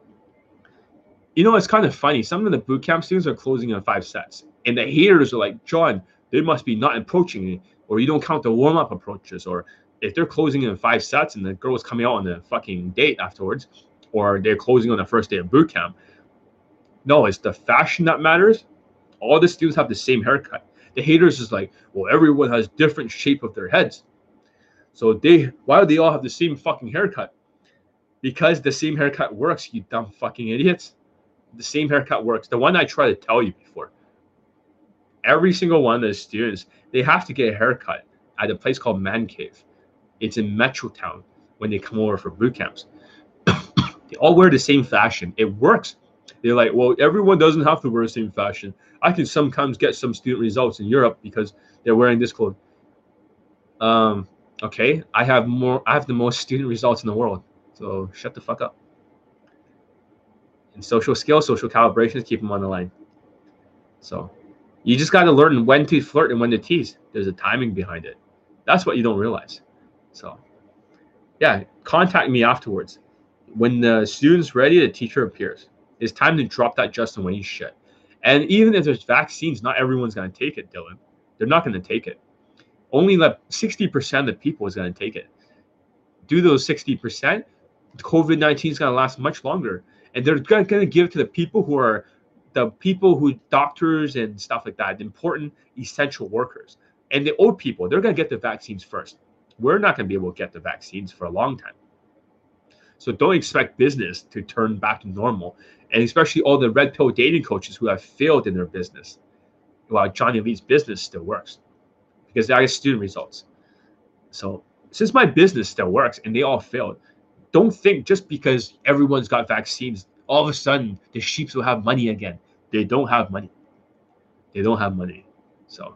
[1.36, 2.24] you know, it's kind of funny.
[2.24, 5.38] Some of the boot camp students are closing in five sets, and the haters are
[5.38, 8.92] like, John, they must be not approaching me, or you don't count the warm up
[8.92, 9.66] approaches, or
[10.02, 13.20] if they're closing in five sets and the girl's coming out on the fucking date
[13.20, 13.68] afterwards,
[14.14, 15.98] or they're closing on the first day of boot camp.
[17.04, 18.66] No, it's the fashion that matters.
[19.20, 20.66] All the students have the same haircut.
[20.96, 24.06] The haters is like, well, everyone has different shape of their heads.
[24.94, 27.34] So they, why do they all have the same fucking haircut?
[28.22, 30.96] Because the same haircut works, you dumb fucking idiots
[31.58, 32.48] the same haircut works.
[32.48, 33.92] The one I tried to tell you before.
[35.24, 38.06] Every single one of the students, they have to get a haircut
[38.40, 39.64] at a place called Man Cave.
[40.20, 41.24] It's in Metrotown
[41.58, 42.86] when they come over for boot camps.
[43.46, 45.34] they all wear the same fashion.
[45.38, 45.96] It works.
[46.42, 48.74] They're like, well, everyone doesn't have to wear the same fashion.
[49.02, 51.54] I can sometimes get some student results in Europe because
[51.84, 52.56] they're wearing this clothes.
[53.82, 54.28] Um,
[54.62, 55.84] okay, I have more.
[55.86, 57.44] I have the most student results in the world.
[57.74, 58.78] So shut the fuck up
[60.76, 62.92] and social skills, social calibrations, keep them on the line.
[64.02, 64.30] So
[64.84, 66.98] you just got to learn when to flirt and when to tease.
[67.12, 68.18] There's a timing behind it.
[68.66, 69.62] That's what you don't realize.
[70.12, 70.38] So
[71.40, 73.00] yeah, contact me afterwards.
[73.56, 75.70] When the student's ready, the teacher appears.
[76.00, 77.76] It's time to drop that Justin Wayne shit.
[78.24, 80.98] And even if there's vaccines, not everyone's going to take it, Dylan.
[81.38, 82.20] They're not going to take it.
[82.92, 85.28] Only like 60% of the people is going to take it.
[86.28, 87.44] Do those 60%,
[87.98, 89.84] COVID 19 is going to last much longer
[90.16, 92.06] and they're going to give to the people who are
[92.54, 96.78] the people who doctors and stuff like that, important essential workers,
[97.12, 97.90] and the old people.
[97.90, 99.18] They're going to get the vaccines first.
[99.60, 101.74] We're not going to be able to get the vaccines for a long time.
[102.98, 105.58] So don't expect business to turn back to normal,
[105.92, 109.20] and especially all the red pill dating coaches who have failed in their business,
[109.90, 111.60] while John Elite's business still works
[112.28, 113.46] because they get student results.
[114.32, 116.98] So since my business still works and they all failed,
[117.56, 121.86] don't think just because everyone's got vaccines, all of a sudden the sheeps will have
[121.86, 122.38] money again.
[122.70, 123.50] They don't have money.
[124.54, 125.26] They don't have money.
[125.68, 125.96] So,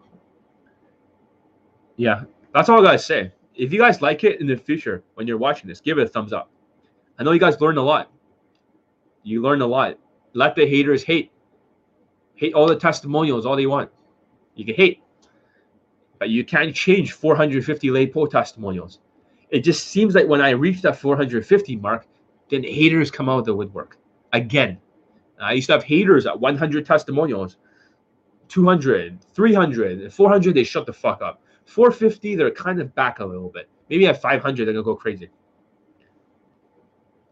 [1.97, 2.23] yeah,
[2.53, 3.33] that's all I gotta say.
[3.55, 6.07] if you guys like it in the future when you're watching this, give it a
[6.07, 6.49] thumbs up.
[7.17, 8.09] I know you guys learned a lot.
[9.23, 9.97] You learned a lot.
[10.31, 11.29] Let the haters hate.
[12.35, 13.89] Hate all the testimonials all they want.
[14.55, 15.03] You can hate,
[16.19, 18.99] but you can't change 450 lay po testimonials.
[19.49, 22.05] It just seems like when I reach that 450 mark,
[22.49, 23.97] then haters come out of the woodwork
[24.33, 24.77] again.
[25.41, 27.57] I used to have haters at 100 testimonials,
[28.49, 31.41] 200, 300, 400, they shut the fuck up.
[31.65, 33.69] 450, they're kind of back a little bit.
[33.89, 35.29] Maybe at 500, they're gonna go crazy.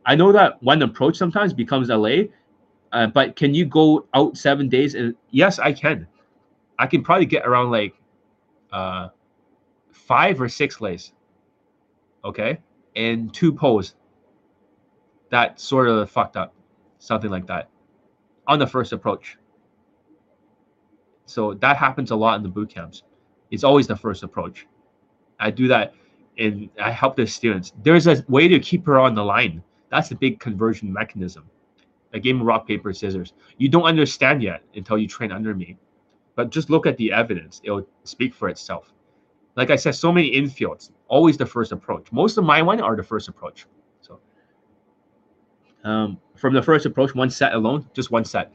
[0.05, 2.27] I know that one approach sometimes becomes LA,
[2.93, 4.95] uh, but can you go out seven days?
[4.95, 6.07] And yes, I can.
[6.79, 7.93] I can probably get around like
[8.71, 9.09] uh,
[9.91, 11.11] five or six lays,
[12.27, 12.59] okay,
[12.95, 13.95] and two pose.
[15.29, 16.53] That sort of fucked up,
[16.99, 17.69] something like that,
[18.47, 19.37] on the first approach.
[21.25, 23.03] So that happens a lot in the boot camps.
[23.51, 24.67] It's always the first approach.
[25.39, 25.93] I do that,
[26.37, 27.73] and I help the students.
[27.83, 29.63] There's a way to keep her on the line.
[29.89, 31.49] That's a big conversion mechanism.
[32.13, 33.33] A game of rock paper scissors.
[33.57, 35.77] You don't understand yet until you train under me,
[36.35, 37.61] but just look at the evidence.
[37.63, 38.93] It'll speak for itself.
[39.55, 40.91] Like I said, so many infields.
[41.07, 42.11] Always the first approach.
[42.11, 43.65] Most of my one are the first approach.
[44.01, 44.19] So
[45.83, 48.51] um, from the first approach, one set alone, just one set.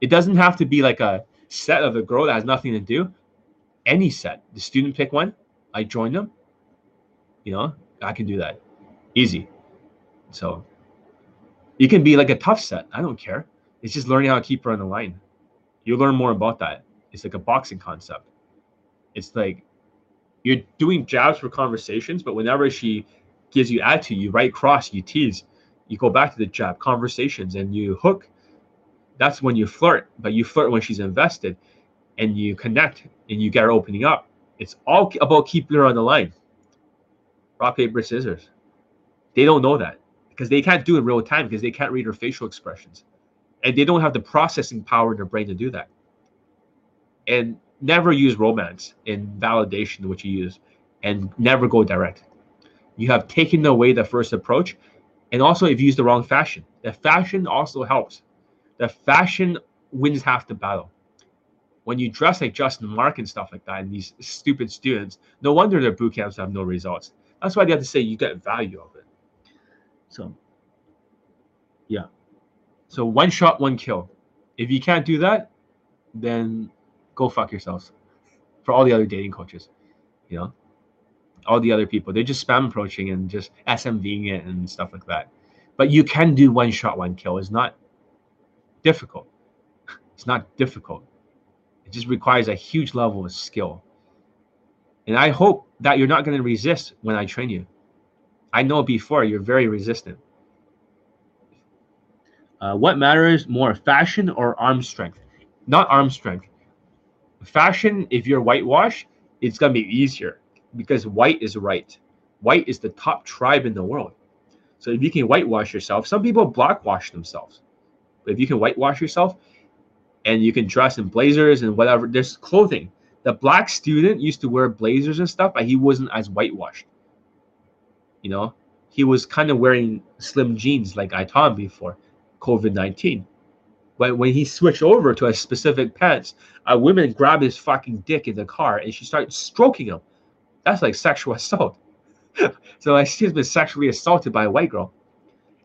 [0.00, 2.80] It doesn't have to be like a set of a girl that has nothing to
[2.80, 3.12] do.
[3.86, 4.42] Any set.
[4.54, 5.34] The student pick one.
[5.74, 6.30] I join them.
[7.44, 8.60] You know, I can do that.
[9.14, 9.48] Easy.
[10.30, 10.64] So
[11.78, 12.86] you can be like a tough set.
[12.92, 13.46] I don't care.
[13.82, 15.18] It's just learning how to keep her on the line.
[15.84, 16.84] You learn more about that.
[17.12, 18.26] It's like a boxing concept.
[19.14, 19.64] It's like
[20.42, 23.06] you're doing jabs for conversations, but whenever she
[23.50, 25.44] gives you attitude, you right cross, you tease,
[25.88, 28.28] you go back to the jab conversations and you hook.
[29.18, 31.56] That's when you flirt, but you flirt when she's invested
[32.18, 34.28] and you connect and you get her opening up.
[34.58, 36.32] It's all about keeping her on the line.
[37.58, 38.48] Rock, paper, scissors.
[39.34, 41.92] They don't know that because they can't do it in real time because they can't
[41.92, 43.04] read her facial expressions
[43.62, 45.88] and they don't have the processing power in their brain to do that
[47.28, 50.60] and never use romance in validation which you use
[51.02, 52.24] and never go direct.
[52.96, 54.76] You have taken away the first approach
[55.32, 56.64] and also if you use the wrong fashion.
[56.82, 58.22] The fashion also helps.
[58.78, 59.58] The fashion
[59.92, 60.90] wins half the battle.
[61.84, 65.52] When you dress like justin marc and stuff like that and these stupid students no
[65.52, 67.12] wonder their boot camps have no results.
[67.42, 69.06] That's why they have to say you get value of it.
[70.08, 70.34] So,
[71.88, 72.04] yeah.
[72.88, 74.10] So one shot, one kill.
[74.58, 75.50] If you can't do that,
[76.12, 76.70] then
[77.20, 77.92] go fuck yourselves.
[78.64, 79.68] For all the other dating coaches,
[80.30, 80.52] you know,
[81.46, 85.04] all the other people, they're just spam approaching and just SMVing it and stuff like
[85.06, 85.28] that.
[85.76, 87.36] But you can do one shot, one kill.
[87.38, 87.76] It's not
[88.82, 89.26] difficult.
[90.14, 91.04] It's not difficult.
[91.84, 93.82] It just requires a huge level of skill.
[95.06, 97.66] And I hope that you're not going to resist when I train you.
[98.52, 100.18] I know before you're very resistant.
[102.60, 105.18] Uh, what matters more, fashion or arm strength?
[105.66, 106.49] Not arm strength.
[107.42, 109.06] Fashion, if you're whitewash,
[109.40, 110.40] it's gonna be easier
[110.76, 111.98] because white is right.
[112.40, 114.12] White is the top tribe in the world.
[114.78, 117.60] So if you can whitewash yourself, some people blackwash themselves.
[118.24, 119.36] But if you can whitewash yourself
[120.24, 122.90] and you can dress in blazers and whatever, there's clothing.
[123.22, 126.86] The black student used to wear blazers and stuff, but he wasn't as whitewashed.
[128.22, 128.54] You know,
[128.88, 131.96] he was kind of wearing slim jeans like I taught him before
[132.40, 133.26] COVID 19.
[134.00, 136.34] When he switched over to a specific pants,
[136.66, 140.00] a woman grabbed his fucking dick in the car and she started stroking him.
[140.64, 141.78] That's like sexual assault.
[142.78, 144.94] so she's been sexually assaulted by a white girl.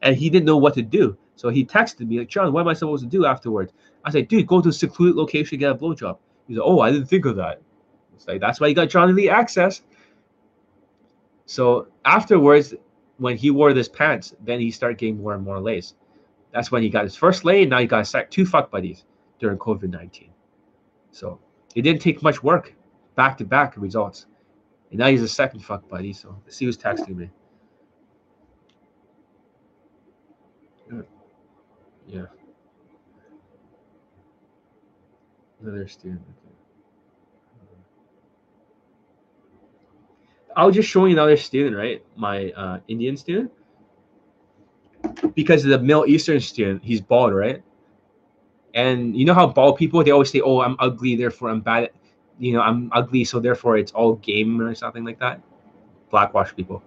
[0.01, 1.17] And he didn't know what to do.
[1.37, 3.71] So he texted me, like, John, what am I supposed to do afterwards?
[4.03, 6.17] I said, dude, go to a secluded location, get a blowjob.
[6.47, 7.61] He's like, oh, I didn't think of that.
[8.15, 9.81] It's like, that's why you got John Elite access.
[11.45, 12.73] So afterwards,
[13.17, 15.93] when he wore this pants, then he started getting more and more lays.
[16.55, 19.03] That's when he got his first lay, and now he got sec- two fuck buddies
[19.39, 20.31] during COVID 19.
[21.11, 21.37] So
[21.75, 22.73] it didn't take much work,
[23.15, 24.27] back to back results.
[24.89, 26.13] And now he's a second fuck buddy.
[26.13, 27.29] So let's see who's texting me.
[32.07, 32.27] Yeah.
[35.61, 36.21] Another student.
[40.55, 42.01] I was just showing another student, right?
[42.15, 43.51] My uh, Indian student.
[45.33, 47.63] Because the Middle Eastern student, he's bald, right?
[48.73, 51.91] And you know how bald people they always say, "Oh, I'm ugly, therefore I'm bad."
[52.37, 55.41] You know, I'm ugly, so therefore it's all game or something like that.
[56.09, 56.83] Blackwash people.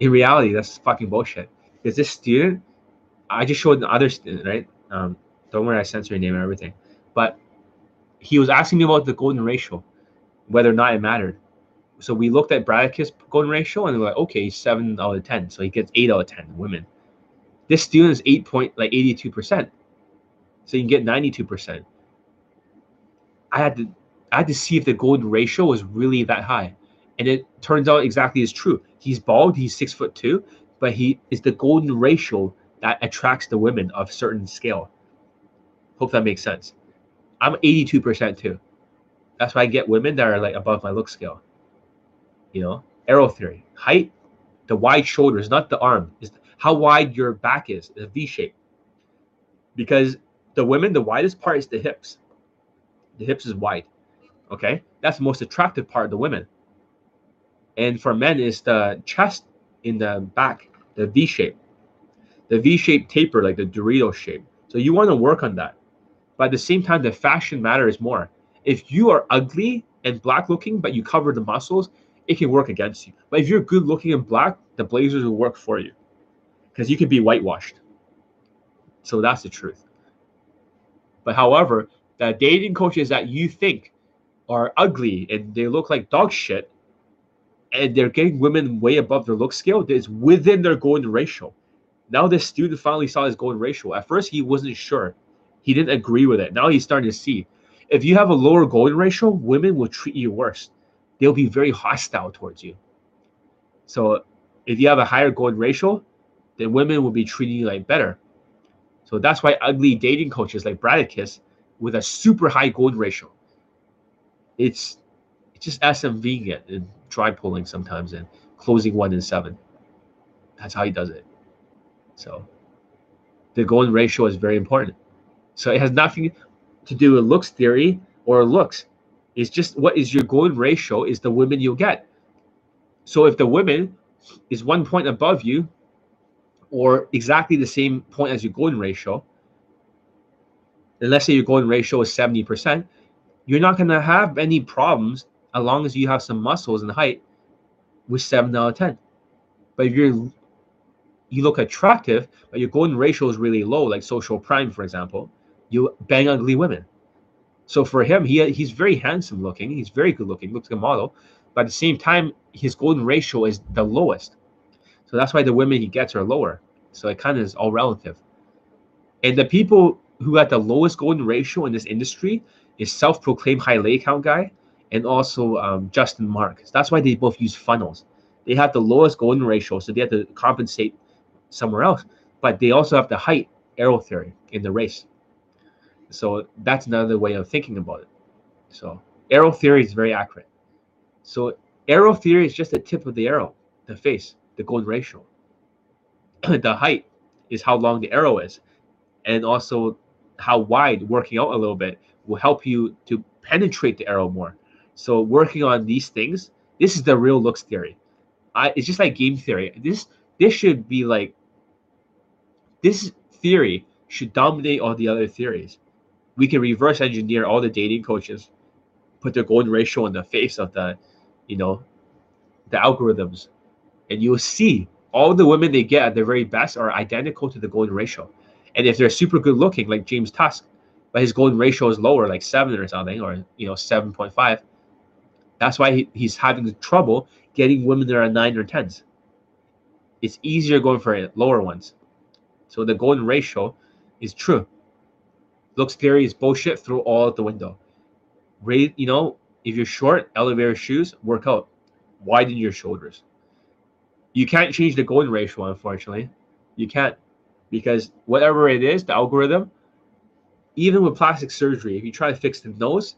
[0.00, 1.50] In reality, that's fucking bullshit.
[1.82, 2.62] Because this student,
[3.28, 4.66] I just showed the other student, right?
[4.90, 5.16] Um,
[5.50, 6.72] don't worry, I censor your name and everything.
[7.12, 7.38] But
[8.18, 9.84] he was asking me about the golden ratio,
[10.48, 11.38] whether or not it mattered
[11.98, 15.48] so we looked at Bradicus golden ratio and we're like, okay, seven out of ten.
[15.50, 16.86] So he gets eight out of ten women.
[17.68, 19.70] This student is eight point like 82%.
[20.66, 21.84] So you can get 92%.
[23.52, 23.94] I had to
[24.32, 26.74] I had to see if the golden ratio was really that high.
[27.18, 28.82] And it turns out exactly as true.
[28.98, 30.42] He's bald, he's six foot two,
[30.80, 32.52] but he is the golden ratio
[32.82, 34.90] that attracts the women of certain scale.
[35.98, 36.74] Hope that makes sense.
[37.40, 38.58] I'm 82% too.
[39.38, 41.40] That's why I get women that are like above my look scale.
[42.52, 43.64] You know, arrow theory.
[43.74, 44.12] Height,
[44.66, 46.32] the wide shoulders, not the arm, is
[46.64, 48.54] how wide your back is, the V shape.
[49.76, 50.16] Because
[50.54, 52.16] the women, the widest part is the hips.
[53.18, 53.84] The hips is wide.
[54.50, 56.46] Okay, that's the most attractive part of the women.
[57.76, 59.44] And for men, is the chest
[59.82, 61.58] in the back, the V shape,
[62.48, 64.42] the V shape taper, like the Dorito shape.
[64.68, 65.74] So you want to work on that.
[66.38, 68.30] But at the same time, the fashion matters more.
[68.64, 71.90] If you are ugly and black looking, but you cover the muscles,
[72.26, 73.12] it can work against you.
[73.28, 75.92] But if you're good looking and black, the blazers will work for you
[76.74, 77.76] because you can be whitewashed.
[79.04, 79.86] So that's the truth.
[81.22, 81.88] But however,
[82.18, 83.92] the dating coaches that you think
[84.48, 86.68] are ugly and they look like dog shit,
[87.72, 91.52] and they're getting women way above their look scale, it's within their golden ratio.
[92.10, 93.94] Now this student finally saw his golden ratio.
[93.94, 95.14] At first, he wasn't sure.
[95.62, 96.52] He didn't agree with it.
[96.52, 97.46] Now he's starting to see.
[97.88, 100.70] If you have a lower golden ratio, women will treat you worse.
[101.18, 102.76] They'll be very hostile towards you.
[103.86, 104.24] So
[104.66, 106.04] if you have a higher golden ratio,
[106.56, 108.18] then women will be treating you like better.
[109.04, 111.40] So that's why ugly dating coaches like Bradicus
[111.80, 113.30] with a super high gold ratio.
[114.58, 114.98] It's
[115.54, 118.26] it's just SMVing it and dry pulling sometimes and
[118.56, 119.58] closing one in seven.
[120.58, 121.26] That's how he does it.
[122.16, 122.46] So
[123.54, 124.96] the golden ratio is very important.
[125.54, 126.32] So it has nothing
[126.86, 128.86] to do with looks theory or looks.
[129.36, 132.06] It's just what is your golden ratio is the women you'll get.
[133.04, 133.96] So if the women
[134.50, 135.68] is one point above you,
[136.74, 139.22] or exactly the same point as your golden ratio,
[141.00, 142.84] and let's say your golden ratio is 70%,
[143.46, 146.90] you're not going to have any problems as long as you have some muscles and
[146.90, 147.22] height
[148.08, 148.98] with 7 out of 10.
[149.76, 150.32] But if you're
[151.28, 155.30] you look attractive, but your golden ratio is really low, like social prime, for example,
[155.68, 156.84] you bang ugly women.
[157.66, 160.80] So for him, he he's very handsome looking, he's very good looking, looks like a
[160.80, 161.14] model,
[161.54, 164.36] but at the same time, his golden ratio is the lowest.
[165.14, 166.60] So that's why the women he gets are lower.
[166.90, 168.16] So it kind of is all relative.
[169.22, 172.42] And the people who had the lowest golden ratio in this industry
[172.78, 174.50] is self-proclaimed high lay count guy
[174.90, 176.64] and also um, Justin Marc.
[176.72, 178.06] That's why they both use funnels.
[178.44, 180.98] They have the lowest golden ratio, so they have to compensate
[181.48, 182.04] somewhere else.
[182.40, 185.06] But they also have the height arrow theory in the race.
[186.10, 188.08] So that's another way of thinking about it.
[188.68, 190.48] So arrow theory is very accurate.
[191.22, 193.54] So arrow theory is just the tip of the arrow,
[193.86, 195.24] the face, the golden ratio.
[196.42, 197.06] the height
[197.50, 198.60] is how long the arrow is,
[199.24, 199.96] and also
[200.38, 204.56] how wide working out a little bit will help you to penetrate the arrow more.
[204.94, 206.50] So working on these things,
[206.80, 207.96] this is the real looks theory.
[208.54, 209.72] I, it's just like game theory.
[209.82, 210.06] This
[210.38, 211.34] this should be like
[212.82, 215.78] this theory should dominate all the other theories.
[216.36, 218.50] We can reverse engineer all the dating coaches,
[219.20, 220.98] put their golden ratio in the face of the,
[221.46, 221.82] you know,
[222.70, 223.48] the algorithms,
[224.10, 227.58] and you'll see all the women they get at their very best are identical to
[227.58, 228.28] the golden ratio.
[228.74, 230.66] And if they're super good looking, like James Tusk,
[231.12, 234.32] but his golden ratio is lower, like seven or something, or you know, seven point
[234.32, 234.62] five.
[235.60, 239.04] That's why he, he's having trouble getting women that are nine or tens.
[240.22, 241.94] It's easier going for lower ones.
[242.66, 243.76] So the golden ratio
[244.20, 244.66] is true.
[245.76, 246.80] Looks theory is bullshit.
[246.80, 247.78] Throw all out the window.
[248.62, 251.68] Rate, you know, if you're short, elevator shoes, work out.
[252.20, 253.22] Widen your shoulders.
[254.34, 256.28] You can't change the golden ratio, unfortunately.
[256.76, 257.16] You can't
[257.70, 259.70] because whatever it is, the algorithm,
[260.76, 263.16] even with plastic surgery, if you try to fix the nose,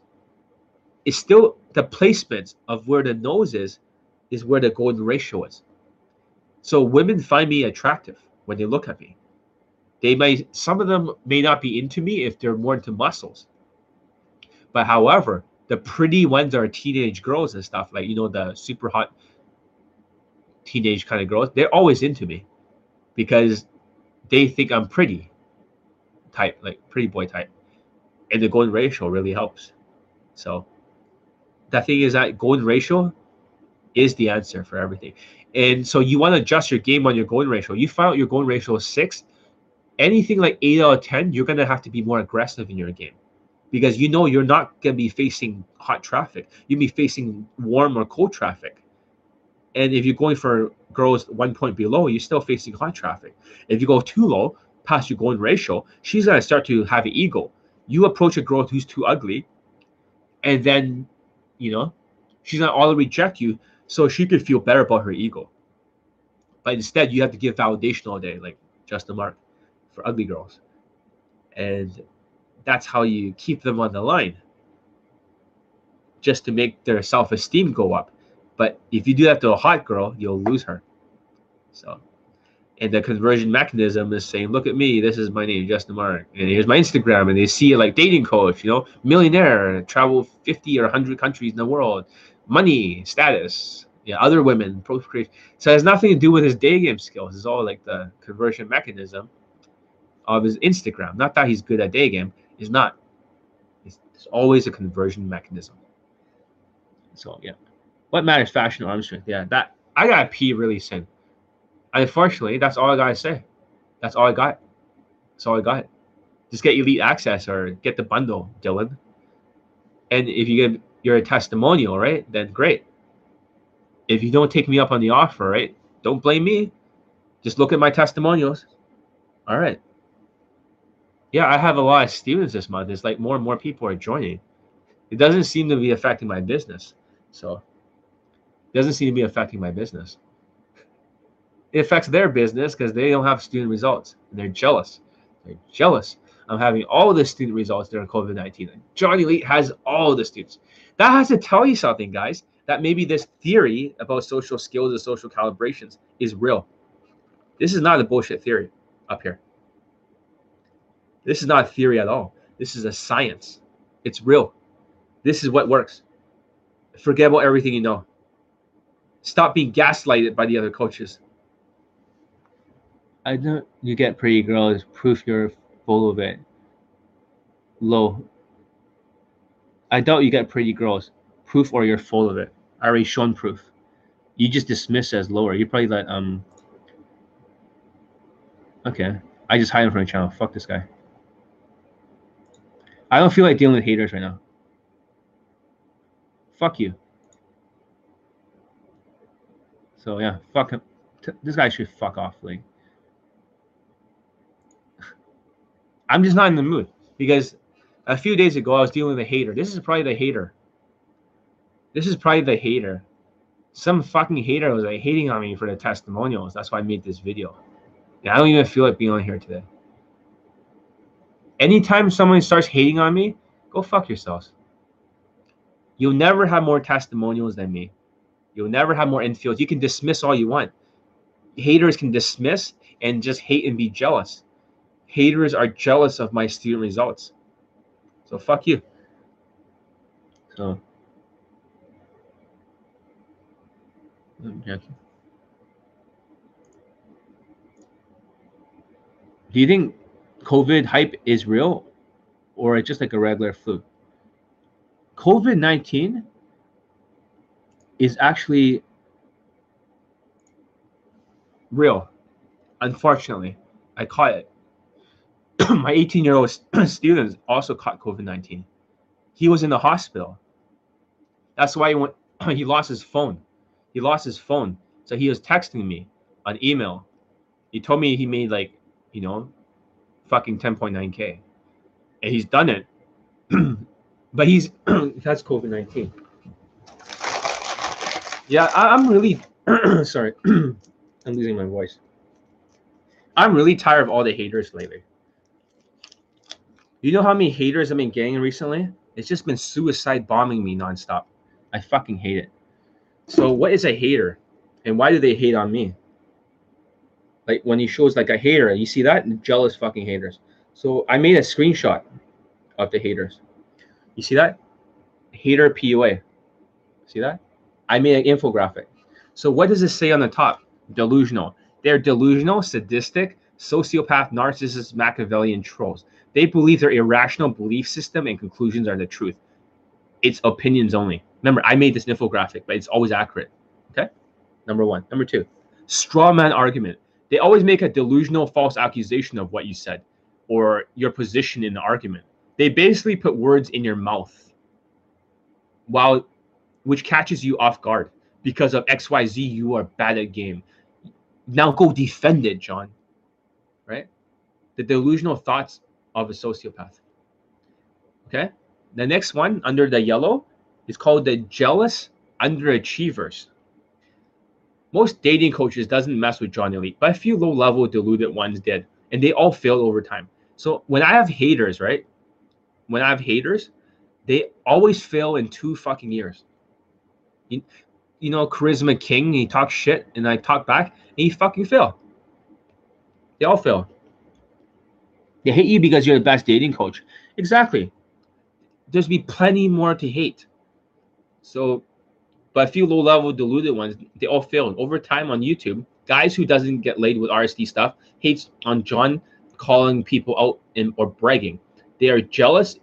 [1.05, 3.79] it's still the placement of where the nose is,
[4.29, 5.63] is where the golden ratio is.
[6.61, 9.15] So women find me attractive when they look at me.
[10.01, 13.47] They may some of them may not be into me if they're more into muscles.
[14.71, 18.89] But however, the pretty ones are teenage girls and stuff like you know the super
[18.89, 19.13] hot
[20.67, 21.49] teenage kind of girls.
[21.55, 22.45] They're always into me
[23.15, 23.67] because
[24.29, 25.31] they think I'm pretty
[26.33, 27.49] type, like pretty boy type.
[28.31, 29.73] And the golden ratio really helps.
[30.35, 30.67] So
[31.71, 33.13] the thing is that golden ratio
[33.95, 35.13] is the answer for everything.
[35.55, 37.75] And so you want to adjust your game on your golden ratio.
[37.75, 39.23] You find out your golden ratio is six,
[39.99, 42.91] anything like eight out of ten, you're gonna have to be more aggressive in your
[42.91, 43.15] game.
[43.71, 46.49] because you know you're not going to be facing hot traffic.
[46.67, 48.76] You'll be facing warm or cold traffic.
[49.77, 53.35] And if you're going for girls one point below, you're still facing hot traffic.
[53.69, 57.05] If you go too low, past your golden ratio, she's going to start to have
[57.05, 57.51] an ego.
[57.85, 59.47] You approach a girl who's too ugly,
[60.43, 61.07] and then,
[61.59, 61.93] you know,
[62.41, 65.47] she's going to all reject you so she could feel better about her ego.
[66.63, 68.57] But instead, you have to give validation all day, like
[68.87, 69.37] just Justin Marc
[69.91, 70.59] for ugly girls.
[71.55, 72.03] And
[72.65, 74.37] that's how you keep them on the line
[76.19, 78.11] just to make their self-esteem go up
[78.57, 80.83] but if you do that to a hot girl you'll lose her.
[81.71, 81.99] So
[82.79, 86.27] and the conversion mechanism is saying look at me this is my name justin marc
[86.35, 87.29] and here's my instagram.
[87.29, 91.57] And they see like dating coach you know millionaire travel 50 or 100 countries in
[91.57, 92.05] the world
[92.47, 95.31] money status yeah other women procreation.
[95.57, 97.35] So it has nothing to do with his day game skills.
[97.35, 99.29] It's all like the conversion mechanism
[100.27, 101.15] of his instagram.
[101.15, 102.97] Not that he's good at day game is not.
[103.85, 105.75] It's, it's always a conversion mechanism.
[107.13, 107.51] So yeah,
[108.09, 108.49] what matters?
[108.49, 109.27] Fashion arm strength.
[109.27, 111.07] Yeah, that I got pee really soon.
[111.93, 113.43] Unfortunately, that's all I gotta say.
[114.01, 114.59] That's all I got.
[115.33, 115.87] That's all I got.
[116.51, 118.97] Just get elite access or get the bundle, Dylan.
[120.11, 122.85] And if you give your testimonial, right, then great.
[124.07, 126.71] If you don't take me up on the offer, right, don't blame me.
[127.43, 128.65] Just look at my testimonials.
[129.47, 129.81] All right
[131.31, 132.89] yeah, I have a lot of students this month.
[132.89, 134.39] It's like more and more people are joining.
[135.09, 136.93] It doesn't seem to be affecting my business.
[137.31, 137.61] So
[138.77, 140.17] doesn't seem to be affecting my business.
[141.73, 144.15] It affects their business because they don't have student results.
[144.29, 145.01] And they're jealous.
[145.45, 146.17] They're jealous.
[146.49, 148.71] I'm having all the student results during COVID 19.
[148.95, 150.59] Johnny Elite has all the students.
[150.97, 155.01] That has to tell you something, guys, that maybe this theory about social skills and
[155.01, 156.65] social calibrations is real.
[157.59, 158.69] This is not a bullshit theory
[159.09, 159.39] up here.
[161.25, 162.33] This is not a theory at all.
[162.57, 163.61] This is a science.
[164.03, 164.53] It's real.
[165.23, 166.03] This is what works.
[166.97, 168.05] Forget about everything you know.
[169.27, 171.19] Stop being gaslighted by the other coaches.
[173.25, 174.85] I know you get pretty girls.
[174.93, 175.51] Proof you're
[175.85, 176.39] full of it.
[177.81, 178.23] Low.
[179.91, 181.11] I doubt you get pretty girls.
[181.43, 182.53] Proof or you're full of it.
[182.79, 183.61] I already shown proof.
[184.37, 185.53] You just dismiss as lower.
[185.53, 186.45] You probably like um.
[188.85, 190.29] Okay, I just hide him from the channel.
[190.29, 190.85] Fuck this guy.
[193.11, 194.39] I don't feel like dealing with haters right now.
[196.57, 196.95] Fuck you.
[200.07, 200.81] So yeah, fuck him.
[201.43, 202.35] This guy should fuck off.
[202.41, 202.61] Like,
[206.07, 206.87] I'm just not in the mood
[207.17, 207.57] because
[208.05, 209.53] a few days ago I was dealing with a hater.
[209.53, 210.53] This is probably the hater.
[211.93, 213.03] This is probably the hater.
[213.73, 216.53] Some fucking hater was like hating on me for the testimonials.
[216.53, 217.57] That's why I made this video.
[218.23, 219.61] And I don't even feel like being on here today
[221.59, 223.35] anytime someone starts hating on me,
[223.71, 224.53] go fuck yourselves.
[225.97, 227.91] You'll never have more testimonials than me.
[228.57, 229.59] You'll never have more infields.
[229.59, 230.71] You can dismiss all you want.
[231.57, 234.43] Haters can dismiss and just hate and be jealous.
[235.05, 237.33] Haters are jealous of my student results.
[238.25, 238.81] So fuck you.
[240.55, 240.81] So
[249.53, 249.95] Do you think
[250.39, 251.85] COVID hype is real
[252.55, 253.83] or it's just like a regular flu.
[255.15, 256.25] COVID 19
[257.99, 258.83] is actually
[261.71, 262.09] real.
[262.81, 263.57] Unfortunately,
[263.95, 264.51] I caught it.
[265.69, 268.63] My 18 year old student also caught COVID 19.
[269.33, 270.39] He was in the hospital.
[271.57, 272.13] That's why he went,
[272.49, 273.39] he lost his phone.
[273.93, 274.77] He lost his phone.
[275.05, 276.07] So he was texting me
[276.45, 277.07] on email.
[277.71, 278.71] He told me he made like,
[279.11, 279.49] you know,
[280.27, 281.39] fucking 10.9k,
[282.23, 282.85] and he's done it.
[284.33, 286.11] but he's that's COVID 19.
[288.47, 289.39] Yeah, I, am really
[290.03, 290.33] sorry.
[290.45, 290.77] I'm
[291.25, 291.99] losing my voice.
[293.35, 295.03] I'm really tired of all the haters lately.
[297.01, 298.89] You know how many haters I've been getting recently?
[299.15, 301.25] It's just been suicide bombing me nonstop.
[301.73, 302.49] I fucking hate it.
[303.27, 304.39] So, what is a hater?
[304.85, 305.93] And why do they hate on me?
[307.47, 310.39] like when he shows like a hater, you see that jealous fucking haters.
[310.73, 312.03] So I made a screenshot
[312.77, 313.39] of the haters.
[314.15, 314.59] You see that?
[315.31, 316.21] Hater PUA.
[317.05, 317.39] See that?
[317.89, 318.85] I made an infographic.
[319.33, 320.61] So what does it say on the top?
[320.93, 321.55] Delusional.
[321.83, 326.05] They're delusional, sadistic, sociopath, narcissists, Machiavellian trolls.
[326.33, 329.35] They believe their irrational belief system and conclusions are the truth.
[330.21, 331.23] It's opinions only.
[331.41, 333.51] Remember, I made this infographic, but it's always accurate.
[333.91, 334.09] Okay?
[334.67, 335.05] Number one.
[335.11, 335.45] Number two,
[335.85, 336.97] straw man argument
[337.29, 340.01] they always make a delusional false accusation of what you said
[340.47, 342.23] or your position in the argument.
[342.57, 344.53] They basically put words in your mouth
[345.87, 346.25] while
[346.87, 348.11] which catches you off guard
[348.43, 350.63] because of XYZ, you are bad at game.
[351.45, 352.89] Now go defend it, John.
[353.85, 354.07] Right?
[354.77, 355.81] The delusional thoughts
[356.15, 357.01] of a sociopath.
[358.27, 358.51] Okay?
[358.95, 360.45] The next one under the yellow
[360.87, 362.09] is called the jealous
[362.41, 363.47] underachievers.
[364.93, 368.85] Most dating coaches doesn't mess with John Elite, but a few low-level deluded ones did,
[369.11, 370.29] and they all failed over time.
[370.55, 372.05] So when I have haters, right?
[372.87, 373.71] When I have haters,
[374.25, 376.45] they always fail in two fucking years.
[377.49, 377.61] You,
[378.19, 381.99] you know, charisma king, he talks shit, and I talk back, and he fucking fail.
[383.39, 383.89] They all fail.
[385.45, 387.03] They hate you because you're the best dating coach.
[387.37, 387.91] Exactly.
[388.89, 390.47] There's be plenty more to hate.
[391.41, 391.83] So,
[392.53, 395.85] but a few low-level deluded ones, they all failed over time on YouTube.
[396.07, 399.21] Guys who doesn't get laid with RSD stuff hates on John
[399.57, 401.59] calling people out and or bragging.
[401.99, 402.79] They are jealous,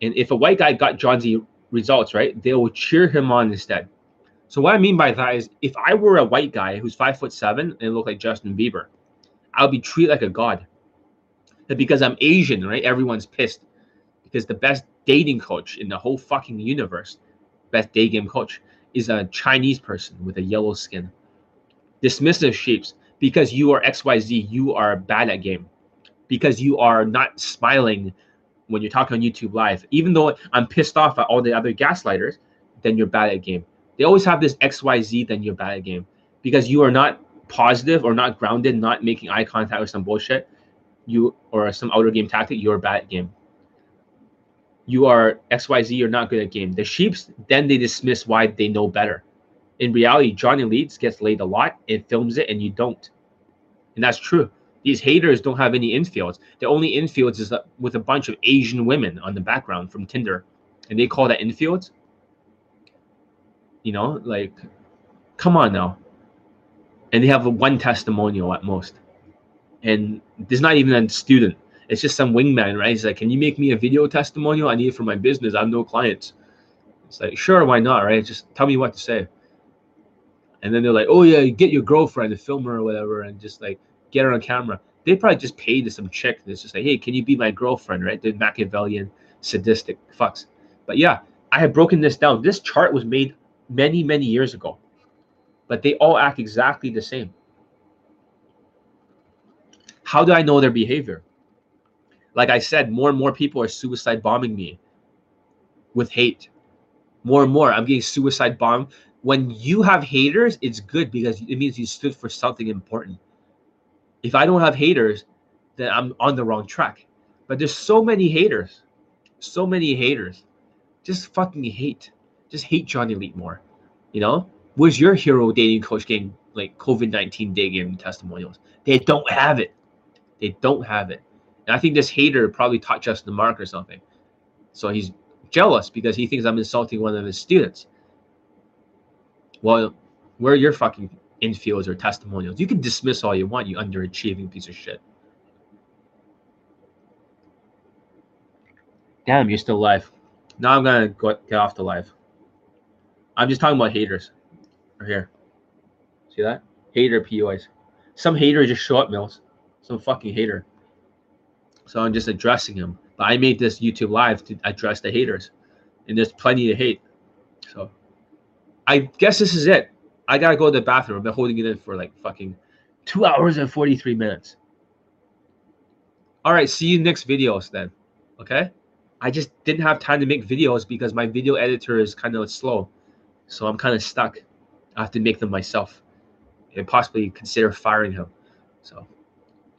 [0.00, 1.24] and if a white guy got John's
[1.72, 3.88] results right, they will cheer him on instead.
[4.46, 7.18] So what I mean by that is, if I were a white guy who's five
[7.18, 8.86] foot seven and look like Justin Bieber,
[9.54, 10.66] I'll be treated like a god.
[11.66, 12.82] That because I'm Asian, right?
[12.82, 13.64] Everyone's pissed
[14.22, 17.18] because the best dating coach in the whole fucking universe,
[17.70, 18.60] best day game coach,
[18.94, 21.10] is a Chinese person with a yellow skin.
[22.02, 25.68] Dismissive shapes because you are XYZ, you are bad at game.
[26.28, 28.12] Because you are not smiling
[28.72, 29.86] when you're talking on YouTube live.
[29.90, 32.38] Even though I'm pissed off at all the other gaslighters,
[32.82, 33.64] then you're bad at game.
[33.98, 36.06] They always have this XYZ, then you're bad at game.
[36.42, 40.48] Because you are not positive or not grounded, not making eye contact with some bullshit,
[41.06, 43.32] you or some outer game tactic, you're bad at game.
[44.86, 46.72] You are XYZ, you're not good at game.
[46.72, 49.22] The sheeps, then they dismiss why they know better.
[49.78, 53.10] In reality, John Elite gets laid a lot and films it, and you don't.
[53.94, 54.50] And that's true.
[54.84, 56.38] These haters don't have any infields.
[56.58, 60.06] The only infields is uh, with a bunch of Asian women on the background from
[60.06, 60.44] Tinder.
[60.90, 61.90] And they call that infields.
[63.84, 64.52] You know, like,
[65.36, 65.98] come on now.
[67.12, 68.94] And they have one testimonial at most.
[69.82, 71.56] And there's not even a student.
[71.88, 72.90] It's just some wingman, right?
[72.90, 74.68] He's like, Can you make me a video testimonial?
[74.68, 75.54] I need it for my business.
[75.54, 76.32] I have no clients.
[77.06, 78.04] It's like, sure, why not?
[78.04, 78.24] Right?
[78.24, 79.28] Just tell me what to say.
[80.62, 83.60] And then they're like, Oh yeah, get your girlfriend, a filmer or whatever, and just
[83.60, 83.78] like
[84.12, 84.80] get her on camera.
[85.04, 87.50] They probably just paid to some chick that's just like, hey, can you be my
[87.50, 88.04] girlfriend?
[88.04, 88.22] Right?
[88.22, 89.10] The Machiavellian,
[89.40, 90.46] sadistic fucks.
[90.86, 92.42] But yeah, I have broken this down.
[92.42, 93.34] This chart was made
[93.68, 94.78] many, many years ago,
[95.66, 97.34] but they all act exactly the same.
[100.04, 101.22] How do I know their behavior?
[102.34, 104.78] Like I said, more and more people are suicide bombing me
[105.94, 106.48] with hate.
[107.24, 108.88] More and more, I'm getting suicide bombed.
[109.22, 113.18] When you have haters, it's good because it means you stood for something important.
[114.22, 115.24] If I don't have haters,
[115.76, 117.06] then I'm on the wrong track.
[117.46, 118.82] But there's so many haters,
[119.40, 120.44] so many haters.
[121.02, 122.12] Just fucking hate.
[122.48, 123.60] Just hate Johnny Elite more.
[124.12, 128.60] You know, where's your hero dating coach getting like COVID nineteen day game testimonials?
[128.84, 129.74] They don't have it.
[130.40, 131.22] They don't have it.
[131.66, 134.00] And I think this hater probably taught Justin the Mark or something.
[134.72, 135.12] So he's
[135.50, 137.86] jealous because he thinks I'm insulting one of his students.
[139.60, 139.94] Well,
[140.38, 141.10] where are your fucking
[141.42, 142.60] infields or testimonials.
[142.60, 145.00] You can dismiss all you want, you underachieving piece of shit.
[149.26, 150.10] Damn, you're still live.
[150.58, 152.12] Now I'm gonna go get off the live.
[153.36, 154.32] I'm just talking about haters.
[154.98, 155.30] Right here.
[156.34, 156.62] See that?
[156.92, 157.68] Hater PUAs.
[158.14, 159.40] Some hater just show up, Mills.
[159.80, 160.66] Some fucking hater.
[161.86, 162.98] So I'm just addressing him.
[163.16, 165.50] But I made this YouTube live to address the haters.
[166.08, 167.00] And there's plenty to hate.
[167.72, 167.90] So
[168.86, 169.90] I guess this is it.
[170.32, 171.18] I gotta go to the bathroom.
[171.18, 172.56] I've been holding it in for like fucking
[173.04, 174.56] two hours and 43 minutes.
[176.42, 177.90] All right, see you next videos then.
[178.40, 178.70] Okay?
[179.20, 182.50] I just didn't have time to make videos because my video editor is kind of
[182.50, 182.88] slow.
[183.46, 184.38] So I'm kind of stuck.
[184.96, 186.00] I have to make them myself
[186.76, 188.24] and possibly consider firing him.
[188.80, 189.06] So,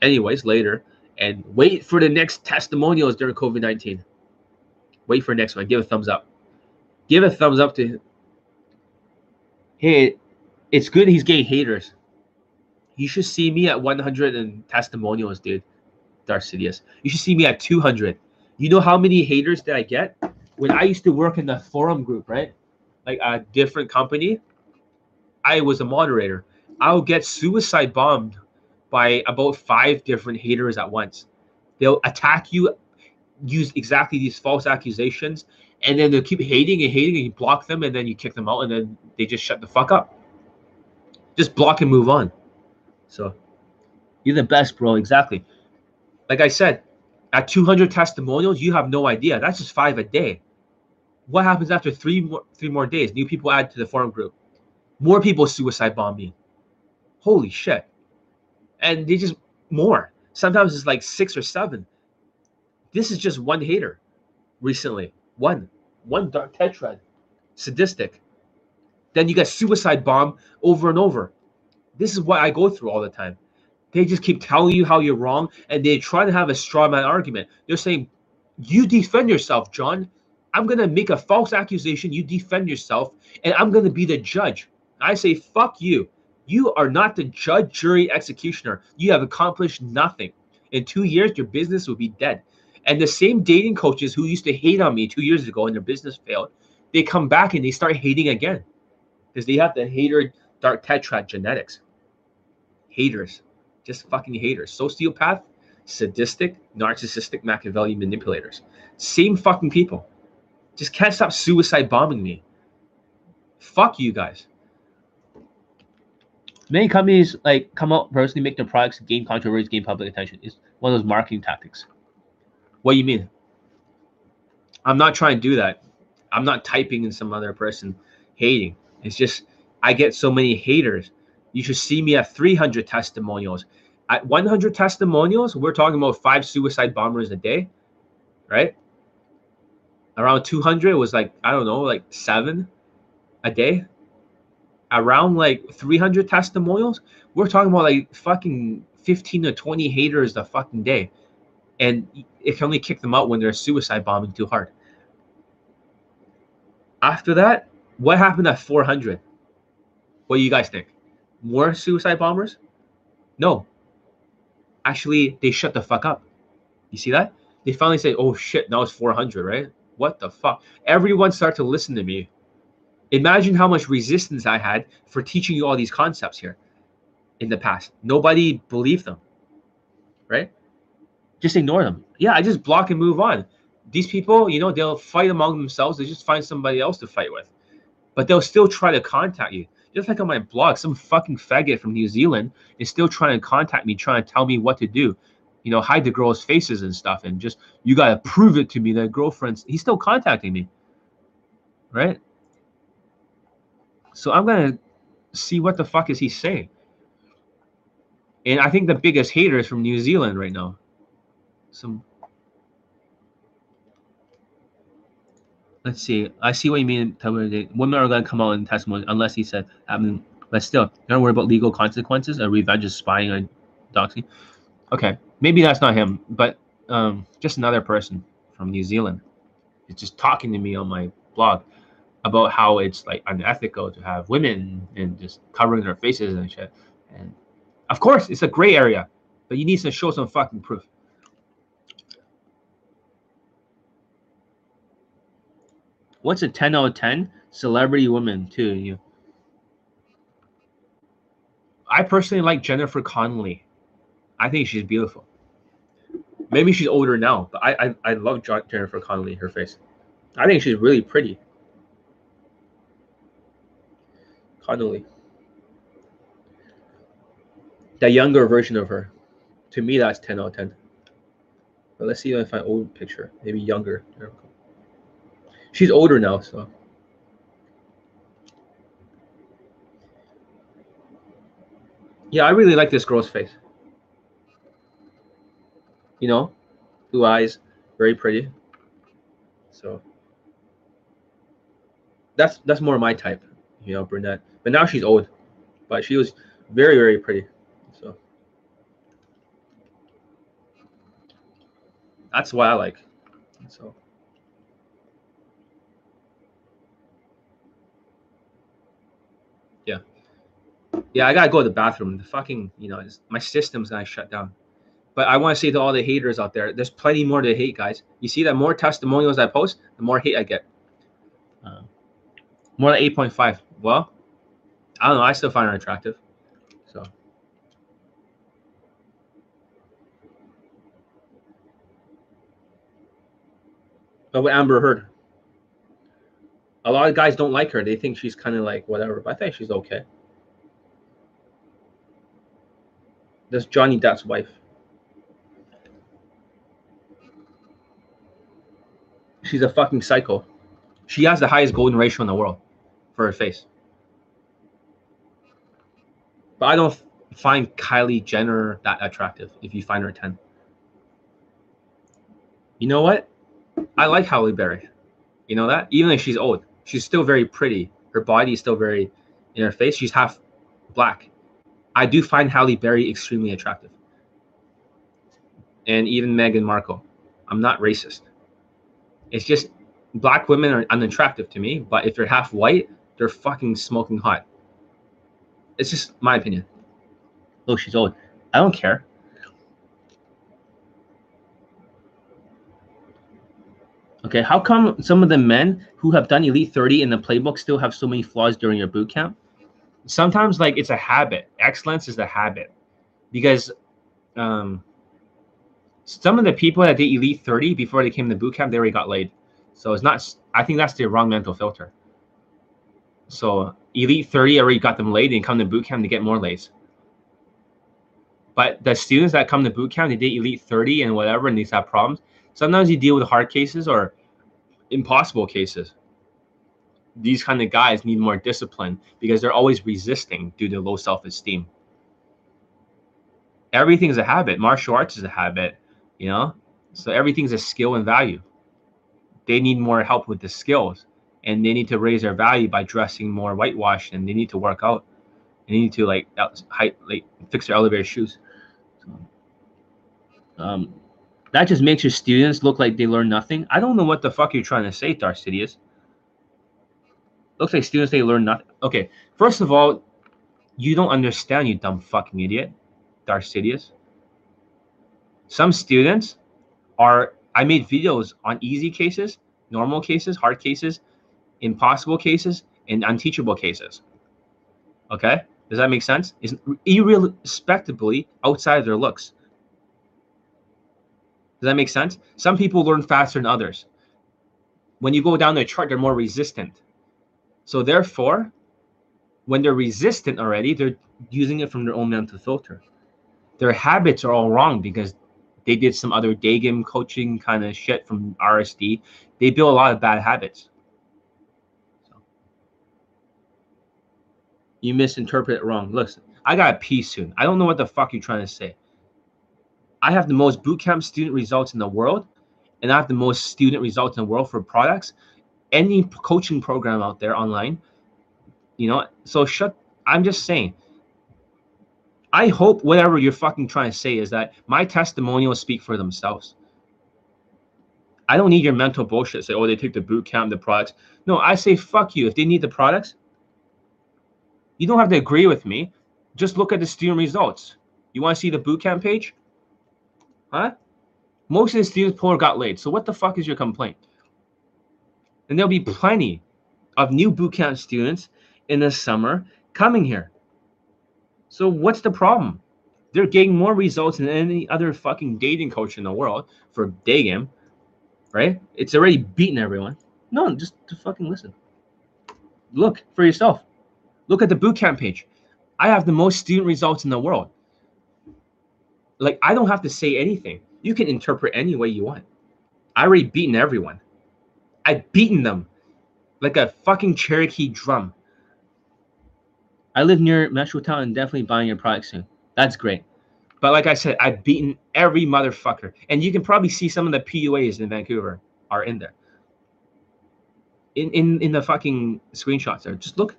[0.04, 0.84] anyways, later.
[1.18, 4.06] And wait for the next testimonials during COVID 19.
[5.08, 5.66] Wait for next one.
[5.66, 6.28] Give a thumbs up.
[7.08, 7.88] Give a thumbs up to.
[7.88, 8.02] Him.
[9.80, 10.18] Hey,
[10.74, 11.94] it's good he's getting haters.
[12.96, 15.62] You should see me at 100 and testimonials, dude.
[16.26, 16.82] Darth Sidious.
[17.04, 18.18] You should see me at 200.
[18.58, 20.18] You know how many haters that I get?
[20.56, 22.54] When I used to work in the forum group, right?
[23.06, 24.40] Like a different company,
[25.46, 26.44] I was a moderator.
[26.82, 28.38] I'll get suicide bombed
[28.90, 31.28] by about five different haters at once.
[31.78, 32.76] They'll attack you,
[33.46, 35.46] use exactly these false accusations,
[35.84, 38.34] and then they'll keep hating and hating, and you block them, and then you kick
[38.34, 40.20] them out, and then they just shut the fuck up
[41.38, 42.32] just block and move on.
[43.08, 43.36] So
[44.26, 44.96] you're the best, bro.
[44.96, 45.46] Exactly.
[46.30, 46.84] Like I said,
[47.34, 49.40] At 200 testimonials, you have no idea.
[49.40, 50.42] That's just five a day.
[51.28, 53.14] What happens after three more three more days?
[53.14, 54.36] New people add to the forum group.
[55.00, 56.34] More people suicide bomb me.
[57.22, 57.88] Holy shit!
[58.82, 59.36] And they just
[59.72, 60.14] more.
[60.34, 61.86] Sometimes it's like six or seven.
[62.94, 64.00] This is just one hater.
[64.62, 65.70] Recently, one,
[66.06, 67.00] one dark tetrad,
[67.56, 68.22] sadistic.
[69.14, 71.34] Then you get suicide bomb over and over.
[71.98, 73.38] This is what I go through all the time.
[73.92, 76.88] They just keep telling you how you're wrong, and they try to have a straw
[76.90, 77.50] man argument.
[77.68, 78.10] They're saying,
[78.60, 80.10] "You defend yourself, John.
[80.54, 82.14] I'm gonna make a false accusation.
[82.14, 84.70] You defend yourself, and I'm gonna be the judge."
[85.02, 86.10] I say, "Fuck you.
[86.48, 88.82] You are not the judge, jury, executioner.
[88.98, 90.32] You have accomplished nothing.
[90.72, 92.44] In two years, your business will be dead."
[92.86, 95.76] And the same dating coaches who used to hate on me two years ago and
[95.76, 96.50] their business failed,
[96.94, 98.64] they come back and they start hating again
[99.34, 101.80] because they have the hater dark tetrad genetics.
[102.90, 103.42] Haters,
[103.84, 104.72] just fucking haters.
[104.72, 105.42] Sociopath,
[105.86, 108.62] sadistic, narcissistic, Machiavellian manipulators.
[108.98, 110.08] Same fucking people.
[110.76, 112.44] Just can't stop suicide bombing me.
[113.60, 114.48] Fuck you guys.
[116.70, 120.40] Many companies like come out personally make their products gain controversy, gain public attention.
[120.42, 121.86] It's one of those marketing tactics.
[122.82, 123.30] What do you mean?
[124.86, 125.84] I'm not trying to do that.
[126.32, 127.96] I'm not typing in some other person
[128.36, 128.76] hating.
[129.04, 129.44] It's just
[129.82, 131.12] I get so many haters.
[131.52, 133.66] You should see me at 300 testimonials.
[134.10, 137.70] At 100 testimonials, we're talking about five suicide bombers a day,
[138.50, 138.76] right?
[140.18, 142.68] Around 200 was like, I don't know, like seven
[143.44, 143.86] a day.
[144.92, 147.02] Around like 300 testimonials,
[147.34, 151.12] we're talking about like fucking 15 to 20 haters a fucking day.
[151.80, 152.08] And
[152.42, 154.72] it can only kick them out when they're suicide bombing too hard.
[157.02, 159.20] After that, what happened at 400?
[160.28, 160.88] What do you guys think?
[161.42, 162.58] More suicide bombers?
[163.38, 163.66] No.
[164.86, 166.24] Actually, they shut the fuck up.
[166.92, 167.34] You see that?
[167.66, 169.68] They finally say, oh shit, now it's 400, right?
[169.98, 170.64] What the fuck?
[170.86, 172.30] Everyone started to listen to me.
[173.12, 176.58] Imagine how much resistance I had for teaching you all these concepts here
[177.40, 177.94] in the past.
[178.02, 179.18] Nobody believed them,
[180.28, 180.52] right?
[181.40, 182.04] Just ignore them.
[182.18, 183.46] Yeah, I just block and move on.
[183.92, 185.98] These people, you know, they'll fight among themselves.
[185.98, 187.50] They just find somebody else to fight with,
[188.16, 189.66] but they'll still try to contact you.
[189.94, 193.46] Just like on my blog, some fucking faggot from New Zealand is still trying to
[193.46, 195.16] contact me, trying to tell me what to do.
[195.64, 198.80] You know, hide the girls' faces and stuff, and just you gotta prove it to
[198.80, 199.64] me that girlfriends.
[199.68, 200.68] He's still contacting me,
[201.92, 202.20] right?
[204.14, 204.78] So I'm gonna
[205.34, 206.70] see what the fuck is he saying.
[208.46, 210.78] And I think the biggest hater is from New Zealand right now.
[211.72, 212.04] Some
[215.86, 216.30] let's see.
[216.42, 217.18] I see what you mean.
[217.24, 221.32] Women are going to come out in testimony unless he said, but still, don't worry
[221.32, 222.40] about legal consequences.
[222.40, 223.50] A revenge is spying on
[223.94, 224.24] doxing.
[224.92, 226.58] Okay, maybe that's not him, but
[226.90, 228.24] um, just another person
[228.56, 229.22] from New Zealand.
[229.90, 231.64] It's just talking to me on my blog
[232.24, 236.72] about how it's like unethical to have women and just covering their faces and shit.
[237.14, 237.34] And
[237.90, 239.10] of course, it's a gray area,
[239.50, 240.88] but you need to show some fucking proof.
[246.24, 247.30] What's a 10 out of 10?
[247.52, 248.74] Celebrity woman, too.
[248.74, 249.00] You.
[251.88, 253.66] I personally like Jennifer Connelly.
[254.40, 255.26] I think she's beautiful.
[256.50, 259.78] Maybe she's older now, but I I, I love Jennifer Connelly, her face.
[260.38, 261.38] I think she's really pretty.
[264.62, 265.06] Connelly.
[268.00, 269.12] The younger version of her.
[269.72, 270.74] To me, that's 10 out of 10.
[271.98, 273.32] But let's see if I find old picture.
[273.44, 274.04] Maybe younger.
[275.74, 276.70] She's older now, so.
[282.30, 283.50] Yeah, I really like this girl's face.
[286.20, 286.54] You know,
[287.12, 287.58] blue eyes,
[287.98, 288.50] very pretty.
[289.72, 290.02] So
[292.36, 293.44] that's that's more my type,
[293.84, 294.42] you know, brunette.
[294.64, 295.28] But now she's old,
[295.90, 296.34] but she was
[296.70, 297.48] very very pretty.
[298.00, 298.16] So
[302.32, 302.98] that's why I like.
[303.70, 303.96] So.
[311.14, 312.18] Yeah, I gotta go to the bathroom.
[312.18, 314.52] The fucking, you know, my system's gonna shut down.
[315.16, 317.56] But I want to say to all the haters out there, there's plenty more to
[317.56, 318.04] hate, guys.
[318.20, 320.66] You see that more testimonials I post, the more hate I get.
[321.64, 321.82] Uh,
[322.78, 323.60] more than 8.5.
[323.80, 324.12] Well,
[325.00, 325.24] I don't know.
[325.24, 326.16] I still find her attractive.
[326.92, 327.04] So.
[334.34, 335.08] With Amber Heard,
[336.86, 337.84] a lot of guys don't like her.
[337.84, 339.22] They think she's kind of like whatever.
[339.22, 340.02] But I think she's okay.
[343.54, 344.50] That's Johnny Depp's wife.
[349.44, 350.44] she's a fucking psycho.
[351.06, 352.58] She has the highest golden ratio in the world
[353.16, 353.68] for her face.
[356.58, 357.00] But I don't
[357.36, 360.40] find Kylie Jenner that attractive if you find her 10.
[362.80, 363.30] You know what?
[363.96, 364.90] I like Halle Berry.
[365.48, 365.88] You know that?
[365.92, 367.92] Even if she's old, she's still very pretty.
[368.14, 369.12] Her body is still very
[369.54, 369.96] in her face.
[369.96, 370.40] She's half
[370.96, 371.30] black.
[371.96, 373.92] I do find Halle Berry extremely attractive.
[375.88, 377.04] And even Meghan Markle.
[377.50, 378.22] I'm not racist.
[379.32, 379.70] It's just
[380.16, 384.46] black women are unattractive to me, but if they're half white, they're fucking smoking hot.
[385.78, 386.66] It's just my opinion.
[387.68, 388.14] Oh, she's old.
[388.54, 389.06] I don't care.
[394.26, 397.58] Okay, how come some of the men who have done Elite 30 in the playbook
[397.58, 399.38] still have so many flaws during your boot camp?
[400.06, 401.50] Sometimes, like, it's a habit.
[401.60, 402.72] Excellence is a habit.
[403.32, 403.72] Because
[404.36, 404.84] um,
[406.06, 408.78] some of the people that did Elite 30 before they came to boot camp, they
[408.78, 409.32] already got laid.
[409.74, 411.92] So it's not, I think that's the wrong mental filter.
[413.28, 416.40] So Elite 30 already got them laid and come to boot camp to get more
[416.40, 416.72] lays.
[418.56, 421.58] But the students that come to boot camp, they did Elite 30 and whatever, and
[421.58, 422.20] these have problems.
[422.54, 424.14] Sometimes you deal with hard cases or
[424.92, 425.94] impossible cases.
[427.16, 431.26] These kind of guys need more discipline because they're always resisting due to low self
[431.26, 431.68] esteem.
[433.72, 434.60] Everything's a habit.
[434.60, 435.78] Martial arts is a habit,
[436.18, 436.54] you know?
[436.94, 438.42] So everything's a skill and value.
[439.48, 441.06] They need more help with the skills
[441.44, 444.58] and they need to raise their value by dressing more whitewashed and they need to
[444.58, 445.06] work out.
[445.68, 446.28] They need to like
[446.70, 448.38] height, like fix their elevator shoes.
[450.58, 450.94] Um,
[451.52, 453.66] that just makes your students look like they learn nothing.
[453.70, 455.78] I don't know what the fuck you're trying to say, Darth Sidious.
[457.60, 458.68] Looks like students they learn nothing.
[458.82, 460.04] Okay, first of all,
[460.78, 462.72] you don't understand, you dumb fucking idiot,
[463.28, 463.92] Darth Sidious.
[465.48, 466.38] Some students
[466.98, 467.36] are.
[467.56, 469.38] I made videos on easy cases,
[469.70, 471.02] normal cases, hard cases,
[471.62, 474.02] impossible cases, and unteachable cases.
[475.12, 476.34] Okay, does that make sense?
[476.42, 479.34] Is irrespectively outside of their looks.
[481.62, 482.18] Does that make sense?
[482.36, 483.86] Some people learn faster than others.
[485.00, 486.83] When you go down the chart, they're more resistant.
[487.66, 488.52] So therefore,
[489.46, 490.96] when they're resistant already, they're
[491.30, 492.82] using it from their own mental filter.
[493.60, 495.16] Their habits are all wrong because
[495.66, 499.02] they did some other day game coaching kind of shit from RSD.
[499.40, 500.70] They build a lot of bad habits.
[502.08, 502.16] So.
[504.82, 505.92] You misinterpret it wrong.
[505.92, 507.34] Listen, I got a pee soon.
[507.38, 508.76] I don't know what the fuck you're trying to say.
[510.02, 512.28] I have the most bootcamp student results in the world,
[512.82, 515.14] and I have the most student results in the world for products.
[515.74, 517.82] Any coaching program out there online,
[518.78, 519.08] you know.
[519.26, 519.76] So shut.
[520.08, 520.74] I'm just saying.
[522.32, 526.56] I hope whatever you're fucking trying to say is that my testimonials speak for themselves.
[528.30, 529.46] I don't need your mental bullshit.
[529.46, 530.94] Say, oh, they take the boot camp, the products.
[531.28, 532.28] No, I say fuck you.
[532.28, 533.16] If they need the products,
[534.78, 535.92] you don't have to agree with me.
[536.36, 537.76] Just look at the student results.
[538.14, 539.36] You want to see the boot camp page?
[540.52, 540.72] Huh?
[541.50, 542.80] Most of the students poor got laid.
[542.80, 543.98] So what the fuck is your complaint?
[545.50, 546.42] And there'll be plenty
[546.98, 548.30] of new bootcamp students
[548.70, 550.32] in the summer coming here.
[551.50, 552.62] So what's the problem?
[553.14, 557.50] They're getting more results than any other fucking dating coach in the world for game,
[558.32, 558.60] right?
[558.76, 559.98] It's already beaten everyone.
[560.32, 561.54] No, just to fucking listen.
[562.72, 563.62] Look for yourself.
[564.28, 565.28] Look at the bootcamp page.
[565.78, 567.52] I have the most student results in the world
[569.24, 570.60] like I don't have to say anything.
[570.82, 572.26] You can interpret any way you want.
[572.96, 574.00] I already beaten everyone.
[574.86, 575.68] I've beaten them
[576.42, 578.14] like a fucking Cherokee drum.
[579.96, 582.26] I live near Metro Town and definitely buying your product soon.
[582.56, 583.04] That's great.
[583.62, 585.94] But like I said, I've beaten every motherfucker.
[586.10, 589.14] And you can probably see some of the PUAs in Vancouver are in there.
[590.96, 592.96] In in in the fucking screenshots there.
[592.96, 593.36] Just look.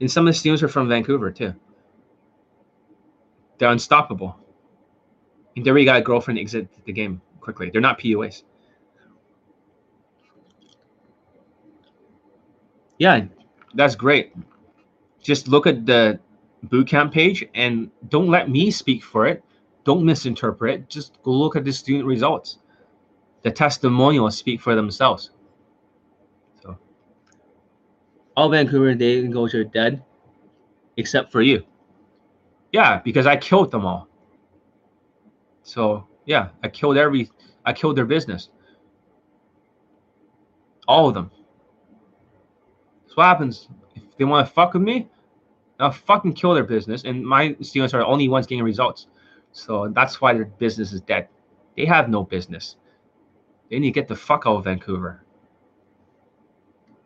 [0.00, 1.54] And some of the students are from Vancouver too.
[3.58, 4.36] They're unstoppable.
[5.54, 7.70] And there already got a girlfriend exit the game quickly.
[7.70, 8.42] They're not PUAs.
[12.98, 13.26] Yeah,
[13.74, 14.32] that's great.
[15.22, 16.20] Just look at the
[16.66, 19.42] bootcamp page and don't let me speak for it.
[19.84, 20.88] Don't misinterpret it.
[20.88, 22.58] Just go look at the student results.
[23.42, 25.30] The testimonials speak for themselves.
[26.62, 26.78] So
[28.36, 30.02] all Vancouver dating goes are dead,
[30.96, 31.62] except for you.
[32.72, 34.08] Yeah, because I killed them all.
[35.62, 37.30] So yeah, I killed every
[37.64, 38.48] I killed their business.
[40.88, 41.30] All of them.
[43.14, 43.68] That's what happens.
[43.94, 45.08] If they want to fuck with me,
[45.78, 47.04] I'll fucking kill their business.
[47.04, 49.06] And my students are the only ones getting results.
[49.52, 51.28] So that's why their business is dead.
[51.76, 52.74] They have no business.
[53.70, 55.24] Then you get the fuck out of Vancouver.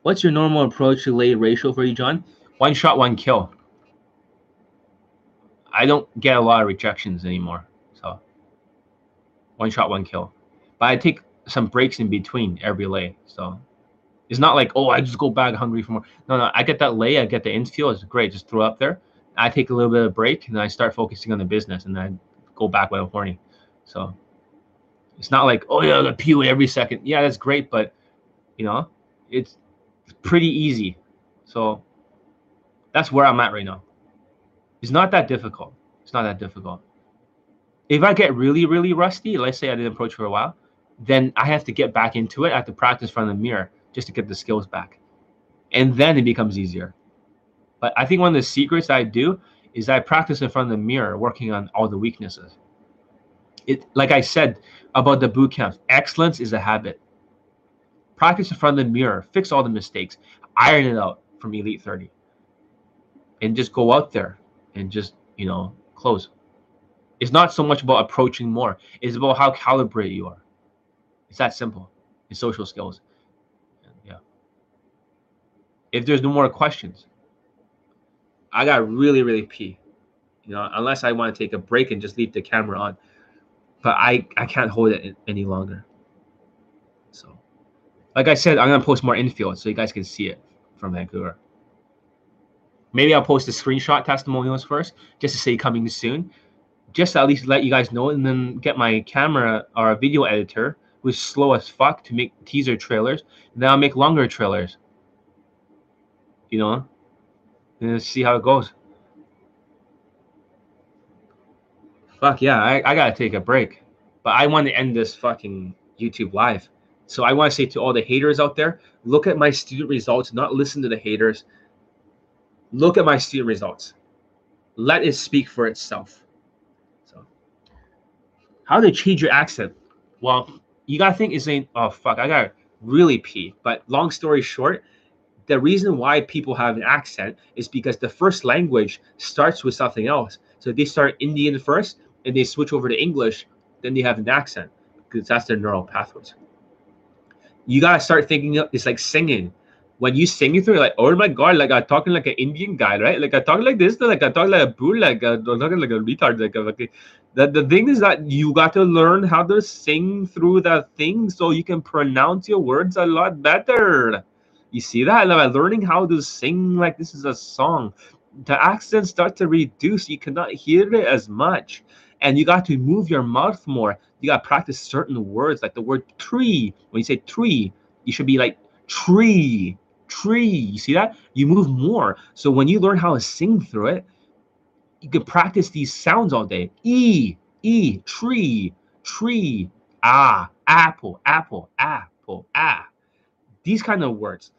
[0.01, 2.25] What's your normal approach to lay ratio for you, John?
[2.57, 3.53] One shot, one kill.
[5.71, 7.67] I don't get a lot of rejections anymore.
[7.93, 8.19] So
[9.57, 10.33] one shot, one kill.
[10.79, 13.15] But I take some breaks in between every lay.
[13.27, 13.61] So
[14.29, 16.03] it's not like, oh, I just go back hungry for more.
[16.29, 18.33] No, no, I get that lay, I get the infield, it's great.
[18.33, 19.01] Just throw up there.
[19.37, 21.97] I take a little bit of break and I start focusing on the business and
[21.97, 23.39] then I go back when I'm horny.
[23.85, 24.15] So
[25.17, 27.07] it's not like, oh yeah, got PUA every second.
[27.07, 27.95] Yeah, that's great, but
[28.57, 28.89] you know,
[29.31, 29.57] it's
[30.23, 30.97] pretty easy.
[31.45, 31.83] So
[32.93, 33.83] that's where I'm at right now.
[34.83, 35.73] It's not that difficult.
[36.03, 36.83] It's not that difficult.
[37.89, 40.57] If I get really, really rusty, let's say I didn't approach for a while,
[40.99, 42.53] then I have to get back into it.
[42.53, 45.01] I have to practice in front of the mirror just to get the skills back.
[45.73, 46.95] And then it becomes easier.
[47.81, 49.41] But I think one of the secrets I do
[49.75, 52.59] is I practice in front of the mirror, working on all the weaknesses.
[53.67, 54.61] It, like I said
[54.95, 57.01] about the boot camps, excellence is a habit.
[58.15, 60.19] Practice in front of the mirror, fix all the mistakes,
[60.57, 62.09] iron it out from Elite 30,
[63.43, 64.39] and just go out there
[64.77, 66.29] and just, you know, close.
[67.19, 70.45] It's not so much about approaching more, it's about how calibrated you are.
[71.29, 71.91] It's that simple.
[72.31, 73.01] It's social skills.
[75.93, 77.07] If there's no more questions,
[78.53, 79.79] I got really, really pee.
[80.45, 82.97] You know, unless I want to take a break and just leave the camera on.
[83.83, 85.85] But I, I can't hold it any longer.
[87.11, 87.39] So,
[88.17, 90.41] like I said, I'm gonna post more infield so you guys can see it
[90.77, 91.37] from Vancouver.
[92.93, 96.31] Maybe I'll post the screenshot testimonials first, just to say coming soon,
[96.93, 100.25] just to at least let you guys know, and then get my camera or video
[100.25, 103.23] editor who's slow as fuck to make teaser trailers.
[103.53, 104.79] And then I'll make longer trailers.
[106.51, 106.89] You know,
[107.81, 108.73] and see how it goes.
[112.21, 113.83] Fuck yeah, I, I gotta take a break.
[114.23, 116.69] But I want to end this fucking YouTube live.
[117.07, 119.89] So I want to say to all the haters out there, look at my student
[119.89, 121.45] results, not listen to the haters.
[122.73, 123.95] Look at my student results.
[124.77, 126.23] Let it speak for itself.
[127.07, 127.27] So
[128.65, 129.73] how to change your accent?
[130.21, 132.53] Well, you gotta think is saying, oh fuck, I gotta
[132.83, 133.55] really pee.
[133.63, 134.85] But long story short,
[135.49, 140.07] the reason why people have an accent is because the first language starts with something
[140.07, 140.39] else.
[140.59, 143.47] So they start Indian first and they switch over to English,
[143.83, 144.71] then they have an accent
[145.11, 146.35] because that's their neural pathways.
[147.67, 149.53] You gotta start thinking it's like singing.
[149.99, 152.35] When you sing it through, you're like, oh my god, like I'm talking like an
[152.35, 153.21] Indian guy, right?
[153.21, 155.91] Like I talk like this, like I talk like a bull, like I'm talking like
[155.91, 156.93] a retard, like, like
[157.35, 161.29] the, the thing is that you got to learn how to sing through that thing
[161.29, 164.23] so you can pronounce your words a lot better.
[164.71, 165.23] You see that?
[165.23, 167.95] And Like learning how to sing like this is a song.
[168.45, 170.09] The accents start to reduce.
[170.09, 171.85] You cannot hear it as much.
[172.21, 173.99] And you got to move your mouth more.
[174.21, 176.75] You got to practice certain words, like the word tree.
[176.91, 177.73] When you say tree,
[178.05, 180.47] you should be like tree, tree.
[180.47, 181.17] You see that?
[181.35, 182.19] You move more.
[182.35, 184.05] So when you learn how to sing through it,
[185.01, 186.71] you can practice these sounds all day.
[186.83, 188.75] E, E, tree,
[189.05, 189.71] tree,
[190.03, 192.87] ah, apple, apple, apple, ah.
[193.65, 194.53] These kind of words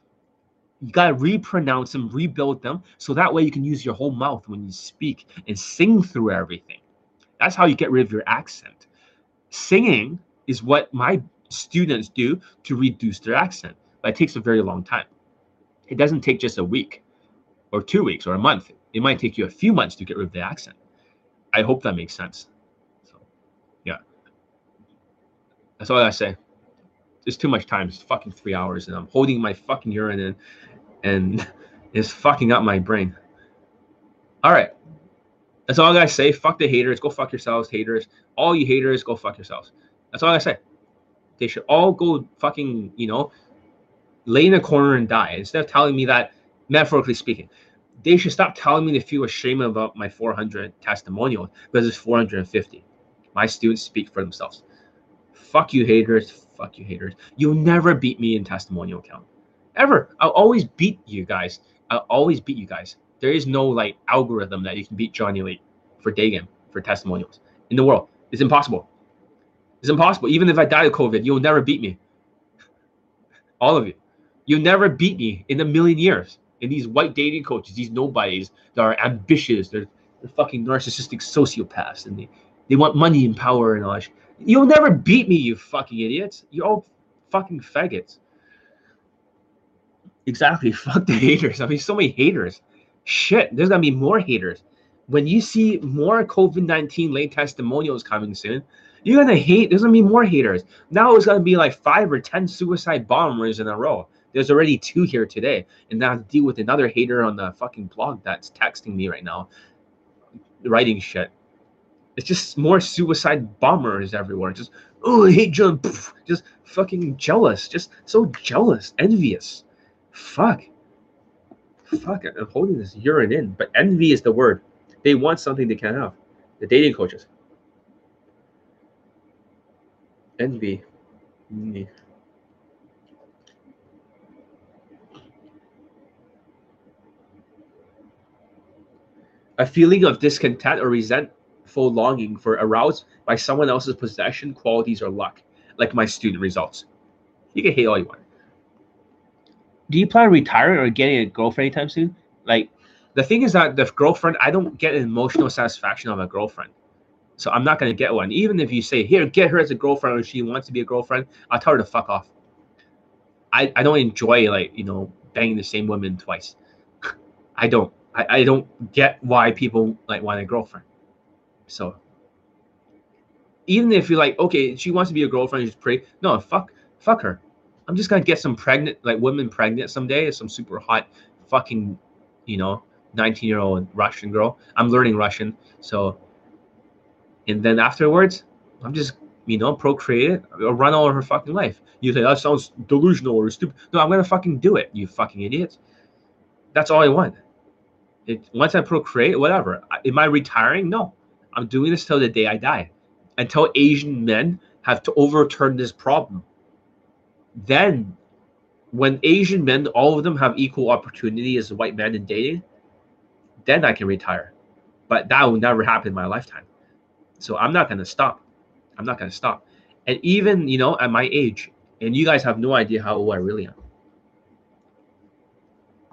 [0.81, 4.11] you got to repronounce them, rebuild them, so that way you can use your whole
[4.11, 6.79] mouth when you speak and sing through everything.
[7.39, 8.87] That's how you get rid of your accent.
[9.49, 14.61] Singing is what my students do to reduce their accent, but it takes a very
[14.61, 15.05] long time.
[15.87, 17.03] It doesn't take just a week
[17.71, 18.71] or two weeks or a month.
[18.93, 20.77] It might take you a few months to get rid of the accent.
[21.53, 22.47] I hope that makes sense.
[23.03, 23.19] So,
[23.85, 23.97] yeah.
[25.77, 26.35] That's all I say.
[27.25, 27.87] It's too much time.
[27.87, 30.35] It's fucking three hours, and I'm holding my fucking urine in
[31.03, 31.47] and
[31.93, 33.15] it's fucking up my brain.
[34.43, 34.69] All right.
[35.67, 36.31] That's all I gotta say.
[36.31, 36.99] Fuck the haters.
[36.99, 38.07] Go fuck yourselves, haters.
[38.35, 39.71] All you haters, go fuck yourselves.
[40.11, 40.57] That's all I say.
[41.37, 43.31] They should all go fucking, you know,
[44.25, 46.33] lay in a corner and die instead of telling me that,
[46.69, 47.49] metaphorically speaking.
[48.03, 52.83] They should stop telling me to feel ashamed about my 400 testimonial because it's 450.
[53.35, 54.63] My students speak for themselves.
[55.33, 56.47] Fuck you, haters.
[56.59, 57.13] Fuck you, haters.
[57.37, 59.25] You'll never beat me in testimonial count
[59.77, 60.09] ever.
[60.19, 61.61] I'll always beat you guys.
[61.89, 62.97] I'll always beat you guys.
[63.21, 65.61] There is no like algorithm that you can beat Johnny Elite
[66.01, 67.39] for day game for testimonials
[67.69, 68.09] in the world.
[68.31, 68.89] It's impossible.
[69.79, 70.27] It's impossible.
[70.27, 71.97] Even if I die of COVID, you'll never beat me.
[73.61, 73.93] All of you.
[74.45, 76.39] You'll never beat me in a million years.
[76.61, 79.85] And these white dating coaches, these nobodies that are ambitious, they're,
[80.21, 82.29] they're fucking narcissistic sociopaths, and they,
[82.67, 84.09] they want money and power and all that.
[84.39, 86.45] You'll never beat me, you fucking idiots.
[86.51, 86.85] You're all
[87.31, 88.19] fucking faggots.
[90.25, 90.71] Exactly.
[90.73, 91.61] Fuck the haters.
[91.61, 92.61] I mean, so many haters.
[93.03, 94.63] Shit, there's gonna be more haters.
[95.07, 98.63] when you see more COVID 19 late testimonials coming soon,
[99.03, 99.69] you're gonna hate.
[99.69, 100.63] There's gonna be more haters.
[100.91, 104.07] Now it's gonna be like five or ten suicide bombers in a row.
[104.33, 107.35] There's already two here today, and now I have to deal with another hater on
[107.35, 109.49] the fucking blog that's texting me right now,
[110.63, 111.31] writing shit.
[112.19, 114.51] It's just more suicide bombers everywhere.
[114.51, 114.71] Just
[115.03, 115.79] oh, I hate John.
[116.27, 117.69] Just fucking jealous.
[117.69, 119.63] Just so jealous, envious.
[120.11, 120.63] Fuck.
[121.85, 122.25] Fuck.
[122.25, 124.61] I'm holding this urine in, but envy is the word.
[125.01, 126.11] They want something they can't have.
[126.59, 127.25] The dating coaches.
[130.39, 130.83] Envy.
[131.55, 131.87] Mm.
[139.57, 140.89] A feeling of discontent or
[141.69, 145.41] resentful longing for aroused by someone else's possession, qualities, or luck,
[145.77, 146.85] like my student results.
[147.53, 148.21] You can hate all you want.
[149.89, 152.15] Do you plan on retiring or getting a girlfriend anytime soon?
[152.45, 152.69] Like,
[153.15, 156.71] the thing is that the girlfriend, I don't get an emotional satisfaction of a girlfriend.
[157.37, 158.31] So I'm not going to get one.
[158.31, 160.81] Even if you say, here, get her as a girlfriend or she wants to be
[160.81, 162.29] a girlfriend, I'll tell her to fuck off.
[163.53, 166.55] I, I don't enjoy, like, you know, banging the same woman twice.
[167.55, 167.93] I don't.
[168.15, 170.85] I, I don't get why people like want a girlfriend.
[171.69, 171.95] So
[173.69, 176.03] even if you're like, okay, she wants to be a girlfriend, just pray.
[176.23, 177.39] No, fuck, fuck her.
[177.87, 181.07] I'm just gonna get some pregnant, like women pregnant someday, some super hot,
[181.47, 181.97] fucking,
[182.45, 182.83] you know,
[183.13, 184.57] 19 year old Russian girl.
[184.75, 186.19] I'm learning Russian, so.
[187.47, 188.43] And then afterwards,
[188.83, 189.13] I'm just,
[189.45, 191.81] you know, procreate or run all her fucking life.
[192.01, 193.75] You say oh, that sounds delusional or stupid.
[193.93, 194.89] No, I'm gonna fucking do it.
[194.93, 195.77] You fucking idiot.
[196.73, 197.35] That's all I want.
[198.25, 199.83] It, once I procreate, whatever.
[200.05, 200.89] Am I retiring?
[200.89, 201.13] No,
[201.53, 202.91] I'm doing this till the day I die,
[203.37, 206.43] until Asian men have to overturn this problem.
[207.55, 208.15] Then,
[208.91, 212.63] when Asian men, all of them have equal opportunity as white men in dating,
[213.65, 214.53] then I can retire.
[215.07, 216.65] But that will never happen in my lifetime.
[217.39, 218.41] So I'm not gonna stop.
[218.97, 219.65] I'm not gonna stop.
[220.07, 221.71] And even you know at my age,
[222.01, 223.73] and you guys have no idea how old I really am.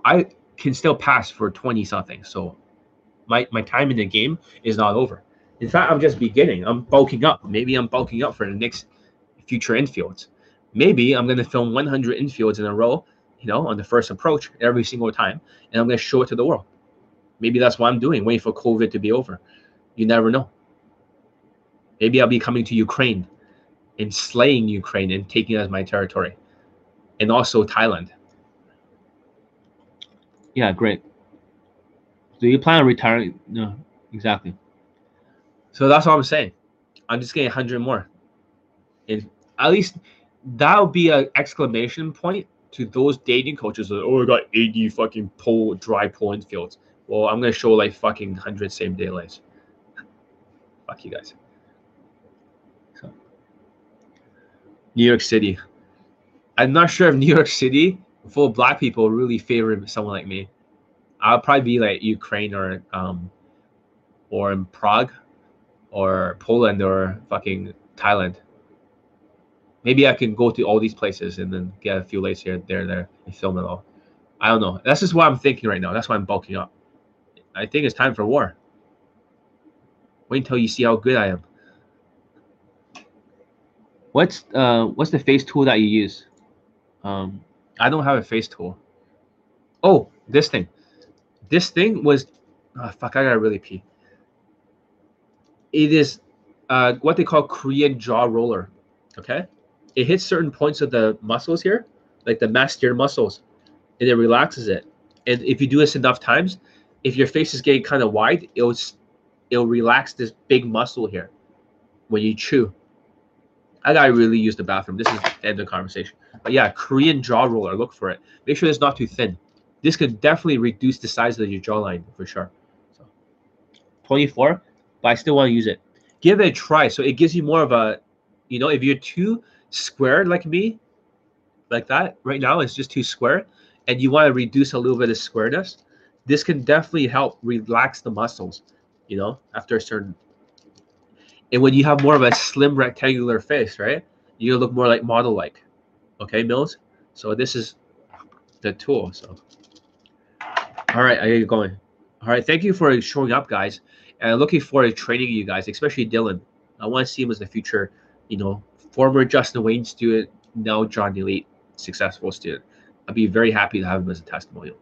[0.05, 2.25] I can still pass for 20 something.
[2.25, 2.57] So
[3.27, 5.23] my, my time in the game is not over.
[5.61, 6.65] In fact, I'm just beginning.
[6.65, 7.45] I'm bulking up.
[7.45, 8.87] Maybe I'm bulking up for the next
[9.47, 10.29] future infields.
[10.75, 13.05] Maybe I'm going to film 100 infields in a row,
[13.41, 15.41] you know, on the first approach every single time,
[15.73, 16.65] and I'm going to show it to the world.
[17.41, 19.41] Maybe that's what I'm doing, waiting for COVID to be over.
[19.95, 20.51] You never know.
[22.01, 23.27] Maybe I'll be coming to Ukraine
[23.99, 26.37] and slaying Ukraine and taking it as my territory,
[27.21, 28.11] and also Thailand.
[30.55, 31.03] Yeah, great.
[32.39, 33.41] Do you plan on retiring?
[33.49, 33.77] No,
[34.13, 34.55] exactly.
[35.77, 36.53] So that's what I'm saying.
[37.11, 38.09] I'm just getting 100 more.
[39.11, 39.99] And at least
[40.57, 43.91] that would be an exclamation point to those dating coaches.
[43.91, 46.79] That, oh, I got 80 fucking pull dry pull fields.
[47.09, 49.43] Well, I'm gonna show like fucking 100 same day lives.
[50.87, 51.35] Fuck you guys.
[52.99, 53.13] So,
[54.95, 55.59] New York City.
[56.57, 57.99] I'm not sure if New York City
[58.31, 60.49] full of black people really favor someone like me.
[61.21, 63.31] I'll probably be like Ukraine or um
[64.31, 65.13] or in Prague
[65.91, 68.37] or Poland or fucking Thailand.
[69.85, 72.61] Maybe I can go to all these places and then get a few lays here,
[72.67, 73.85] there, there, and film it all.
[74.41, 74.81] I don't know.
[74.85, 75.93] That's just what I'm thinking right now.
[75.93, 76.73] That's why I'm bulking up.
[77.55, 78.57] I think it's time for war.
[80.29, 81.45] Wait until you see how good I am.
[84.13, 86.27] What's uh what's the face tool that you use?
[87.05, 87.45] Um
[87.79, 88.79] I don't have a face tool.
[89.83, 90.69] Oh, this thing.
[91.49, 92.27] This thing was,
[92.81, 93.85] oh, fuck, I gotta really pee.
[95.77, 96.21] It is
[96.71, 98.71] uh, what they call Korean jaw roller.
[99.19, 99.45] Okay,
[99.95, 101.85] it hits certain points of the muscles here,
[102.25, 103.43] like the masseter muscles,
[104.01, 104.87] and it relaxes it.
[105.27, 106.59] And if you do this enough times,
[107.05, 108.75] if your face is getting kind of wide, it'll
[109.51, 111.29] it'll relax this big muscle here
[112.09, 112.73] when you chew.
[113.85, 114.97] I gotta really use the bathroom.
[114.97, 116.17] This is the end of the conversation.
[116.43, 117.77] But yeah, Korean jaw roller.
[117.77, 118.21] Look for it.
[118.47, 119.37] Make sure it's not too thin.
[119.83, 122.51] This could definitely reduce the size of your jawline for sure.
[122.97, 123.05] So
[124.05, 124.63] 24,
[125.07, 125.81] but I still want to use it.
[126.21, 126.89] Give it a try.
[126.89, 128.01] So it gives you more of a,
[128.49, 130.81] you know, if you're too square like me,
[131.71, 133.47] like that right now, it's just too square,
[133.87, 135.85] and you want to reduce a little bit of squareness,
[136.25, 138.63] this can definitely help relax the muscles,
[139.07, 140.13] you know, after a certain.
[141.53, 144.05] And when you have more of a slim rectangular face, right,
[144.39, 145.63] you look more like model like.
[146.21, 146.79] Okay, Mills.
[147.15, 147.77] So this is
[148.61, 149.13] the tool.
[149.13, 149.37] So.
[150.97, 151.79] All right, I get going.
[152.23, 153.83] All right, thank you for showing up, guys.
[154.21, 156.41] And I'm looking forward to training you guys, especially Dylan.
[156.81, 157.91] I want to see him as the future,
[158.29, 158.63] you know,
[158.93, 161.47] former Justin Wayne student, now John Elite
[161.77, 162.65] successful student.
[163.09, 164.77] I'd be very happy to have him as a testimonial.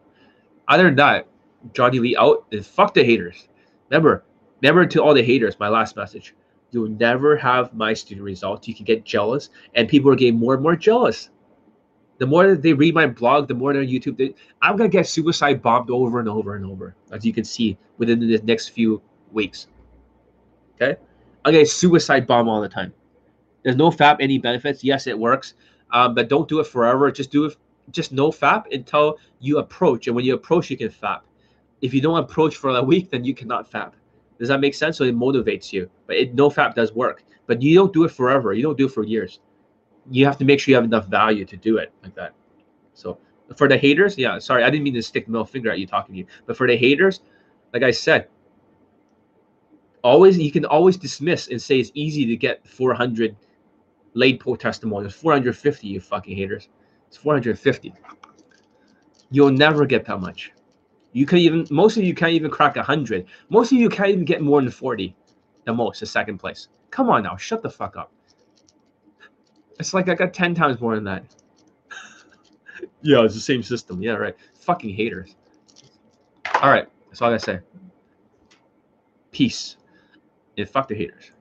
[0.67, 1.27] Other than that,
[1.73, 3.47] John Elite out and fuck the haters.
[3.89, 4.23] Remember,
[4.61, 6.35] remember to all the haters, my last message.
[6.71, 8.67] You'll never have my student results.
[8.67, 11.29] You can get jealous, and people are getting more and more jealous.
[12.17, 14.89] The more that they read my blog, the more they're on YouTube, they, I'm gonna
[14.89, 18.69] get suicide bombed over and over and over, as you can see within the next
[18.69, 19.01] few
[19.35, 19.67] weeks.
[20.75, 20.99] Okay,
[21.45, 22.93] I get a suicide bomb all the time.
[23.63, 24.83] There's no FAP any benefits.
[24.83, 25.53] Yes, it works,
[25.91, 27.11] um, but don't do it forever.
[27.11, 27.55] Just do it.
[27.91, 31.23] Just no FAP until you approach, and when you approach, you can FAP.
[31.81, 33.95] If you don't approach for a week, then you cannot FAP.
[34.39, 34.97] Does that make sense?
[34.97, 37.23] So it motivates you, but it, no FAP does work.
[37.47, 38.53] But you don't do it forever.
[38.53, 39.39] You don't do it for years.
[40.09, 42.33] You have to make sure you have enough value to do it like that.
[42.93, 43.19] So
[43.55, 46.13] for the haters, yeah, sorry, I didn't mean to stick middle finger at you talking
[46.13, 47.21] to you, but for the haters,
[47.73, 48.27] like I said,
[50.05, 53.35] always you can always dismiss and say it's easy to get 400
[54.13, 55.15] late poll testimonials.
[55.15, 56.69] 450, you fucking haters.
[57.07, 57.91] It's 450.
[59.31, 60.51] You'll never get that much.
[61.11, 63.25] You can even most of you can't even crack 100.
[63.49, 65.15] Most of you can't even get more than 40.
[65.65, 66.67] The most, the second place.
[66.91, 68.11] Come on now, shut the fuck up.
[69.79, 71.23] It's like I got 10 times more than that.
[73.01, 74.01] yeah, it's the same system.
[74.01, 74.35] Yeah, right.
[74.59, 75.35] Fucking haters.
[76.61, 77.59] All right, that's all I gotta say.
[79.31, 79.77] Peace.
[80.57, 81.31] And fuck the haters.